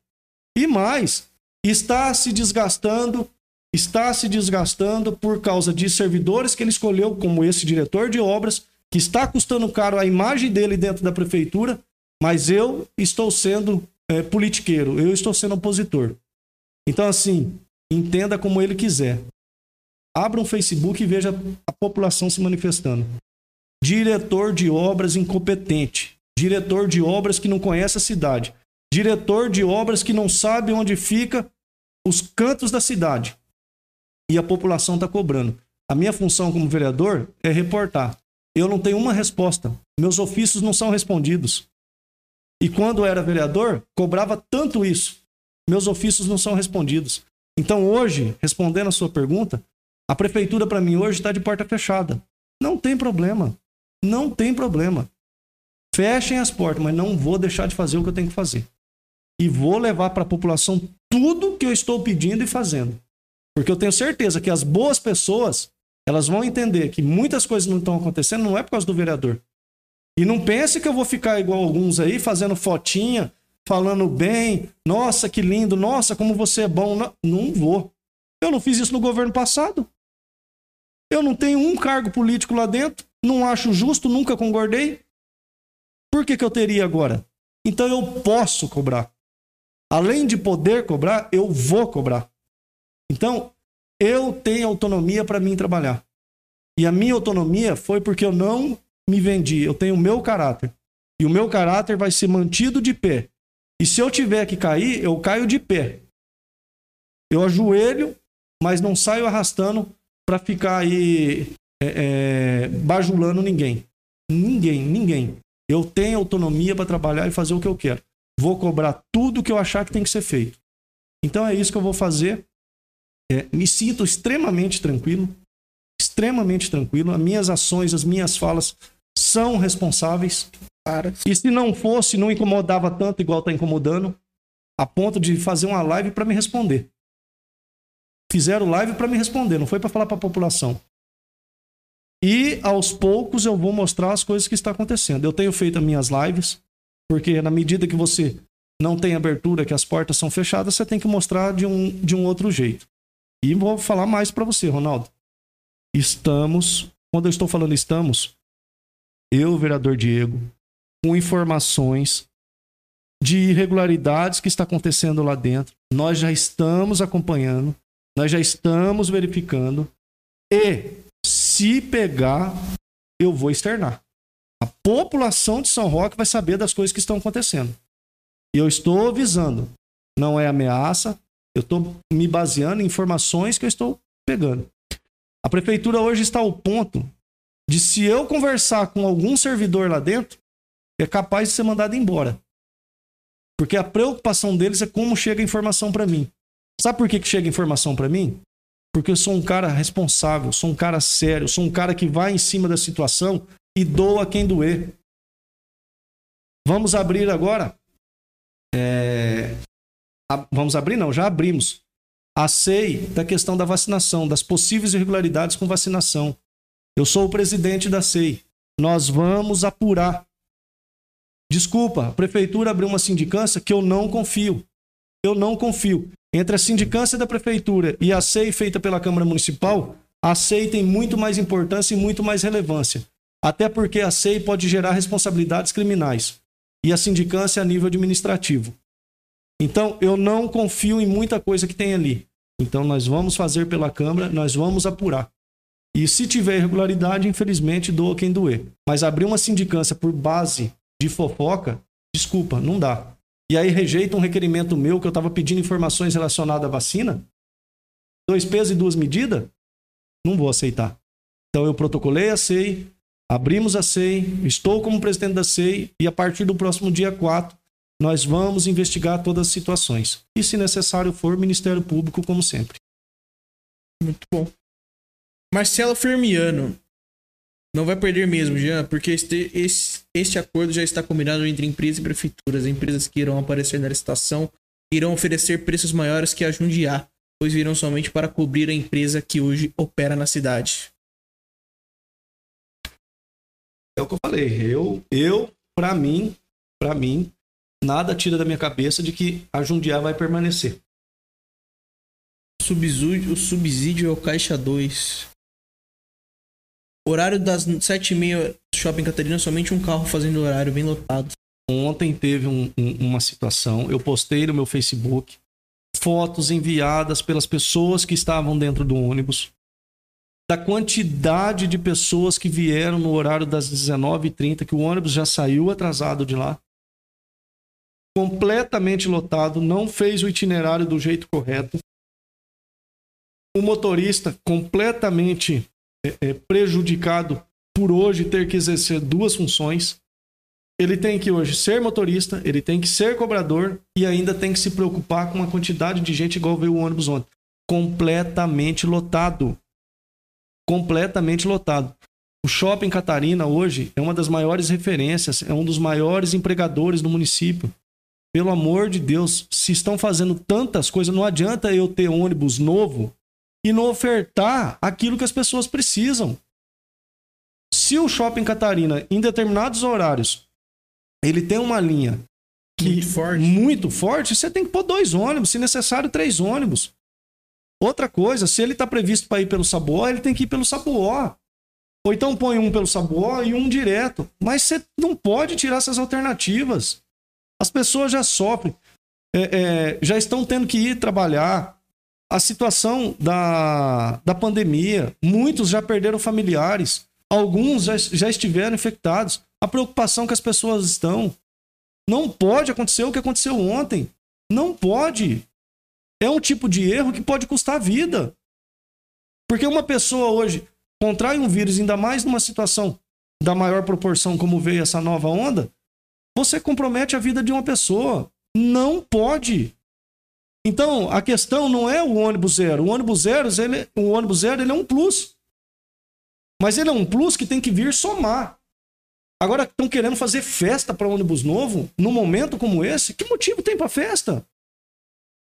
E 0.57 0.67
mais, 0.67 1.27
está 1.65 2.13
se 2.13 2.31
desgastando, 2.31 3.29
está 3.73 4.13
se 4.13 4.29
desgastando 4.29 5.13
por 5.13 5.41
causa 5.41 5.73
de 5.73 5.89
servidores 5.89 6.55
que 6.55 6.63
ele 6.63 6.69
escolheu 6.69 7.15
como 7.15 7.43
esse 7.43 7.65
diretor 7.65 8.09
de 8.09 8.19
obras, 8.19 8.63
que 8.91 8.97
está 8.97 9.25
custando 9.25 9.67
caro 9.69 9.97
a 9.97 10.05
imagem 10.05 10.51
dele 10.51 10.77
dentro 10.77 11.03
da 11.03 11.11
prefeitura, 11.11 11.79
mas 12.21 12.49
eu 12.49 12.87
estou 12.97 13.31
sendo 13.31 13.83
é, 14.09 14.21
politiqueiro, 14.21 14.99
eu 14.99 15.11
estou 15.11 15.33
sendo 15.33 15.55
opositor. 15.55 16.15
Então, 16.87 17.07
assim, 17.07 17.59
entenda 17.91 18.37
como 18.37 18.61
ele 18.61 18.75
quiser. 18.75 19.21
Abra 20.15 20.39
um 20.39 20.45
Facebook 20.45 21.01
e 21.01 21.07
veja 21.07 21.29
a 21.67 21.71
população 21.71 22.29
se 22.29 22.41
manifestando. 22.41 23.05
Diretor 23.83 24.53
de 24.53 24.69
obras 24.69 25.15
incompetente. 25.15 26.17
Diretor 26.37 26.87
de 26.87 27.01
obras 27.01 27.39
que 27.39 27.47
não 27.47 27.59
conhece 27.59 27.97
a 27.97 28.01
cidade 28.01 28.53
diretor 28.93 29.49
de 29.49 29.63
obras 29.63 30.03
que 30.03 30.13
não 30.13 30.29
sabe 30.29 30.71
onde 30.71 30.95
fica 30.95 31.49
os 32.05 32.21
cantos 32.21 32.69
da 32.69 32.79
cidade. 32.79 33.35
E 34.29 34.37
a 34.37 34.43
população 34.43 34.95
está 34.95 35.07
cobrando. 35.07 35.59
A 35.89 35.95
minha 35.95 36.13
função 36.13 36.51
como 36.51 36.69
vereador 36.69 37.27
é 37.41 37.49
reportar. 37.49 38.15
Eu 38.55 38.67
não 38.67 38.77
tenho 38.77 38.97
uma 38.97 39.11
resposta. 39.11 39.75
Meus 39.99 40.19
ofícios 40.19 40.61
não 40.61 40.71
são 40.71 40.91
respondidos. 40.91 41.67
E 42.61 42.69
quando 42.69 43.03
era 43.03 43.23
vereador, 43.23 43.81
cobrava 43.97 44.37
tanto 44.37 44.85
isso. 44.85 45.22
Meus 45.69 45.87
ofícios 45.87 46.27
não 46.27 46.37
são 46.37 46.53
respondidos. 46.53 47.23
Então 47.57 47.85
hoje, 47.85 48.35
respondendo 48.41 48.87
a 48.87 48.91
sua 48.91 49.09
pergunta, 49.09 49.63
a 50.09 50.15
prefeitura 50.15 50.67
para 50.67 50.81
mim 50.81 50.95
hoje 50.95 51.19
está 51.19 51.31
de 51.31 51.39
porta 51.39 51.65
fechada. 51.65 52.21
Não 52.61 52.77
tem 52.77 52.97
problema. 52.97 53.57
Não 54.03 54.29
tem 54.29 54.53
problema. 54.53 55.09
Fechem 55.95 56.39
as 56.39 56.51
portas, 56.51 56.83
mas 56.83 56.95
não 56.95 57.17
vou 57.17 57.37
deixar 57.37 57.67
de 57.67 57.75
fazer 57.75 57.97
o 57.97 58.03
que 58.03 58.09
eu 58.09 58.13
tenho 58.13 58.27
que 58.27 58.33
fazer 58.33 58.67
e 59.39 59.47
vou 59.49 59.77
levar 59.77 60.11
para 60.11 60.23
a 60.23 60.27
população 60.27 60.81
tudo 61.09 61.57
que 61.57 61.65
eu 61.65 61.71
estou 61.71 62.01
pedindo 62.01 62.43
e 62.43 62.47
fazendo. 62.47 62.99
Porque 63.55 63.71
eu 63.71 63.75
tenho 63.75 63.91
certeza 63.91 64.41
que 64.41 64.49
as 64.49 64.63
boas 64.63 64.99
pessoas, 64.99 65.69
elas 66.07 66.27
vão 66.27 66.43
entender 66.43 66.89
que 66.89 67.01
muitas 67.01 67.45
coisas 67.45 67.67
não 67.67 67.77
estão 67.77 67.97
acontecendo 67.97 68.43
não 68.43 68.57
é 68.57 68.63
por 68.63 68.71
causa 68.71 68.85
do 68.85 68.93
vereador. 68.93 69.39
E 70.17 70.25
não 70.25 70.39
pense 70.39 70.79
que 70.79 70.87
eu 70.87 70.93
vou 70.93 71.05
ficar 71.05 71.39
igual 71.39 71.63
alguns 71.63 71.99
aí 71.99 72.19
fazendo 72.19 72.55
fotinha, 72.55 73.33
falando 73.67 74.07
bem, 74.07 74.69
nossa, 74.87 75.29
que 75.29 75.41
lindo, 75.41 75.75
nossa, 75.75 76.15
como 76.15 76.35
você 76.35 76.63
é 76.63 76.67
bom. 76.67 76.95
Não, 76.95 77.13
não 77.23 77.53
vou. 77.53 77.93
Eu 78.41 78.51
não 78.51 78.59
fiz 78.59 78.77
isso 78.77 78.93
no 78.93 78.99
governo 78.99 79.31
passado. 79.31 79.89
Eu 81.11 81.21
não 81.21 81.35
tenho 81.35 81.59
um 81.59 81.75
cargo 81.75 82.11
político 82.11 82.55
lá 82.55 82.65
dentro, 82.65 83.05
não 83.23 83.47
acho 83.47 83.71
justo, 83.71 84.09
nunca 84.09 84.35
concordei. 84.35 85.01
Por 86.11 86.25
que, 86.25 86.35
que 86.35 86.43
eu 86.43 86.51
teria 86.51 86.83
agora? 86.83 87.25
Então 87.65 87.87
eu 87.87 88.21
posso 88.21 88.67
cobrar. 88.67 89.11
Além 89.91 90.25
de 90.25 90.35
poder 90.35 90.85
cobrar, 90.85 91.29
eu 91.31 91.51
vou 91.51 91.87
cobrar. 91.87 92.29
Então, 93.11 93.53
eu 94.01 94.33
tenho 94.33 94.67
autonomia 94.67 95.23
para 95.23 95.39
mim 95.39 95.55
trabalhar. 95.55 96.03
E 96.77 96.85
a 96.85 96.91
minha 96.91 97.13
autonomia 97.13 97.75
foi 97.75 98.01
porque 98.01 98.25
eu 98.25 98.31
não 98.31 98.77
me 99.07 99.21
vendi. 99.21 99.61
Eu 99.61 99.73
tenho 99.73 99.93
o 99.93 99.97
meu 99.97 100.21
caráter. 100.21 100.73
E 101.21 101.25
o 101.25 101.29
meu 101.29 101.47
caráter 101.47 101.95
vai 101.95 102.09
ser 102.09 102.27
mantido 102.27 102.81
de 102.81 102.93
pé. 102.93 103.29
E 103.81 103.85
se 103.85 104.01
eu 104.01 104.09
tiver 104.09 104.45
que 104.45 104.55
cair, 104.55 105.03
eu 105.03 105.19
caio 105.19 105.45
de 105.45 105.59
pé. 105.59 105.99
Eu 107.31 107.43
ajoelho, 107.43 108.15
mas 108.61 108.79
não 108.79 108.95
saio 108.95 109.25
arrastando 109.25 109.89
para 110.27 110.39
ficar 110.39 110.77
aí 110.77 111.53
é, 111.81 112.65
é, 112.65 112.67
bajulando 112.67 113.41
ninguém. 113.41 113.85
Ninguém, 114.31 114.81
ninguém. 114.85 115.37
Eu 115.69 115.83
tenho 115.83 116.17
autonomia 116.17 116.75
para 116.75 116.85
trabalhar 116.85 117.27
e 117.27 117.31
fazer 117.31 117.53
o 117.53 117.59
que 117.59 117.67
eu 117.67 117.75
quero. 117.75 118.01
Vou 118.39 118.57
cobrar 118.57 119.01
tudo 119.13 119.43
que 119.43 119.51
eu 119.51 119.57
achar 119.57 119.85
que 119.85 119.91
tem 119.91 120.03
que 120.03 120.09
ser 120.09 120.21
feito. 120.21 120.57
Então 121.23 121.45
é 121.45 121.53
isso 121.53 121.71
que 121.71 121.77
eu 121.77 121.81
vou 121.81 121.93
fazer. 121.93 122.45
É, 123.31 123.47
me 123.51 123.65
sinto 123.65 124.03
extremamente 124.03 124.81
tranquilo, 124.81 125.27
extremamente 125.99 126.69
tranquilo. 126.69 127.11
As 127.11 127.19
minhas 127.19 127.49
ações, 127.49 127.93
as 127.93 128.03
minhas 128.03 128.37
falas 128.37 128.75
são 129.17 129.57
responsáveis. 129.57 130.49
Cara. 130.85 131.13
E 131.25 131.35
se 131.35 131.49
não 131.49 131.73
fosse, 131.73 132.17
não 132.17 132.31
incomodava 132.31 132.91
tanto 132.91 133.21
igual 133.21 133.39
está 133.39 133.51
incomodando, 133.51 134.17
a 134.77 134.85
ponto 134.85 135.19
de 135.19 135.37
fazer 135.37 135.67
uma 135.67 135.81
live 135.81 136.11
para 136.11 136.25
me 136.25 136.33
responder. 136.33 136.89
Fizeram 138.31 138.69
live 138.69 138.95
para 138.95 139.07
me 139.07 139.17
responder, 139.17 139.57
não 139.57 139.67
foi 139.67 139.79
para 139.79 139.89
falar 139.89 140.05
para 140.05 140.17
a 140.17 140.19
população. 140.19 140.79
E 142.23 142.59
aos 142.63 142.91
poucos 142.91 143.45
eu 143.45 143.55
vou 143.55 143.71
mostrar 143.71 144.13
as 144.13 144.23
coisas 144.23 144.47
que 144.47 144.55
está 144.55 144.71
acontecendo. 144.71 145.25
Eu 145.25 145.33
tenho 145.33 145.51
feito 145.51 145.77
as 145.77 145.83
minhas 145.83 146.09
lives, 146.09 146.61
porque 147.09 147.41
na 147.41 147.51
medida 147.51 147.87
que 147.87 147.95
você 147.95 148.39
não 148.81 148.97
tem 148.97 149.13
abertura, 149.13 149.65
que 149.65 149.73
as 149.73 149.85
portas 149.85 150.17
são 150.17 150.31
fechadas, 150.31 150.75
você 150.75 150.85
tem 150.85 150.99
que 150.99 151.07
mostrar 151.07 151.53
de 151.53 151.65
um, 151.65 151.91
de 152.01 152.15
um 152.15 152.25
outro 152.25 152.49
jeito. 152.49 152.87
E 153.43 153.53
vou 153.53 153.77
falar 153.77 154.05
mais 154.05 154.31
para 154.31 154.45
você, 154.45 154.69
Ronaldo. 154.69 155.09
Estamos, 155.93 156.89
quando 157.13 157.25
eu 157.25 157.29
estou 157.29 157.47
falando 157.47 157.73
estamos, 157.73 158.35
eu, 159.31 159.57
vereador 159.57 159.97
Diego, 159.97 160.39
com 161.03 161.15
informações 161.15 162.25
de 163.21 163.37
irregularidades 163.37 164.39
que 164.39 164.47
está 164.47 164.63
acontecendo 164.63 165.23
lá 165.23 165.35
dentro. 165.35 165.75
Nós 165.93 166.17
já 166.17 166.31
estamos 166.31 167.01
acompanhando, 167.01 167.75
nós 168.17 168.31
já 168.31 168.39
estamos 168.39 169.09
verificando 169.09 169.89
e 170.51 171.03
se 171.25 171.81
pegar, 171.81 172.53
eu 173.19 173.33
vou 173.33 173.49
externar. 173.49 174.01
A 174.61 174.67
população 174.83 175.61
de 175.61 175.67
São 175.67 175.87
Roque 175.87 176.17
vai 176.17 176.25
saber 176.25 176.57
das 176.57 176.73
coisas 176.73 176.93
que 176.93 176.99
estão 176.99 177.17
acontecendo. 177.17 177.75
E 178.55 178.59
eu 178.59 178.67
estou 178.67 179.07
avisando. 179.07 179.69
Não 180.17 180.39
é 180.39 180.47
ameaça, 180.47 181.19
eu 181.55 181.61
estou 181.61 181.95
me 182.11 182.27
baseando 182.27 182.81
em 182.81 182.85
informações 182.85 183.57
que 183.57 183.65
eu 183.65 183.69
estou 183.69 183.99
pegando. 184.27 184.69
A 185.43 185.49
prefeitura 185.49 185.99
hoje 185.99 186.21
está 186.21 186.39
ao 186.39 186.53
ponto 186.53 187.03
de 187.69 187.79
se 187.79 188.03
eu 188.03 188.27
conversar 188.27 188.87
com 188.87 189.05
algum 189.05 189.35
servidor 189.35 189.89
lá 189.89 189.99
dentro, 189.99 190.37
é 190.99 191.07
capaz 191.07 191.49
de 191.49 191.55
ser 191.55 191.63
mandado 191.63 191.95
embora. 191.95 192.39
Porque 193.57 193.77
a 193.77 193.83
preocupação 193.83 194.57
deles 194.57 194.81
é 194.81 194.87
como 194.87 195.15
chega 195.15 195.41
a 195.41 195.43
informação 195.43 195.91
para 195.91 196.05
mim. 196.05 196.31
Sabe 196.81 196.97
por 196.97 197.07
que, 197.07 197.19
que 197.19 197.27
chega 197.27 197.47
informação 197.47 197.95
para 197.95 198.09
mim? 198.09 198.41
Porque 198.93 199.11
eu 199.11 199.15
sou 199.15 199.33
um 199.33 199.41
cara 199.41 199.67
responsável, 199.67 200.51
sou 200.51 200.69
um 200.69 200.75
cara 200.75 200.99
sério, 200.99 201.47
sou 201.47 201.63
um 201.63 201.71
cara 201.71 201.95
que 201.95 202.07
vai 202.07 202.31
em 202.31 202.37
cima 202.37 202.67
da 202.67 202.77
situação 202.77 203.47
e 203.77 203.83
doa 203.83 204.25
quem 204.25 204.45
doer. 204.45 204.93
Vamos 206.67 206.95
abrir 206.95 207.29
agora. 207.29 207.75
É... 208.73 209.55
Vamos 210.51 210.75
abrir? 210.75 210.95
Não, 210.95 211.11
já 211.11 211.27
abrimos. 211.27 211.81
A 212.35 212.47
SEI 212.47 213.07
da 213.07 213.23
questão 213.23 213.55
da 213.55 213.65
vacinação, 213.65 214.27
das 214.27 214.41
possíveis 214.41 214.93
irregularidades 214.93 215.55
com 215.55 215.67
vacinação. 215.67 216.35
Eu 216.97 217.05
sou 217.05 217.25
o 217.25 217.29
presidente 217.29 217.89
da 217.89 218.01
SEI. 218.01 218.43
Nós 218.79 219.07
vamos 219.07 219.63
apurar. 219.63 220.25
Desculpa, 221.53 222.07
a 222.07 222.11
prefeitura 222.11 222.71
abriu 222.71 222.87
uma 222.87 222.97
sindicância 222.97 223.61
que 223.61 223.71
eu 223.71 223.79
não 223.79 224.09
confio. 224.09 224.63
Eu 225.23 225.35
não 225.35 225.55
confio. 225.55 226.09
Entre 226.33 226.55
a 226.55 226.57
sindicância 226.57 227.15
da 227.15 227.27
prefeitura 227.27 227.95
e 228.01 228.11
a 228.11 228.19
SEI 228.21 228.51
feita 228.51 228.79
pela 228.79 228.99
Câmara 228.99 229.23
Municipal, 229.23 229.95
a 230.19 230.33
SEI 230.33 230.69
tem 230.69 230.83
muito 230.83 231.15
mais 231.15 231.37
importância 231.37 231.93
e 231.93 231.97
muito 231.97 232.23
mais 232.23 232.41
relevância. 232.41 233.05
Até 233.39 233.69
porque 233.69 234.01
a 234.01 234.09
SEI 234.09 234.39
pode 234.39 234.67
gerar 234.67 234.93
responsabilidades 234.93 235.71
criminais. 235.71 236.41
E 236.83 236.91
a 236.91 236.97
sindicância 236.97 237.61
a 237.61 237.65
nível 237.65 237.85
administrativo. 237.85 238.73
Então, 239.61 239.95
eu 240.01 240.17
não 240.17 240.47
confio 240.47 240.99
em 240.99 241.05
muita 241.05 241.39
coisa 241.39 241.67
que 241.67 241.75
tem 241.75 241.93
ali. 241.93 242.25
Então, 242.59 242.83
nós 242.83 243.05
vamos 243.05 243.35
fazer 243.35 243.67
pela 243.67 243.91
Câmara, 243.91 244.27
nós 244.27 244.55
vamos 244.55 244.87
apurar. 244.87 245.29
E 245.95 246.07
se 246.07 246.25
tiver 246.25 246.57
irregularidade, 246.57 247.27
infelizmente, 247.27 247.91
doa 247.91 248.15
quem 248.15 248.31
doer. 248.31 248.65
Mas 248.89 249.03
abrir 249.03 249.25
uma 249.25 249.37
sindicância 249.37 249.95
por 249.95 250.11
base 250.11 250.73
de 251.03 251.09
fofoca, 251.09 251.83
desculpa, 252.15 252.61
não 252.61 252.79
dá. 252.79 253.13
E 253.51 253.57
aí 253.57 253.69
rejeita 253.69 254.15
um 254.15 254.21
requerimento 254.21 254.77
meu 254.77 255.01
que 255.01 255.05
eu 255.05 255.09
estava 255.09 255.29
pedindo 255.29 255.59
informações 255.59 256.13
relacionadas 256.13 256.65
à 256.65 256.69
vacina? 256.69 257.21
Dois 258.27 258.45
pesos 258.45 258.71
e 258.71 258.75
duas 258.75 258.95
medidas? 258.95 259.49
Não 260.25 260.37
vou 260.37 260.47
aceitar. 260.47 260.97
Então 261.49 261.65
eu 261.65 261.73
protocolei 261.73 262.29
a 262.29 262.37
SEI, 262.37 262.87
abrimos 263.29 263.75
a 263.75 263.83
SEI, 263.83 264.21
estou 264.45 264.81
como 264.81 265.01
presidente 265.01 265.33
da 265.33 265.43
SEI 265.43 265.91
e 266.01 266.07
a 266.07 266.11
partir 266.11 266.45
do 266.45 266.55
próximo 266.55 266.89
dia 266.89 267.11
4 267.11 267.57
nós 268.01 268.23
vamos 268.23 268.65
investigar 268.65 269.21
todas 269.21 269.47
as 269.47 269.53
situações. 269.53 270.25
E 270.37 270.41
se 270.41 270.55
necessário 270.55 271.11
for, 271.11 271.37
Ministério 271.37 271.81
Público, 271.81 272.25
como 272.25 272.41
sempre. 272.41 272.77
Muito 274.01 274.25
bom. 274.33 274.49
Marcelo 275.53 275.95
Fermiano. 275.95 276.79
Não 277.75 277.85
vai 277.85 277.95
perder 277.95 278.27
mesmo, 278.27 278.57
Jean, 278.57 278.85
porque 278.85 279.09
este, 279.11 279.49
este, 279.53 280.05
este 280.13 280.37
acordo 280.37 280.71
já 280.71 280.83
está 280.83 281.01
combinado 281.01 281.43
entre 281.45 281.65
empresas 281.65 281.97
e 281.97 282.03
prefeituras. 282.03 282.67
Empresas 282.67 283.07
que 283.07 283.19
irão 283.19 283.39
aparecer 283.39 283.79
na 283.79 283.89
licitação 283.89 284.51
irão 284.93 285.13
oferecer 285.13 285.65
preços 285.65 285.91
maiores 285.91 286.35
que 286.35 286.45
a 286.45 286.51
Jundiá, 286.51 287.09
pois 287.41 287.51
virão 287.51 287.73
somente 287.73 288.11
para 288.11 288.27
cobrir 288.27 288.69
a 288.69 288.73
empresa 288.73 289.23
que 289.23 289.41
hoje 289.41 289.73
opera 289.75 290.15
na 290.15 290.27
cidade. 290.27 290.91
É 293.97 294.01
o 294.01 294.07
que 294.07 294.13
eu 294.13 294.19
falei. 294.23 294.71
Eu, 294.71 295.03
eu 295.11 295.51
para 295.75 295.95
mim, 295.95 296.35
para 296.79 296.93
mim, 296.93 297.33
nada 297.83 298.15
tira 298.15 298.37
da 298.37 298.45
minha 298.45 298.57
cabeça 298.57 299.01
de 299.01 299.11
que 299.11 299.47
a 299.51 299.63
Jundiá 299.63 299.99
vai 299.99 300.13
permanecer. 300.13 300.79
Subsídio, 302.61 303.33
o 303.33 303.35
subsídio 303.35 304.09
é 304.09 304.11
o 304.11 304.15
Caixa 304.15 304.57
2. 304.57 305.32
Horário 307.07 307.39
das 307.39 307.67
7h30, 307.67 308.55
Shopping 308.73 309.03
Catarina, 309.03 309.37
somente 309.37 309.73
um 309.73 309.81
carro 309.81 310.05
fazendo 310.05 310.41
horário 310.41 310.71
bem 310.71 310.83
lotado. 310.83 311.33
Ontem 311.69 312.13
teve 312.13 312.47
um, 312.47 312.71
um, 312.77 313.07
uma 313.07 313.19
situação, 313.19 313.89
eu 313.89 313.99
postei 313.99 314.45
no 314.47 314.53
meu 314.53 314.65
Facebook 314.65 315.37
fotos 315.95 316.51
enviadas 316.51 317.21
pelas 317.21 317.45
pessoas 317.45 318.03
que 318.03 318.13
estavam 318.13 318.57
dentro 318.57 318.83
do 318.83 318.95
ônibus, 318.95 319.51
da 320.49 320.57
quantidade 320.57 321.67
de 321.67 321.77
pessoas 321.77 322.37
que 322.37 322.49
vieram 322.49 322.99
no 322.99 323.13
horário 323.13 323.45
das 323.45 323.69
19h30, 323.69 324.65
que 324.65 324.75
o 324.75 324.79
ônibus 324.79 325.11
já 325.11 325.25
saiu 325.25 325.71
atrasado 325.71 326.25
de 326.25 326.35
lá, 326.35 326.59
completamente 328.15 329.07
lotado, 329.07 329.61
não 329.61 329.87
fez 329.87 330.23
o 330.23 330.29
itinerário 330.29 330.85
do 330.85 330.99
jeito 330.99 331.27
correto. 331.31 331.77
O 333.55 333.61
motorista 333.61 334.37
completamente 334.45 335.69
é, 336.05 336.29
é, 336.29 336.33
prejudicado 336.33 337.41
por 337.75 337.91
hoje 337.91 338.25
ter 338.25 338.47
que 338.47 338.57
exercer 338.57 338.99
duas 338.99 339.35
funções. 339.35 339.97
Ele 340.79 340.97
tem 340.97 341.19
que 341.19 341.31
hoje 341.31 341.55
ser 341.55 341.79
motorista, 341.79 342.41
ele 342.43 342.61
tem 342.61 342.81
que 342.81 342.87
ser 342.87 343.15
cobrador 343.15 343.79
e 343.97 344.05
ainda 344.05 344.33
tem 344.33 344.51
que 344.51 344.59
se 344.59 344.71
preocupar 344.71 345.31
com 345.31 345.41
a 345.41 345.47
quantidade 345.47 346.01
de 346.01 346.13
gente 346.13 346.35
igual 346.35 346.57
veio 346.57 346.73
o 346.73 346.77
ônibus 346.77 347.07
ontem. 347.07 347.29
Completamente 347.69 348.85
lotado. 348.85 349.57
Completamente 350.67 351.47
lotado. 351.47 351.95
O 352.45 352.49
Shopping 352.49 352.89
Catarina 352.89 353.45
hoje 353.45 353.91
é 353.95 354.01
uma 354.01 354.13
das 354.13 354.27
maiores 354.27 354.67
referências, 354.69 355.41
é 355.43 355.53
um 355.53 355.63
dos 355.63 355.77
maiores 355.77 356.33
empregadores 356.33 357.01
do 357.01 357.09
município. 357.09 357.73
Pelo 358.33 358.49
amor 358.49 358.89
de 358.89 358.99
Deus, 358.99 359.47
se 359.49 359.71
estão 359.71 359.97
fazendo 359.97 360.35
tantas 360.35 360.89
coisas, 360.89 361.13
não 361.13 361.23
adianta 361.23 361.73
eu 361.73 361.87
ter 361.87 362.09
ônibus 362.09 362.59
novo 362.59 363.15
e 363.65 363.71
não 363.71 363.89
ofertar 363.89 364.77
aquilo 364.81 365.17
que 365.17 365.23
as 365.23 365.31
pessoas 365.31 365.67
precisam. 365.67 366.37
Se 367.73 367.97
o 367.97 368.07
Shopping 368.07 368.43
Catarina, 368.43 369.07
em 369.09 369.21
determinados 369.21 369.83
horários, 369.83 370.47
ele 371.23 371.41
tem 371.41 371.57
uma 371.57 371.79
linha 371.79 372.19
que 372.77 372.89
muito 372.89 373.07
forte. 373.07 373.41
muito 373.41 373.89
forte, 373.89 374.35
você 374.35 374.51
tem 374.51 374.65
que 374.65 374.71
pôr 374.71 374.83
dois 374.83 375.13
ônibus, 375.13 375.49
se 375.49 375.59
necessário, 375.59 376.09
três 376.09 376.39
ônibus. 376.39 376.93
Outra 377.81 378.07
coisa, 378.07 378.47
se 378.47 378.61
ele 378.61 378.73
está 378.73 378.85
previsto 378.87 379.27
para 379.27 379.41
ir 379.41 379.47
pelo 379.47 379.63
Sabuó, 379.63 380.07
ele 380.07 380.21
tem 380.21 380.33
que 380.33 380.43
ir 380.43 380.47
pelo 380.47 380.65
Sabuó. 380.65 381.35
Ou 382.05 382.13
então 382.13 382.35
põe 382.35 382.57
um 382.57 382.71
pelo 382.71 382.87
Sabuó 382.87 383.41
e 383.41 383.53
um 383.53 383.69
direto. 383.69 384.29
Mas 384.41 384.63
você 384.63 384.83
não 384.99 385.15
pode 385.15 385.55
tirar 385.55 385.77
essas 385.77 385.97
alternativas. 385.97 387.01
As 387.61 387.69
pessoas 387.69 388.11
já 388.11 388.23
sofrem, 388.23 388.75
é, 389.35 389.41
é, 389.41 389.99
já 390.01 390.17
estão 390.17 390.45
tendo 390.45 390.67
que 390.67 390.77
ir 390.77 390.99
trabalhar, 390.99 391.79
a 392.31 392.39
situação 392.39 393.15
da, 393.19 394.21
da 394.25 394.33
pandemia, 394.33 395.15
muitos 395.23 395.69
já 395.69 395.81
perderam 395.81 396.17
familiares, 396.17 397.05
alguns 397.29 397.83
já, 397.83 397.97
já 397.97 398.29
estiveram 398.29 398.75
infectados. 398.75 399.41
A 399.61 399.67
preocupação 399.67 400.27
que 400.27 400.33
as 400.33 400.41
pessoas 400.41 400.85
estão. 400.85 401.33
Não 402.09 402.27
pode 402.27 402.71
acontecer 402.71 403.03
o 403.03 403.11
que 403.11 403.19
aconteceu 403.19 403.57
ontem. 403.59 404.09
Não 404.51 404.73
pode. 404.73 405.47
É 406.21 406.29
um 406.29 406.39
tipo 406.39 406.67
de 406.67 406.91
erro 406.91 407.13
que 407.13 407.21
pode 407.21 407.47
custar 407.47 407.79
vida. 407.79 408.35
Porque 409.47 409.65
uma 409.65 409.83
pessoa 409.83 410.29
hoje 410.31 410.67
contrai 411.01 411.37
um 411.37 411.47
vírus, 411.47 411.79
ainda 411.79 411.95
mais 411.95 412.23
numa 412.23 412.39
situação 412.39 412.99
da 413.41 413.53
maior 413.53 413.83
proporção 413.83 414.37
como 414.37 414.59
veio 414.59 414.81
essa 414.81 415.01
nova 415.01 415.27
onda, 415.27 415.69
você 416.37 416.59
compromete 416.59 417.15
a 417.15 417.19
vida 417.19 417.43
de 417.43 417.51
uma 417.51 417.61
pessoa. 417.61 418.31
Não 418.55 419.01
pode. 419.01 419.75
Então, 420.65 421.11
a 421.11 421.21
questão 421.21 421.67
não 421.67 421.89
é 421.89 422.01
o 422.01 422.15
ônibus 422.15 422.55
zero. 422.55 422.83
O 422.83 422.89
ônibus 422.89 423.21
zero, 423.21 423.49
ele, 423.61 423.87
o 423.95 424.09
ônibus 424.09 424.39
zero 424.39 424.61
ele 424.61 424.71
é 424.71 424.73
um 424.73 424.85
plus. 424.85 425.35
Mas 426.61 426.77
ele 426.77 426.89
é 426.89 426.93
um 426.93 427.05
plus 427.05 427.35
que 427.35 427.45
tem 427.45 427.59
que 427.59 427.69
vir 427.71 427.93
somar. 427.93 428.57
Agora 429.41 429.63
estão 429.63 429.89
querendo 429.89 430.15
fazer 430.15 430.41
festa 430.41 430.93
para 430.93 431.07
ônibus 431.07 431.43
novo 431.43 431.89
num 431.97 432.13
momento 432.13 432.57
como 432.57 432.85
esse. 432.85 433.13
Que 433.13 433.25
motivo 433.25 433.61
tem 433.61 433.75
para 433.75 433.89
festa? 433.89 434.45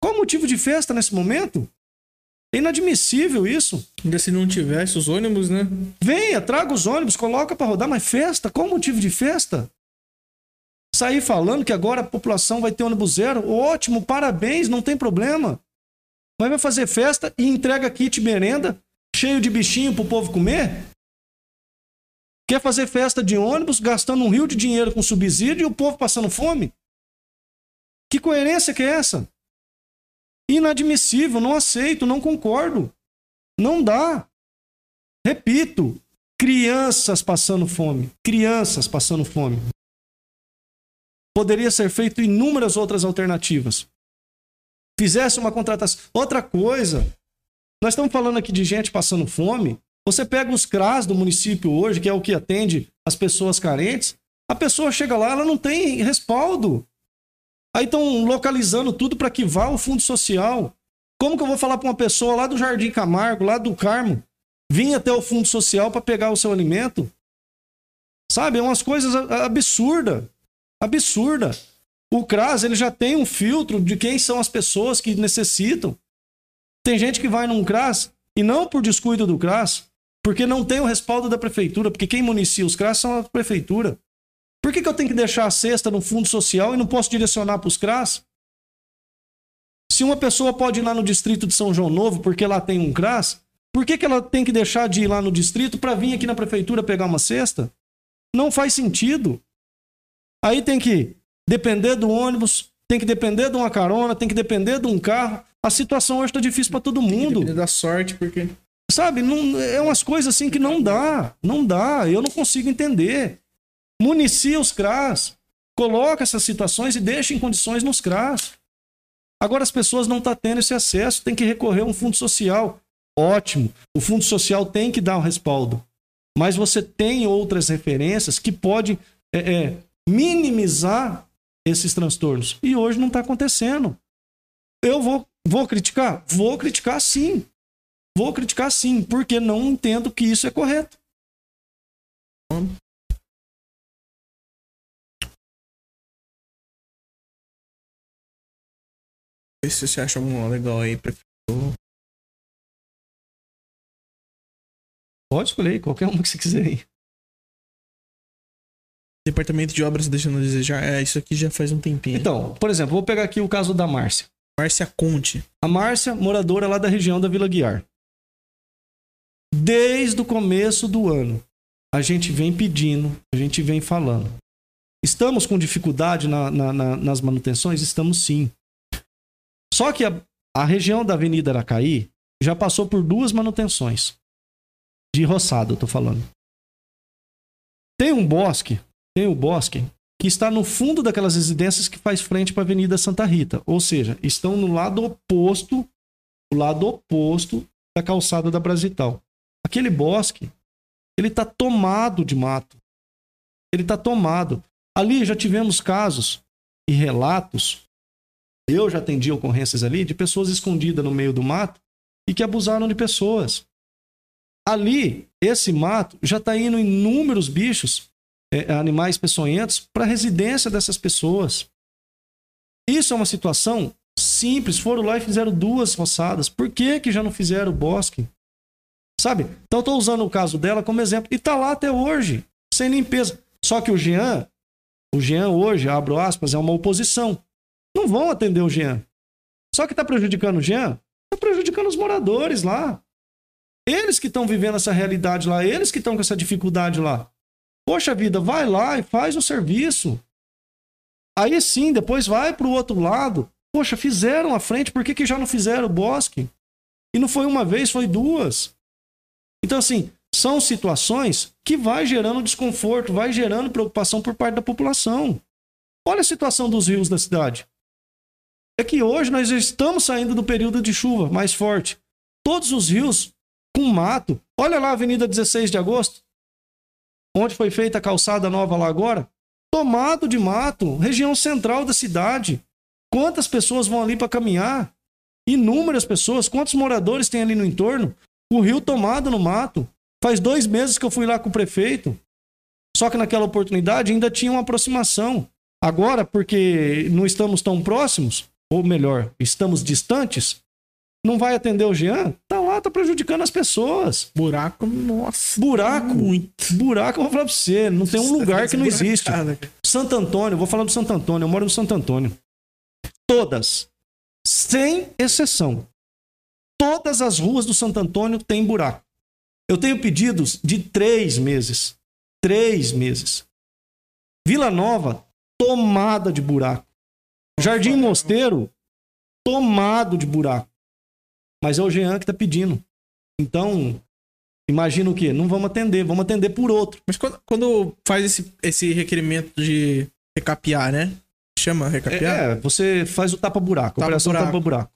Qual 0.01 0.15
o 0.15 0.19
motivo 0.19 0.47
de 0.47 0.57
festa 0.57 0.95
nesse 0.95 1.13
momento? 1.13 1.69
É 2.55 2.59
inadmissível 2.59 3.47
isso. 3.47 3.85
Ainda 4.05 4.19
se 4.19 4.31
não 4.31 4.47
tivesse 4.47 4.97
os 4.97 5.09
ônibus, 5.09 5.51
né? 5.51 5.67
Venha, 6.01 6.41
traga 6.41 6.73
os 6.73 6.87
ônibus, 6.87 7.17
coloca 7.17 7.57
para 7.57 7.67
rodar, 7.67 7.89
mas 7.89 8.07
festa? 8.07 8.49
Qual 8.49 8.69
o 8.69 8.71
motivo 8.71 9.01
de 9.01 9.11
festa? 9.11 9.69
Sair 11.01 11.23
falando 11.23 11.65
que 11.65 11.73
agora 11.73 12.03
a 12.03 12.07
população 12.07 12.61
vai 12.61 12.73
ter 12.73 12.85
ônibus 12.85 13.15
zero, 13.15 13.51
ótimo, 13.51 14.05
parabéns, 14.05 14.69
não 14.69 14.83
tem 14.83 14.99
problema. 14.99 15.59
Mas 16.39 16.51
vai 16.51 16.59
fazer 16.59 16.87
festa 16.87 17.33
e 17.39 17.49
entrega 17.49 17.91
kit 17.91 18.21
merenda 18.21 18.79
cheio 19.17 19.41
de 19.41 19.49
bichinho 19.49 19.95
pro 19.95 20.05
povo 20.05 20.31
comer? 20.31 20.85
Quer 22.47 22.61
fazer 22.61 22.87
festa 22.87 23.25
de 23.25 23.35
ônibus, 23.39 23.81
gastando 23.81 24.23
um 24.23 24.29
rio 24.29 24.47
de 24.47 24.55
dinheiro 24.55 24.93
com 24.93 25.03
subsídio 25.03 25.63
e 25.63 25.65
o 25.65 25.75
povo 25.75 25.97
passando 25.97 26.29
fome? 26.29 26.71
Que 28.13 28.21
coerência 28.21 28.75
que 28.75 28.83
é 28.83 28.91
essa? 28.91 29.27
Inadmissível, 30.51 31.41
não 31.41 31.55
aceito, 31.55 32.05
não 32.05 32.21
concordo. 32.21 32.95
Não 33.59 33.83
dá. 33.83 34.29
Repito, 35.27 35.99
crianças 36.39 37.23
passando 37.23 37.67
fome. 37.67 38.11
Crianças 38.23 38.87
passando 38.87 39.25
fome. 39.25 39.57
Poderia 41.41 41.71
ser 41.71 41.89
feito 41.89 42.21
inúmeras 42.21 42.77
outras 42.77 43.03
alternativas. 43.03 43.89
Fizesse 45.01 45.41
uma 45.41 45.51
contratação. 45.51 45.99
Outra 46.13 46.43
coisa, 46.43 46.99
nós 47.83 47.95
estamos 47.95 48.13
falando 48.13 48.37
aqui 48.37 48.53
de 48.53 48.63
gente 48.63 48.91
passando 48.91 49.27
fome. 49.27 49.81
Você 50.07 50.23
pega 50.27 50.53
os 50.53 50.67
CRAS 50.67 51.07
do 51.07 51.15
município 51.15 51.73
hoje, 51.73 51.99
que 51.99 52.11
é 52.11 52.13
o 52.13 52.21
que 52.21 52.35
atende 52.35 52.93
as 53.09 53.17
pessoas 53.17 53.59
carentes. 53.59 54.19
A 54.51 54.55
pessoa 54.55 54.93
chega 54.93 55.17
lá, 55.17 55.31
ela 55.31 55.47
não 55.47 55.57
tem 55.57 56.03
respaldo. 56.03 56.87
Aí 57.75 57.87
estão 57.87 58.23
localizando 58.27 58.93
tudo 58.93 59.17
para 59.17 59.31
que 59.31 59.43
vá 59.43 59.71
o 59.71 59.79
fundo 59.79 60.03
social. 60.03 60.77
Como 61.19 61.39
que 61.39 61.43
eu 61.43 61.49
vou 61.49 61.57
falar 61.57 61.79
para 61.79 61.89
uma 61.89 61.97
pessoa 61.97 62.37
lá 62.37 62.47
do 62.47 62.59
Jardim 62.59 62.91
Camargo, 62.91 63.45
lá 63.45 63.57
do 63.57 63.75
Carmo, 63.75 64.23
vir 64.71 64.93
até 64.93 65.11
o 65.11 65.23
fundo 65.23 65.49
social 65.49 65.91
para 65.91 66.03
pegar 66.03 66.31
o 66.31 66.37
seu 66.37 66.53
alimento? 66.53 67.11
Sabe, 68.31 68.59
é 68.59 68.63
umas 68.63 68.83
coisas 68.83 69.15
absurdas. 69.31 70.23
Absurda. 70.81 71.51
O 72.13 72.25
CRAS 72.25 72.65
ele 72.65 72.75
já 72.75 72.91
tem 72.91 73.15
um 73.15 73.27
filtro 73.27 73.81
de 73.81 73.97
quem 73.97 74.19
são 74.19 74.41
as 74.41 74.49
pessoas 74.49 75.01
que 75.01 75.15
necessitam. 75.15 75.97
Tem 76.85 76.99
gente 76.99 77.21
que 77.21 77.29
vai 77.29 77.47
num 77.47 77.63
CRAS 77.63 78.13
e 78.37 78.43
não 78.43 78.67
por 78.67 78.83
descuido 78.83 79.27
do 79.27 79.39
CRAS, 79.39 79.85
porque 80.23 80.47
não 80.47 80.65
tem 80.65 80.81
o 80.81 80.85
respaldo 80.85 81.29
da 81.29 81.39
prefeitura, 81.39 81.91
porque 81.91 82.07
quem 82.07 82.23
municia 82.23 82.67
os 82.67 82.75
CRAS 82.75 82.99
são 82.99 83.19
a 83.19 83.23
prefeitura. 83.23 83.99
Por 84.63 84.73
que, 84.73 84.83
que 84.83 84.89
eu 84.89 84.95
tenho 84.95 85.09
que 85.09 85.15
deixar 85.15 85.47
a 85.47 85.51
cesta 85.51 85.91
no 85.91 86.01
fundo 86.01 86.29
social 86.29 86.75
e 86.75 86.77
não 86.77 86.87
posso 86.87 87.11
direcionar 87.11 87.59
para 87.59 87.69
os 87.69 87.77
CRAS? 87.77 88.25
Se 89.93 90.05
uma 90.05 90.17
pessoa 90.17 90.53
pode 90.53 90.81
ir 90.81 90.83
lá 90.83 90.95
no 90.95 91.03
distrito 91.03 91.47
de 91.47 91.55
São 91.55 91.73
João 91.73 91.91
Novo 91.91 92.21
porque 92.21 92.47
lá 92.47 92.61
tem 92.61 92.79
um 92.79 92.93
CRAS, 92.93 93.41
por 93.73 93.87
que, 93.87 93.97
que 93.97 94.05
ela 94.05 94.21
tem 94.21 94.45
que 94.45 94.53
deixar 94.53 94.89
de 94.89 95.03
ir 95.03 95.07
lá 95.07 95.23
no 95.23 95.31
distrito 95.31 95.79
para 95.79 95.95
vir 95.95 96.15
aqui 96.15 96.27
na 96.27 96.35
prefeitura 96.35 96.83
pegar 96.83 97.07
uma 97.07 97.19
cesta? 97.19 97.73
Não 98.35 98.51
faz 98.51 98.75
sentido. 98.75 99.41
Aí 100.45 100.63
tem 100.63 100.79
que 100.79 101.17
depender 101.49 101.97
do 101.97 102.09
ônibus, 102.09 102.71
tem 102.89 102.99
que 102.99 103.05
depender 103.05 103.51
de 103.51 103.57
uma 103.57 103.71
carona, 103.71 104.15
tem 104.15 104.29
que 104.29 104.35
depender 104.35 104.79
de 104.79 104.87
um 104.87 104.99
carro. 104.99 105.43
A 105.63 105.71
situação 105.71 106.19
hoje 106.19 106.31
está 106.31 106.41
difícil 106.41 106.71
para 106.71 106.81
todo 106.81 107.03
mundo. 107.03 107.45
Tem 107.45 107.55
da 107.55 107.67
sorte, 107.67 108.15
porque. 108.15 108.49
Sabe, 108.91 109.23
não, 109.23 109.61
é 109.61 109.81
umas 109.81 110.03
coisas 110.03 110.35
assim 110.35 110.51
que 110.51 110.59
não 110.59 110.83
dá. 110.83 111.35
Não 111.43 111.65
dá. 111.65 112.09
Eu 112.09 112.23
não 112.23 112.31
consigo 112.31 112.69
entender. 112.69 113.39
Municia 114.01 114.59
os 114.59 114.73
CRAS. 114.73 115.37
Coloca 115.77 116.23
essas 116.23 116.43
situações 116.43 116.97
e 116.97 117.01
deixa 117.01 117.33
em 117.33 117.39
condições 117.39 117.83
nos 117.83 118.01
CRAS. 118.01 118.55
Agora 119.43 119.63
as 119.63 119.71
pessoas 119.71 120.07
não 120.07 120.19
estão 120.19 120.35
tá 120.35 120.41
tendo 120.41 120.59
esse 120.59 120.75
acesso, 120.75 121.23
tem 121.23 121.35
que 121.35 121.45
recorrer 121.45 121.81
a 121.81 121.85
um 121.85 121.95
fundo 121.95 122.17
social. 122.17 122.81
Ótimo. 123.19 123.73
O 123.97 124.01
fundo 124.01 124.25
social 124.25 124.67
tem 124.67 124.91
que 124.91 125.01
dar 125.01 125.17
um 125.17 125.23
respaldo. 125.23 125.83
Mas 126.37 126.57
você 126.57 126.83
tem 126.83 127.27
outras 127.27 127.69
referências 127.69 128.39
que 128.39 128.53
podem 128.53 128.99
é, 129.33 129.39
é, 129.39 129.77
minimizar 130.11 131.29
esses 131.67 131.95
transtornos. 131.95 132.59
E 132.63 132.75
hoje 132.75 132.99
não 132.99 133.07
está 133.07 133.21
acontecendo. 133.21 133.97
Eu 134.83 135.01
vou, 135.01 135.27
vou 135.47 135.67
criticar? 135.69 136.25
Vou 136.27 136.57
criticar 136.59 137.01
sim. 137.01 137.47
Vou 138.17 138.33
criticar 138.33 138.73
sim, 138.73 139.03
porque 139.03 139.39
não 139.39 139.65
entendo 139.65 140.11
que 140.11 140.25
isso 140.25 140.47
é 140.47 140.51
correto. 140.51 140.99
se 149.71 149.87
você 149.87 150.01
acha 150.01 150.19
algum 150.19 150.49
legal 150.49 150.81
aí 150.81 150.97
pra 150.97 151.13
Pode 155.33 155.51
escolher 155.51 155.81
qualquer 155.81 156.09
uma 156.09 156.21
que 156.23 156.29
você 156.29 156.39
quiser 156.39 156.67
aí. 156.67 156.90
Departamento 159.27 159.75
de 159.75 159.83
obras 159.85 160.09
deixando 160.09 160.39
a 160.39 160.41
desejar. 160.41 160.83
É, 160.83 161.03
isso 161.03 161.19
aqui 161.19 161.35
já 161.37 161.51
faz 161.51 161.73
um 161.73 161.81
tempinho. 161.81 162.17
Então, 162.17 162.55
por 162.55 162.71
exemplo, 162.71 162.93
vou 162.93 163.03
pegar 163.03 163.25
aqui 163.25 163.41
o 163.41 163.49
caso 163.49 163.75
da 163.75 163.87
Márcia. 163.87 164.27
Márcia 164.59 164.87
Conte. 164.97 165.45
A 165.63 165.69
Márcia, 165.69 166.15
moradora 166.15 166.67
lá 166.67 166.79
da 166.79 166.89
região 166.89 167.21
da 167.21 167.29
Vila 167.29 167.49
Guiar. 167.49 167.85
Desde 169.55 170.21
o 170.21 170.25
começo 170.25 170.87
do 170.89 171.13
ano, 171.13 171.43
a 171.95 172.01
gente 172.01 172.31
vem 172.31 172.57
pedindo, 172.57 173.15
a 173.35 173.37
gente 173.37 173.63
vem 173.63 173.81
falando. 173.81 174.33
Estamos 175.05 175.47
com 175.47 175.59
dificuldade 175.59 176.29
na, 176.29 176.51
na, 176.51 176.73
na, 176.73 176.97
nas 176.97 177.21
manutenções? 177.21 177.83
Estamos 177.83 178.19
sim. 178.19 178.51
Só 179.73 179.93
que 179.93 180.05
a, 180.05 180.23
a 180.55 180.65
região 180.65 181.05
da 181.05 181.15
Avenida 181.15 181.51
Aracaí 181.51 182.09
já 182.43 182.55
passou 182.55 182.87
por 182.87 183.03
duas 183.03 183.33
manutenções. 183.33 184.15
De 185.15 185.25
roçado, 185.25 185.75
eu 185.75 185.77
tô 185.77 185.87
falando. 185.87 186.23
Tem 187.99 188.13
um 188.13 188.27
bosque 188.27 188.81
tem 189.15 189.27
o 189.27 189.35
bosque, 189.35 189.85
que 190.21 190.27
está 190.27 190.51
no 190.51 190.63
fundo 190.63 191.03
daquelas 191.03 191.35
residências 191.35 191.89
que 191.89 191.99
faz 191.99 192.21
frente 192.21 192.53
para 192.53 192.63
a 192.63 192.65
Avenida 192.65 192.99
Santa 192.99 193.25
Rita. 193.25 193.63
Ou 193.65 193.81
seja, 193.81 194.19
estão 194.23 194.57
no 194.57 194.73
lado 194.73 195.03
oposto, 195.03 195.89
o 196.53 196.57
lado 196.57 196.87
oposto 196.87 197.67
da 197.97 198.03
calçada 198.03 198.51
da 198.51 198.61
Brasital. 198.61 199.23
Aquele 199.65 199.91
bosque, 199.91 200.51
ele 201.19 201.29
está 201.29 201.45
tomado 201.45 202.25
de 202.25 202.35
mato. 202.35 202.77
Ele 203.73 203.83
está 203.83 203.97
tomado. 203.97 204.63
Ali 204.97 205.25
já 205.25 205.35
tivemos 205.35 205.81
casos 205.81 206.43
e 206.89 206.93
relatos. 206.93 207.89
Eu 208.69 208.91
já 208.91 208.99
atendi 208.99 209.33
ocorrências 209.33 209.83
ali 209.83 210.05
de 210.05 210.15
pessoas 210.15 210.49
escondidas 210.49 211.05
no 211.05 211.11
meio 211.11 211.33
do 211.33 211.43
mato 211.43 211.81
e 212.29 212.35
que 212.35 212.43
abusaram 212.43 212.87
de 212.87 212.95
pessoas. 212.95 213.67
Ali, 214.69 215.29
esse 215.43 215.73
mato 215.73 216.19
já 216.23 216.37
está 216.37 216.57
indo 216.57 216.79
inúmeros 216.79 217.49
bichos 217.49 218.11
é, 218.53 218.73
animais 218.73 219.17
peçonhentos 219.17 219.81
para 219.81 220.05
a 220.05 220.07
residência 220.07 220.71
dessas 220.71 220.99
pessoas. 220.99 221.69
Isso 222.89 223.13
é 223.13 223.17
uma 223.17 223.27
situação 223.27 223.95
simples. 224.19 224.79
Foram 224.79 225.03
lá 225.03 225.17
e 225.17 225.21
fizeram 225.21 225.53
duas 225.53 225.95
roçadas. 225.95 226.49
Por 226.49 226.71
que, 226.71 227.01
que 227.01 227.13
já 227.13 227.23
não 227.23 227.31
fizeram 227.31 227.71
o 227.71 227.75
bosque? 227.75 228.29
Sabe? 229.21 229.47
Então, 229.65 229.81
estou 229.81 229.97
usando 229.97 230.25
o 230.25 230.31
caso 230.31 230.59
dela 230.59 230.83
como 230.83 231.01
exemplo. 231.01 231.29
E 231.31 231.37
está 231.37 231.55
lá 231.55 231.73
até 231.73 231.91
hoje, 231.91 232.45
sem 232.73 232.89
limpeza. 232.89 233.39
Só 233.65 233.81
que 233.81 233.91
o 233.91 233.97
Jean, 233.97 234.49
o 235.15 235.21
Jean 235.21 235.51
hoje, 235.51 235.89
abro 235.89 236.19
aspas, 236.19 236.55
é 236.55 236.59
uma 236.59 236.73
oposição. 236.73 237.43
Não 237.97 238.09
vão 238.09 238.31
atender 238.31 238.63
o 238.63 238.69
Jean. 238.69 239.05
Só 239.75 239.87
que 239.87 239.93
está 239.93 240.05
prejudicando 240.05 240.57
o 240.57 240.63
Jean? 240.63 240.99
Está 241.33 241.39
prejudicando 241.39 241.87
os 241.87 241.97
moradores 241.97 242.63
lá. 242.63 243.03
Eles 243.87 244.19
que 244.19 244.27
estão 244.27 244.47
vivendo 244.47 244.77
essa 244.77 244.93
realidade 244.93 245.49
lá, 245.49 245.65
eles 245.65 245.91
que 245.91 245.99
estão 245.99 246.15
com 246.15 246.21
essa 246.21 246.37
dificuldade 246.37 247.01
lá. 247.01 247.31
Poxa 247.91 248.15
vida, 248.15 248.39
vai 248.39 248.67
lá 248.67 249.01
e 249.01 249.03
faz 249.03 249.35
o 249.35 249.43
serviço. 249.43 250.23
Aí 251.37 251.61
sim, 251.61 251.93
depois 251.93 252.25
vai 252.25 252.57
para 252.57 252.65
o 252.65 252.71
outro 252.71 253.01
lado. 253.01 253.51
Poxa, 253.75 253.97
fizeram 253.97 254.55
a 254.55 254.61
frente, 254.61 254.93
por 254.93 255.03
que, 255.03 255.13
que 255.13 255.27
já 255.27 255.37
não 255.37 255.45
fizeram 255.45 255.87
o 255.87 255.93
bosque? 255.93 256.49
E 257.13 257.19
não 257.19 257.27
foi 257.27 257.47
uma 257.47 257.65
vez, 257.65 257.91
foi 257.91 258.07
duas. 258.07 258.77
Então, 259.65 259.77
assim, 259.77 260.09
são 260.33 260.61
situações 260.61 261.53
que 261.67 261.77
vai 261.77 262.07
gerando 262.07 262.45
desconforto, 262.45 263.13
vai 263.13 263.33
gerando 263.33 263.73
preocupação 263.73 264.23
por 264.23 264.37
parte 264.37 264.55
da 264.55 264.63
população. 264.63 265.43
Olha 266.07 266.21
a 266.21 266.25
situação 266.25 266.71
dos 266.71 266.87
rios 266.87 267.09
da 267.09 267.19
cidade. 267.19 267.67
É 268.79 268.85
que 268.85 269.03
hoje 269.03 269.33
nós 269.33 269.51
estamos 269.51 270.05
saindo 270.05 270.33
do 270.33 270.45
período 270.45 270.81
de 270.81 270.95
chuva 270.95 271.29
mais 271.29 271.53
forte. 271.53 271.99
Todos 272.47 272.71
os 272.71 272.89
rios 272.89 273.35
com 273.75 273.83
mato. 273.87 274.41
Olha 274.57 274.79
lá 274.79 274.91
a 274.91 274.93
Avenida 274.93 275.27
16 275.27 275.73
de 275.73 275.77
Agosto. 275.77 276.23
Onde 277.37 277.55
foi 277.55 277.71
feita 277.71 277.99
a 277.99 278.01
calçada 278.01 278.51
nova 278.51 278.77
lá 278.77 278.87
agora, 278.87 279.29
tomado 279.73 280.27
de 280.29 280.39
mato, 280.39 280.97
região 280.97 281.35
central 281.35 281.85
da 281.85 281.93
cidade. 281.93 282.63
Quantas 283.13 283.47
pessoas 283.49 283.87
vão 283.87 284.03
ali 284.03 284.17
para 284.17 284.29
caminhar? 284.29 284.93
Inúmeras 285.49 286.05
pessoas. 286.05 286.49
Quantos 286.49 286.75
moradores 286.75 287.29
tem 287.29 287.43
ali 287.43 287.55
no 287.55 287.65
entorno? 287.65 288.15
O 288.53 288.61
rio 288.61 288.81
tomado 288.81 289.31
no 289.31 289.39
mato. 289.39 289.89
Faz 290.23 290.39
dois 290.39 290.67
meses 290.67 290.99
que 290.99 291.05
eu 291.05 291.11
fui 291.11 291.27
lá 291.27 291.39
com 291.39 291.49
o 291.49 291.53
prefeito. 291.53 292.19
Só 292.97 293.09
que 293.09 293.17
naquela 293.17 293.45
oportunidade 293.45 294.13
ainda 294.13 294.31
tinha 294.31 294.53
uma 294.53 294.61
aproximação. 294.61 295.49
Agora, 295.83 296.25
porque 296.25 297.09
não 297.11 297.25
estamos 297.25 297.63
tão 297.63 297.83
próximos, 297.83 298.49
ou 298.71 298.85
melhor, 298.85 299.33
estamos 299.41 299.83
distantes, 299.83 300.61
não 301.25 301.39
vai 301.39 301.55
atender 301.55 301.85
o 301.85 301.95
Jean? 301.95 302.35
Tá 302.49 302.61
lá, 302.61 302.81
tá 302.81 302.91
prejudicando 302.91 303.43
as 303.43 303.51
pessoas. 303.51 304.31
Buraco, 304.35 304.87
nossa. 304.87 305.61
Buraco. 305.61 306.15
Muito. 306.15 306.75
Buraco, 306.75 307.19
eu 307.21 307.25
vou 307.25 307.33
falar 307.33 307.45
pra 307.45 307.53
você, 307.53 307.91
não 307.91 308.07
tem 308.07 308.21
um 308.21 308.33
lugar 308.33 308.69
que 308.69 308.77
não 308.77 308.87
existe. 308.87 309.31
Santo 309.85 310.17
Antônio, 310.17 310.57
vou 310.57 310.67
falar 310.67 310.85
do 310.85 310.91
Santo 310.91 311.13
Antônio, 311.13 311.45
eu 311.45 311.49
moro 311.49 311.65
no 311.65 311.71
Santo 311.71 311.95
Antônio. 311.95 312.37
Todas, 313.27 313.89
sem 314.47 315.09
exceção, 315.19 315.87
todas 316.79 317.21
as 317.21 317.39
ruas 317.39 317.67
do 317.67 317.75
Santo 317.75 318.01
Antônio 318.01 318.43
têm 318.43 318.65
buraco. 318.65 319.05
Eu 319.69 319.79
tenho 319.79 320.01
pedidos 320.01 320.59
de 320.65 320.83
três 320.83 321.39
meses. 321.39 321.95
Três 322.43 322.91
meses. 322.91 323.45
Vila 324.49 324.71
Nova, 324.71 325.25
tomada 325.61 326.33
de 326.33 326.41
buraco. 326.41 326.87
Jardim 327.61 327.95
Mosteiro, 327.95 328.73
tomado 329.45 330.17
de 330.17 330.25
buraco. 330.25 330.70
Mas 331.63 331.79
é 331.79 331.83
o 331.83 331.91
Jean 331.91 332.19
que 332.19 332.27
tá 332.27 332.33
pedindo. 332.33 332.83
Então, 333.41 334.01
imagina 334.69 335.11
o 335.11 335.15
quê? 335.15 335.33
Não 335.33 335.49
vamos 335.49 335.67
atender, 335.71 336.05
vamos 336.05 336.23
atender 336.23 336.51
por 336.51 336.71
outro. 336.71 337.01
Mas 337.07 337.17
quando, 337.17 337.41
quando 337.47 337.95
faz 338.07 338.25
esse, 338.25 338.53
esse 338.63 338.93
requerimento 338.93 339.53
de 339.61 340.07
recapear, 340.37 340.93
né? 340.93 341.11
Chama 341.59 341.89
recapear? 341.89 342.51
É, 342.53 342.55
você 342.57 343.05
faz 343.07 343.33
o 343.33 343.37
tapa-buraco, 343.39 343.97
Tapa 344.01 344.07
operação 344.07 344.33
buraco. 344.33 344.47
tapa-buraco. 344.47 344.91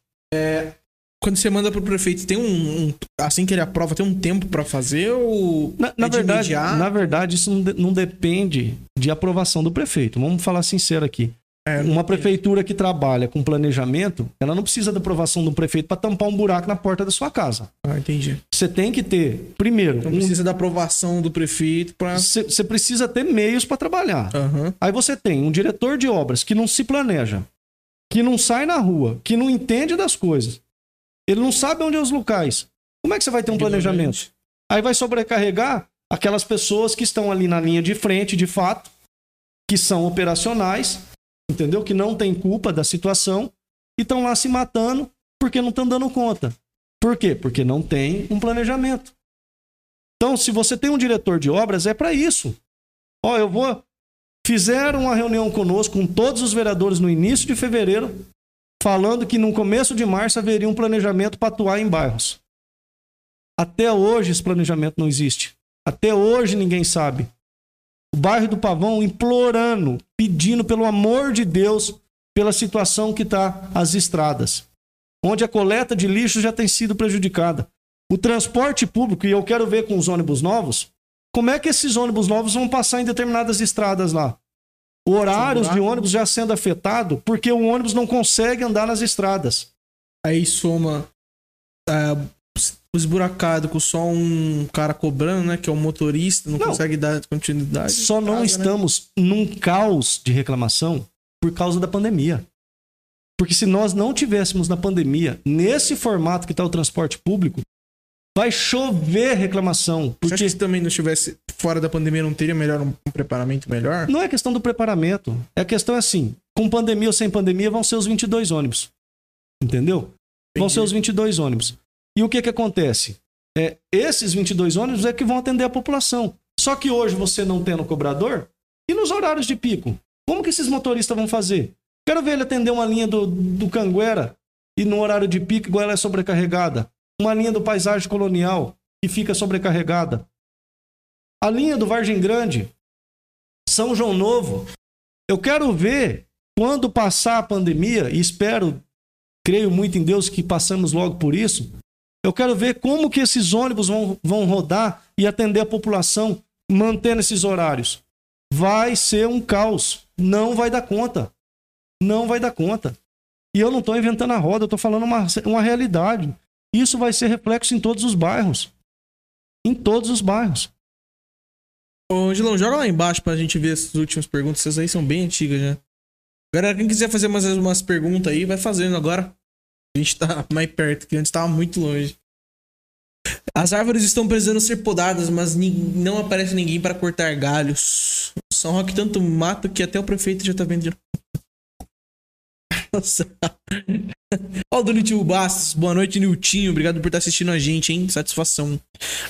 Quando 1.23 1.37
você 1.37 1.49
manda 1.49 1.73
pro 1.73 1.81
prefeito, 1.81 2.27
tem 2.27 2.37
um, 2.37 2.89
um- 2.89 2.95
Assim 3.21 3.47
que 3.47 3.55
ele 3.55 3.61
aprova, 3.63 3.95
tem 3.95 4.05
um 4.05 4.19
tempo 4.19 4.47
pra 4.47 4.63
fazer 4.65 5.11
ou. 5.11 5.75
Na, 5.79 5.95
na 5.97 6.07
é 6.07 6.11
de 6.11 6.17
verdade, 6.19 6.53
imediato? 6.53 6.77
na 6.77 6.89
verdade, 6.91 7.37
isso 7.37 7.51
não, 7.51 7.63
de- 7.63 7.81
não 7.81 7.93
depende 7.95 8.75
de 8.99 9.11
aprovação 9.11 9.63
do 9.65 9.71
prefeito. 9.73 10.21
Vamos 10.21 10.43
falar 10.43 10.63
sincero 10.63 11.05
aqui. 11.05 11.33
É, 11.67 11.81
Uma 11.81 12.05
prefeitura 12.05 12.63
que 12.63 12.75
trabalha 12.75 13.27
com 13.27 13.43
planejamento, 13.43 14.29
ela 14.39 14.55
não 14.55 14.63
precisa 14.63 14.93
da 14.93 14.99
aprovação 14.99 15.43
do 15.43 15.51
prefeito 15.51 15.87
para 15.89 15.97
tampar 15.97 16.29
um 16.29 16.37
buraco 16.37 16.69
na 16.69 16.77
porta 16.77 17.07
da 17.07 17.11
sua 17.11 17.31
casa. 17.31 17.71
Ah, 17.87 17.97
entendi. 17.99 18.37
Você 18.53 18.69
tem 18.69 18.93
que 18.93 19.03
ter, 19.03 19.55
primeiro, 19.57 20.03
Não 20.03 20.11
um- 20.11 20.17
precisa 20.17 20.45
da 20.45 20.51
aprovação 20.51 21.23
do 21.23 21.31
prefeito 21.31 21.95
pra. 21.95 22.19
você 22.19 22.63
precisa 22.63 23.09
ter 23.09 23.25
meios 23.25 23.65
para 23.65 23.79
trabalhar. 23.79 24.31
Aham. 24.37 24.75
Aí 24.79 24.93
você 24.93 25.17
tem 25.17 25.43
um 25.43 25.51
diretor 25.51 25.97
de 25.97 26.07
obras 26.07 26.45
que 26.45 26.55
não 26.55 26.67
se 26.69 26.85
planeja, 26.85 27.43
que 28.13 28.23
não 28.23 28.37
sai 28.37 28.67
na 28.67 28.77
rua, 28.77 29.19
que 29.25 29.35
não 29.35 29.49
entende 29.49 29.97
das 29.97 30.15
coisas. 30.15 30.61
Ele 31.27 31.41
não 31.41 31.51
sabe 31.51 31.83
onde 31.83 31.97
é 31.97 32.01
os 32.01 32.11
locais. 32.11 32.67
Como 33.03 33.15
é 33.15 33.19
que 33.19 33.25
você 33.25 33.31
vai 33.31 33.43
ter 33.43 33.51
um 33.53 33.57
planejamento? 33.59 34.31
Aí 34.71 34.83
vai 34.83 34.93
sobrecarregar 34.93 35.89
aquelas 36.13 36.45
pessoas 36.45 36.95
que 36.95 37.05
estão 37.05 37.33
ali 37.33 37.49
na 37.49 37.59
linha 37.59 37.81
de 37.83 37.95
frente, 37.95 38.37
de 38.37 38.47
fato, 38.47 38.91
que 39.69 39.79
são 39.79 40.05
operacionais, 40.07 41.01
entendeu? 41.51 41.83
Que 41.85 41.95
não 41.95 42.15
têm 42.15 42.35
culpa 42.35 42.73
da 42.73 42.85
situação 42.85 43.53
e 43.99 44.03
estão 44.03 44.23
lá 44.23 44.35
se 44.35 44.49
matando 44.49 45.11
porque 45.41 45.61
não 45.61 45.71
estão 45.71 45.87
dando 45.87 46.09
conta. 46.11 46.55
Por 47.01 47.17
quê? 47.17 47.35
Porque 47.35 47.65
não 47.65 47.83
tem 47.83 48.27
um 48.31 48.41
planejamento. 48.41 49.15
Então, 50.17 50.37
se 50.37 50.51
você 50.51 50.77
tem 50.77 50.91
um 50.91 50.99
diretor 50.99 51.39
de 51.39 51.51
obras, 51.51 51.87
é 51.87 51.93
para 51.93 52.13
isso. 52.13 52.57
Ó, 53.25 53.37
eu 53.37 53.49
vou. 53.49 53.85
Fizeram 54.47 55.03
uma 55.03 55.15
reunião 55.15 55.51
conosco, 55.51 55.99
com 55.99 56.07
todos 56.07 56.43
os 56.43 56.53
vereadores, 56.53 57.01
no 57.01 57.11
início 57.11 57.47
de 57.47 57.57
fevereiro, 57.57 58.27
falando 58.83 59.27
que 59.27 59.39
no 59.39 59.53
começo 59.53 59.95
de 59.95 60.05
março 60.05 60.39
haveria 60.39 60.69
um 60.69 60.75
planejamento 60.75 61.39
para 61.39 61.49
atuar 61.49 61.79
em 61.79 61.89
bairros. 61.89 62.41
Até 63.59 63.93
hoje 63.93 64.33
esse 64.33 64.43
planejamento 64.43 64.95
não 64.99 65.09
existe. 65.09 65.55
Até 65.87 66.15
hoje 66.15 66.57
ninguém 66.57 66.85
sabe. 66.85 67.29
O 68.15 68.17
bairro 68.17 68.47
do 68.47 68.57
Pavão 68.57 69.03
implorando, 69.03 69.99
pedindo 70.17 70.65
pelo 70.65 70.85
amor 70.85 71.33
de 71.33 71.45
Deus, 71.45 71.93
pela 72.33 72.53
situação 72.53 73.13
que 73.13 73.25
está 73.25 73.69
as 73.75 73.95
estradas, 73.95 74.69
onde 75.25 75.43
a 75.43 75.49
coleta 75.49 75.97
de 75.97 76.07
lixo 76.07 76.41
já 76.41 76.53
tem 76.53 76.69
sido 76.69 76.95
prejudicada. 76.95 77.67
O 78.09 78.17
transporte 78.17 78.87
público, 78.87 79.27
e 79.27 79.33
eu 79.33 79.43
quero 79.43 79.67
ver 79.67 79.89
com 79.89 79.99
os 79.99 80.07
ônibus 80.07 80.41
novos, 80.41 80.93
como 81.35 81.51
é 81.51 81.59
que 81.59 81.69
esses 81.69 81.97
ônibus 81.97 82.29
novos 82.29 82.55
vão 82.55 82.69
passar 82.69 83.01
em 83.01 83.05
determinadas 83.05 83.61
estradas 83.61 84.13
lá? 84.13 84.39
Horários 85.05 85.69
de 85.69 85.81
ônibus 85.81 86.13
já 86.13 86.25
sendo 86.25 86.53
afetado 86.53 87.21
porque 87.25 87.51
o 87.51 87.67
ônibus 87.67 87.95
não 87.95 88.07
consegue 88.07 88.63
andar 88.63 88.87
nas 88.87 89.01
estradas. 89.01 89.73
Aí 90.25 90.47
soma 90.47 91.09
o 91.91 91.93
esburacado 92.97 93.69
com 93.69 93.81
só 93.81 94.07
um 94.07 94.67
cara 94.73 94.95
cobrando, 94.95 95.49
né? 95.49 95.57
Que 95.57 95.69
é 95.69 95.73
o 95.73 95.77
motorista, 95.77 96.51
não, 96.51 96.59
Não. 96.59 96.67
consegue 96.69 96.97
dar 96.97 97.25
continuidade. 97.27 97.93
Só 97.93 98.21
não 98.21 98.41
né? 98.41 98.47
estamos 98.47 99.09
num 99.19 99.47
caos 99.47 100.21
de 100.25 100.33
reclamação 100.33 101.07
por 101.43 101.53
causa 101.53 101.79
da 101.81 101.89
pandemia. 101.89 102.45
Porque 103.39 103.55
se 103.55 103.67
nós 103.67 103.93
não 103.93 104.15
tivéssemos 104.15 104.69
na 104.69 104.77
pandemia, 104.77 105.41
nesse 105.45 105.97
formato 105.97 106.47
que 106.47 106.53
está 106.53 106.65
o 106.65 106.69
transporte 106.69 107.19
público, 107.19 107.61
vai 108.37 108.51
chover 108.53 109.35
reclamação. 109.37 110.11
Você 110.11 110.17
Porque 110.21 110.35
acha 110.35 110.45
que 110.45 110.51
se 110.51 110.57
também 110.57 110.81
não 110.81 110.89
estivesse 110.89 111.37
fora 111.57 111.81
da 111.81 111.89
pandemia, 111.89 112.23
não 112.23 112.33
teria 112.33 112.55
melhor 112.55 112.81
um, 112.81 112.93
um 113.07 113.11
preparamento 113.13 113.69
melhor? 113.71 114.09
não 114.09 114.23
é 114.23 114.29
questão 114.29 114.53
do 114.53 114.61
preparamento. 114.61 115.37
É 115.57 115.63
a 115.63 115.65
questão 115.65 115.95
é 115.95 115.99
assim: 115.99 116.35
com 116.57 116.69
pandemia 116.71 117.09
ou 117.09 117.13
sem 117.13 117.29
pandemia, 117.29 117.71
vão 117.71 117.83
ser 117.83 117.97
os 117.97 118.07
22 118.07 118.51
ônibus. 118.51 118.89
Entendeu? 119.63 120.13
Vão 120.57 120.69
ser 120.69 120.81
os 120.81 120.93
22 120.93 121.39
ônibus. 121.39 121.75
E 122.17 122.23
o 122.23 122.29
que, 122.29 122.43
que 122.43 122.49
acontece? 122.49 123.19
É, 123.57 123.79
esses 123.93 124.35
22 124.35 124.77
ônibus 124.77 125.05
é 125.05 125.13
que 125.13 125.25
vão 125.25 125.39
atender 125.39 125.65
a 125.65 125.71
população. 125.71 126.37
Só 126.59 126.77
que 126.77 126.91
hoje 126.91 127.15
você 127.15 127.45
não 127.45 127.63
tendo 127.63 127.85
cobrador, 127.85 128.49
e 128.89 128.95
nos 128.95 129.11
horários 129.11 129.47
de 129.47 129.57
pico? 129.57 129.99
Como 130.29 130.43
que 130.43 130.51
esses 130.51 130.69
motoristas 130.69 131.17
vão 131.17 131.27
fazer? 131.27 131.73
Quero 132.07 132.23
ver 132.23 132.33
ele 132.33 132.43
atender 132.43 132.71
uma 132.71 132.85
linha 132.85 133.07
do, 133.07 133.27
do 133.27 133.69
Canguera 133.69 134.37
e 134.79 134.85
no 134.85 135.01
horário 135.01 135.27
de 135.27 135.41
pico 135.41 135.69
igual 135.69 135.85
ela 135.85 135.93
é 135.93 135.97
sobrecarregada. 135.97 136.91
Uma 137.21 137.35
linha 137.35 137.53
do 137.53 137.61
Paisagem 137.61 138.09
Colonial 138.09 138.77
que 139.03 139.09
fica 139.09 139.35
sobrecarregada. 139.35 140.27
A 141.43 141.51
linha 141.51 141.77
do 141.77 141.87
Vargem 141.87 142.21
Grande, 142.21 142.69
São 143.69 143.95
João 143.95 144.15
Novo. 144.15 144.67
Eu 145.29 145.39
quero 145.39 145.73
ver 145.73 146.27
quando 146.57 146.91
passar 146.91 147.39
a 147.39 147.43
pandemia, 147.43 148.11
e 148.11 148.21
espero, 148.21 148.83
creio 149.45 149.71
muito 149.71 149.99
em 149.99 150.05
Deus 150.05 150.29
que 150.29 150.43
passamos 150.43 150.93
logo 150.93 151.17
por 151.19 151.35
isso. 151.35 151.73
Eu 152.25 152.33
quero 152.33 152.57
ver 152.57 152.81
como 152.81 153.11
que 153.11 153.21
esses 153.21 153.53
ônibus 153.53 153.89
vão, 153.89 154.19
vão 154.25 154.47
rodar 154.47 155.05
e 155.19 155.27
atender 155.27 155.61
a 155.61 155.67
população 155.67 156.43
mantendo 156.73 157.21
esses 157.21 157.45
horários. 157.45 158.03
Vai 158.51 158.97
ser 158.97 159.29
um 159.29 159.43
caos. 159.43 160.09
Não 160.17 160.55
vai 160.55 160.71
dar 160.71 160.81
conta. 160.81 161.31
Não 162.03 162.27
vai 162.27 162.41
dar 162.41 162.51
conta. 162.51 162.97
E 163.55 163.61
eu 163.61 163.71
não 163.71 163.81
estou 163.81 163.95
inventando 163.95 164.33
a 164.33 164.39
roda, 164.39 164.65
eu 164.65 164.67
estou 164.67 164.79
falando 164.79 165.03
uma, 165.03 165.27
uma 165.45 165.61
realidade. 165.61 166.35
Isso 166.75 166.97
vai 166.97 167.13
ser 167.13 167.29
reflexo 167.29 167.75
em 167.75 167.81
todos 167.81 168.03
os 168.05 168.15
bairros. 168.15 168.73
Em 169.67 169.75
todos 169.75 170.09
os 170.09 170.23
bairros. 170.23 170.73
Ô, 172.11 172.31
Angelão, 172.31 172.57
joga 172.57 172.77
lá 172.77 172.89
embaixo 172.89 173.23
pra 173.23 173.37
gente 173.37 173.59
ver 173.59 173.75
essas 173.75 173.95
últimas 173.95 174.27
perguntas. 174.27 174.61
Essas 174.61 174.79
aí 174.79 174.89
são 174.89 175.05
bem 175.05 175.27
antigas 175.27 175.61
já. 175.61 175.79
Galera, 176.55 176.77
quem 176.77 176.89
quiser 176.89 177.11
fazer 177.11 177.29
mais 177.29 177.45
umas 177.45 177.83
perguntas 177.83 178.33
aí, 178.33 178.47
vai 178.47 178.57
fazendo 178.57 178.97
agora. 178.97 179.35
A 179.97 179.99
gente 180.01 180.17
tá 180.17 180.47
mais 180.53 180.71
perto, 180.71 181.07
que 181.07 181.17
antes 181.17 181.31
tava 181.31 181.47
muito 181.47 181.81
longe. 181.81 182.17
As 183.55 183.73
árvores 183.73 184.03
estão 184.03 184.27
precisando 184.27 184.61
ser 184.61 184.79
podadas, 184.79 185.31
mas 185.31 185.55
não 185.55 186.19
aparece 186.19 186.55
ninguém 186.55 186.81
para 186.81 186.95
cortar 186.95 187.35
galhos. 187.37 188.33
São 188.53 188.73
Roque 188.73 188.95
tanto 188.95 189.21
mato 189.21 189.69
que 189.69 189.83
até 189.83 189.99
o 189.99 190.05
prefeito 190.05 190.45
já 190.45 190.53
tá 190.53 190.65
vendo. 190.65 190.93
Nossa. 192.93 193.27
Ó, 194.73 194.81
o 194.81 194.93
Niltinho 194.93 195.23
Bastos. 195.23 195.75
Boa 195.75 195.95
noite, 195.95 196.19
Niltinho. 196.19 196.73
Obrigado 196.73 197.01
por 197.01 197.07
estar 197.07 197.19
assistindo 197.19 197.51
a 197.51 197.59
gente, 197.59 197.93
hein? 197.93 198.09
Satisfação. 198.09 198.81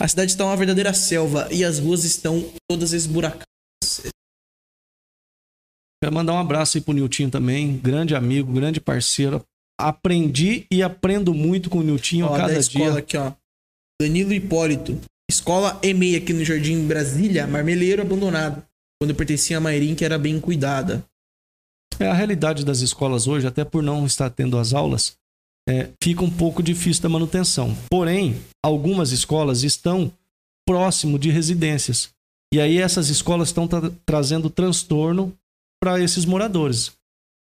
A 0.00 0.08
cidade 0.08 0.32
está 0.32 0.44
uma 0.44 0.56
verdadeira 0.56 0.94
selva 0.94 1.48
e 1.52 1.62
as 1.62 1.78
ruas 1.78 2.04
estão 2.04 2.50
todas 2.68 2.92
esburacadas. 2.92 3.44
Quero 6.02 6.14
mandar 6.14 6.34
um 6.34 6.38
abraço 6.38 6.78
aí 6.78 6.82
pro 6.82 6.92
Niltinho 6.92 7.30
também, 7.30 7.78
grande 7.78 8.14
amigo, 8.14 8.52
grande 8.52 8.80
parceiro. 8.80 9.44
Aprendi 9.80 10.66
e 10.70 10.82
aprendo 10.82 11.34
muito 11.34 11.68
com 11.68 11.78
o 11.78 11.82
Niltinho 11.82 12.26
Ó, 12.26 12.34
a 12.34 12.38
da 12.38 12.46
cada 12.46 12.58
escola 12.58 12.90
dia. 12.92 12.98
aqui, 13.00 13.16
ó. 13.16 13.32
Danilo 14.00 14.32
Hipólito. 14.32 15.00
Escola 15.30 15.80
EMEI 15.82 16.16
aqui 16.16 16.32
no 16.32 16.44
Jardim 16.44 16.86
Brasília, 16.86 17.46
marmeleiro 17.46 18.02
abandonado. 18.02 18.62
Quando 19.00 19.14
pertencia 19.14 19.58
a 19.58 19.60
Mairim, 19.60 19.94
que 19.94 20.04
era 20.04 20.18
bem 20.18 20.40
cuidada. 20.40 21.04
É 21.98 22.06
a 22.06 22.14
realidade 22.14 22.64
das 22.64 22.80
escolas 22.80 23.26
hoje, 23.26 23.46
até 23.46 23.64
por 23.64 23.82
não 23.82 24.04
estar 24.04 24.30
tendo 24.30 24.58
as 24.58 24.72
aulas, 24.72 25.16
é, 25.68 25.90
fica 26.02 26.22
um 26.22 26.30
pouco 26.30 26.62
difícil 26.62 27.02
da 27.02 27.08
manutenção. 27.08 27.76
Porém, 27.90 28.36
algumas 28.64 29.12
escolas 29.12 29.62
estão 29.62 30.12
próximo 30.66 31.18
de 31.18 31.30
residências. 31.30 32.10
E 32.52 32.60
aí 32.60 32.78
essas 32.78 33.08
escolas 33.08 33.48
estão 33.48 33.66
tra 33.66 33.90
trazendo 34.06 34.50
transtorno 34.50 35.36
para 35.82 36.00
esses 36.00 36.24
moradores. 36.24 36.92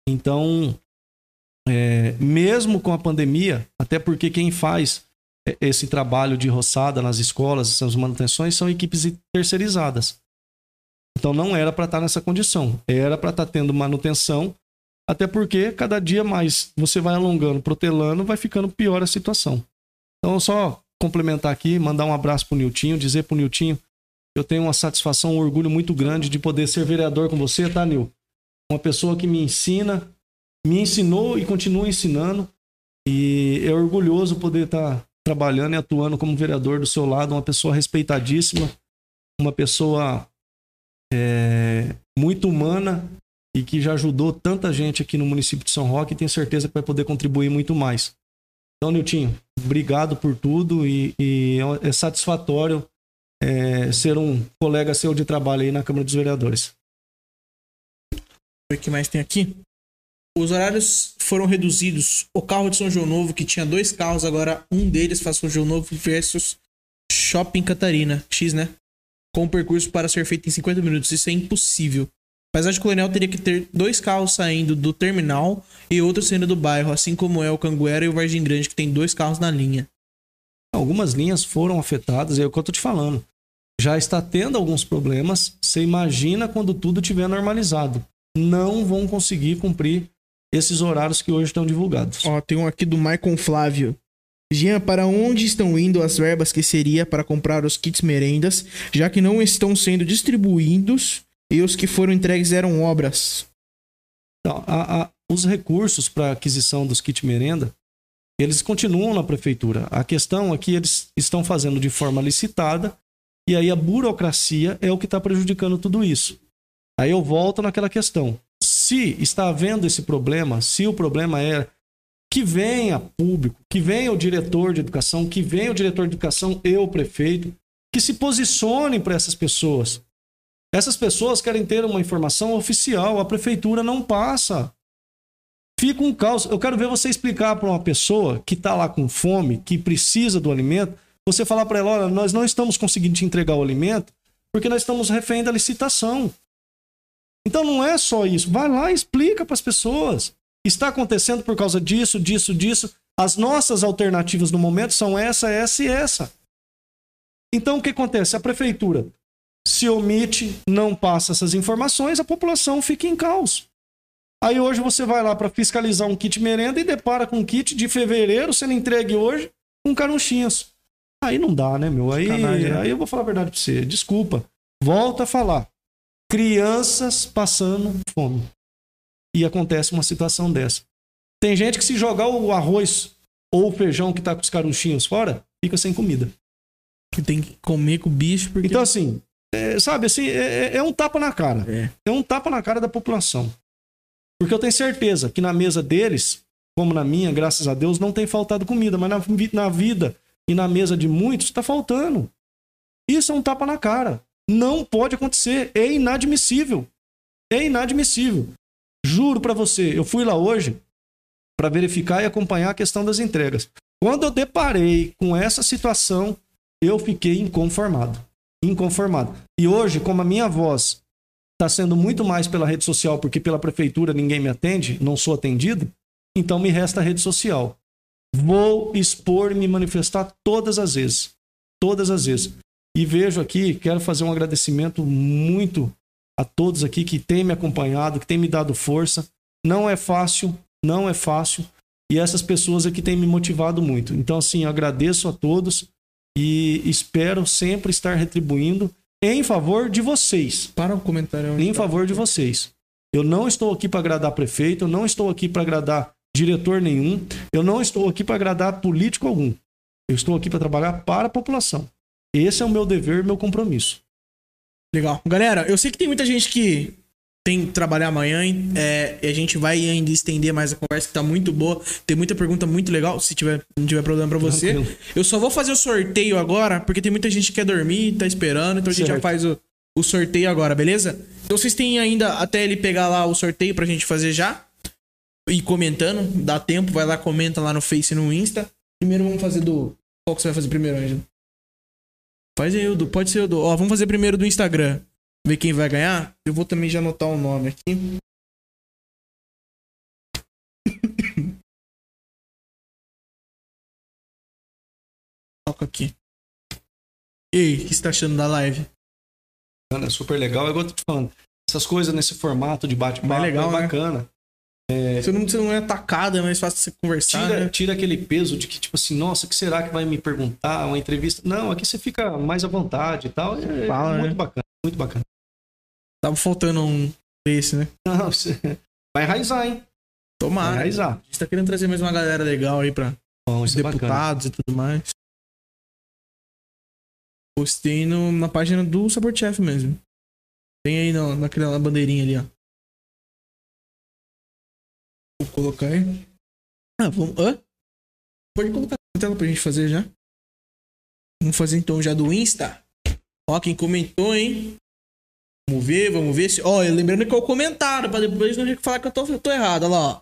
Então, 0.07 0.77
é, 1.67 2.13
mesmo 2.19 2.79
com 2.79 2.93
a 2.93 2.97
pandemia, 2.97 3.67
até 3.79 3.97
porque 3.99 4.29
quem 4.29 4.51
faz 4.51 5.03
esse 5.61 5.87
trabalho 5.87 6.37
de 6.37 6.47
roçada 6.47 7.01
nas 7.01 7.17
escolas, 7.17 7.69
essas 7.69 7.95
manutenções, 7.95 8.55
são 8.55 8.69
equipes 8.69 9.11
terceirizadas. 9.33 10.17
Então 11.17 11.33
não 11.33 11.55
era 11.55 11.71
para 11.71 11.85
estar 11.85 11.97
tá 11.97 12.01
nessa 12.01 12.21
condição, 12.21 12.79
era 12.87 13.17
para 13.17 13.29
estar 13.29 13.45
tá 13.45 13.51
tendo 13.51 13.73
manutenção, 13.73 14.53
até 15.07 15.27
porque 15.27 15.71
cada 15.71 15.99
dia 15.99 16.23
mais 16.23 16.71
você 16.75 16.99
vai 16.99 17.15
alongando, 17.15 17.61
protelando, 17.61 18.23
vai 18.23 18.37
ficando 18.37 18.69
pior 18.69 19.03
a 19.03 19.07
situação. 19.07 19.63
Então 20.17 20.39
só 20.39 20.81
complementar 21.01 21.51
aqui, 21.51 21.77
mandar 21.77 22.05
um 22.05 22.13
abraço 22.13 22.47
pro 22.47 22.57
Niltinho, 22.57 22.97
dizer 22.97 23.23
pro 23.23 23.37
Niltinho, 23.37 23.77
eu 24.35 24.43
tenho 24.43 24.63
uma 24.63 24.73
satisfação, 24.73 25.35
um 25.35 25.39
orgulho 25.39 25.69
muito 25.69 25.93
grande 25.93 26.27
de 26.27 26.39
poder 26.39 26.67
ser 26.67 26.83
vereador 26.83 27.29
com 27.29 27.37
você, 27.37 27.69
tá, 27.69 27.85
Nil? 27.85 28.11
Uma 28.69 28.79
pessoa 28.79 29.15
que 29.15 29.27
me 29.27 29.41
ensina, 29.41 30.09
me 30.65 30.81
ensinou 30.81 31.37
e 31.37 31.45
continua 31.45 31.87
ensinando. 31.87 32.49
E 33.07 33.61
é 33.63 33.71
orgulhoso 33.71 34.39
poder 34.39 34.65
estar 34.65 34.99
tá 34.99 35.07
trabalhando 35.23 35.73
e 35.73 35.77
atuando 35.77 36.17
como 36.17 36.35
vereador 36.35 36.79
do 36.79 36.85
seu 36.85 37.05
lado, 37.05 37.33
uma 37.33 37.41
pessoa 37.41 37.75
respeitadíssima, 37.75 38.69
uma 39.39 39.51
pessoa 39.51 40.27
é, 41.13 41.95
muito 42.17 42.49
humana 42.49 43.07
e 43.55 43.63
que 43.63 43.79
já 43.79 43.93
ajudou 43.93 44.33
tanta 44.33 44.73
gente 44.73 45.01
aqui 45.01 45.17
no 45.17 45.25
município 45.25 45.63
de 45.63 45.71
São 45.71 45.87
Roque 45.87 46.13
e 46.13 46.17
tenho 46.17 46.29
certeza 46.29 46.67
que 46.67 46.73
vai 46.73 46.83
poder 46.83 47.05
contribuir 47.05 47.49
muito 47.49 47.75
mais. 47.75 48.15
Então, 48.77 48.91
Niltinho, 48.91 49.35
obrigado 49.63 50.15
por 50.15 50.35
tudo 50.35 50.85
e, 50.85 51.13
e 51.19 51.59
é 51.81 51.91
satisfatório 51.91 52.85
é, 53.41 53.91
ser 53.91 54.17
um 54.17 54.43
colega 54.59 54.93
seu 54.93 55.13
de 55.13 55.23
trabalho 55.23 55.61
aí 55.61 55.71
na 55.71 55.83
Câmara 55.83 56.03
dos 56.03 56.13
Vereadores. 56.13 56.75
O 58.71 58.77
que 58.77 58.89
mais 58.89 59.07
tem 59.07 59.21
aqui? 59.21 59.55
Os 60.37 60.51
horários 60.51 61.15
foram 61.17 61.45
reduzidos. 61.45 62.27
O 62.33 62.41
carro 62.41 62.69
de 62.69 62.75
São 62.75 62.89
João 62.89 63.05
Novo, 63.05 63.33
que 63.33 63.45
tinha 63.45 63.65
dois 63.65 63.93
carros, 63.93 64.25
agora 64.25 64.65
um 64.69 64.89
deles 64.89 65.21
faz 65.21 65.37
São 65.37 65.49
João 65.49 65.65
Novo 65.65 65.87
versus 65.91 66.57
Shopping 67.09 67.63
Catarina. 67.63 68.23
X, 68.29 68.53
né? 68.53 68.69
Com 69.33 69.45
o 69.45 69.49
percurso 69.49 69.89
para 69.89 70.09
ser 70.09 70.25
feito 70.25 70.47
em 70.47 70.51
50 70.51 70.81
minutos. 70.81 71.11
Isso 71.11 71.29
é 71.29 71.33
impossível. 71.33 72.07
Paisagem 72.53 72.81
Colonial 72.81 73.09
teria 73.09 73.27
que 73.27 73.37
ter 73.37 73.67
dois 73.73 73.99
carros 73.99 74.33
saindo 74.33 74.75
do 74.75 74.93
terminal 74.93 75.65
e 75.89 76.01
outro 76.01 76.21
saindo 76.21 76.47
do 76.47 76.55
bairro, 76.55 76.91
assim 76.91 77.15
como 77.15 77.43
é 77.43 77.51
o 77.51 77.57
Canguera 77.57 78.05
e 78.05 78.07
o 78.07 78.13
Vargem 78.13 78.43
Grande, 78.43 78.69
que 78.69 78.75
tem 78.75 78.91
dois 78.91 79.13
carros 79.13 79.39
na 79.39 79.51
linha. 79.51 79.87
Algumas 80.73 81.13
linhas 81.13 81.43
foram 81.43 81.79
afetadas, 81.79 82.39
é 82.39 82.45
o 82.45 82.51
que 82.51 82.59
eu 82.59 82.63
tô 82.63 82.71
te 82.71 82.79
falando. 82.79 83.23
Já 83.79 83.97
está 83.97 84.21
tendo 84.21 84.57
alguns 84.57 84.83
problemas. 84.83 85.57
Você 85.61 85.81
imagina 85.81 86.47
quando 86.47 86.73
tudo 86.73 87.01
tiver 87.01 87.27
normalizado. 87.27 88.05
Não 88.37 88.85
vão 88.85 89.07
conseguir 89.07 89.57
cumprir 89.57 90.09
esses 90.55 90.81
horários 90.81 91.21
que 91.21 91.31
hoje 91.31 91.45
estão 91.45 91.65
divulgados. 91.65 92.25
Ó, 92.25 92.39
tem 92.41 92.57
um 92.57 92.67
aqui 92.67 92.85
do 92.85 92.97
Maicon 92.97 93.37
Flávio. 93.37 93.95
Jean, 94.51 94.79
para 94.79 95.07
onde 95.07 95.45
estão 95.45 95.77
indo 95.77 96.03
as 96.03 96.17
verbas 96.17 96.51
que 96.51 96.61
seria 96.61 97.05
para 97.05 97.23
comprar 97.23 97.65
os 97.65 97.77
kits 97.77 98.01
merendas, 98.01 98.65
já 98.93 99.09
que 99.09 99.21
não 99.21 99.41
estão 99.41 99.75
sendo 99.75 100.05
distribuídos 100.05 101.23
e 101.51 101.61
os 101.61 101.75
que 101.75 101.87
foram 101.87 102.13
entregues 102.13 102.51
eram 102.51 102.83
obras? 102.83 103.47
Então, 104.39 104.63
a, 104.67 105.01
a, 105.03 105.09
os 105.31 105.45
recursos 105.45 106.07
para 106.07 106.31
aquisição 106.31 106.85
dos 106.85 107.01
kits 107.01 107.23
merenda, 107.23 107.73
eles 108.39 108.61
continuam 108.61 109.13
na 109.13 109.23
prefeitura. 109.23 109.87
A 109.89 110.03
questão 110.03 110.53
é 110.53 110.57
que 110.57 110.75
eles 110.75 111.07
estão 111.17 111.43
fazendo 111.43 111.79
de 111.79 111.89
forma 111.89 112.21
licitada 112.21 112.95
e 113.47 113.55
aí 113.55 113.71
a 113.71 113.75
burocracia 113.75 114.77
é 114.81 114.91
o 114.91 114.97
que 114.97 115.05
está 115.05 115.19
prejudicando 115.19 115.77
tudo 115.77 116.03
isso. 116.03 116.39
Aí 116.99 117.11
eu 117.11 117.23
volto 117.23 117.61
naquela 117.61 117.89
questão. 117.89 118.39
Se 118.85 119.19
está 119.19 119.49
havendo 119.49 119.87
esse 119.87 120.03
problema, 120.03 120.61
se 120.61 120.85
o 120.85 120.93
problema 120.93 121.41
é 121.41 121.67
que 122.31 122.43
venha 122.43 122.99
público, 122.99 123.59
que 123.67 123.81
venha 123.81 124.11
o 124.11 124.17
diretor 124.17 124.75
de 124.75 124.81
educação, 124.81 125.27
que 125.27 125.41
venha 125.41 125.71
o 125.71 125.73
diretor 125.73 126.07
de 126.07 126.13
educação 126.13 126.61
e 126.63 126.77
o 126.77 126.87
prefeito, 126.87 127.51
que 127.91 127.99
se 127.99 128.13
posicionem 128.13 129.01
para 129.01 129.15
essas 129.15 129.33
pessoas. 129.33 130.03
Essas 130.71 130.95
pessoas 130.95 131.41
querem 131.41 131.65
ter 131.65 131.83
uma 131.83 131.99
informação 131.99 132.53
oficial, 132.53 133.19
a 133.19 133.25
prefeitura 133.25 133.81
não 133.81 134.03
passa. 134.03 134.71
Fica 135.79 136.03
um 136.03 136.13
caos. 136.13 136.45
Eu 136.45 136.59
quero 136.59 136.77
ver 136.77 136.87
você 136.87 137.09
explicar 137.09 137.55
para 137.55 137.69
uma 137.69 137.79
pessoa 137.79 138.43
que 138.45 138.53
está 138.53 138.75
lá 138.75 138.87
com 138.87 139.09
fome, 139.09 139.63
que 139.65 139.79
precisa 139.79 140.39
do 140.39 140.51
alimento, 140.51 140.93
você 141.27 141.43
falar 141.43 141.65
para 141.65 141.79
ela: 141.79 141.89
olha, 141.89 142.07
nós 142.07 142.31
não 142.31 142.45
estamos 142.45 142.77
conseguindo 142.77 143.15
te 143.15 143.25
entregar 143.25 143.55
o 143.55 143.63
alimento 143.63 144.13
porque 144.53 144.69
nós 144.69 144.83
estamos 144.83 145.09
refém 145.09 145.43
da 145.43 145.51
licitação. 145.51 146.31
Então 147.47 147.63
não 147.63 147.83
é 147.83 147.97
só 147.97 148.25
isso. 148.25 148.49
Vai 148.49 148.67
lá 148.67 148.91
e 148.91 148.95
explica 148.95 149.45
para 149.45 149.53
as 149.53 149.61
pessoas. 149.61 150.33
Está 150.65 150.87
acontecendo 150.87 151.43
por 151.43 151.55
causa 151.55 151.79
disso, 151.79 152.19
disso, 152.19 152.53
disso. 152.53 152.93
As 153.17 153.37
nossas 153.37 153.83
alternativas 153.83 154.51
no 154.51 154.57
momento 154.57 154.93
são 154.93 155.17
essa, 155.17 155.49
essa 155.49 155.83
e 155.83 155.87
essa. 155.87 156.31
Então 157.53 157.77
o 157.77 157.81
que 157.81 157.89
acontece? 157.89 158.35
A 158.35 158.39
prefeitura 158.39 159.07
se 159.67 159.89
omite, 159.89 160.59
não 160.67 160.93
passa 160.93 161.31
essas 161.31 161.53
informações, 161.53 162.19
a 162.19 162.23
população 162.23 162.81
fica 162.81 163.07
em 163.07 163.15
caos. 163.15 163.67
Aí 164.43 164.59
hoje 164.59 164.81
você 164.81 165.05
vai 165.05 165.23
lá 165.23 165.35
para 165.35 165.49
fiscalizar 165.49 166.07
um 166.07 166.15
kit 166.15 166.39
merenda 166.39 166.79
e 166.79 166.83
depara 166.83 167.25
com 167.25 167.39
um 167.39 167.45
kit 167.45 167.73
de 167.73 167.87
fevereiro 167.87 168.53
sendo 168.53 168.73
entregue 168.73 169.15
hoje 169.15 169.49
com 169.83 169.95
carunchinhas. 169.95 170.67
Aí 171.23 171.39
não 171.39 171.53
dá, 171.53 171.79
né, 171.79 171.89
meu? 171.89 172.11
Aí, 172.11 172.27
né? 172.27 172.77
aí 172.79 172.89
eu 172.89 172.97
vou 172.97 173.07
falar 173.07 173.23
a 173.23 173.25
verdade 173.25 173.49
para 173.49 173.59
você. 173.59 173.83
Desculpa. 173.83 174.43
Volta 174.83 175.23
a 175.23 175.25
falar. 175.25 175.67
Crianças 176.35 177.25
passando 177.25 177.97
fome. 178.13 178.43
E 179.33 179.45
acontece 179.45 179.93
uma 179.93 180.03
situação 180.03 180.51
dessa. 180.51 180.81
Tem 181.41 181.55
gente 181.55 181.77
que 181.77 181.85
se 181.85 181.95
jogar 181.95 182.27
o 182.27 182.51
arroz 182.51 183.15
ou 183.53 183.69
o 183.69 183.71
feijão 183.71 184.11
que 184.11 184.21
tá 184.21 184.35
com 184.35 184.41
os 184.41 184.49
carunchinhos 184.49 185.05
fora, 185.05 185.45
fica 185.63 185.77
sem 185.77 185.93
comida. 185.93 186.29
Que 187.13 187.21
tem 187.21 187.41
que 187.41 187.57
comer 187.61 187.99
com 187.99 188.09
o 188.09 188.11
bicho 188.11 188.51
porque... 188.51 188.67
Então 188.67 188.81
assim, 188.81 189.21
é, 189.53 189.79
sabe, 189.79 190.07
assim, 190.07 190.27
é, 190.27 190.73
é, 190.73 190.75
é, 190.75 190.83
um 190.83 190.91
tapa 190.91 191.17
na 191.21 191.31
cara. 191.31 191.65
É. 191.71 191.89
é 192.05 192.11
um 192.11 192.21
tapa 192.21 192.49
na 192.49 192.61
cara 192.61 192.81
da 192.81 192.89
população. 192.89 193.49
Porque 194.37 194.53
eu 194.53 194.59
tenho 194.59 194.73
certeza 194.73 195.29
que 195.29 195.39
na 195.39 195.53
mesa 195.53 195.81
deles, 195.81 196.43
como 196.77 196.93
na 196.93 197.05
minha, 197.05 197.31
graças 197.31 197.65
a 197.65 197.73
Deus, 197.73 197.97
não 197.97 198.11
tem 198.11 198.27
faltado 198.27 198.65
comida, 198.65 198.97
mas 198.97 199.09
na, 199.09 199.23
na 199.53 199.69
vida 199.69 200.13
e 200.49 200.53
na 200.53 200.67
mesa 200.67 200.97
de 200.97 201.07
muitos 201.07 201.47
está 201.47 201.63
faltando. 201.63 202.29
Isso 203.09 203.31
é 203.31 203.35
um 203.35 203.41
tapa 203.41 203.65
na 203.65 203.77
cara. 203.77 204.21
Não 204.49 204.83
pode 204.85 205.15
acontecer. 205.15 205.71
É 205.73 205.91
inadmissível. 205.91 206.87
É 207.51 207.63
inadmissível. 207.63 208.49
Juro 209.05 209.39
para 209.39 209.53
você, 209.53 209.97
eu 209.97 210.03
fui 210.03 210.23
lá 210.23 210.35
hoje 210.35 210.81
para 211.57 211.69
verificar 211.69 212.21
e 212.21 212.25
acompanhar 212.25 212.71
a 212.71 212.75
questão 212.75 213.05
das 213.05 213.19
entregas. 213.19 213.69
Quando 214.01 214.23
eu 214.23 214.31
deparei 214.31 215.13
com 215.17 215.35
essa 215.35 215.63
situação, 215.63 216.35
eu 216.81 216.99
fiquei 216.99 217.39
inconformado 217.39 218.19
inconformado. 218.67 219.35
E 219.59 219.67
hoje, 219.67 219.99
como 219.99 220.21
a 220.21 220.25
minha 220.25 220.47
voz 220.47 221.01
está 221.53 221.69
sendo 221.69 221.95
muito 221.95 222.23
mais 222.25 222.47
pela 222.47 222.65
rede 222.65 222.83
social, 222.83 223.19
porque 223.19 223.39
pela 223.39 223.59
prefeitura 223.59 224.13
ninguém 224.13 224.39
me 224.39 224.49
atende, 224.49 225.01
não 225.01 225.15
sou 225.15 225.33
atendido, 225.33 225.89
então 226.37 226.59
me 226.59 226.69
resta 226.69 226.99
a 226.99 227.03
rede 227.03 227.21
social. 227.21 227.77
Vou 228.35 228.91
expor 228.95 229.51
e 229.51 229.55
me 229.55 229.67
manifestar 229.67 230.33
todas 230.43 230.77
as 230.77 230.95
vezes. 230.95 231.33
Todas 231.81 232.09
as 232.09 232.25
vezes. 232.25 232.53
E 232.95 233.05
vejo 233.05 233.41
aqui, 233.41 233.75
quero 233.75 233.99
fazer 233.99 234.23
um 234.23 234.31
agradecimento 234.31 235.03
muito 235.03 235.91
a 236.39 236.45
todos 236.45 236.83
aqui 236.83 237.03
que 237.03 237.19
têm 237.19 237.43
me 237.43 237.51
acompanhado, 237.51 238.19
que 238.19 238.27
têm 238.27 238.37
me 238.37 238.47
dado 238.47 238.73
força. 238.73 239.27
Não 239.65 239.89
é 239.89 239.97
fácil, 239.97 240.57
não 240.83 241.09
é 241.09 241.13
fácil. 241.13 241.65
E 242.09 242.17
essas 242.17 242.41
pessoas 242.41 242.85
aqui 242.85 243.01
têm 243.01 243.17
me 243.17 243.27
motivado 243.27 243.81
muito. 243.81 244.13
Então, 244.13 244.37
assim, 244.37 244.63
agradeço 244.63 245.27
a 245.27 245.33
todos 245.33 245.89
e 246.37 246.81
espero 246.85 247.45
sempre 247.45 247.89
estar 247.89 248.15
retribuindo 248.15 248.89
em 249.21 249.43
favor 249.43 249.89
de 249.89 250.01
vocês. 250.01 250.67
Para 250.67 250.95
o 250.95 251.01
comentário. 251.01 251.59
Em 251.59 251.73
favor 251.73 252.05
de 252.05 252.13
vocês. 252.13 252.71
Eu 253.13 253.23
não 253.23 253.47
estou 253.47 253.73
aqui 253.73 253.89
para 253.89 253.99
agradar 253.99 254.31
prefeito, 254.33 254.85
eu 254.85 254.87
não 254.87 255.05
estou 255.05 255.29
aqui 255.29 255.49
para 255.49 255.61
agradar 255.61 256.13
diretor 256.35 256.81
nenhum, 256.81 257.25
eu 257.53 257.63
não 257.63 257.81
estou 257.81 258.09
aqui 258.09 258.23
para 258.23 258.35
agradar 258.35 258.81
político 258.81 259.27
algum. 259.27 259.53
Eu 260.09 260.15
estou 260.15 260.35
aqui 260.35 260.49
para 260.49 260.59
trabalhar 260.59 261.03
para 261.05 261.27
a 261.27 261.29
população. 261.29 261.89
Esse 262.37 262.61
é 262.61 262.65
o 262.65 262.69
meu 262.69 262.85
dever 262.85 263.19
e 263.19 263.23
meu 263.23 263.37
compromisso. 263.37 264.01
Legal. 264.93 265.21
Galera, 265.25 265.65
eu 265.67 265.77
sei 265.77 265.91
que 265.91 265.97
tem 265.97 266.07
muita 266.07 266.25
gente 266.25 266.49
que 266.49 266.93
tem 267.45 267.67
que 267.67 267.73
trabalhar 267.73 268.07
amanhã 268.07 268.41
é, 268.75 269.19
e 269.21 269.27
a 269.27 269.33
gente 269.33 269.57
vai 269.57 269.77
ainda 269.87 270.09
estender 270.09 270.51
mais 270.51 270.73
a 270.73 270.75
conversa, 270.75 271.07
que 271.07 271.13
tá 271.13 271.21
muito 271.21 271.53
boa. 271.53 271.79
Tem 272.05 272.17
muita 272.17 272.33
pergunta 272.33 272.65
muito 272.65 272.91
legal, 272.91 273.19
se 273.19 273.35
tiver, 273.35 273.63
não 273.77 273.85
tiver 273.85 274.01
problema 274.01 274.27
para 274.27 274.39
você. 274.39 274.73
Tranquilo. 274.73 274.97
Eu 275.15 275.23
só 275.23 275.37
vou 275.37 275.51
fazer 275.51 275.71
o 275.71 275.75
sorteio 275.75 276.39
agora, 276.39 276.79
porque 276.79 277.01
tem 277.01 277.11
muita 277.11 277.29
gente 277.29 277.47
que 277.47 277.53
quer 277.53 277.65
dormir, 277.65 278.13
tá 278.13 278.25
esperando, 278.25 278.79
então 278.79 278.89
a 278.89 278.93
gente 278.93 279.05
certo. 279.05 279.17
já 279.17 279.21
faz 279.21 279.45
o, 279.45 279.59
o 279.95 280.01
sorteio 280.01 280.49
agora, 280.49 280.73
beleza? 280.73 281.19
Então 281.45 281.55
vocês 281.55 281.75
têm 281.75 281.99
ainda 281.99 282.33
até 282.39 282.63
ele 282.63 282.77
pegar 282.77 283.07
lá 283.07 283.25
o 283.27 283.35
sorteio 283.35 283.75
pra 283.75 283.85
gente 283.85 284.05
fazer 284.05 284.33
já. 284.33 284.65
E 285.47 285.61
comentando, 285.61 286.27
dá 286.43 286.59
tempo, 286.59 286.91
vai 286.91 287.05
lá, 287.05 287.15
comenta 287.15 287.61
lá 287.61 287.71
no 287.71 287.79
Face 287.79 288.15
e 288.15 288.17
no 288.17 288.33
Insta. 288.33 288.67
Primeiro 288.99 289.23
vamos 289.23 289.39
fazer 289.39 289.59
do. 289.59 289.95
Qual 290.25 290.35
que 290.35 290.41
você 290.41 290.47
vai 290.47 290.55
fazer 290.55 290.69
primeiro, 290.69 290.97
Ângelo? 290.97 291.23
Faz 292.57 292.73
aí, 292.73 292.85
Edu. 292.85 293.07
Pode 293.07 293.29
ser, 293.29 293.43
Edu. 293.43 293.59
Ó, 293.59 293.75
vamos 293.75 293.89
fazer 293.89 294.07
primeiro 294.07 294.37
do 294.37 294.45
Instagram. 294.45 295.01
Ver 295.45 295.57
quem 295.57 295.73
vai 295.73 295.89
ganhar. 295.89 296.33
Eu 296.47 296.53
vou 296.53 296.63
também 296.65 296.89
já 296.89 296.99
anotar 296.99 297.27
o 297.27 297.37
nome 297.37 297.67
aqui. 297.69 298.19
Toca 305.67 305.83
aqui. 305.85 306.15
E 307.53 307.57
aí, 307.57 307.75
o 307.75 307.87
que 307.87 307.93
você 307.93 308.01
tá 308.01 308.09
achando 308.09 308.37
da 308.37 308.47
live? 308.47 308.89
É 309.93 310.09
super 310.09 310.39
legal. 310.39 310.67
É 310.67 310.69
igual 310.69 310.85
eu 310.85 310.89
tô 310.89 310.95
te 310.95 311.03
falando. 311.05 311.31
Essas 311.69 311.85
coisas 311.85 312.13
nesse 312.13 312.35
formato 312.35 312.87
de 312.87 312.95
bate-papo 312.95 313.27
Mais 313.27 313.41
legal, 313.41 313.69
é 313.77 313.81
né? 314.11 314.27
Bacana. 314.89 315.21
Você, 315.21 315.31
não, 315.31 315.41
você 315.41 315.57
não 315.57 315.71
é 315.71 315.77
atacado, 315.77 316.37
é 316.37 316.41
mais 316.41 316.59
fácil 316.59 316.79
você 316.79 316.91
conversar. 317.01 317.47
Tira, 317.47 317.59
né? 317.59 317.69
tira 317.69 317.93
aquele 317.93 318.17
peso 318.17 318.57
de 318.57 318.67
que, 318.67 318.79
tipo 318.79 318.95
assim, 318.95 319.17
nossa, 319.17 319.45
o 319.45 319.49
que 319.49 319.55
será 319.55 319.83
que 319.83 319.93
vai 319.93 320.05
me 320.05 320.17
perguntar? 320.17 320.85
Uma 320.85 320.97
entrevista. 320.97 321.41
Não, 321.45 321.71
aqui 321.71 321.85
você 321.85 321.97
fica 321.97 322.37
mais 322.37 322.63
à 322.63 322.67
vontade 322.67 323.27
e 323.27 323.29
tal. 323.29 323.57
É, 323.57 323.87
Fala, 323.87 324.17
muito 324.17 324.29
né? 324.29 324.35
bacana, 324.35 324.63
muito 324.83 324.97
bacana. 324.97 325.25
Tava 326.23 326.35
faltando 326.35 326.83
um 326.83 327.11
desse, 327.45 327.75
né? 327.75 327.87
Não, 328.07 328.31
você... 328.31 328.59
Vai 329.15 329.23
enraizar, 329.23 329.65
hein? 329.65 329.75
Vai 329.75 329.83
Tomara. 330.39 330.71
A 330.71 330.75
enraizar. 330.75 331.21
gente 331.25 331.39
tá 331.39 331.47
querendo 331.47 331.67
trazer 331.67 331.87
mais 331.87 332.01
uma 332.01 332.11
galera 332.11 332.43
legal 332.43 332.81
aí 332.81 332.91
pra 332.91 333.13
Bom, 333.47 333.63
é 333.63 333.67
deputados 333.69 334.47
e 334.47 334.49
tudo 334.49 334.75
mais. 334.75 335.09
Postei 337.57 338.05
no, 338.05 338.31
na 338.31 338.49
página 338.49 338.83
do 338.83 339.09
Sabor 339.09 339.35
Chef 339.35 339.61
mesmo. 339.61 339.97
Tem 340.83 340.97
aí 340.97 341.13
na, 341.13 341.35
naquela 341.35 341.79
bandeirinha 341.79 342.23
ali, 342.23 342.37
ó. 342.37 342.54
Vou 345.45 345.53
colocar. 345.53 345.91
Ah, 346.99 347.09
vamos. 347.09 347.37
Hã? 347.37 347.59
Pode 348.55 348.71
colocar 348.71 348.95
na 349.15 349.21
tela 349.21 349.35
pra 349.35 349.47
gente 349.47 349.59
fazer 349.59 349.87
já. 349.87 350.05
Vamos 351.41 351.57
fazer 351.57 351.77
então 351.77 352.01
já 352.01 352.13
do 352.13 352.33
Insta. 352.33 352.83
Ó, 353.49 353.59
quem 353.59 353.75
comentou, 353.75 354.33
hein? 354.35 354.77
Vamos 355.69 355.85
ver, 355.85 356.11
vamos 356.11 356.35
ver 356.35 356.49
se. 356.49 356.61
Ó, 356.61 356.79
lembrando 356.79 357.25
que 357.25 357.33
é 357.33 357.37
o 357.37 357.41
comentário, 357.41 358.09
pra 358.09 358.19
depois 358.19 358.57
não 358.57 358.77
falar 358.77 358.99
que 358.99 359.07
eu 359.07 359.11
tô, 359.11 359.39
tô 359.39 359.51
errado. 359.51 359.83
Olha 359.83 359.91
lá, 359.91 359.99
ó. 359.99 360.21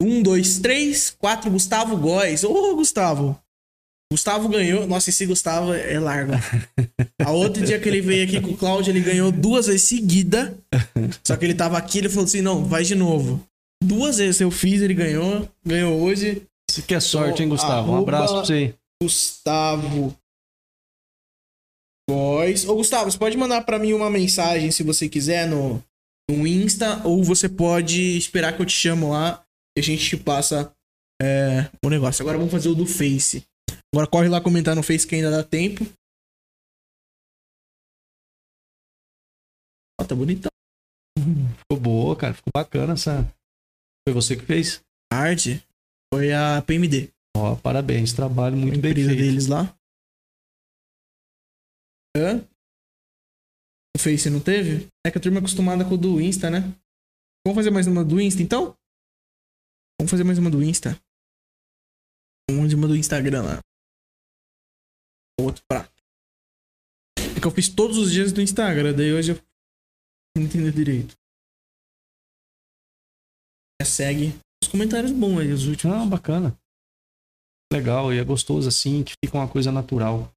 Um, 0.00 0.22
dois, 0.22 0.58
três, 0.60 1.10
quatro, 1.10 1.50
Gustavo 1.50 1.96
Góes. 1.96 2.44
Ô, 2.44 2.76
Gustavo. 2.76 3.38
Gustavo 4.10 4.48
ganhou. 4.48 4.86
Nossa, 4.86 5.10
esse 5.10 5.26
Gustavo 5.26 5.74
é 5.74 5.98
largo. 5.98 6.32
A 7.22 7.30
outro 7.30 7.64
dia 7.64 7.78
que 7.78 7.88
ele 7.88 8.00
veio 8.00 8.24
aqui 8.24 8.40
com 8.40 8.52
o 8.52 8.56
Cláudio, 8.56 8.90
ele 8.92 9.00
ganhou 9.00 9.30
duas 9.30 9.66
vezes 9.66 9.82
seguida. 9.82 10.56
Só 11.26 11.36
que 11.36 11.44
ele 11.44 11.54
tava 11.54 11.76
aqui, 11.76 11.98
ele 11.98 12.08
falou 12.08 12.24
assim: 12.24 12.40
não, 12.40 12.64
vai 12.64 12.84
de 12.84 12.94
novo. 12.94 13.44
Duas 13.82 14.18
vezes 14.18 14.40
eu 14.40 14.50
fiz, 14.50 14.82
ele 14.82 14.94
ganhou. 14.94 15.48
Ganhou 15.64 16.00
hoje. 16.00 16.46
Isso 16.70 16.82
que 16.82 16.94
é 16.94 17.00
sorte, 17.00 17.42
hein, 17.42 17.48
Gustavo? 17.48 17.92
Um 17.92 17.98
abraço 17.98 18.34
pra 18.34 18.44
você. 18.44 18.74
Gustavo 19.02 20.16
Góes. 22.08 22.66
Ô, 22.66 22.74
Gustavo, 22.74 23.10
você 23.10 23.18
pode 23.18 23.36
mandar 23.36 23.64
pra 23.64 23.78
mim 23.78 23.92
uma 23.92 24.08
mensagem 24.08 24.70
se 24.70 24.82
você 24.82 25.08
quiser 25.08 25.46
no, 25.46 25.82
no 26.28 26.46
Insta, 26.46 27.06
ou 27.06 27.22
você 27.22 27.48
pode 27.48 28.16
esperar 28.16 28.56
que 28.56 28.62
eu 28.62 28.66
te 28.66 28.72
chamo 28.72 29.10
lá 29.10 29.44
e 29.76 29.80
a 29.80 29.82
gente 29.82 30.08
te 30.08 30.16
passa 30.16 30.72
é, 31.20 31.70
o 31.84 31.90
negócio. 31.90 32.22
Agora 32.22 32.38
vamos 32.38 32.52
fazer 32.52 32.70
o 32.70 32.74
do 32.74 32.86
Face. 32.86 33.46
Agora 33.94 34.06
corre 34.06 34.28
lá 34.28 34.40
comentar 34.40 34.74
no 34.74 34.82
Face 34.82 35.06
que 35.06 35.14
ainda 35.14 35.30
dá 35.30 35.44
tempo. 35.44 35.86
Ó, 40.00 40.04
tá 40.04 40.14
bonitão. 40.14 40.50
Ficou 41.18 41.78
boa, 41.78 42.16
cara. 42.16 42.34
Ficou 42.34 42.50
bacana 42.54 42.94
essa. 42.94 43.37
Foi 44.08 44.14
você 44.14 44.36
que 44.36 44.46
fez? 44.46 44.82
A 45.12 45.18
arte 45.18 45.62
foi 46.10 46.32
a 46.32 46.62
PMD. 46.62 47.12
Ó, 47.36 47.56
parabéns. 47.56 48.14
Trabalho 48.14 48.56
muito 48.56 48.80
bem 48.80 48.94
feito. 48.94 49.08
deles 49.08 49.46
lá. 49.46 49.64
Hã? 52.16 52.42
O 53.94 53.98
Face 53.98 54.30
não 54.30 54.40
teve? 54.40 54.88
É 55.04 55.10
que 55.10 55.18
a 55.18 55.20
turma 55.20 55.36
é 55.36 55.40
acostumada 55.40 55.84
com 55.84 55.92
o 55.92 55.98
do 55.98 56.22
Insta, 56.22 56.48
né? 56.48 56.60
Vamos 57.46 57.56
fazer 57.56 57.70
mais 57.70 57.86
uma 57.86 58.02
do 58.02 58.18
Insta, 58.18 58.42
então? 58.42 58.74
Vamos 60.00 60.10
fazer 60.10 60.24
mais 60.24 60.38
uma 60.38 60.50
do 60.50 60.62
Insta. 60.62 60.98
Vamos 62.48 62.64
fazer 62.64 62.76
uma 62.76 62.88
do 62.88 62.96
Instagram 62.96 63.42
lá. 63.42 63.60
Outro 65.38 65.62
prato. 65.68 66.02
É 67.36 67.38
que 67.38 67.46
eu 67.46 67.50
fiz 67.50 67.68
todos 67.68 67.98
os 67.98 68.10
dias 68.10 68.32
do 68.32 68.40
Instagram, 68.40 68.94
daí 68.94 69.12
hoje 69.12 69.32
eu 69.32 69.42
não 70.34 70.44
entendo 70.44 70.72
direito. 70.72 71.14
Segue 73.84 74.34
os 74.62 74.68
comentários 74.68 75.12
bons 75.12 75.38
aí, 75.38 75.52
os 75.52 75.66
últimos. 75.66 75.96
Ah, 75.96 76.04
bacana. 76.04 76.56
Legal, 77.72 78.12
e 78.12 78.18
é 78.18 78.24
gostoso 78.24 78.68
assim, 78.68 79.04
que 79.04 79.12
fica 79.24 79.36
uma 79.36 79.48
coisa 79.48 79.70
natural. 79.70 80.32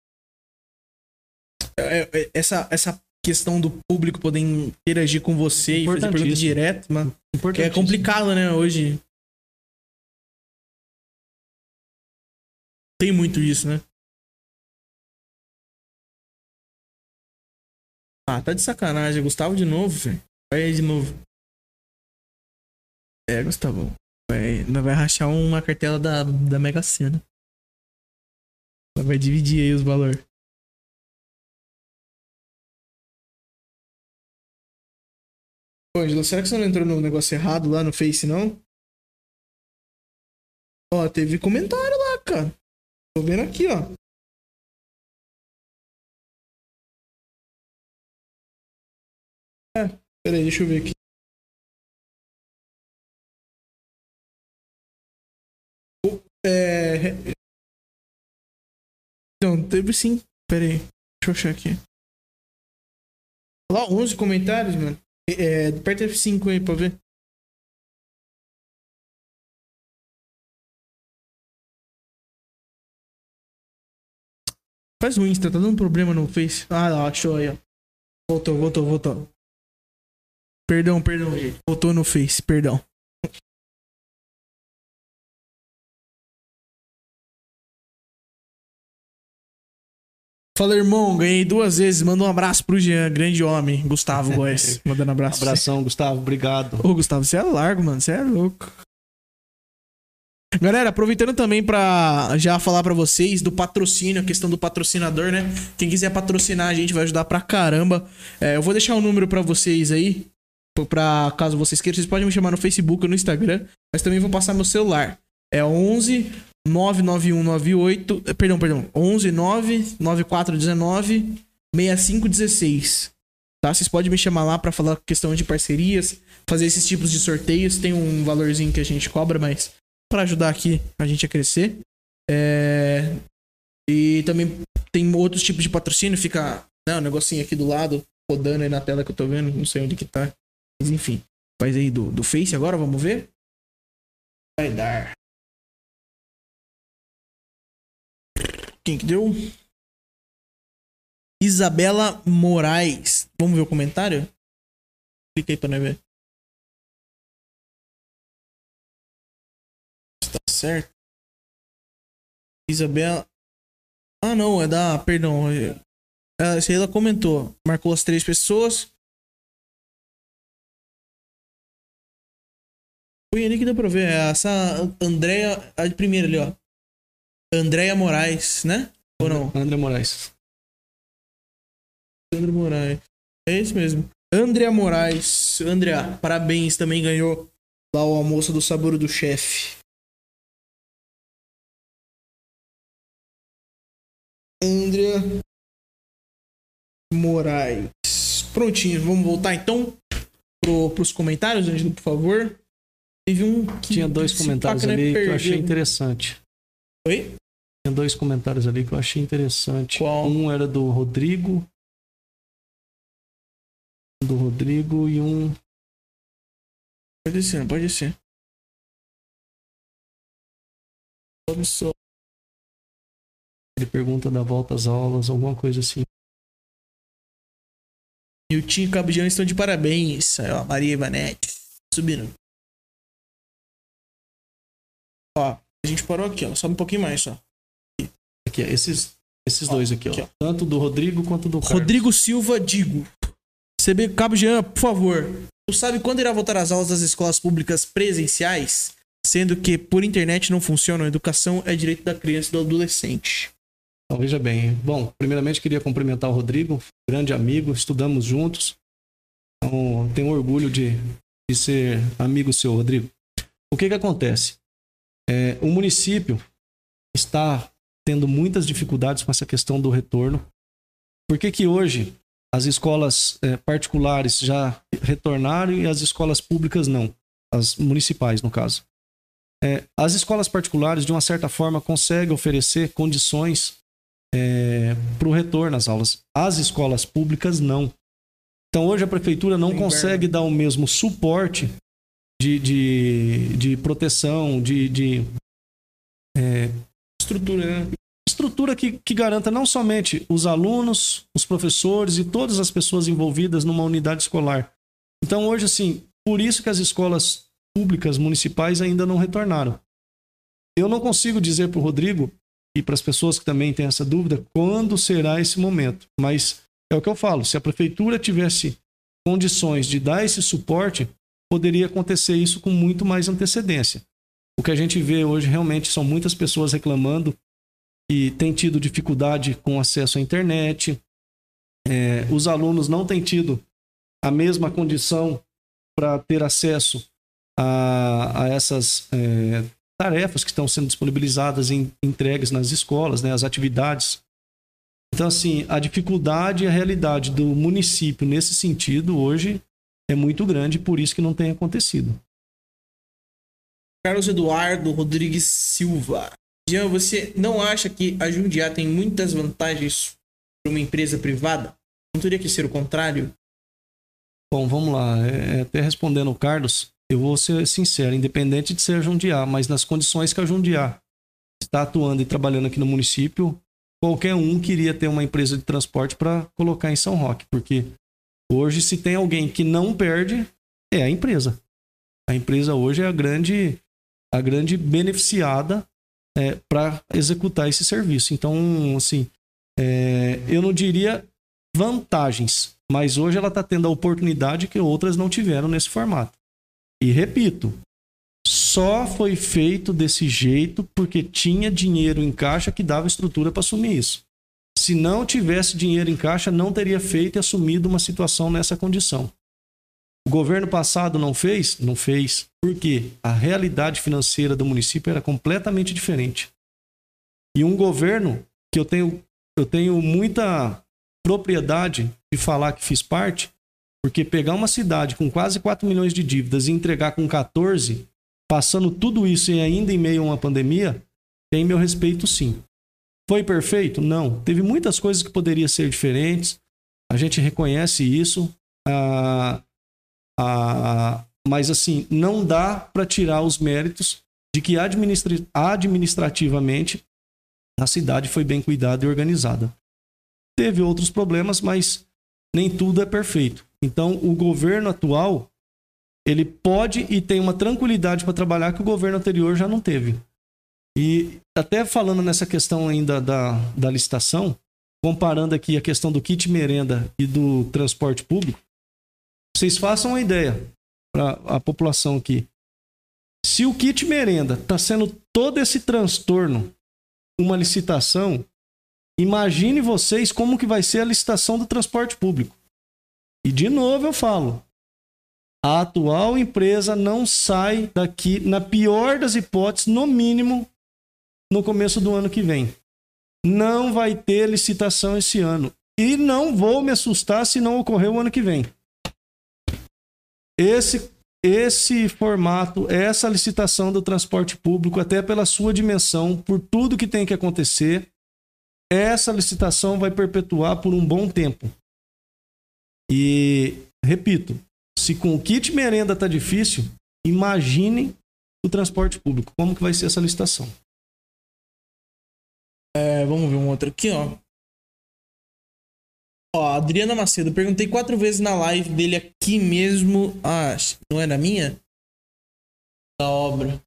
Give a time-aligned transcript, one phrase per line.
[1.78, 6.48] É, é, essa, essa questão do público poder interagir com você e fazer perguntas Importantíssimo.
[6.48, 7.16] direto, mano.
[7.54, 9.00] Que é complicado, né, hoje.
[13.00, 13.82] Tem muito isso, né?
[18.30, 19.24] Ah, tá de sacanagem.
[19.24, 20.22] Gustavo de novo, velho.
[20.54, 21.14] Vai aí de novo.
[23.30, 23.94] É, Gustavo.
[24.30, 27.22] Vai, nós vai rachar uma cartela da, da Mega Sena.
[28.98, 30.18] Nós vai dividir aí os valores.
[35.96, 38.56] Ô, Angela, será que você não entrou no negócio errado lá no Face, não?
[40.94, 42.50] Ó, teve comentário lá, cara.
[43.16, 43.96] Tô vendo aqui, ó.
[49.78, 49.88] É,
[50.24, 51.01] peraí, deixa eu ver aqui.
[56.46, 57.14] É...
[59.44, 60.22] Não, teve sim.
[60.50, 61.70] Peraí, deixa eu achar aqui.
[63.72, 64.98] Lá, 11 comentários, mano.
[65.30, 66.92] É, aperta F5 aí pra ver.
[75.02, 76.68] Faz o Insta, tá dando problema no Face.
[76.70, 77.58] Ah, lá, achou aí, ó.
[78.30, 79.30] Voltou, voltou, voltou.
[80.70, 81.60] Perdão, perdão, gente.
[81.68, 82.80] Voltou no Face, perdão.
[90.58, 92.02] Fala, irmão, ganhei duas vezes.
[92.02, 93.82] Manda um abraço pro Jean, grande homem.
[93.88, 94.80] Gustavo Góes.
[94.86, 95.42] Mandando abraço.
[95.42, 96.20] Abração, Gustavo.
[96.20, 96.80] Obrigado.
[96.84, 98.02] Ô, Gustavo, você é largo, mano.
[98.02, 98.72] Você é louco.
[100.62, 105.50] Galera, aproveitando também pra já falar pra vocês do patrocínio, a questão do patrocinador, né?
[105.78, 108.06] Quem quiser patrocinar a gente vai ajudar pra caramba.
[108.40, 110.28] É, eu vou deixar o número pra vocês aí,
[110.90, 111.96] pra caso vocês queiram.
[111.96, 115.18] Vocês podem me chamar no Facebook ou no Instagram, mas também vou passar meu celular.
[115.54, 116.30] É 11
[116.68, 121.42] 99198, eh, perdão, perdão, 11 99419
[121.76, 123.12] 6516.
[123.64, 123.74] Tá?
[123.74, 126.20] Vocês podem me chamar lá pra falar questão de parcerias,
[126.50, 127.78] fazer esses tipos de sorteios.
[127.78, 129.72] Tem um valorzinho que a gente cobra, mas
[130.12, 131.78] pra ajudar aqui a gente a crescer.
[132.30, 133.16] É...
[133.90, 134.62] E também
[134.92, 138.82] tem outros tipos de patrocínio, fica né, um negocinho aqui do lado, rodando aí na
[138.82, 140.34] tela que eu tô vendo, não sei onde que tá.
[140.82, 141.22] Mas enfim,
[141.62, 143.30] faz aí do, do Face agora, vamos ver?
[144.60, 145.12] Vai dar.
[148.92, 149.28] Quem que deu?
[151.42, 153.30] Isabela Moraes.
[153.40, 154.28] Vamos ver o comentário?
[155.34, 155.96] Clica aí pra nós ver.
[160.20, 160.94] Tá certo.
[162.70, 163.26] Isabela.
[164.22, 165.00] Ah, não, é da.
[165.00, 165.50] Perdão.
[165.50, 167.56] É, essa aí ela comentou.
[167.66, 168.92] Marcou as três pessoas.
[173.32, 174.10] Põe ali que dá pra ver.
[174.10, 174.50] É essa
[175.02, 175.56] Andréia.
[175.78, 176.61] A primeira ali, ó.
[177.54, 178.92] Andréia Moraes, né?
[179.22, 179.52] Ou não?
[179.56, 180.34] André Moraes.
[182.34, 183.00] André Moraes.
[183.48, 184.10] É isso mesmo.
[184.34, 185.60] Andrea Moraes.
[185.62, 186.78] Andrea, parabéns.
[186.78, 187.50] Também ganhou
[187.94, 189.78] lá o almoço do sabor do chefe.
[194.64, 195.18] Andrea
[197.14, 197.90] Moraes.
[198.54, 199.98] Prontinho, vamos voltar então
[200.64, 202.60] pro, pros comentários, Angelo, por favor.
[203.28, 206.42] Teve um que Tinha dois comentários ali que eu achei interessante.
[207.08, 207.36] Oi?
[207.84, 209.98] Tinha dois comentários ali que eu achei interessante.
[210.00, 210.28] Qual?
[210.28, 211.66] Um era do Rodrigo.
[214.24, 215.52] Do Rodrigo e um.
[217.26, 218.16] Pode ser, pode ser.
[223.78, 226.04] Ele pergunta da volta às aulas, alguma coisa assim.
[228.52, 230.40] E o Tim e o Cabudiano estão de parabéns.
[230.40, 231.50] Aí, ó, Maria Ivanete.
[231.94, 232.34] Subindo.
[235.38, 236.54] Ó, a gente parou aqui, ó.
[236.54, 237.42] Sobe um pouquinho mais, só.
[238.52, 239.16] Aqui, esses,
[239.48, 240.26] esses ó, dois aqui, aqui ó.
[240.26, 240.28] ó.
[240.40, 241.80] Tanto do Rodrigo quanto do Carlos.
[241.80, 243.08] Rodrigo Silva Digo.
[243.82, 245.48] CB Cabo Jean, por favor.
[245.68, 248.94] Tu sabe quando irá voltar às aulas das escolas públicas presenciais?
[249.26, 253.52] Sendo que por internet não funciona, a educação é direito da criança e do adolescente.
[254.06, 254.74] Então, veja bem.
[254.84, 258.76] Bom, primeiramente queria cumprimentar o Rodrigo, grande amigo, estudamos juntos.
[259.64, 260.98] Então, tenho orgulho de,
[261.50, 263.10] de ser amigo seu, Rodrigo.
[263.74, 264.56] O que que acontece?
[265.30, 266.44] É, o município
[267.16, 267.72] está
[268.12, 270.46] tendo muitas dificuldades com essa questão do retorno.
[271.30, 272.14] Por que, que hoje
[272.54, 277.16] as escolas é, particulares já retornaram e as escolas públicas não?
[277.54, 278.84] As municipais, no caso.
[279.64, 283.78] É, as escolas particulares, de uma certa forma, conseguem oferecer condições
[284.36, 286.22] é, para o retorno às aulas.
[286.36, 287.94] As escolas públicas não.
[288.68, 291.70] Então, hoje a prefeitura não consegue dar o mesmo suporte
[292.42, 295.26] de, de, de proteção, de, de
[296.36, 296.70] é,
[297.32, 297.92] estrutura, né?
[298.28, 303.64] estrutura que, que garanta não somente os alunos, os professores e todas as pessoas envolvidas
[303.64, 304.74] numa unidade escolar.
[305.24, 307.46] Então, hoje, assim, por isso que as escolas
[307.76, 309.80] públicas municipais ainda não retornaram.
[310.78, 312.32] Eu não consigo dizer para o Rodrigo
[312.76, 316.96] e para as pessoas que também têm essa dúvida quando será esse momento, mas é
[316.96, 318.78] o que eu falo: se a prefeitura tivesse
[319.26, 321.08] condições de dar esse suporte,
[321.52, 324.02] poderia acontecer isso com muito mais antecedência.
[324.62, 327.36] O que a gente vê hoje realmente são muitas pessoas reclamando
[328.12, 331.02] e têm tido dificuldade com acesso à internet.
[331.88, 333.60] É, os alunos não têm tido
[334.24, 335.44] a mesma condição
[335.98, 337.04] para ter acesso
[337.60, 339.66] a, a essas é,
[340.00, 344.22] tarefas que estão sendo disponibilizadas e entregues nas escolas, né, as atividades.
[345.12, 349.60] Então, assim, a dificuldade e a realidade do município nesse sentido hoje
[350.08, 352.14] é muito grande, por isso que não tem acontecido.
[354.06, 356.32] Carlos Eduardo Rodrigues Silva.
[356.70, 360.16] Jean, você não acha que a Jundiá tem muitas vantagens
[360.64, 361.76] para uma empresa privada?
[362.16, 363.34] Não teria que ser o contrário?
[364.54, 365.18] Bom, vamos lá.
[365.28, 369.46] É, é, até respondendo o Carlos, eu vou ser sincero, independente de ser a Jundiá,
[369.46, 371.00] mas nas condições que a Jundiá
[371.62, 373.60] está atuando e trabalhando aqui no município,
[374.02, 377.86] qualquer um queria ter uma empresa de transporte para colocar em São Roque, porque
[378.54, 380.46] Hoje, se tem alguém que não perde,
[380.94, 381.58] é a empresa.
[382.30, 383.80] A empresa hoje é a grande,
[384.34, 385.86] a grande beneficiada
[386.38, 388.34] é, para executar esse serviço.
[388.34, 389.28] Então, assim,
[389.78, 391.26] é, eu não diria
[391.76, 396.38] vantagens, mas hoje ela está tendo a oportunidade que outras não tiveram nesse formato.
[397.02, 397.74] E repito,
[398.48, 403.98] só foi feito desse jeito porque tinha dinheiro em caixa que dava estrutura para assumir
[403.98, 404.24] isso.
[404.78, 409.32] Se não tivesse dinheiro em caixa, não teria feito e assumido uma situação nessa condição.
[410.28, 411.80] O governo passado não fez?
[411.80, 412.48] Não fez.
[412.62, 413.12] Por quê?
[413.24, 416.50] A realidade financeira do município era completamente diferente.
[417.56, 419.24] E um governo que eu tenho,
[419.58, 420.82] eu tenho muita
[421.26, 423.52] propriedade de falar que fiz parte,
[424.04, 428.08] porque pegar uma cidade com quase 4 milhões de dívidas e entregar com 14,
[428.50, 431.02] passando tudo isso e ainda em meio a uma pandemia,
[431.52, 432.64] tem meu respeito sim.
[433.30, 434.02] Foi perfeito?
[434.02, 434.42] Não.
[434.42, 436.60] Teve muitas coisas que poderiam ser diferentes.
[437.12, 438.54] A gente reconhece isso.
[438.88, 439.62] Ah,
[440.42, 444.24] ah, mas, assim, não dá para tirar os méritos
[444.56, 447.04] de que administrativamente
[447.80, 449.74] a cidade foi bem cuidada e organizada.
[450.58, 452.06] teve outros problemas, mas
[452.56, 453.66] nem tudo é perfeito.
[453.84, 455.50] Então, o governo atual,
[456.28, 460.20] ele pode e tem uma tranquilidade para trabalhar que o governo anterior já não teve.
[460.96, 464.56] E até falando nessa questão ainda da, da licitação,
[465.04, 468.60] comparando aqui a questão do kit merenda e do transporte público,
[469.56, 470.60] vocês façam uma ideia
[471.14, 472.48] para a população aqui.
[473.46, 476.74] Se o kit merenda está sendo todo esse transtorno,
[477.40, 478.46] uma licitação,
[479.20, 482.56] imagine vocês como que vai ser a licitação do transporte público.
[483.46, 484.64] E de novo eu falo,
[485.64, 490.68] a atual empresa não sai daqui, na pior das hipóteses, no mínimo,
[491.52, 492.74] no começo do ano que vem.
[493.46, 495.74] Não vai ter licitação esse ano.
[496.00, 498.66] E não vou me assustar se não ocorrer o ano que vem.
[500.62, 501.12] Esse,
[501.44, 507.26] esse formato, essa licitação do transporte público, até pela sua dimensão, por tudo que tem
[507.26, 508.08] que acontecer,
[508.92, 511.68] essa licitação vai perpetuar por um bom tempo.
[513.10, 514.54] E, repito,
[515.00, 516.84] se com o kit merenda tá difícil,
[517.26, 518.16] imagine
[518.64, 519.52] o transporte público.
[519.58, 520.72] Como que vai ser essa licitação?
[522.96, 524.38] É, vamos ver um outro aqui, ó.
[526.54, 530.38] Ó, Adriana Macedo, perguntei quatro vezes na live dele aqui mesmo.
[530.44, 530.76] Ah,
[531.12, 531.80] não é na minha?
[533.20, 533.82] Da obra.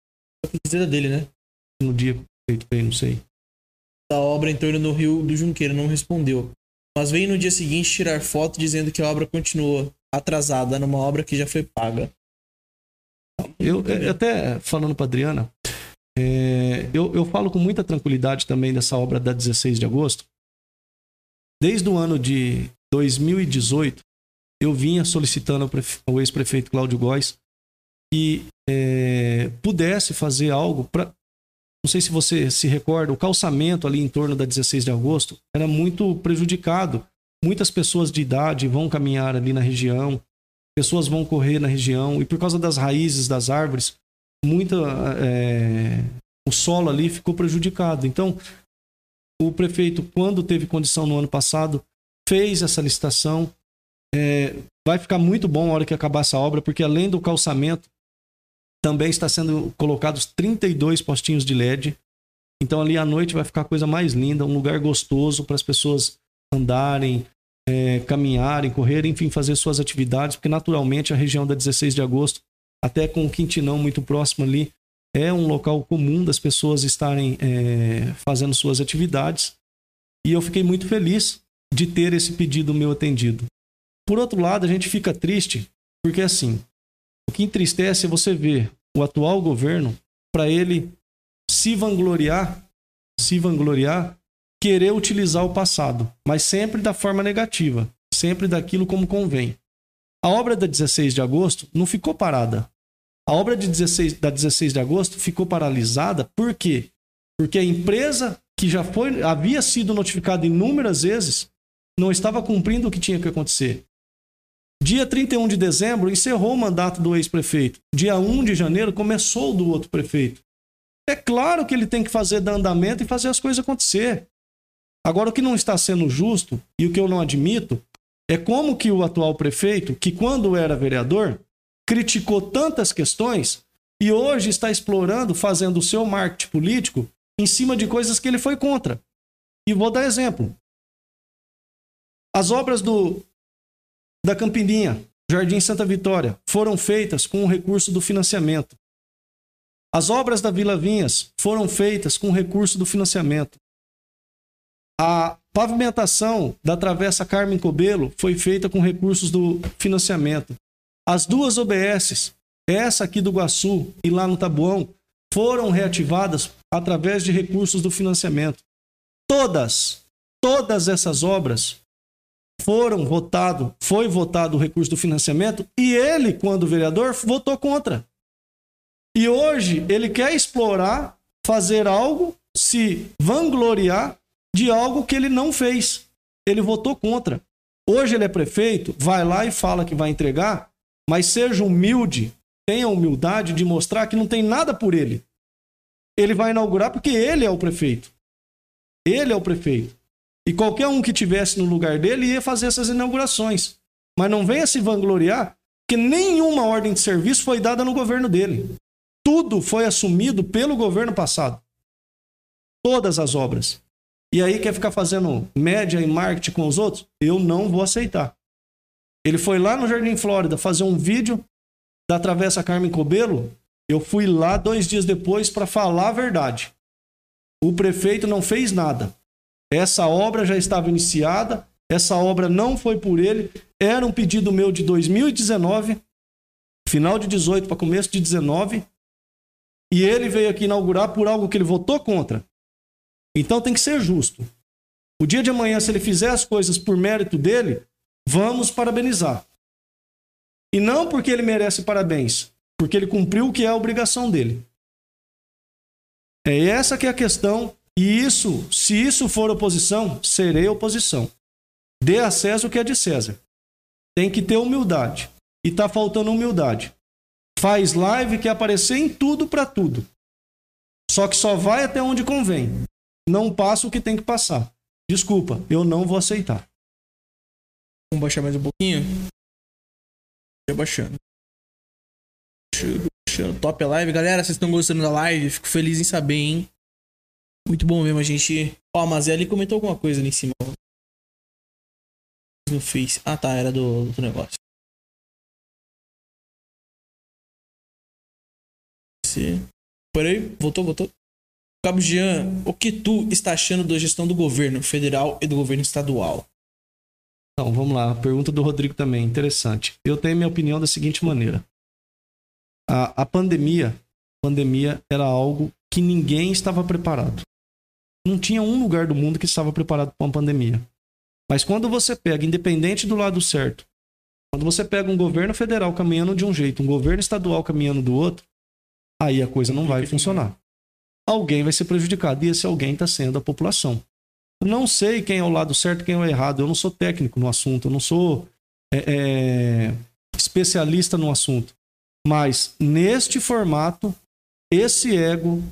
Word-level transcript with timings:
A 0.47 0.85
dele, 0.87 1.09
né? 1.09 1.29
No 1.83 1.93
dia 1.93 2.15
feito 2.49 2.67
bem, 2.71 2.85
não 2.85 2.93
sei. 2.93 3.21
Da 4.11 4.19
obra 4.19 4.51
em 4.51 4.57
torno 4.57 4.79
do 4.79 4.93
Rio 4.93 5.23
do 5.23 5.37
Junqueiro, 5.37 5.75
não 5.75 5.87
respondeu. 5.87 6.51
Mas 6.97 7.11
veio 7.11 7.29
no 7.29 7.39
dia 7.39 7.51
seguinte 7.51 7.91
tirar 7.91 8.21
foto 8.21 8.59
dizendo 8.59 8.93
que 8.93 9.03
a 9.03 9.11
obra 9.11 9.27
continua 9.27 9.93
atrasada 10.15 10.79
numa 10.79 10.99
obra 10.99 11.25
que 11.25 11.37
já 11.37 11.47
foi 11.47 11.65
paga. 11.65 12.11
Eu, 13.59 13.85
eu 13.85 14.11
até 14.11 14.61
falando 14.61 14.95
para 14.95 15.07
Adriana, 15.07 15.53
é, 16.17 16.89
eu, 16.95 17.13
eu 17.15 17.25
falo 17.25 17.51
com 17.51 17.59
muita 17.59 17.83
tranquilidade 17.83 18.47
também 18.47 18.73
dessa 18.73 18.97
obra 18.97 19.19
da 19.19 19.33
16 19.33 19.79
de 19.79 19.87
agosto. 19.87 20.25
Desde 21.63 21.89
o 21.89 21.97
ano 21.97 22.19
de 22.19 22.71
2018, 22.93 24.03
eu 24.63 24.73
vinha 24.73 25.05
solicitando 25.05 25.71
ao 26.07 26.21
ex-prefeito 26.21 26.71
Cláudio 26.71 26.99
Góes 26.99 27.37
que 28.13 28.47
é, 28.69 29.51
pudesse 29.61 30.15
fazer 30.15 30.51
algo 30.51 30.85
para. 30.85 31.13
Não 31.85 31.91
sei 31.91 32.01
se 32.01 32.11
você 32.11 32.51
se 32.51 32.67
recorda, 32.67 33.13
o 33.13 33.17
calçamento 33.17 33.87
ali 33.87 34.01
em 34.01 34.09
torno 34.09 34.35
da 34.35 34.45
16 34.45 34.85
de 34.85 34.91
agosto 34.91 35.37
era 35.55 35.67
muito 35.67 36.15
prejudicado. 36.17 37.05
Muitas 37.45 37.71
pessoas 37.71 38.11
de 38.11 38.23
idade 38.23 38.69
vão 38.69 38.89
caminhar 38.89 39.37
ali 39.37 39.53
na 39.53 39.61
região, 39.61 40.19
pessoas 40.75 41.09
vão 41.09 41.27
correr 41.27 41.59
na 41.59 41.69
região, 41.69 42.23
e 42.23 42.25
por 42.25 42.39
causa 42.39 42.59
das 42.59 42.79
raízes 42.79 43.29
das 43.29 43.51
árvores, 43.51 43.97
muita 44.45 44.77
é, 45.19 46.03
o 46.49 46.53
solo 46.53 46.89
ali 46.89 47.11
ficou 47.11 47.35
prejudicado. 47.35 48.07
Então, 48.07 48.39
o 49.41 49.53
prefeito, 49.53 50.03
quando 50.03 50.43
teve 50.43 50.67
condição 50.67 51.07
no 51.07 51.19
ano 51.19 51.29
passado, 51.29 51.85
fez 52.29 52.63
essa 52.63 52.81
licitação. 52.81 53.51
É, 54.15 54.55
vai 54.87 54.99
ficar 54.99 55.19
muito 55.19 55.49
bom 55.49 55.71
a 55.71 55.75
hora 55.75 55.85
que 55.85 55.95
acabar 55.95 56.21
essa 56.21 56.39
obra, 56.39 56.63
porque 56.63 56.83
além 56.83 57.11
do 57.11 57.21
calçamento, 57.21 57.89
também 58.83 59.09
está 59.09 59.29
sendo 59.29 59.73
colocados 59.77 60.27
32 60.27 61.01
postinhos 61.03 61.45
de 61.45 61.55
LED. 61.55 61.97
Então 62.63 62.81
ali 62.81 62.97
à 62.97 63.05
noite 63.05 63.35
vai 63.35 63.45
ficar 63.45 63.63
a 63.63 63.65
coisa 63.65 63.87
mais 63.87 64.13
linda, 64.13 64.45
um 64.45 64.55
lugar 64.55 64.79
gostoso 64.79 65.45
para 65.45 65.57
as 65.57 65.63
pessoas 65.63 66.19
andarem, 66.53 67.27
é, 67.69 68.01
caminharem, 68.01 68.71
correrem, 68.71 69.13
enfim, 69.13 69.31
fazer 69.31 69.57
suas 69.57 69.81
atividades, 69.81 70.37
porque 70.37 70.49
naturalmente 70.49 71.13
a 71.13 71.17
região 71.17 71.47
da 71.47 71.55
16 71.55 71.95
de 71.95 72.03
agosto 72.03 72.41
até 72.85 73.09
com 73.09 73.25
o 73.25 73.31
Quintinão 73.31 73.79
muito 73.79 74.03
próximo 74.03 74.45
ali, 74.45 74.71
é 75.15 75.33
um 75.33 75.47
local 75.47 75.85
comum 75.85 76.25
das 76.25 76.41
pessoas 76.41 76.83
estarem 76.83 77.39
é, 77.41 78.13
fazendo 78.27 78.55
suas 78.55 78.81
atividades. 78.81 79.55
E 80.27 80.33
eu 80.33 80.43
fiquei 80.43 80.65
muito 80.65 80.89
feliz 80.89 81.41
de 81.73 81.87
ter 81.87 82.13
esse 82.13 82.33
pedido 82.33 82.75
meu 82.75 82.91
atendido. 82.91 83.47
Por 84.07 84.19
outro 84.19 84.41
lado, 84.41 84.67
a 84.67 84.69
gente 84.69 84.89
fica 84.89 85.15
triste, 85.15 85.71
porque 86.05 86.21
assim, 86.21 86.61
o 87.29 87.33
que 87.33 87.45
entristece 87.45 88.07
é 88.07 88.09
você 88.09 88.35
ver 88.35 88.71
o 88.97 89.03
atual 89.03 89.41
governo, 89.41 89.97
para 90.33 90.49
ele 90.49 90.93
se 91.51 91.75
vangloriar, 91.75 92.69
se 93.19 93.39
vangloriar, 93.39 94.19
querer 94.63 94.93
utilizar 94.93 95.45
o 95.45 95.53
passado, 95.53 96.13
mas 96.27 96.43
sempre 96.43 96.81
da 96.81 96.95
forma 96.95 97.23
negativa, 97.23 97.89
sempre 98.13 98.49
daquilo 98.49 98.87
como 98.87 99.07
convém. 99.07 99.57
A 100.25 100.29
obra 100.29 100.57
da 100.57 100.67
16 100.67 101.15
de 101.15 101.21
agosto 101.21 101.69
não 101.73 101.87
ficou 101.87 102.15
parada. 102.15 102.69
A 103.27 103.33
obra 103.33 103.57
de 103.57 103.67
16, 103.67 104.15
da 104.15 104.31
16 104.31 104.73
de 104.73 104.81
agosto 104.81 105.19
ficou 105.19 105.47
paralisada 105.47 106.31
por 106.37 106.55
quê? 106.55 106.91
Porque 107.39 107.59
a 107.59 107.65
empresa 107.65 108.39
que 108.59 108.69
já 108.69 108.85
foi, 108.85 109.23
havia 109.23 109.61
sido 109.63 109.95
notificada 109.95 110.47
inúmeras 110.47 111.03
vezes 111.03 111.49
não 111.99 112.11
estava 112.11 112.43
cumprindo 112.43 112.89
o 112.89 112.91
que 112.91 113.01
tinha 113.01 113.19
que 113.19 113.29
acontecer. 113.29 113.85
Dia 114.83 115.07
31 115.07 115.49
de 115.49 115.57
dezembro 115.57 116.11
encerrou 116.11 116.53
o 116.53 116.57
mandato 116.57 117.01
do 117.01 117.17
ex-prefeito. 117.17 117.81
Dia 117.95 118.17
1 118.17 118.45
de 118.45 118.55
janeiro 118.55 118.93
começou 118.93 119.53
o 119.53 119.57
do 119.57 119.69
outro 119.69 119.89
prefeito. 119.89 120.43
É 121.09 121.17
claro 121.17 121.65
que 121.65 121.75
ele 121.75 121.87
tem 121.87 122.05
que 122.05 122.11
fazer 122.11 122.41
dar 122.41 122.55
andamento 122.55 123.03
e 123.03 123.07
fazer 123.07 123.29
as 123.29 123.41
coisas 123.41 123.61
acontecer. 123.63 124.27
Agora, 125.07 125.31
o 125.31 125.33
que 125.33 125.43
não 125.43 125.55
está 125.55 125.77
sendo 125.77 126.09
justo 126.09 126.61
e 126.79 126.87
o 126.87 126.93
que 126.93 127.01
eu 127.01 127.09
não 127.09 127.21
admito 127.21 127.83
é 128.29 128.39
como 128.39 128.77
que 128.77 128.91
o 128.91 129.03
atual 129.03 129.35
prefeito, 129.35 129.95
que 129.95 130.11
quando 130.11 130.57
era 130.57 130.77
vereador, 130.77 131.39
criticou 131.87 132.51
tantas 132.51 132.93
questões 132.93 133.65
e 134.01 134.11
hoje 134.11 134.51
está 134.51 134.71
explorando, 134.71 135.35
fazendo 135.35 135.79
o 135.79 135.83
seu 135.83 136.05
marketing 136.05 136.51
político 136.51 137.11
em 137.39 137.47
cima 137.47 137.77
de 137.77 137.87
coisas 137.87 138.19
que 138.19 138.29
ele 138.29 138.39
foi 138.39 138.57
contra. 138.57 139.01
E 139.69 139.73
vou 139.73 139.91
dar 139.91 140.05
exemplo. 140.05 140.55
As 142.35 142.51
obras 142.51 142.83
do 142.83 143.23
da 144.25 144.35
Campininha, 144.35 145.05
Jardim 145.31 145.61
Santa 145.61 145.85
Vitória, 145.85 146.39
foram 146.49 146.77
feitas 146.77 147.27
com 147.27 147.45
o 147.45 147.47
recurso 147.47 147.93
do 147.93 148.01
financiamento. 148.01 148.77
As 149.95 150.11
obras 150.11 150.41
da 150.41 150.51
Vila 150.51 150.77
Vinhas 150.77 151.33
foram 151.39 151.69
feitas 151.69 152.17
com 152.19 152.29
o 152.29 152.33
recurso 152.33 152.79
do 152.79 152.87
financiamento. 152.87 153.59
A 155.01 155.39
pavimentação 155.53 156.57
da 156.65 156.77
Travessa 156.77 157.25
Carmen 157.25 157.59
Cobelo 157.59 158.13
foi 158.17 158.35
feita 158.35 158.69
com 158.69 158.81
recursos 158.81 159.31
do 159.31 159.61
financiamento. 159.79 160.57
As 161.07 161.27
duas 161.27 161.59
OBSs, 161.59 162.33
essa 162.69 163.05
aqui 163.05 163.21
do 163.21 163.31
Guaçu 163.31 163.93
e 164.03 164.09
lá 164.09 164.27
no 164.27 164.37
Tabuão, 164.37 164.89
foram 165.33 165.71
reativadas 165.71 166.51
através 166.73 167.23
de 167.23 167.31
recursos 167.31 167.83
do 167.83 167.91
financiamento. 167.91 168.63
Todas, 169.29 170.03
todas 170.43 170.89
essas 170.89 171.23
obras 171.23 171.81
foram 172.63 173.05
votado, 173.05 173.75
foi 173.83 174.09
votado 174.09 174.57
o 174.57 174.61
recurso 174.61 174.91
do 174.91 174.97
financiamento 174.97 175.67
e 175.79 175.95
ele, 175.95 176.33
quando 176.33 176.67
vereador, 176.67 177.13
votou 177.13 177.59
contra. 177.59 178.07
E 179.17 179.29
hoje 179.29 179.85
ele 179.89 180.09
quer 180.09 180.35
explorar, 180.35 181.19
fazer 181.47 181.87
algo, 181.87 182.35
se 182.57 183.11
vangloriar 183.21 184.17
de 184.55 184.71
algo 184.71 185.05
que 185.05 185.15
ele 185.15 185.29
não 185.29 185.53
fez. 185.53 186.09
Ele 186.47 186.63
votou 186.63 186.97
contra. 186.97 187.41
Hoje 187.89 188.15
ele 188.15 188.25
é 188.25 188.29
prefeito, 188.29 188.95
vai 188.99 189.25
lá 189.25 189.45
e 189.45 189.51
fala 189.51 189.85
que 189.85 189.95
vai 189.95 190.09
entregar, 190.09 190.71
mas 191.09 191.27
seja 191.27 191.65
humilde, 191.65 192.33
tenha 192.67 192.89
humildade 192.89 193.53
de 193.53 193.65
mostrar 193.65 194.07
que 194.07 194.17
não 194.17 194.27
tem 194.27 194.43
nada 194.43 194.73
por 194.75 194.95
ele. 194.95 195.25
Ele 196.19 196.35
vai 196.35 196.51
inaugurar 196.51 196.91
porque 196.91 197.11
ele 197.11 197.45
é 197.45 197.51
o 197.51 197.59
prefeito. 197.59 198.13
Ele 199.07 199.33
é 199.33 199.37
o 199.37 199.41
prefeito. 199.41 199.97
E 200.47 200.53
qualquer 200.53 200.87
um 200.87 201.03
que 201.03 201.13
tivesse 201.13 201.59
no 201.59 201.65
lugar 201.65 201.99
dele 201.99 202.27
ia 202.27 202.41
fazer 202.41 202.67
essas 202.67 202.89
inaugurações. 202.89 203.79
Mas 204.19 204.31
não 204.31 204.47
venha 204.47 204.67
se 204.67 204.81
vangloriar 204.81 205.57
que 205.89 205.97
nenhuma 205.97 206.67
ordem 206.67 206.93
de 206.93 207.01
serviço 207.01 207.43
foi 207.43 207.61
dada 207.61 207.85
no 207.85 207.93
governo 207.93 208.29
dele. 208.29 208.77
Tudo 209.25 209.61
foi 209.61 209.85
assumido 209.85 210.45
pelo 210.45 210.77
governo 210.77 211.15
passado. 211.15 211.61
Todas 212.85 213.19
as 213.19 213.35
obras. 213.35 213.83
e 214.33 214.43
aí 214.43 214.59
quer 214.59 214.75
ficar 214.75 214.91
fazendo 214.91 215.49
média 215.57 216.01
e 216.01 216.07
marketing 216.07 216.51
com 216.51 216.67
os 216.67 216.77
outros, 216.77 217.07
eu 217.21 217.39
não 217.39 217.69
vou 217.69 217.83
aceitar. 217.83 218.35
Ele 219.25 219.39
foi 219.39 219.59
lá 219.59 219.77
no 219.77 219.89
Jardim 219.89 220.17
Flórida 220.17 220.59
fazer 220.59 220.85
um 220.85 220.97
vídeo 220.97 221.43
da 222.09 222.21
Travessa 222.21 222.63
Carmen 222.63 222.91
Cobelo. 222.91 223.51
Eu 223.89 224.01
fui 224.01 224.27
lá 224.27 224.57
dois 224.57 224.87
dias 224.87 225.05
depois 225.05 225.49
para 225.49 225.67
falar 225.67 226.09
a 226.09 226.13
verdade. 226.13 226.73
O 227.63 227.73
prefeito 227.73 228.27
não 228.27 228.43
fez 228.43 228.73
nada. 228.73 229.15
Essa 229.73 230.07
obra 230.07 230.45
já 230.45 230.57
estava 230.57 230.89
iniciada, 230.89 231.67
essa 231.91 232.17
obra 232.17 232.49
não 232.49 232.77
foi 232.77 232.99
por 232.99 233.19
ele, 233.19 233.51
era 233.81 234.07
um 234.07 234.13
pedido 234.13 234.53
meu 234.53 234.71
de 234.71 234.83
2019, 234.85 236.01
final 236.89 237.19
de 237.19 237.27
18 237.27 237.67
para 237.67 237.77
começo 237.77 238.11
de 238.11 238.21
19, 238.21 238.85
e 239.93 240.03
ele 240.03 240.29
veio 240.29 240.49
aqui 240.49 240.65
inaugurar 240.65 241.13
por 241.13 241.27
algo 241.27 241.49
que 241.49 241.57
ele 241.57 241.65
votou 241.65 241.99
contra. 241.99 242.45
Então 243.37 243.61
tem 243.61 243.75
que 243.75 243.81
ser 243.81 244.01
justo. 244.01 244.47
O 245.21 245.27
dia 245.27 245.43
de 245.43 245.51
amanhã, 245.51 245.81
se 245.81 245.91
ele 245.91 246.01
fizer 246.01 246.31
as 246.31 246.45
coisas 246.45 246.79
por 246.79 246.97
mérito 246.97 247.39
dele, 247.39 247.83
vamos 248.29 248.71
parabenizar. 248.71 249.47
E 250.75 250.81
não 250.81 251.09
porque 251.09 251.31
ele 251.31 251.43
merece 251.43 251.83
parabéns, 251.83 252.53
porque 252.79 252.97
ele 252.97 253.07
cumpriu 253.07 253.49
o 253.49 253.53
que 253.53 253.65
é 253.65 253.69
a 253.69 253.77
obrigação 253.77 254.31
dele. 254.31 254.67
É 256.47 256.59
essa 256.67 256.99
que 256.99 257.07
é 257.07 257.11
a 257.11 257.15
questão, 257.15 257.77
e 257.99 258.03
isso, 258.03 258.71
se 258.73 258.95
isso 258.95 259.29
for 259.29 259.51
oposição, 259.51 260.23
serei 260.23 260.69
oposição. 260.69 261.31
Dê 262.03 262.19
a 262.19 262.31
César 262.31 262.67
o 262.67 262.71
que 262.71 262.79
é 262.79 262.85
de 262.85 262.95
César. 262.95 263.41
Tem 264.17 264.31
que 264.31 264.43
ter 264.43 264.57
humildade. 264.57 265.31
E 265.65 265.71
tá 265.71 265.89
faltando 265.89 266.31
humildade. 266.31 266.95
Faz 267.59 267.95
live 267.95 268.39
que 268.39 268.49
aparecer 268.49 268.99
em 268.99 269.09
tudo 269.09 269.47
para 269.47 269.65
tudo. 269.65 270.07
Só 271.11 271.27
que 271.27 271.37
só 271.37 271.55
vai 271.55 271.85
até 271.85 272.03
onde 272.03 272.25
convém. 272.25 272.85
Não 273.27 273.55
passa 273.55 273.87
o 273.87 273.91
que 273.91 274.01
tem 274.01 274.17
que 274.17 274.23
passar. 274.23 274.71
Desculpa, 275.11 275.63
eu 275.71 275.85
não 275.85 276.05
vou 276.05 276.19
aceitar. 276.19 276.69
Vamos 278.15 278.23
baixar 278.23 278.43
mais 278.43 278.55
um 278.55 278.63
pouquinho? 278.63 279.03
Já 280.71 280.77
baixando. 280.77 281.17
Top 283.61 283.83
a 283.83 283.89
live. 283.89 284.13
Galera, 284.13 284.45
vocês 284.45 284.55
estão 284.55 284.71
gostando 284.71 285.03
da 285.03 285.11
live? 285.11 285.51
Fico 285.51 285.67
feliz 285.67 285.99
em 285.99 286.05
saber, 286.05 286.37
hein? 286.37 286.69
Muito 287.67 287.85
bom 287.85 288.05
mesmo 288.05 288.21
a 288.21 288.23
gente. 288.23 288.79
Ó, 288.95 289.05
mas 289.05 289.27
ele 289.27 289.47
comentou 289.47 289.75
alguma 289.75 289.99
coisa 289.99 290.21
ali 290.21 290.29
em 290.29 290.33
cima. 290.33 290.53
No 292.71 292.81
Face. 292.81 293.21
Ah, 293.25 293.37
tá. 293.37 293.53
Era 293.53 293.73
do, 293.73 294.05
do 294.13 294.23
negócio. 294.23 294.55
Peraí, 300.15 300.55
voltou, 300.61 300.85
voltou. 300.85 301.11
Cabo 301.85 302.01
Jean, 302.01 302.63
o 302.65 302.73
que 302.73 302.93
tu 302.93 303.29
está 303.29 303.55
achando 303.55 303.83
da 303.83 303.99
gestão 303.99 304.25
do 304.25 304.37
governo 304.37 304.81
federal 304.85 305.37
e 305.43 305.49
do 305.49 305.57
governo 305.57 305.83
estadual? 305.83 306.47
Então, 307.55 307.73
vamos 307.73 307.95
lá. 307.95 308.11
A 308.11 308.15
pergunta 308.15 308.51
do 308.51 308.63
Rodrigo 308.63 308.95
também, 308.95 309.25
interessante. 309.25 309.95
Eu 310.05 310.17
tenho 310.17 310.37
minha 310.37 310.49
opinião 310.49 310.81
da 310.81 310.87
seguinte 310.87 311.25
maneira. 311.25 311.65
A, 312.91 313.23
a 313.23 313.27
pandemia, 313.27 313.95
pandemia 314.43 315.01
era 315.11 315.25
algo 315.25 315.73
que 315.91 316.01
ninguém 316.01 316.51
estava 316.51 316.83
preparado. 316.83 317.43
Não 318.27 318.39
tinha 318.39 318.61
um 318.61 318.83
lugar 318.83 319.07
do 319.07 319.15
mundo 319.15 319.39
que 319.39 319.45
estava 319.45 319.73
preparado 319.73 320.13
para 320.17 320.27
uma 320.27 320.33
pandemia. 320.33 320.81
Mas 321.51 321.63
quando 321.63 321.89
você 321.89 322.17
pega, 322.17 322.45
independente 322.45 323.07
do 323.07 323.15
lado 323.15 323.41
certo, 323.41 323.87
quando 324.53 324.65
você 324.65 324.85
pega 324.85 325.11
um 325.11 325.17
governo 325.17 325.55
federal 325.55 325.93
caminhando 325.93 326.35
de 326.35 326.45
um 326.45 326.53
jeito, 326.53 326.83
um 326.83 326.87
governo 326.87 327.21
estadual 327.21 327.63
caminhando 327.63 328.03
do 328.03 328.15
outro, 328.15 328.45
aí 329.21 329.43
a 329.43 329.47
coisa 329.47 329.73
não 329.73 329.87
vai 329.87 330.07
funcionar. 330.07 330.57
Alguém 331.27 331.63
vai 331.63 331.73
ser 331.73 331.85
prejudicado 331.85 332.45
e 332.45 332.49
esse 332.49 332.67
alguém 332.67 332.93
está 332.93 333.07
sendo 333.07 333.39
a 333.39 333.43
população. 333.43 334.03
Não 334.65 334.87
sei 334.87 335.21
quem 335.21 335.39
é 335.39 335.43
o 335.43 335.49
lado 335.49 335.75
certo 335.75 336.01
e 336.01 336.05
quem 336.05 336.15
é 336.15 336.19
o 336.19 336.25
errado. 336.25 336.63
Eu 336.63 336.67
não 336.67 336.75
sou 336.75 336.91
técnico 336.91 337.39
no 337.39 337.49
assunto, 337.49 337.89
eu 337.89 337.93
não 337.93 338.01
sou 338.01 338.49
é, 338.93 338.99
é, 339.07 339.95
especialista 340.37 341.19
no 341.19 341.31
assunto. 341.31 341.75
Mas 342.27 342.75
neste 342.81 343.39
formato, 343.41 344.15
esse 344.73 345.17
ego, 345.17 345.63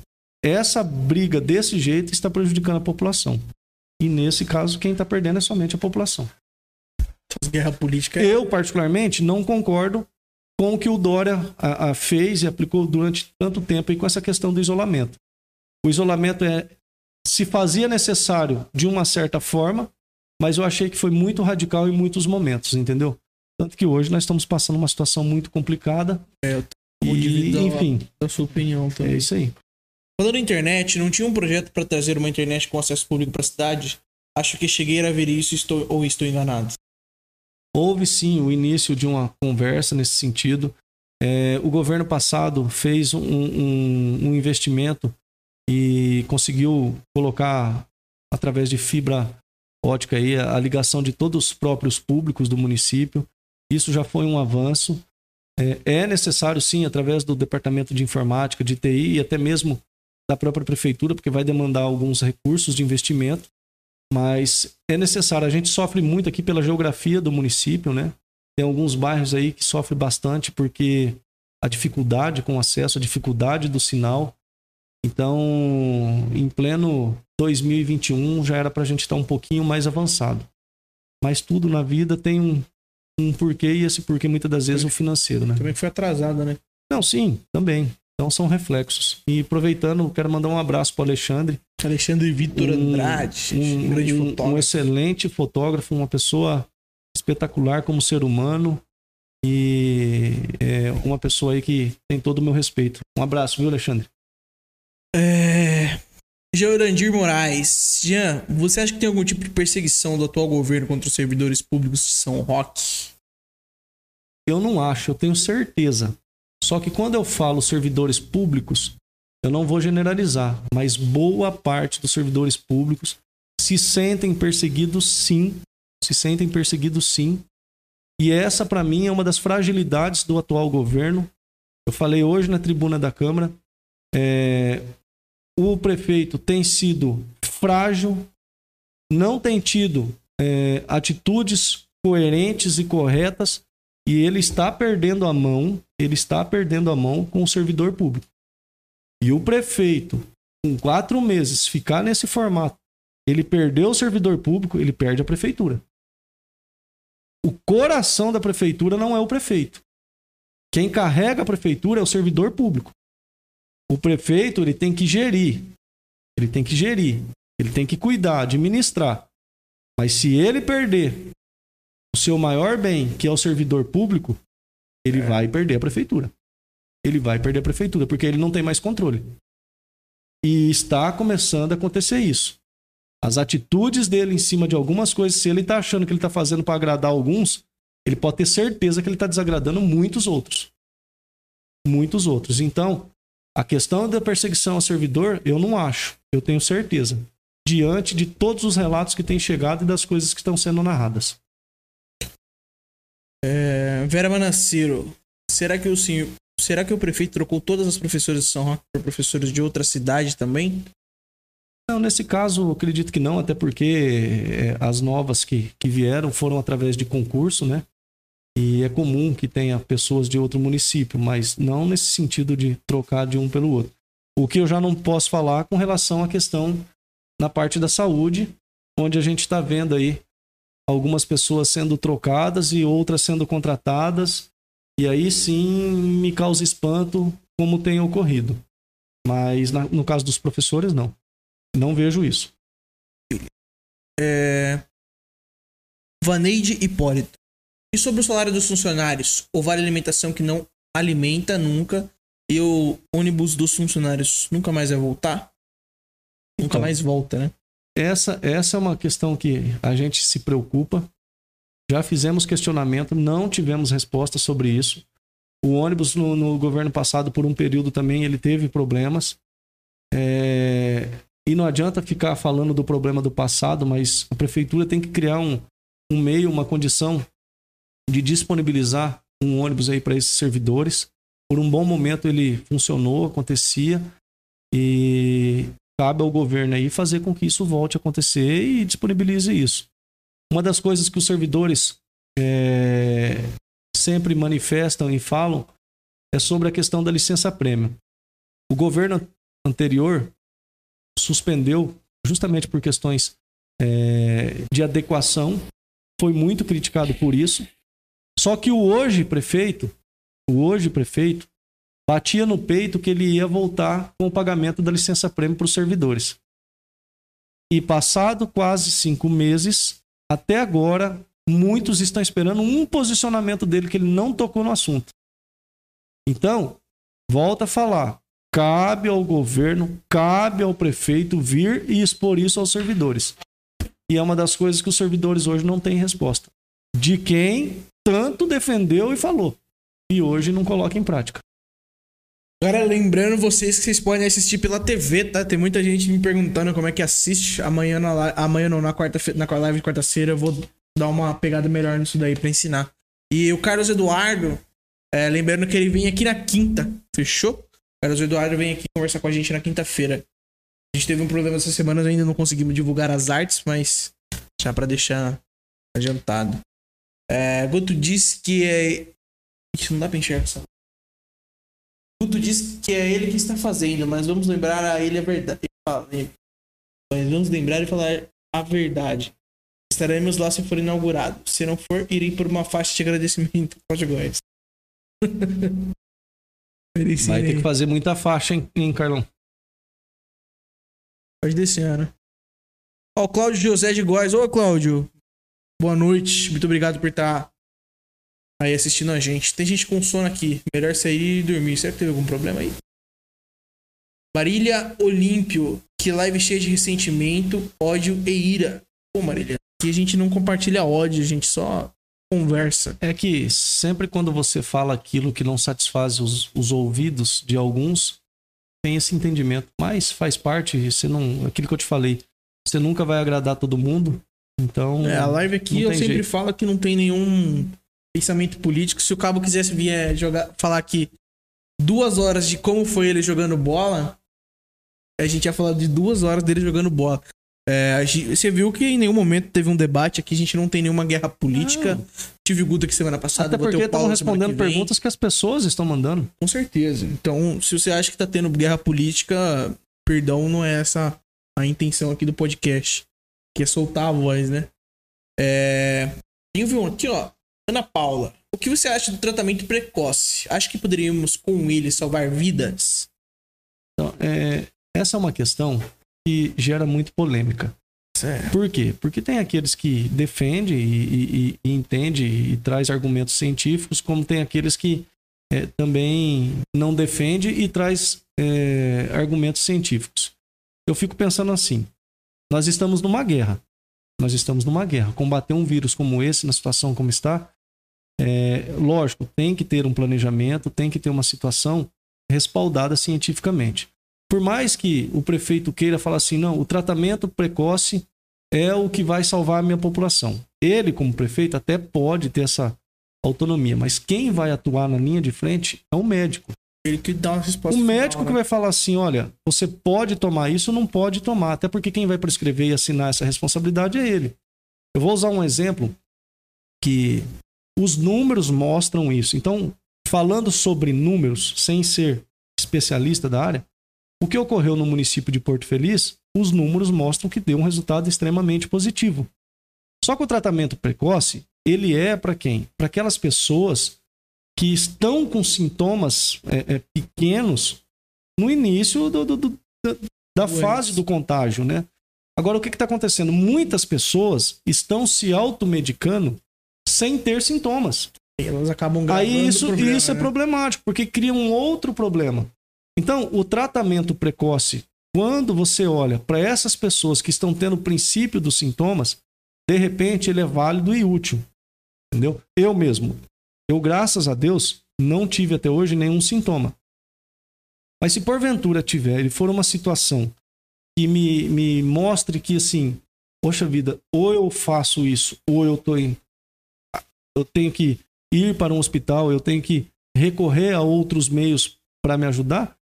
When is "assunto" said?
324.71-325.13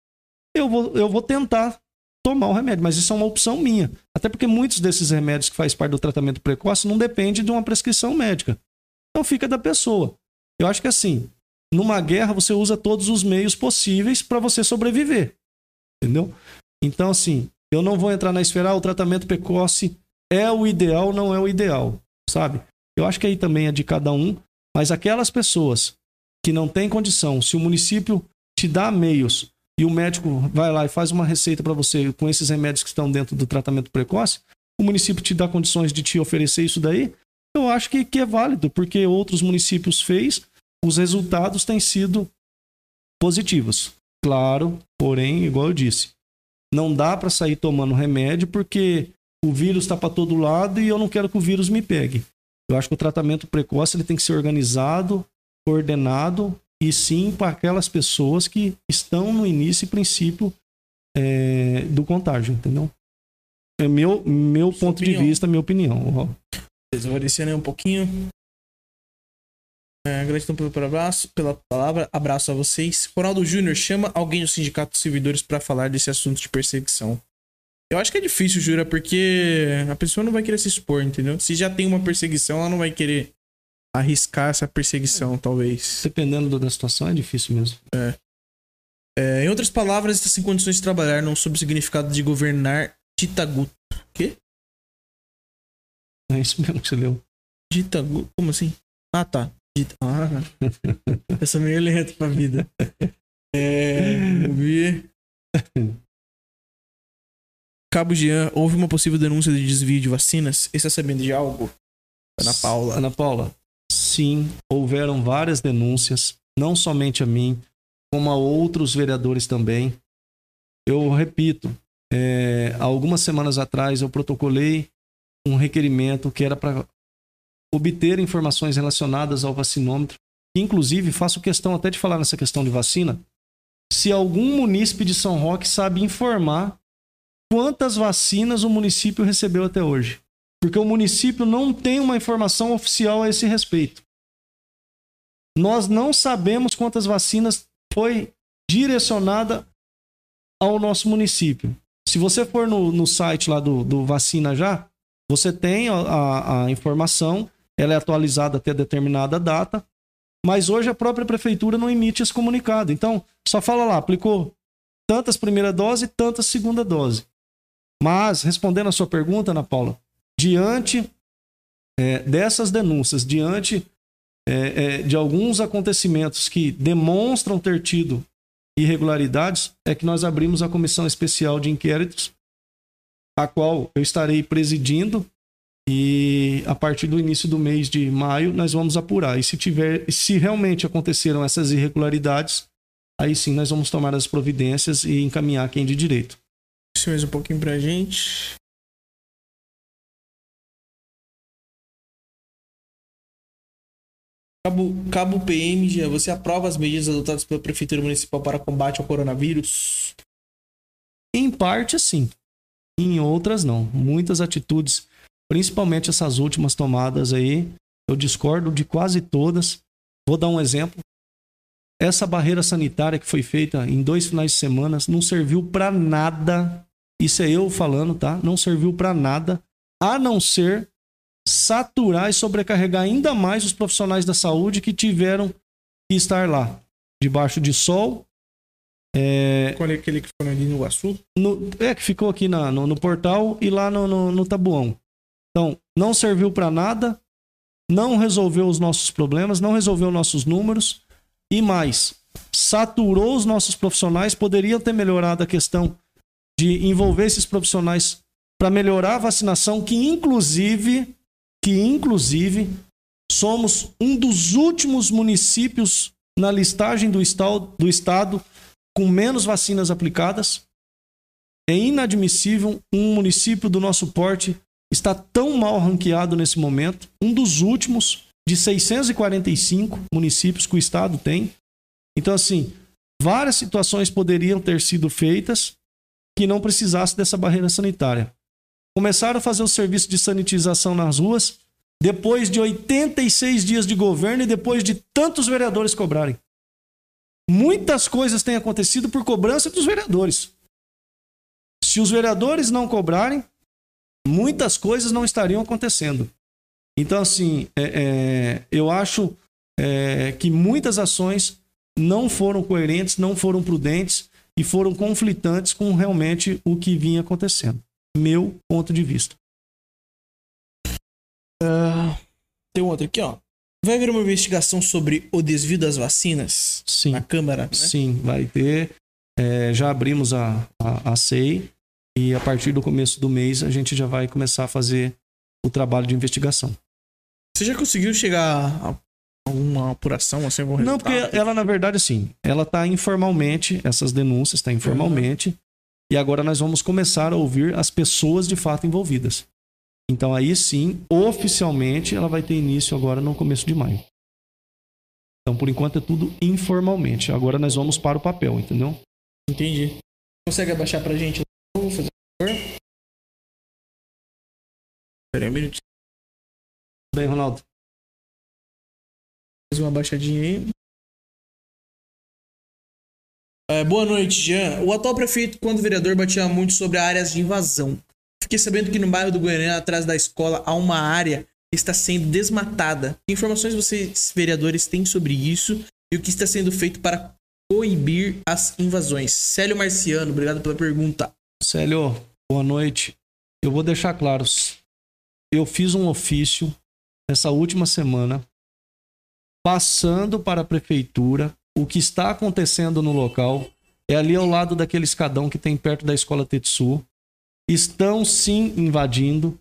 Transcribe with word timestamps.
eu 0.55 0.67
vou, 0.67 0.97
eu 0.97 1.07
vou 1.07 1.21
tentar 1.21 1.79
tomar 2.23 2.47
o 2.47 2.53
remédio, 2.53 2.83
mas 2.83 2.97
isso 2.97 3.13
é 3.13 3.15
uma 3.15 3.25
opção 3.25 3.57
minha. 3.57 3.91
Até 4.15 4.29
porque 4.29 4.47
muitos 4.47 4.79
desses 4.79 5.09
remédios 5.09 5.49
que 5.49 5.55
faz 5.55 5.73
parte 5.73 5.91
do 5.91 5.99
tratamento 5.99 6.41
precoce 6.41 6.87
não 6.87 6.97
dependem 6.97 7.43
de 7.43 7.51
uma 7.51 7.63
prescrição 7.63 8.13
médica. 8.13 8.59
Então 9.09 9.23
fica 9.23 9.47
da 9.47 9.57
pessoa. 9.57 10.15
Eu 10.61 10.67
acho 10.67 10.81
que 10.81 10.87
assim, 10.87 11.29
numa 11.73 11.99
guerra 11.99 12.33
você 12.33 12.53
usa 12.53 12.77
todos 12.77 13.09
os 13.09 13.23
meios 13.23 13.55
possíveis 13.55 14.21
para 14.21 14.39
você 14.39 14.63
sobreviver. 14.63 15.35
Entendeu? 16.03 16.33
Então, 16.83 17.09
assim, 17.09 17.49
eu 17.73 17.81
não 17.81 17.97
vou 17.97 18.11
entrar 18.11 18.31
na 18.31 18.41
esfera, 18.41 18.69
ah, 18.69 18.75
o 18.75 18.81
tratamento 18.81 19.25
precoce 19.27 19.97
é 20.31 20.51
o 20.51 20.67
ideal, 20.67 21.13
não 21.13 21.33
é 21.33 21.39
o 21.39 21.47
ideal, 21.47 21.99
sabe? 22.29 22.61
Eu 22.97 23.05
acho 23.05 23.19
que 23.19 23.27
aí 23.27 23.35
também 23.35 23.67
é 23.67 23.71
de 23.71 23.83
cada 23.83 24.11
um, 24.11 24.37
mas 24.75 24.91
aquelas 24.91 25.29
pessoas 25.29 25.95
que 26.43 26.51
não 26.51 26.67
têm 26.67 26.89
condição, 26.89 27.41
se 27.41 27.55
o 27.55 27.59
município 27.59 28.23
te 28.57 28.67
dá 28.67 28.91
meios 28.91 29.51
e 29.79 29.85
o 29.85 29.89
médico 29.89 30.39
vai 30.53 30.71
lá 30.71 30.85
e 30.85 30.89
faz 30.89 31.11
uma 31.11 31.25
receita 31.25 31.63
para 31.63 31.73
você 31.73 32.11
com 32.13 32.29
esses 32.29 32.49
remédios 32.49 32.83
que 32.83 32.89
estão 32.89 33.11
dentro 33.11 33.35
do 33.35 33.47
tratamento 33.47 33.91
precoce, 33.91 34.39
o 34.79 34.83
município 34.83 35.23
te 35.23 35.33
dá 35.33 35.47
condições 35.47 35.93
de 35.93 36.03
te 36.03 36.19
oferecer 36.19 36.63
isso 36.63 36.79
daí, 36.79 37.13
eu 37.55 37.69
acho 37.69 37.89
que, 37.89 38.05
que 38.05 38.19
é 38.19 38.25
válido, 38.25 38.69
porque 38.69 39.05
outros 39.05 39.41
municípios 39.41 40.01
fez, 40.01 40.41
os 40.83 40.97
resultados 40.97 41.63
têm 41.65 41.79
sido 41.79 42.29
positivos. 43.21 43.93
Claro, 44.23 44.79
porém, 44.99 45.43
igual 45.45 45.67
eu 45.67 45.73
disse, 45.73 46.09
não 46.73 46.93
dá 46.93 47.17
para 47.17 47.29
sair 47.29 47.55
tomando 47.55 47.93
remédio 47.93 48.47
porque 48.47 49.09
o 49.43 49.51
vírus 49.51 49.83
está 49.83 49.97
para 49.97 50.13
todo 50.13 50.35
lado 50.35 50.79
e 50.79 50.87
eu 50.87 50.97
não 50.97 51.09
quero 51.09 51.27
que 51.27 51.37
o 51.37 51.41
vírus 51.41 51.69
me 51.69 51.81
pegue. 51.81 52.23
Eu 52.69 52.77
acho 52.77 52.87
que 52.87 52.93
o 52.93 52.97
tratamento 52.97 53.47
precoce 53.47 53.97
ele 53.97 54.03
tem 54.03 54.15
que 54.15 54.23
ser 54.23 54.33
organizado, 54.33 55.25
coordenado 55.67 56.57
e 56.81 56.93
sim 56.93 57.31
para 57.35 57.49
aquelas 57.49 57.89
pessoas 57.89 58.47
que 58.47 58.75
estão 58.89 59.33
no 59.33 59.45
início 59.45 59.85
e 59.85 59.89
princípio 59.89 60.53
é, 61.17 61.81
do 61.85 62.03
contágio, 62.03 62.53
entendeu? 62.53 62.89
É 63.79 63.87
meu, 63.87 64.23
meu 64.23 64.71
Sua 64.71 64.79
ponto 64.79 64.99
opinião. 64.99 65.21
de 65.21 65.27
vista, 65.27 65.47
minha 65.47 65.59
opinião. 65.59 66.29
vou 66.93 67.19
descendo 67.19 67.49
aí 67.49 67.55
um 67.55 67.61
pouquinho. 67.61 68.07
É, 70.05 70.25
gratidão 70.25 70.55
pelo, 70.55 70.71
pelo 70.71 70.85
abraço, 70.87 71.29
pela 71.29 71.53
palavra. 71.69 72.09
Abraço 72.11 72.51
a 72.51 72.55
vocês. 72.55 73.09
Ronaldo 73.15 73.45
Júnior, 73.45 73.75
chama 73.75 74.11
alguém 74.15 74.41
do 74.41 74.47
Sindicato 74.47 74.91
dos 74.91 75.01
Servidores 75.01 75.41
pra 75.41 75.59
falar 75.59 75.89
desse 75.89 76.09
assunto 76.09 76.41
de 76.41 76.49
perseguição. 76.49 77.21
Eu 77.91 77.99
acho 77.99 78.11
que 78.11 78.17
é 78.17 78.21
difícil, 78.21 78.61
Jura, 78.61 78.85
porque 78.85 79.67
a 79.91 79.95
pessoa 79.95 80.23
não 80.23 80.31
vai 80.31 80.41
querer 80.41 80.57
se 80.57 80.67
expor, 80.67 81.03
entendeu? 81.03 81.39
Se 81.39 81.53
já 81.53 81.69
tem 81.69 81.85
uma 81.85 81.99
perseguição, 81.99 82.59
ela 82.59 82.69
não 82.69 82.77
vai 82.77 82.89
querer 82.89 83.33
arriscar 83.93 84.49
essa 84.49 84.67
perseguição, 84.67 85.37
talvez. 85.37 85.99
Dependendo 86.01 86.57
da 86.57 86.69
situação, 86.69 87.09
é 87.09 87.13
difícil 87.13 87.53
mesmo. 87.53 87.77
É, 89.19 89.43
em 89.43 89.49
outras 89.49 89.69
palavras, 89.69 90.17
está 90.17 90.29
sem 90.29 90.41
condições 90.41 90.77
de 90.77 90.81
trabalhar, 90.81 91.21
não 91.21 91.35
sob 91.35 91.55
o 91.55 91.59
significado 91.59 92.11
de 92.11 92.23
governar 92.23 92.95
Ditaguto. 93.19 93.75
Quê? 94.13 94.37
É 96.31 96.39
isso 96.39 96.61
mesmo 96.61 96.79
que 96.79 96.87
você 96.87 96.95
leu. 96.95 97.21
Ditaguto? 97.71 98.29
Como 98.39 98.51
assim? 98.51 98.73
Ah, 99.13 99.25
tá. 99.25 99.51
Dita... 99.77 99.95
Ah, 100.01 100.29
eu 101.39 101.47
sou 101.47 101.61
meio 101.61 101.79
lento 101.79 102.15
pra 102.15 102.27
vida. 102.27 102.69
É. 103.55 104.45
Eu 104.45 104.53
vi. 104.53 105.09
Cabo 107.93 108.15
Jean, 108.15 108.51
houve 108.53 108.75
uma 108.75 108.87
possível 108.87 109.19
denúncia 109.19 109.51
de 109.51 109.65
desvio 109.65 109.99
de 109.99 110.07
vacinas? 110.07 110.69
Você 110.71 110.77
está 110.77 110.89
sabendo 110.89 111.21
de 111.21 111.33
algo? 111.33 111.69
Ana 112.39 112.53
Paula. 112.53 112.95
Ana 112.95 113.11
Paula, 113.11 113.55
sim, 113.91 114.49
houveram 114.71 115.21
várias 115.23 115.59
denúncias, 115.59 116.37
não 116.57 116.75
somente 116.75 117.21
a 117.21 117.25
mim, 117.25 117.61
como 118.13 118.29
a 118.29 118.35
outros 118.35 118.95
vereadores 118.95 119.45
também. 119.45 119.93
Eu 120.87 121.09
repito, 121.09 121.75
é, 122.13 122.75
algumas 122.79 123.21
semanas 123.21 123.57
atrás 123.57 124.01
eu 124.01 124.09
protocolei 124.09 124.89
um 125.45 125.55
requerimento 125.55 126.31
que 126.31 126.43
era 126.43 126.55
para 126.55 126.85
obter 127.73 128.19
informações 128.19 128.75
relacionadas 128.75 129.43
ao 129.43 129.53
vacinômetro. 129.53 130.17
Inclusive, 130.55 131.11
faço 131.11 131.39
questão 131.39 131.73
até 131.73 131.89
de 131.89 131.97
falar 131.97 132.17
nessa 132.17 132.35
questão 132.35 132.63
de 132.63 132.69
vacina. 132.69 133.19
Se 133.91 134.11
algum 134.11 134.57
munícipe 134.57 135.05
de 135.05 135.13
São 135.13 135.37
Roque 135.37 135.67
sabe 135.67 136.01
informar 136.01 136.77
quantas 137.51 137.95
vacinas 137.95 138.63
o 138.63 138.69
município 138.69 139.25
recebeu 139.25 139.65
até 139.65 139.83
hoje. 139.83 140.21
Porque 140.61 140.77
o 140.77 140.85
município 140.85 141.45
não 141.45 141.73
tem 141.73 141.99
uma 141.99 142.15
informação 142.15 142.73
oficial 142.73 143.23
a 143.23 143.29
esse 143.29 143.45
respeito. 143.45 144.03
Nós 145.57 145.87
não 145.87 146.13
sabemos 146.13 146.75
quantas 146.75 147.05
vacinas 147.05 147.67
foi 147.93 148.33
direcionada 148.69 149.67
ao 150.61 150.79
nosso 150.79 151.09
município. 151.09 151.75
Se 152.07 152.17
você 152.17 152.45
for 152.45 152.67
no, 152.67 152.91
no 152.91 153.07
site 153.07 153.49
lá 153.49 153.59
do, 153.59 153.83
do 153.83 154.05
Vacina 154.05 154.55
Já, 154.55 154.87
você 155.29 155.51
tem 155.51 155.89
a, 155.89 155.93
a, 155.93 156.65
a 156.65 156.71
informação, 156.71 157.49
ela 157.77 157.93
é 157.93 157.97
atualizada 157.97 158.57
até 158.57 158.73
determinada 158.73 159.39
data, 159.39 159.85
mas 160.45 160.69
hoje 160.69 160.89
a 160.89 160.95
própria 160.95 161.25
prefeitura 161.25 161.77
não 161.77 161.89
emite 161.89 162.23
esse 162.23 162.33
comunicado. 162.33 162.91
Então, 162.91 163.23
só 163.47 163.61
fala 163.61 163.85
lá, 163.85 163.97
aplicou 163.97 164.55
tantas 165.07 165.37
primeira 165.37 165.71
dose 165.71 166.07
tantas 166.07 166.45
segunda 166.45 166.83
dose. 166.83 167.25
Mas, 168.01 168.41
respondendo 168.41 168.87
a 168.87 168.91
sua 168.91 169.05
pergunta, 169.05 169.51
Ana 169.51 169.63
Paula, 169.63 169.99
diante 170.39 171.09
é, 171.99 172.19
dessas 172.19 172.71
denúncias, 172.71 173.25
diante 173.25 173.85
é, 174.47 174.53
é, 174.53 175.01
de 175.03 175.15
alguns 175.15 175.61
acontecimentos 175.61 176.49
que 176.49 176.71
demonstram 176.71 177.59
ter 177.59 177.81
tido 177.81 178.25
irregularidades, 178.77 179.73
é 179.85 179.93
que 179.93 180.05
nós 180.05 180.23
abrimos 180.23 180.63
a 180.63 180.69
comissão 180.69 181.05
especial 181.05 181.59
de 181.59 181.69
inquéritos 181.69 182.33
a 183.37 183.47
qual 183.47 183.89
eu 183.95 184.01
estarei 184.01 184.43
presidindo 184.43 185.25
e 185.89 186.63
a 186.67 186.75
partir 186.75 187.07
do 187.07 187.19
início 187.19 187.49
do 187.49 187.57
mês 187.57 187.89
de 187.89 188.09
maio 188.09 188.53
nós 188.53 188.73
vamos 188.73 188.97
apurar. 188.97 189.39
E 189.39 189.43
se 189.43 189.57
tiver, 189.57 190.09
se 190.11 190.37
realmente 190.37 190.85
aconteceram 190.85 191.43
essas 191.43 191.71
irregularidades, 191.71 192.67
aí 193.19 193.35
sim 193.35 193.53
nós 193.53 193.69
vamos 193.69 193.89
tomar 193.89 194.13
as 194.15 194.27
providências 194.27 195.03
e 195.03 195.21
encaminhar 195.21 195.69
quem 195.69 195.85
de 195.85 195.95
direito. 195.95 196.37
Isso 196.95 197.09
mesmo 197.09 197.27
um 197.27 197.31
pouquinho 197.31 197.59
pra 197.59 197.79
gente. 197.79 198.55
Cabo, 204.63 204.93
Cabo 205.11 205.39
PM, 205.39 205.89
Jean, 205.89 206.07
você 206.07 206.29
aprova 206.29 206.67
as 206.67 206.77
medidas 206.77 207.09
adotadas 207.09 207.43
pela 207.43 207.59
Prefeitura 207.59 208.01
Municipal 208.01 208.41
para 208.41 208.59
combate 208.59 209.01
ao 209.01 209.07
coronavírus? 209.07 210.13
Em 211.35 211.49
parte, 211.49 211.99
sim. 211.99 212.29
Em 212.99 213.19
outras, 213.19 213.63
não. 213.63 213.85
Muitas 213.85 214.39
atitudes, 214.39 215.07
principalmente 215.51 216.09
essas 216.09 216.37
últimas 216.39 216.73
tomadas 216.75 217.33
aí, 217.33 217.69
eu 218.09 218.15
discordo 218.15 218.71
de 218.71 218.85
quase 218.85 219.19
todas. 219.19 219.79
Vou 220.25 220.37
dar 220.37 220.47
um 220.47 220.61
exemplo. 220.61 220.97
Essa 222.01 222.25
barreira 222.25 222.63
sanitária 222.63 223.19
que 223.19 223.25
foi 223.25 223.43
feita 223.43 223.85
em 223.85 224.01
dois 224.01 224.27
finais 224.27 224.51
de 224.51 224.57
semana 224.57 224.97
não 225.09 225.21
serviu 225.21 225.61
para 225.61 225.91
nada. 225.91 226.87
Isso 227.21 227.43
é 227.43 227.49
eu 227.49 227.69
falando, 227.69 228.15
tá? 228.15 228.39
Não 228.41 228.55
serviu 228.55 228.93
para 228.93 229.13
nada, 229.13 229.61
a 230.01 230.17
não 230.17 230.39
ser 230.39 230.87
saturar 231.45 232.29
e 232.29 232.33
sobrecarregar 232.33 233.01
ainda 233.03 233.33
mais 233.33 233.65
os 233.65 233.73
profissionais 233.73 234.23
da 234.23 234.33
saúde 234.33 234.79
que 234.79 234.93
tiveram 234.93 235.49
que 236.09 236.15
estar 236.15 236.47
lá, 236.47 236.79
debaixo 237.21 237.59
de 237.59 237.73
sol. 237.73 238.25
É, 239.13 239.73
Qual 239.75 239.89
é 239.91 239.95
aquele 239.95 240.21
que 240.21 240.29
foi 240.41 240.49
ali 240.49 240.63
no 240.63 240.75
Iguaçu? 240.77 241.19
no- 241.37 241.69
é, 241.77 241.93
que 241.93 242.01
ficou 242.01 242.29
aqui 242.29 242.47
na- 242.47 242.71
no, 242.71 242.87
no 242.87 242.95
portal 242.97 243.57
e 243.59 243.69
lá 243.69 243.91
no, 243.91 244.07
no, 244.07 244.31
no 244.31 244.45
Tabuão. 244.45 244.95
Então, 245.51 245.77
não 245.97 246.13
serviu 246.13 246.51
para 246.51 246.71
nada, 246.71 247.19
não 247.89 248.17
resolveu 248.17 248.67
os 248.67 248.79
nossos 248.79 249.11
problemas, 249.11 249.59
não 249.59 249.73
resolveu 249.73 250.09
nossos 250.09 250.45
números 250.45 251.01
e 251.51 251.61
mais, 251.61 252.15
saturou 252.53 253.35
os 253.35 253.45
nossos 253.45 253.75
profissionais. 253.75 254.33
Poderia 254.33 254.79
ter 254.79 254.93
melhorado 254.93 255.43
a 255.43 255.47
questão 255.47 255.97
de 256.57 256.87
envolver 256.87 257.25
esses 257.25 257.45
profissionais 257.45 258.23
para 258.59 258.69
melhorar 258.69 259.15
a 259.15 259.19
vacinação, 259.19 259.83
que 259.83 259.95
inclusive, 259.95 261.15
que 261.63 261.81
inclusive 261.81 262.69
somos 263.31 263.91
um 263.99 264.15
dos 264.15 264.53
últimos 264.53 265.09
municípios 265.09 266.13
na 266.37 266.51
listagem 266.51 267.09
do 267.09 267.21
estado, 267.21 267.73
do 267.77 267.89
estado 267.89 268.41
com 268.95 269.07
menos 269.07 269.45
vacinas 269.45 269.91
aplicadas. 269.91 270.63
É 271.69 271.75
inadmissível 271.75 272.81
um 272.93 273.15
município 273.15 273.69
do 273.69 273.79
nosso 273.79 274.07
porte 274.07 274.55
estar 274.91 275.15
tão 275.15 275.55
mal 275.57 275.79
ranqueado 275.79 276.35
nesse 276.35 276.59
momento, 276.59 277.07
um 277.21 277.33
dos 277.33 277.61
últimos 277.61 278.25
de 278.47 278.57
645 278.57 279.99
municípios 280.13 280.65
que 280.65 280.75
o 280.75 280.77
estado 280.77 281.17
tem. 281.17 281.53
Então 282.17 282.33
assim, 282.33 282.73
várias 283.21 283.55
situações 283.55 284.09
poderiam 284.09 284.59
ter 284.59 284.81
sido 284.81 285.09
feitas 285.09 285.73
que 286.37 286.45
não 286.45 286.59
precisasse 286.59 287.15
dessa 287.15 287.37
barreira 287.37 287.69
sanitária. 287.69 288.33
Começaram 288.95 289.37
a 289.37 289.41
fazer 289.41 289.63
o 289.63 289.67
serviço 289.67 290.09
de 290.09 290.17
sanitização 290.17 290.93
nas 290.93 291.19
ruas 291.19 291.59
depois 292.01 292.49
de 292.49 292.59
86 292.59 293.63
dias 293.63 293.85
de 293.85 293.93
governo 293.93 294.43
e 294.43 294.47
depois 294.47 294.83
de 294.83 294.95
tantos 295.13 295.47
vereadores 295.47 295.93
cobrarem. 295.93 296.37
Muitas 297.49 298.07
coisas 298.07 298.41
têm 298.41 298.55
acontecido 298.55 299.07
por 299.07 299.23
cobrança 299.23 299.69
dos 299.69 299.85
vereadores. 299.85 300.51
Se 301.83 301.99
os 301.99 302.09
vereadores 302.09 302.71
não 302.71 302.87
cobrarem, 302.87 303.43
muitas 304.27 304.77
coisas 304.77 305.11
não 305.11 305.25
estariam 305.25 305.61
acontecendo. 305.61 306.29
Então, 306.97 307.21
assim, 307.21 307.67
é, 307.75 307.83
é, 307.83 308.63
eu 308.71 308.91
acho 308.91 309.35
é, 309.79 310.31
que 310.33 310.49
muitas 310.51 310.99
ações 310.99 311.59
não 311.97 312.29
foram 312.29 312.63
coerentes, 312.63 313.17
não 313.17 313.35
foram 313.35 313.63
prudentes 313.63 314.29
e 314.57 314.63
foram 314.63 314.93
conflitantes 314.93 315.73
com 315.73 315.93
realmente 315.93 316.61
o 316.65 316.75
que 316.75 316.97
vinha 316.97 317.21
acontecendo. 317.21 317.81
Meu 318.15 318.55
ponto 318.69 318.91
de 318.91 319.03
vista. 319.03 319.35
Tem 322.73 322.83
outro 322.83 323.05
aqui, 323.05 323.21
ó. 323.21 323.37
Vai 323.83 323.95
haver 323.95 324.09
uma 324.09 324.21
investigação 324.21 324.81
sobre 324.81 325.27
o 325.31 325.41
desvio 325.41 325.77
das 325.77 325.97
vacinas 325.97 326.83
Sim. 326.85 327.11
na 327.11 327.21
Câmara, 327.21 327.63
né? 327.63 327.69
Sim, 327.73 328.19
vai 328.23 328.45
ter. 328.45 328.91
É, 329.37 329.73
já 329.73 329.89
abrimos 329.89 330.33
a, 330.33 330.67
a, 330.79 331.11
a 331.11 331.15
SEI 331.15 331.69
e 332.17 332.33
a 332.33 332.39
partir 332.39 332.71
do 332.71 332.81
começo 332.81 333.19
do 333.19 333.29
mês 333.29 333.63
a 333.63 333.69
gente 333.69 333.95
já 333.95 334.05
vai 334.05 334.27
começar 334.27 334.65
a 334.65 334.67
fazer 334.67 335.15
o 335.65 335.69
trabalho 335.69 336.07
de 336.07 336.15
investigação. 336.15 336.75
Você 337.55 337.65
já 337.65 337.75
conseguiu 337.75 338.13
chegar 338.13 338.67
a 338.83 338.97
alguma 339.47 339.91
apuração, 339.91 340.45
assim, 340.47 340.61
algum 340.61 340.77
Não, 340.77 340.97
porque 340.97 341.35
ela, 341.35 341.53
na 341.53 341.63
verdade, 341.63 341.97
assim, 341.97 342.29
ela 342.43 342.63
está 342.63 342.87
informalmente, 342.87 343.81
essas 343.83 344.11
denúncias 344.11 344.59
estão 344.59 344.73
informalmente, 344.73 345.57
e 346.11 346.17
agora 346.17 346.43
nós 346.43 346.59
vamos 346.59 346.81
começar 346.81 347.33
a 347.33 347.35
ouvir 347.35 347.75
as 347.75 347.89
pessoas 347.89 348.47
de 348.47 348.55
fato 348.55 348.85
envolvidas. 348.85 349.45
Então 350.09 350.35
aí 350.35 350.55
sim, 350.55 351.05
oficialmente, 351.09 352.15
ela 352.15 352.27
vai 352.27 352.41
ter 352.41 352.55
início 352.55 352.97
agora 352.97 353.21
no 353.21 353.33
começo 353.33 353.65
de 353.65 353.73
maio. 353.73 354.03
Então, 355.41 355.57
por 355.57 355.69
enquanto, 355.69 355.97
é 355.97 356.01
tudo 356.01 356.31
informalmente. 356.41 357.31
Agora 357.31 357.57
nós 357.57 357.75
vamos 357.75 357.97
para 357.97 358.17
o 358.17 358.21
papel, 358.21 358.59
entendeu? 358.59 358.99
Entendi. 359.49 359.97
Consegue 360.47 360.71
abaixar 360.71 361.01
pra 361.01 361.15
gente? 361.15 361.41
Vou 361.75 361.89
fazer 361.89 362.09
um 365.47 365.51
minutinho. 365.51 365.81
Bem, 367.15 367.25
Ronaldo. 367.25 367.61
Mais 369.71 369.79
uma 369.79 369.91
baixadinha 369.91 370.41
aí. 370.41 370.67
É, 373.69 373.83
boa 373.85 374.05
noite, 374.05 374.33
Jean. 374.33 374.81
O 374.81 374.91
atual 374.91 375.15
prefeito, 375.15 375.57
quando 375.59 375.81
vereador, 375.81 376.15
batia 376.15 376.47
muito 376.47 376.73
sobre 376.73 376.97
áreas 376.97 377.31
de 377.31 377.39
invasão. 377.39 377.97
Fiquei 378.43 378.59
sabendo 378.59 378.91
que 378.91 378.99
no 378.99 379.09
bairro 379.09 379.31
do 379.31 379.39
Goiânia, 379.39 379.77
atrás 379.77 380.05
da 380.05 380.15
escola, 380.15 380.61
há 380.65 380.73
uma 380.73 380.99
área 380.99 381.43
que 381.43 381.75
está 381.75 381.93
sendo 381.93 382.29
desmatada. 382.29 383.17
Que 383.25 383.33
informações 383.33 383.73
vocês, 383.73 384.33
vereadores, 384.35 384.87
têm 384.87 385.05
sobre 385.05 385.33
isso 385.33 385.85
e 386.13 386.17
o 386.17 386.21
que 386.21 386.29
está 386.29 386.45
sendo 386.45 386.71
feito 386.71 386.99
para 386.99 387.33
coibir 387.71 388.41
as 388.45 388.77
invasões? 388.77 389.31
Célio 389.31 389.77
Marciano, 389.77 390.31
obrigado 390.31 390.59
pela 390.59 390.75
pergunta. 390.75 391.33
Célio, 391.63 392.15
boa 392.51 392.63
noite. 392.63 393.15
Eu 393.63 393.71
vou 393.71 393.83
deixar 393.83 394.15
claro. 394.15 394.43
Eu 395.53 395.65
fiz 395.65 395.93
um 395.93 396.07
ofício 396.07 396.73
essa 397.29 397.51
última 397.51 397.85
semana 397.85 398.43
passando 399.63 400.39
para 400.39 400.61
a 400.61 400.65
prefeitura 400.65 401.55
o 401.77 401.85
que 401.85 401.99
está 401.99 402.31
acontecendo 402.31 403.03
no 403.03 403.11
local. 403.11 403.69
É 404.09 404.15
ali 404.15 404.35
ao 404.35 404.47
lado 404.47 404.75
daquele 404.75 405.03
escadão 405.03 405.49
que 405.49 405.59
tem 405.59 405.77
perto 405.77 406.03
da 406.03 406.15
escola 406.15 406.45
Tetsu. 406.45 407.05
Estão 407.69 408.25
sim 408.25 408.73
invadindo. 408.75 409.57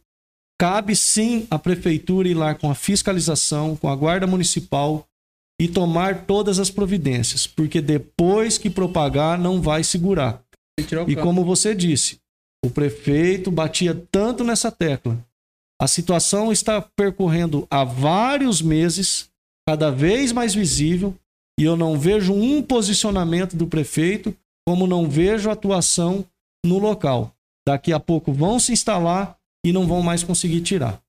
Cabe 0.59 0.97
sim 0.97 1.47
a 1.51 1.59
prefeitura 1.59 2.29
ir 2.29 2.35
lá 2.35 2.55
com 2.55 2.71
a 2.71 2.75
fiscalização, 2.75 3.77
com 3.77 3.89
a 3.89 3.95
guarda 3.95 4.27
municipal 4.27 5.07
e 5.61 5.69
tomar 5.69 6.25
todas 6.25 6.59
as 6.59 6.71
providências, 6.71 7.47
porque 7.47 7.83
depois 7.83 8.57
que 8.57 8.71
propagar 8.71 9.39
não 9.39 9.61
vai 9.61 9.85
segurar. 9.85 10.43
E 11.09 11.17
como 11.17 11.45
você 11.45 11.75
disse, 11.75 12.21
o 12.65 12.71
prefeito 12.71 13.51
batia 13.51 13.95
tanto 14.11 14.45
nessa 14.45 14.71
tecla. 14.71 15.19
A 15.81 15.87
situação 15.87 16.53
está 16.53 16.81
percorrendo 16.81 17.67
há 17.71 17.85
vários 17.85 18.61
meses, 18.61 19.31
cada 19.67 19.91
vez 19.91 20.31
mais 20.31 20.55
visível, 20.55 21.17
e 21.59 21.65
eu 21.65 21.77
não 21.77 21.99
vejo 21.99 22.35
um 22.35 22.63
posicionamento 22.63 23.57
do 23.57 23.67
prefeito, 23.67 24.37
como 24.67 24.87
não 24.87 25.09
vejo 25.09 25.51
atuação 25.51 26.25
no 26.65 26.79
local. 26.79 27.35
Daqui 27.67 27.93
a 27.93 28.01
pouco 28.01 28.33
vão 28.33 28.59
se 28.59 28.73
instalar 28.73 29.39
e 29.65 29.73
não 29.73 29.87
vão 29.87 30.03
mais 30.03 30.23
conseguir 30.23 30.61
tirar. 30.61 31.03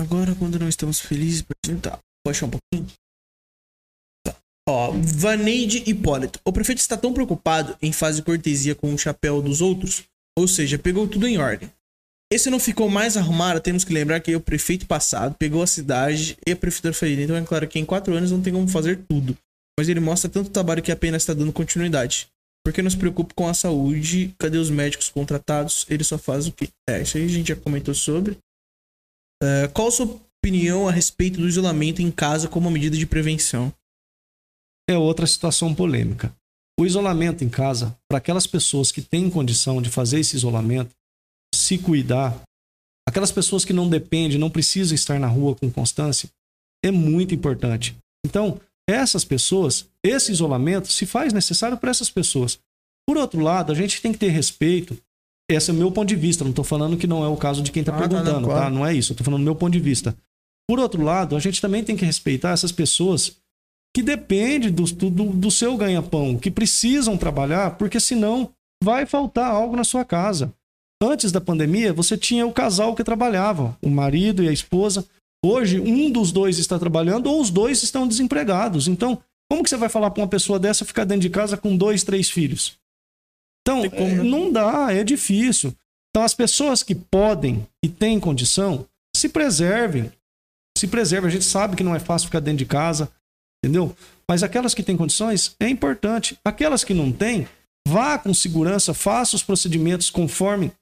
Agora, 0.00 0.34
quando 0.34 0.58
não 0.58 0.68
estamos 0.68 1.00
felizes, 1.00 1.44
tá. 1.80 1.98
Baixa 2.26 2.46
um 2.46 2.50
pouquinho. 2.50 2.86
Ó, 4.68 4.92
Vaneide 4.92 5.82
Hipólito. 5.86 6.40
O 6.44 6.52
prefeito 6.52 6.78
está 6.78 6.96
tão 6.96 7.12
preocupado 7.12 7.76
em 7.82 7.92
fazer 7.92 8.22
cortesia 8.22 8.74
com 8.74 8.92
o 8.94 8.98
chapéu 8.98 9.42
dos 9.42 9.60
outros, 9.60 10.04
ou 10.38 10.46
seja, 10.46 10.78
pegou 10.78 11.08
tudo 11.08 11.26
em 11.26 11.38
ordem. 11.38 11.70
Esse 12.32 12.48
não 12.48 12.58
ficou 12.58 12.88
mais 12.88 13.16
arrumado, 13.16 13.60
temos 13.60 13.84
que 13.84 13.92
lembrar 13.92 14.20
que 14.20 14.34
o 14.34 14.40
prefeito 14.40 14.86
passado 14.86 15.34
pegou 15.38 15.62
a 15.62 15.66
cidade 15.66 16.38
e 16.46 16.52
a 16.52 16.56
prefeitura 16.56 16.94
ferida. 16.94 17.22
Então 17.22 17.36
é 17.36 17.42
claro 17.42 17.68
que 17.68 17.78
em 17.78 17.84
quatro 17.84 18.14
anos 18.14 18.30
não 18.30 18.40
tem 18.40 18.52
como 18.52 18.66
fazer 18.68 19.00
tudo. 19.08 19.36
Mas 19.78 19.88
ele 19.88 20.00
mostra 20.00 20.30
tanto 20.30 20.50
trabalho 20.50 20.82
que 20.82 20.92
apenas 20.92 21.22
está 21.22 21.34
dando 21.34 21.52
continuidade. 21.52 22.28
Porque 22.64 22.80
não 22.80 22.90
se 22.90 22.96
preocupa 22.96 23.34
com 23.34 23.48
a 23.48 23.54
saúde? 23.54 24.34
Cadê 24.38 24.56
os 24.56 24.70
médicos 24.70 25.10
contratados? 25.10 25.84
Ele 25.90 26.04
só 26.04 26.16
faz 26.16 26.46
o 26.46 26.52
quê? 26.52 26.68
É, 26.88 27.02
isso 27.02 27.16
aí 27.16 27.24
a 27.24 27.28
gente 27.28 27.48
já 27.48 27.56
comentou 27.56 27.92
sobre. 27.92 28.38
É, 29.42 29.68
qual 29.68 29.88
a 29.88 29.90
sua 29.90 30.18
opinião 30.38 30.88
a 30.88 30.92
respeito 30.92 31.40
do 31.40 31.48
isolamento 31.48 32.00
em 32.00 32.10
casa 32.10 32.48
como 32.48 32.68
uma 32.68 32.72
medida 32.72 32.96
de 32.96 33.04
prevenção? 33.04 33.72
É 34.92 34.98
outra 34.98 35.26
situação 35.26 35.74
polêmica. 35.74 36.34
o 36.80 36.86
isolamento 36.86 37.44
em 37.44 37.48
casa, 37.48 37.96
para 38.08 38.18
aquelas 38.18 38.46
pessoas 38.46 38.90
que 38.90 39.00
têm 39.02 39.30
condição 39.30 39.80
de 39.80 39.88
fazer 39.90 40.18
esse 40.20 40.34
isolamento, 40.36 40.90
se 41.54 41.78
cuidar, 41.78 42.40
aquelas 43.06 43.30
pessoas 43.30 43.64
que 43.64 43.72
não 43.72 43.88
dependem, 43.88 44.38
não 44.38 44.50
precisam 44.50 44.94
estar 44.94 45.18
na 45.20 45.28
rua 45.28 45.54
com 45.54 45.70
constância, 45.70 46.28
é 46.84 46.90
muito 46.90 47.34
importante. 47.34 47.94
Então, 48.26 48.58
essas 48.88 49.24
pessoas, 49.24 49.86
esse 50.04 50.32
isolamento 50.32 50.90
se 50.90 51.06
faz 51.06 51.32
necessário 51.32 51.76
para 51.76 51.90
essas 51.90 52.10
pessoas. 52.10 52.58
Por 53.06 53.16
outro 53.16 53.40
lado, 53.40 53.70
a 53.70 53.74
gente 53.74 54.00
tem 54.02 54.12
que 54.12 54.18
ter 54.18 54.30
respeito. 54.30 54.96
Esse 55.48 55.70
é 55.70 55.74
o 55.74 55.76
meu 55.76 55.92
ponto 55.92 56.08
de 56.08 56.16
vista. 56.16 56.42
Não 56.42 56.50
estou 56.50 56.64
falando 56.64 56.96
que 56.96 57.06
não 57.06 57.22
é 57.22 57.28
o 57.28 57.36
caso 57.36 57.62
de 57.62 57.70
quem 57.70 57.82
está 57.82 57.92
Ah, 57.94 58.00
tá, 58.00 58.08
perguntando, 58.08 58.40
não, 58.40 58.48
claro. 58.48 58.60
tá? 58.64 58.70
Não 58.70 58.86
é 58.86 58.94
isso. 58.94 59.12
Estou 59.12 59.24
falando 59.24 59.40
do 59.42 59.44
meu 59.44 59.54
ponto 59.54 59.72
de 59.72 59.80
vista. 59.80 60.16
Por 60.68 60.78
outro 60.80 61.02
lado, 61.02 61.36
a 61.36 61.40
gente 61.40 61.60
também 61.60 61.84
tem 61.84 61.96
que 61.96 62.04
respeitar 62.04 62.50
essas 62.50 62.72
pessoas 62.72 63.36
que 63.94 64.02
dependem 64.02 64.70
do, 64.70 64.84
do, 64.84 65.26
do 65.32 65.50
seu 65.50 65.76
ganha-pão, 65.76 66.38
que 66.38 66.50
precisam 66.50 67.16
trabalhar, 67.16 67.76
porque 67.76 68.00
senão 68.00 68.50
vai 68.82 69.04
faltar 69.06 69.50
algo 69.50 69.76
na 69.76 69.84
sua 69.84 70.04
casa. 70.04 70.52
Antes 71.02 71.32
da 71.32 71.40
pandemia, 71.40 71.92
você 71.92 72.16
tinha 72.16 72.46
o 72.46 72.52
casal 72.52 72.94
que 72.94 73.04
trabalhava, 73.04 73.76
o 73.82 73.90
marido 73.90 74.42
e 74.42 74.48
a 74.48 74.52
esposa. 74.52 75.04
Hoje, 75.44 75.80
um 75.80 76.10
dos 76.10 76.30
dois 76.30 76.58
está 76.58 76.78
trabalhando 76.78 77.26
ou 77.26 77.40
os 77.40 77.50
dois 77.50 77.82
estão 77.82 78.06
desempregados. 78.06 78.86
Então, 78.88 79.20
como 79.50 79.62
que 79.62 79.68
você 79.68 79.76
vai 79.76 79.88
falar 79.88 80.10
para 80.10 80.22
uma 80.22 80.28
pessoa 80.28 80.58
dessa 80.58 80.84
ficar 80.84 81.04
dentro 81.04 81.22
de 81.22 81.30
casa 81.30 81.56
com 81.56 81.76
dois, 81.76 82.04
três 82.04 82.30
filhos? 82.30 82.78
Então, 83.60 83.84
é, 83.84 83.88
né? 83.88 84.22
não 84.22 84.50
dá, 84.50 84.92
é 84.92 85.04
difícil. 85.04 85.74
Então, 86.10 86.22
as 86.24 86.34
pessoas 86.34 86.82
que 86.82 86.94
podem 86.94 87.66
e 87.84 87.88
têm 87.88 88.20
condição, 88.20 88.86
se 89.16 89.28
preservem. 89.28 90.10
Se 90.78 90.86
preservem. 90.86 91.28
A 91.28 91.32
gente 91.32 91.44
sabe 91.44 91.76
que 91.76 91.84
não 91.84 91.94
é 91.94 91.98
fácil 91.98 92.26
ficar 92.26 92.40
dentro 92.40 92.58
de 92.58 92.66
casa, 92.66 93.10
entendeu? 93.62 93.94
Mas 94.28 94.42
aquelas 94.42 94.74
que 94.74 94.82
têm 94.82 94.96
condições, 94.96 95.54
é 95.60 95.68
importante. 95.68 96.38
Aquelas 96.44 96.82
que 96.84 96.94
não 96.94 97.12
têm, 97.12 97.46
vá 97.86 98.18
com 98.18 98.32
segurança, 98.34 98.92
faça 98.92 99.36
os 99.36 99.42
procedimentos 99.42 100.10
conforme 100.10 100.72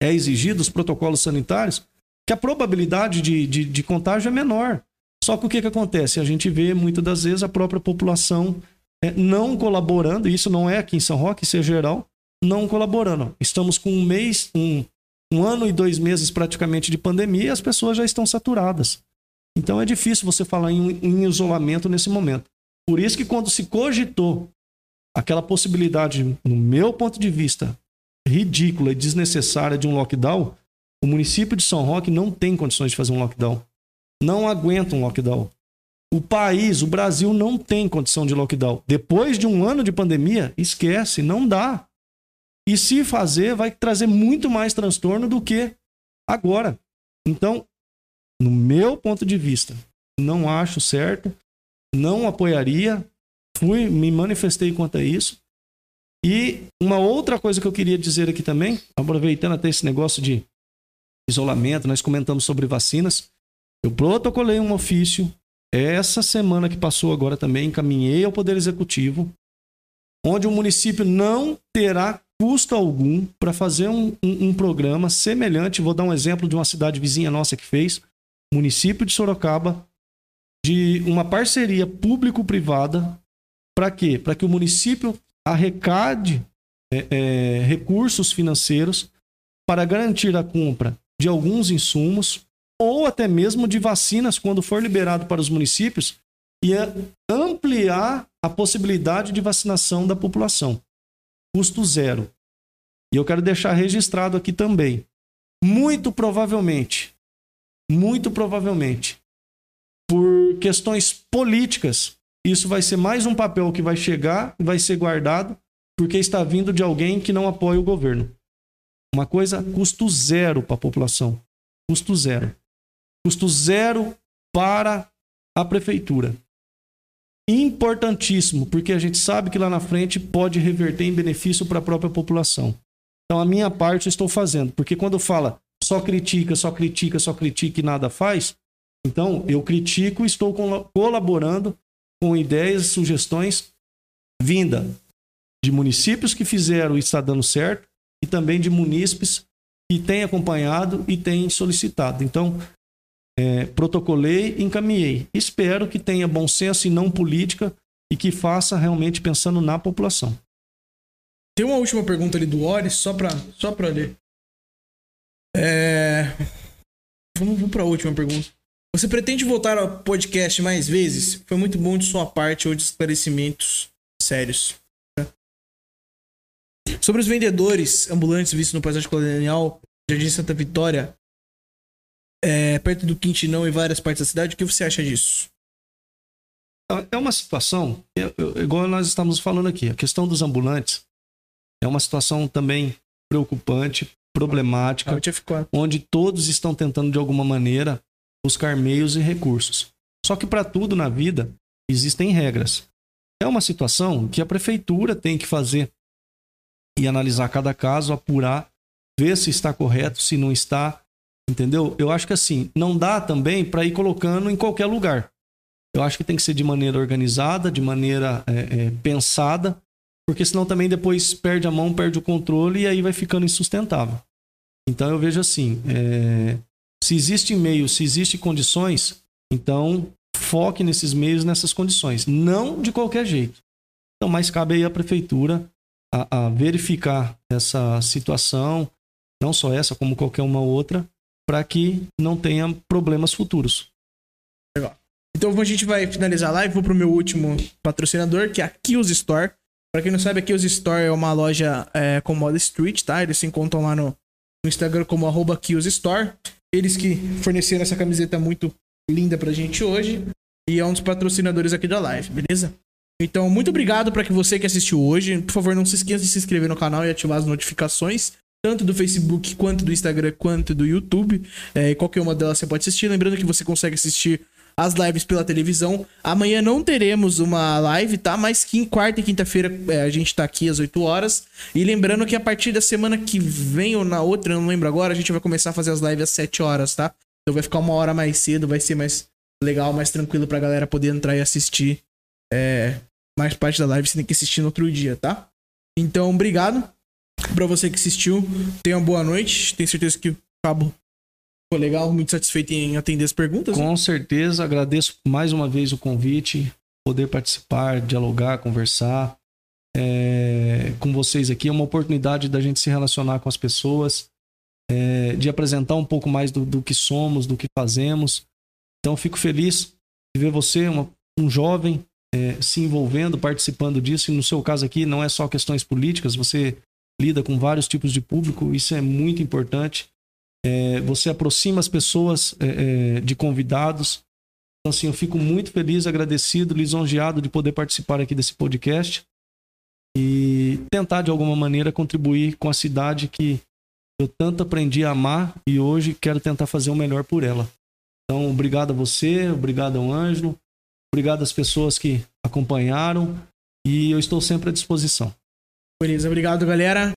é 0.00 0.12
exigido, 0.12 0.60
os 0.60 0.68
protocolos 0.68 1.20
sanitários, 1.20 1.82
que 2.26 2.32
a 2.32 2.36
probabilidade 2.36 3.22
de, 3.22 3.46
de, 3.46 3.64
de 3.64 3.82
contágio 3.82 4.28
é 4.28 4.32
menor. 4.32 4.82
Só 5.24 5.36
que 5.36 5.46
o 5.46 5.48
que, 5.48 5.60
que 5.60 5.66
acontece? 5.66 6.20
A 6.20 6.24
gente 6.24 6.50
vê 6.50 6.74
muitas 6.74 7.02
das 7.02 7.24
vezes 7.24 7.42
a 7.42 7.48
própria 7.48 7.80
população 7.80 8.62
é, 9.02 9.10
não 9.10 9.56
colaborando, 9.56 10.28
e 10.28 10.34
isso 10.34 10.50
não 10.50 10.68
é 10.68 10.78
aqui 10.78 10.96
em 10.96 11.00
São 11.00 11.16
Roque, 11.16 11.44
isso 11.44 11.56
é 11.56 11.62
geral, 11.62 12.06
não 12.42 12.68
colaborando. 12.68 13.34
Estamos 13.40 13.78
com 13.78 13.90
um 13.90 14.04
mês, 14.04 14.50
um, 14.54 14.84
um 15.32 15.42
ano 15.42 15.66
e 15.66 15.72
dois 15.72 15.98
meses 15.98 16.30
praticamente 16.30 16.90
de 16.90 16.98
pandemia 16.98 17.44
e 17.44 17.50
as 17.50 17.60
pessoas 17.60 17.96
já 17.96 18.04
estão 18.04 18.26
saturadas. 18.26 19.02
Então 19.56 19.80
é 19.80 19.86
difícil 19.86 20.26
você 20.26 20.44
falar 20.44 20.70
em, 20.70 20.98
em 21.02 21.24
isolamento 21.24 21.88
nesse 21.88 22.10
momento. 22.10 22.44
Por 22.86 23.00
isso 23.00 23.16
que 23.16 23.24
quando 23.24 23.48
se 23.50 23.64
cogitou 23.64 24.50
aquela 25.16 25.42
possibilidade, 25.42 26.36
no 26.44 26.54
meu 26.54 26.92
ponto 26.92 27.18
de 27.18 27.30
vista, 27.30 27.76
ridícula 28.28 28.92
e 28.92 28.94
desnecessária 28.94 29.78
de 29.78 29.88
um 29.88 29.94
lockdown, 29.94 30.54
o 31.02 31.06
município 31.06 31.56
de 31.56 31.62
São 31.62 31.82
Roque 31.82 32.10
não 32.10 32.30
tem 32.30 32.56
condições 32.56 32.90
de 32.90 32.96
fazer 32.96 33.12
um 33.12 33.18
lockdown. 33.18 33.62
Não 34.22 34.48
aguenta 34.48 34.94
um 34.94 35.00
lockdown. 35.00 35.50
O 36.12 36.20
país, 36.20 36.82
o 36.82 36.86
Brasil, 36.86 37.32
não 37.32 37.58
tem 37.58 37.88
condição 37.88 38.26
de 38.26 38.34
lockdown. 38.34 38.82
Depois 38.86 39.38
de 39.38 39.46
um 39.46 39.64
ano 39.64 39.82
de 39.82 39.90
pandemia, 39.90 40.52
esquece, 40.56 41.22
não 41.22 41.46
dá. 41.46 41.86
E 42.68 42.76
se 42.76 43.04
fazer, 43.04 43.54
vai 43.54 43.70
trazer 43.70 44.06
muito 44.06 44.50
mais 44.50 44.74
transtorno 44.74 45.28
do 45.28 45.40
que 45.40 45.74
agora. 46.28 46.78
Então, 47.26 47.66
no 48.40 48.50
meu 48.50 48.96
ponto 48.96 49.24
de 49.24 49.36
vista, 49.38 49.76
não 50.18 50.48
acho 50.48 50.80
certo, 50.80 51.34
não 51.94 52.26
apoiaria, 52.26 53.04
fui, 53.56 53.88
me 53.88 54.10
manifestei 54.10 54.72
quanto 54.72 54.98
a 54.98 55.04
isso. 55.04 55.38
E 56.24 56.64
uma 56.82 56.98
outra 56.98 57.38
coisa 57.38 57.60
que 57.60 57.66
eu 57.66 57.72
queria 57.72 57.96
dizer 57.96 58.28
aqui 58.28 58.42
também, 58.42 58.80
aproveitando 58.96 59.52
até 59.52 59.68
esse 59.68 59.84
negócio 59.84 60.20
de 60.20 60.44
isolamento, 61.28 61.88
nós 61.88 62.02
comentamos 62.02 62.44
sobre 62.44 62.66
vacinas. 62.66 63.28
Eu 63.84 63.90
protocolei 63.90 64.58
um 64.58 64.72
ofício 64.72 65.32
essa 65.72 66.22
semana 66.22 66.68
que 66.68 66.76
passou 66.76 67.12
agora 67.12 67.36
também, 67.36 67.68
encaminhei 67.68 68.24
ao 68.24 68.32
Poder 68.32 68.56
Executivo, 68.56 69.30
onde 70.24 70.46
o 70.46 70.50
município 70.50 71.04
não 71.04 71.58
terá 71.72 72.20
custo 72.40 72.74
algum 72.74 73.26
para 73.38 73.52
fazer 73.52 73.88
um, 73.88 74.08
um, 74.22 74.48
um 74.48 74.54
programa 74.54 75.08
semelhante. 75.08 75.82
Vou 75.82 75.94
dar 75.94 76.04
um 76.04 76.12
exemplo 76.12 76.48
de 76.48 76.54
uma 76.54 76.64
cidade 76.64 77.00
vizinha 77.00 77.30
nossa 77.30 77.56
que 77.56 77.64
fez, 77.64 78.00
município 78.52 79.06
de 79.06 79.12
Sorocaba, 79.12 79.86
de 80.64 81.02
uma 81.06 81.24
parceria 81.24 81.86
público-privada. 81.86 83.20
Para 83.76 83.90
quê? 83.90 84.18
Para 84.18 84.34
que 84.34 84.44
o 84.44 84.48
município 84.48 85.18
arrecade 85.46 86.44
é, 86.92 87.06
é, 87.10 87.62
recursos 87.62 88.32
financeiros 88.32 89.10
para 89.68 89.84
garantir 89.84 90.36
a 90.36 90.42
compra 90.42 90.98
de 91.20 91.28
alguns 91.28 91.70
insumos 91.70 92.46
ou 92.80 93.06
até 93.06 93.26
mesmo 93.26 93.66
de 93.66 93.78
vacinas 93.78 94.38
quando 94.38 94.62
for 94.62 94.82
liberado 94.82 95.26
para 95.26 95.40
os 95.40 95.48
municípios 95.48 96.18
e 96.64 96.72
ampliar 97.30 98.28
a 98.44 98.48
possibilidade 98.48 99.32
de 99.32 99.40
vacinação 99.40 100.06
da 100.06 100.16
população. 100.16 100.80
Custo 101.54 101.84
zero. 101.84 102.30
E 103.12 103.16
eu 103.16 103.24
quero 103.24 103.40
deixar 103.40 103.72
registrado 103.72 104.36
aqui 104.36 104.52
também. 104.52 105.06
Muito 105.64 106.12
provavelmente, 106.12 107.14
muito 107.90 108.30
provavelmente, 108.30 109.18
por 110.08 110.58
questões 110.60 111.12
políticas, 111.30 112.16
isso 112.46 112.68
vai 112.68 112.80
ser 112.80 112.96
mais 112.96 113.26
um 113.26 113.34
papel 113.34 113.72
que 113.72 113.82
vai 113.82 113.96
chegar 113.96 114.54
vai 114.58 114.78
ser 114.78 114.96
guardado 114.96 115.58
porque 115.98 116.18
está 116.18 116.44
vindo 116.44 116.72
de 116.72 116.82
alguém 116.82 117.18
que 117.18 117.32
não 117.32 117.48
apoia 117.48 117.80
o 117.80 117.82
governo. 117.82 118.30
Uma 119.14 119.26
coisa 119.26 119.62
custo 119.62 120.08
zero 120.08 120.62
para 120.62 120.74
a 120.74 120.78
população. 120.78 121.40
Custo 121.90 122.14
zero. 122.14 122.54
Custo 123.24 123.48
zero 123.48 124.16
para 124.54 125.10
a 125.56 125.64
prefeitura. 125.64 126.36
Importantíssimo, 127.48 128.66
porque 128.66 128.92
a 128.92 128.98
gente 128.98 129.16
sabe 129.16 129.50
que 129.50 129.58
lá 129.58 129.70
na 129.70 129.80
frente 129.80 130.20
pode 130.20 130.58
reverter 130.58 131.04
em 131.04 131.14
benefício 131.14 131.64
para 131.64 131.78
a 131.78 131.82
própria 131.82 132.10
população. 132.10 132.78
Então, 133.24 133.40
a 133.40 133.44
minha 133.44 133.70
parte 133.70 134.06
eu 134.06 134.10
estou 134.10 134.28
fazendo, 134.28 134.72
porque 134.72 134.94
quando 134.94 135.18
fala 135.18 135.60
só 135.86 136.00
critica, 136.00 136.56
só 136.56 136.72
critica, 136.72 137.18
só 137.20 137.32
critica 137.32 137.78
e 137.78 137.82
nada 137.82 138.10
faz, 138.10 138.56
então 139.06 139.44
eu 139.46 139.62
critico 139.62 140.26
estou 140.26 140.52
colaborando 140.92 141.78
com 142.20 142.36
ideias, 142.36 142.86
sugestões 142.86 143.72
vinda 144.42 144.84
de 145.64 145.70
municípios 145.70 146.34
que 146.34 146.44
fizeram 146.44 146.96
e 146.96 146.98
está 146.98 147.20
dando 147.20 147.42
certo 147.42 147.86
e 148.22 148.26
também 148.26 148.60
de 148.60 148.68
munícipes 148.68 149.46
que 149.90 150.00
têm 150.00 150.24
acompanhado 150.24 151.04
e 151.06 151.16
têm 151.16 151.48
solicitado. 151.48 152.24
Então, 152.24 152.58
é, 153.38 153.66
protocolei, 153.66 154.56
encaminhei. 154.58 155.28
Espero 155.32 155.86
que 155.86 156.00
tenha 156.00 156.26
bom 156.26 156.48
senso 156.48 156.88
e 156.88 156.90
não 156.90 157.08
política 157.08 157.72
e 158.12 158.16
que 158.16 158.32
faça 158.32 158.76
realmente 158.76 159.20
pensando 159.20 159.60
na 159.60 159.78
população. 159.78 160.36
Tem 161.56 161.64
uma 161.64 161.76
última 161.76 162.02
pergunta 162.02 162.36
ali 162.36 162.46
do 162.46 162.64
Ori, 162.64 162.90
só 162.90 163.14
pra, 163.14 163.30
só 163.54 163.74
ler. 163.78 164.16
É... 165.56 166.24
Vamos, 167.38 167.56
vamos 167.56 167.70
pra 167.70 167.84
última 167.84 168.14
pergunta. 168.14 168.48
Você 168.94 169.08
pretende 169.08 169.44
voltar 169.44 169.78
ao 169.78 170.02
podcast 170.02 170.60
mais 170.62 170.88
vezes? 170.88 171.42
Foi 171.46 171.56
muito 171.56 171.78
bom 171.78 171.98
de 171.98 172.06
sua 172.06 172.26
parte 172.26 172.68
ou 172.68 172.74
de 172.74 172.82
esclarecimentos 172.82 173.90
sérios. 174.22 174.74
Sobre 177.00 177.20
os 177.20 177.26
vendedores 177.26 178.10
ambulantes 178.10 178.52
vistos 178.52 178.74
no 178.74 178.80
paisagem 178.80 179.08
colonial, 179.08 179.80
Jardim 180.10 180.30
Santa 180.30 180.54
Vitória, 180.54 181.16
é, 182.42 182.78
perto 182.78 183.04
do 183.04 183.16
Quintinão 183.16 183.66
e 183.66 183.70
várias 183.70 184.00
partes 184.00 184.20
da 184.20 184.26
cidade, 184.26 184.54
o 184.54 184.56
que 184.56 184.64
você 184.64 184.84
acha 184.84 185.02
disso? 185.02 185.48
É 187.10 187.16
uma 187.16 187.32
situação, 187.32 188.04
igual 188.62 188.86
nós 188.86 189.08
estamos 189.08 189.40
falando 189.40 189.68
aqui, 189.68 189.88
a 189.88 189.94
questão 189.94 190.26
dos 190.26 190.40
ambulantes 190.40 191.04
é 191.82 191.86
uma 191.86 191.98
situação 191.98 192.46
também 192.46 192.96
preocupante, 193.28 194.15
problemática, 194.36 195.18
onde 195.72 195.98
todos 195.98 196.46
estão 196.46 196.74
tentando 196.74 197.10
de 197.10 197.16
alguma 197.16 197.42
maneira 197.42 198.02
buscar 198.44 198.76
meios 198.76 199.16
e 199.16 199.20
recursos. 199.20 199.88
Só 200.26 200.36
que 200.36 200.46
para 200.46 200.62
tudo 200.62 200.94
na 200.94 201.08
vida 201.08 201.50
existem 201.90 202.32
regras. 202.32 202.86
É 203.42 203.46
uma 203.46 203.62
situação 203.62 204.28
que 204.28 204.42
a 204.42 204.46
prefeitura 204.46 205.16
tem 205.16 205.38
que 205.38 205.46
fazer 205.46 205.90
e 206.98 207.08
analisar 207.08 207.48
cada 207.48 207.72
caso, 207.72 208.12
apurar, 208.12 208.68
ver 209.18 209.36
se 209.38 209.48
está 209.48 209.72
correto, 209.72 210.20
se 210.20 210.36
não 210.36 210.52
está, 210.52 211.00
entendeu? 211.48 211.96
Eu 211.98 212.10
acho 212.10 212.26
que 212.26 212.34
assim, 212.34 212.70
não 212.76 212.96
dá 212.96 213.22
também 213.22 213.64
para 213.64 213.86
ir 213.86 213.92
colocando 213.92 214.50
em 214.50 214.56
qualquer 214.56 214.86
lugar. 214.86 215.30
Eu 215.94 216.02
acho 216.02 216.18
que 216.18 216.24
tem 216.24 216.36
que 216.36 216.42
ser 216.42 216.52
de 216.52 216.62
maneira 216.62 216.98
organizada, 216.98 217.70
de 217.70 217.80
maneira 217.80 218.44
é, 218.46 218.86
é, 218.86 218.90
pensada, 219.02 219.80
porque 220.26 220.44
senão 220.44 220.66
também 220.66 220.88
depois 220.88 221.32
perde 221.34 221.66
a 221.66 221.70
mão, 221.70 221.94
perde 221.94 222.18
o 222.18 222.22
controle 222.22 222.80
e 222.80 222.86
aí 222.86 223.00
vai 223.00 223.12
ficando 223.12 223.46
insustentável. 223.46 224.18
Então 224.88 225.10
eu 225.10 225.18
vejo 225.18 225.40
assim, 225.40 225.82
é, 225.88 226.58
se 227.02 227.14
existe 227.14 227.54
meio, 227.54 227.88
se 227.88 228.02
existe 228.02 228.36
condições, 228.36 229.22
então 229.52 230.12
foque 230.36 230.84
nesses 230.84 231.12
meios, 231.12 231.44
nessas 231.44 231.72
condições. 231.72 232.26
Não 232.26 232.80
de 232.80 232.92
qualquer 232.92 233.24
jeito. 233.24 233.60
Então, 234.16 234.28
mas 234.28 234.50
cabe 234.50 234.74
aí 234.74 234.84
a 234.84 234.90
prefeitura 234.90 235.70
a, 236.12 236.46
a 236.46 236.48
verificar 236.48 237.38
essa 237.50 238.00
situação, 238.00 238.90
não 239.42 239.52
só 239.52 239.72
essa, 239.72 239.94
como 239.94 240.16
qualquer 240.16 240.42
uma 240.42 240.60
outra, 240.60 241.06
para 241.48 241.62
que 241.62 242.06
não 242.20 242.36
tenha 242.36 242.74
problemas 242.88 243.32
futuros. 243.32 243.90
Legal. 244.76 244.96
Então 245.36 245.60
a 245.60 245.64
gente 245.64 245.84
vai 245.84 246.06
finalizar 246.06 246.50
a 246.50 246.54
live, 246.54 246.74
vou 246.74 246.82
pro 246.82 246.94
meu 246.94 247.10
último 247.10 247.56
patrocinador, 247.82 248.50
que 248.50 248.62
é 248.62 248.64
a 248.64 248.68
Kills 248.68 249.12
Store. 249.12 249.52
Pra 249.96 250.02
quem 250.02 250.12
não 250.12 250.18
sabe, 250.18 250.40
a 250.40 250.42
Kills 250.42 250.66
Store 250.66 251.04
é 251.04 251.10
uma 251.10 251.32
loja 251.32 251.88
é, 251.94 252.20
com 252.20 252.34
moda 252.34 252.58
street, 252.58 253.00
tá? 253.00 253.22
Eles 253.22 253.38
se 253.38 253.46
encontram 253.46 253.80
lá 253.80 253.96
no, 253.96 254.08
no 254.62 254.68
Instagram 254.68 255.06
como 255.06 255.26
arroba 255.26 255.58
Store. 255.86 256.32
Eles 256.70 256.98
que 256.98 257.16
forneceram 257.40 257.80
essa 257.80 257.96
camiseta 257.96 258.38
muito 258.38 258.70
linda 259.10 259.38
pra 259.38 259.50
gente 259.52 259.82
hoje. 259.82 260.22
E 260.68 260.78
é 260.78 260.84
um 260.84 260.92
dos 260.92 261.00
patrocinadores 261.00 261.72
aqui 261.72 261.88
da 261.88 261.98
live, 261.98 262.28
beleza? 262.28 262.74
Então, 263.18 263.48
muito 263.48 263.70
obrigado 263.70 264.12
para 264.12 264.22
que 264.22 264.34
você 264.34 264.58
que 264.58 264.66
assistiu 264.66 265.00
hoje. 265.00 265.40
Por 265.40 265.52
favor, 265.52 265.74
não 265.74 265.86
se 265.86 265.94
esqueça 265.94 266.22
de 266.22 266.28
se 266.28 266.36
inscrever 266.36 266.68
no 266.68 266.76
canal 266.76 267.02
e 267.06 267.08
ativar 267.08 267.38
as 267.38 267.46
notificações. 267.46 268.34
Tanto 268.62 268.84
do 268.84 268.92
Facebook, 268.92 269.56
quanto 269.56 269.82
do 269.82 269.94
Instagram, 269.94 270.34
quanto 270.36 270.74
do 270.74 270.84
YouTube. 270.84 271.40
É, 271.74 271.94
qualquer 271.94 272.20
uma 272.20 272.34
delas 272.34 272.58
você 272.58 272.66
pode 272.66 272.82
assistir. 272.82 273.08
Lembrando 273.08 273.38
que 273.38 273.46
você 273.46 273.64
consegue 273.64 273.94
assistir 273.94 274.42
as 274.78 274.94
lives 274.94 275.24
pela 275.24 275.42
televisão. 275.42 276.06
Amanhã 276.22 276.60
não 276.60 276.82
teremos 276.82 277.38
uma 277.38 277.78
live, 277.78 278.18
tá? 278.18 278.36
Mas 278.36 278.64
que 278.64 278.78
em 278.78 278.84
quarta 278.84 279.20
e 279.20 279.22
quinta-feira 279.22 279.72
é, 279.88 280.02
a 280.02 280.10
gente 280.10 280.34
tá 280.34 280.44
aqui 280.44 280.68
às 280.68 280.78
8 280.78 281.00
horas. 281.02 281.44
E 281.74 281.82
lembrando 281.82 282.26
que 282.26 282.36
a 282.36 282.40
partir 282.40 282.72
da 282.72 282.80
semana 282.80 283.16
que 283.16 283.38
vem 283.38 283.96
ou 283.96 284.04
na 284.04 284.20
outra, 284.20 284.54
não 284.54 284.66
lembro 284.66 284.86
agora, 284.86 285.14
a 285.14 285.16
gente 285.16 285.32
vai 285.32 285.40
começar 285.40 285.70
a 285.70 285.72
fazer 285.72 285.90
as 285.90 286.00
lives 286.00 286.24
às 286.24 286.30
7 286.30 286.62
horas, 286.62 286.94
tá? 286.94 287.14
Então 287.42 287.54
vai 287.54 287.62
ficar 287.62 287.78
uma 287.78 287.94
hora 287.94 288.12
mais 288.12 288.38
cedo, 288.38 288.68
vai 288.68 288.80
ser 288.80 288.94
mais 288.94 289.28
legal, 289.62 289.92
mais 289.92 290.10
tranquilo 290.10 290.46
pra 290.46 290.58
galera 290.58 290.86
poder 290.86 291.08
entrar 291.08 291.34
e 291.36 291.40
assistir 291.40 292.02
é, 292.52 293.00
mais 293.38 293.54
parte 293.54 293.78
da 293.78 293.86
live. 293.86 294.06
Você 294.06 294.18
tem 294.18 294.24
que 294.24 294.32
assistir 294.32 294.60
no 294.60 294.66
outro 294.66 294.90
dia, 294.90 295.16
tá? 295.16 295.48
Então, 295.98 296.28
obrigado 296.28 296.86
pra 297.54 297.66
você 297.66 297.88
que 297.88 297.96
assistiu. 297.96 298.46
Tenha 298.82 298.98
uma 298.98 299.04
boa 299.04 299.24
noite. 299.24 299.74
Tenho 299.74 299.88
certeza 299.88 300.18
que 300.18 300.30
o 300.30 300.36
cabo 300.62 300.92
ficou 301.72 301.80
legal, 301.80 302.12
muito 302.12 302.30
satisfeito 302.30 302.72
em 302.72 302.96
atender 302.96 303.24
as 303.24 303.32
perguntas. 303.32 303.76
né? 303.76 303.84
Com 303.84 303.96
certeza, 303.96 304.64
agradeço 304.64 305.16
mais 305.26 305.52
uma 305.52 305.68
vez 305.68 305.92
o 305.92 305.98
convite, 305.98 306.72
poder 307.06 307.28
participar, 307.28 308.00
dialogar, 308.00 308.58
conversar 308.58 309.36
é, 309.96 310.92
com 311.00 311.12
vocês 311.12 311.50
aqui. 311.50 311.68
É 311.68 311.72
uma 311.72 311.84
oportunidade 311.84 312.48
da 312.48 312.60
gente 312.60 312.78
se 312.80 312.90
relacionar 312.90 313.40
com 313.40 313.48
as 313.48 313.56
pessoas, 313.56 314.28
é, 314.90 315.34
de 315.36 315.48
apresentar 315.48 315.96
um 315.96 316.04
pouco 316.04 316.28
mais 316.28 316.50
do, 316.50 316.64
do 316.64 316.82
que 316.82 316.94
somos, 316.94 317.46
do 317.46 317.56
que 317.56 317.66
fazemos. 317.76 318.44
Então, 319.00 319.16
fico 319.16 319.38
feliz 319.38 319.92
de 320.36 320.40
ver 320.42 320.50
você, 320.50 320.88
uma- 320.88 321.08
um 321.38 321.50
jovem, 321.50 322.04
é, 322.34 322.60
se 322.60 322.80
envolvendo, 322.80 323.38
participando 323.38 324.00
disso. 324.00 324.30
E 324.30 324.34
no 324.36 324.42
seu 324.42 324.62
caso 324.62 324.84
aqui, 324.84 325.04
não 325.06 325.22
é 325.22 325.28
só 325.28 325.48
questões 325.48 325.82
políticas, 325.82 326.34
você 326.36 326.76
lida 327.20 327.42
com 327.42 327.58
vários 327.58 327.88
tipos 327.88 328.12
de 328.12 328.20
público, 328.20 328.74
isso 328.74 328.94
é 328.94 329.00
muito 329.00 329.42
importante. 329.42 330.08
É, 330.66 331.00
você 331.00 331.30
aproxima 331.30 331.78
as 331.78 331.86
pessoas 331.86 332.56
é, 332.58 333.18
é, 333.18 333.20
de 333.20 333.36
convidados. 333.36 334.24
Então, 334.80 334.90
assim, 334.90 335.06
eu 335.06 335.12
fico 335.12 335.38
muito 335.38 335.70
feliz, 335.70 336.08
agradecido, 336.08 336.74
lisonjeado 336.74 337.40
de 337.40 337.48
poder 337.48 337.70
participar 337.70 338.20
aqui 338.20 338.34
desse 338.34 338.52
podcast 338.52 339.24
e 340.16 340.80
tentar, 340.90 341.22
de 341.22 341.30
alguma 341.30 341.54
maneira, 341.54 341.92
contribuir 341.92 342.56
com 342.56 342.68
a 342.68 342.74
cidade 342.74 343.28
que 343.28 343.60
eu 344.20 344.26
tanto 344.26 344.64
aprendi 344.64 345.04
a 345.04 345.10
amar 345.10 345.54
e 345.68 345.78
hoje 345.78 346.16
quero 346.20 346.40
tentar 346.40 346.66
fazer 346.66 346.90
o 346.90 346.96
melhor 346.96 347.22
por 347.22 347.44
ela. 347.44 347.68
Então, 348.24 348.50
obrigado 348.50 348.90
a 348.90 348.96
você, 348.96 349.48
obrigado 349.50 349.98
ao 349.98 350.10
Ângelo, 350.10 350.58
obrigado 351.12 351.42
às 351.42 351.52
pessoas 351.52 351.96
que 351.96 352.24
acompanharam 352.44 353.38
e 353.86 354.10
eu 354.10 354.18
estou 354.18 354.40
sempre 354.40 354.70
à 354.70 354.72
disposição. 354.72 355.32
Beleza, 356.02 356.28
obrigado, 356.28 356.66
galera. 356.66 357.04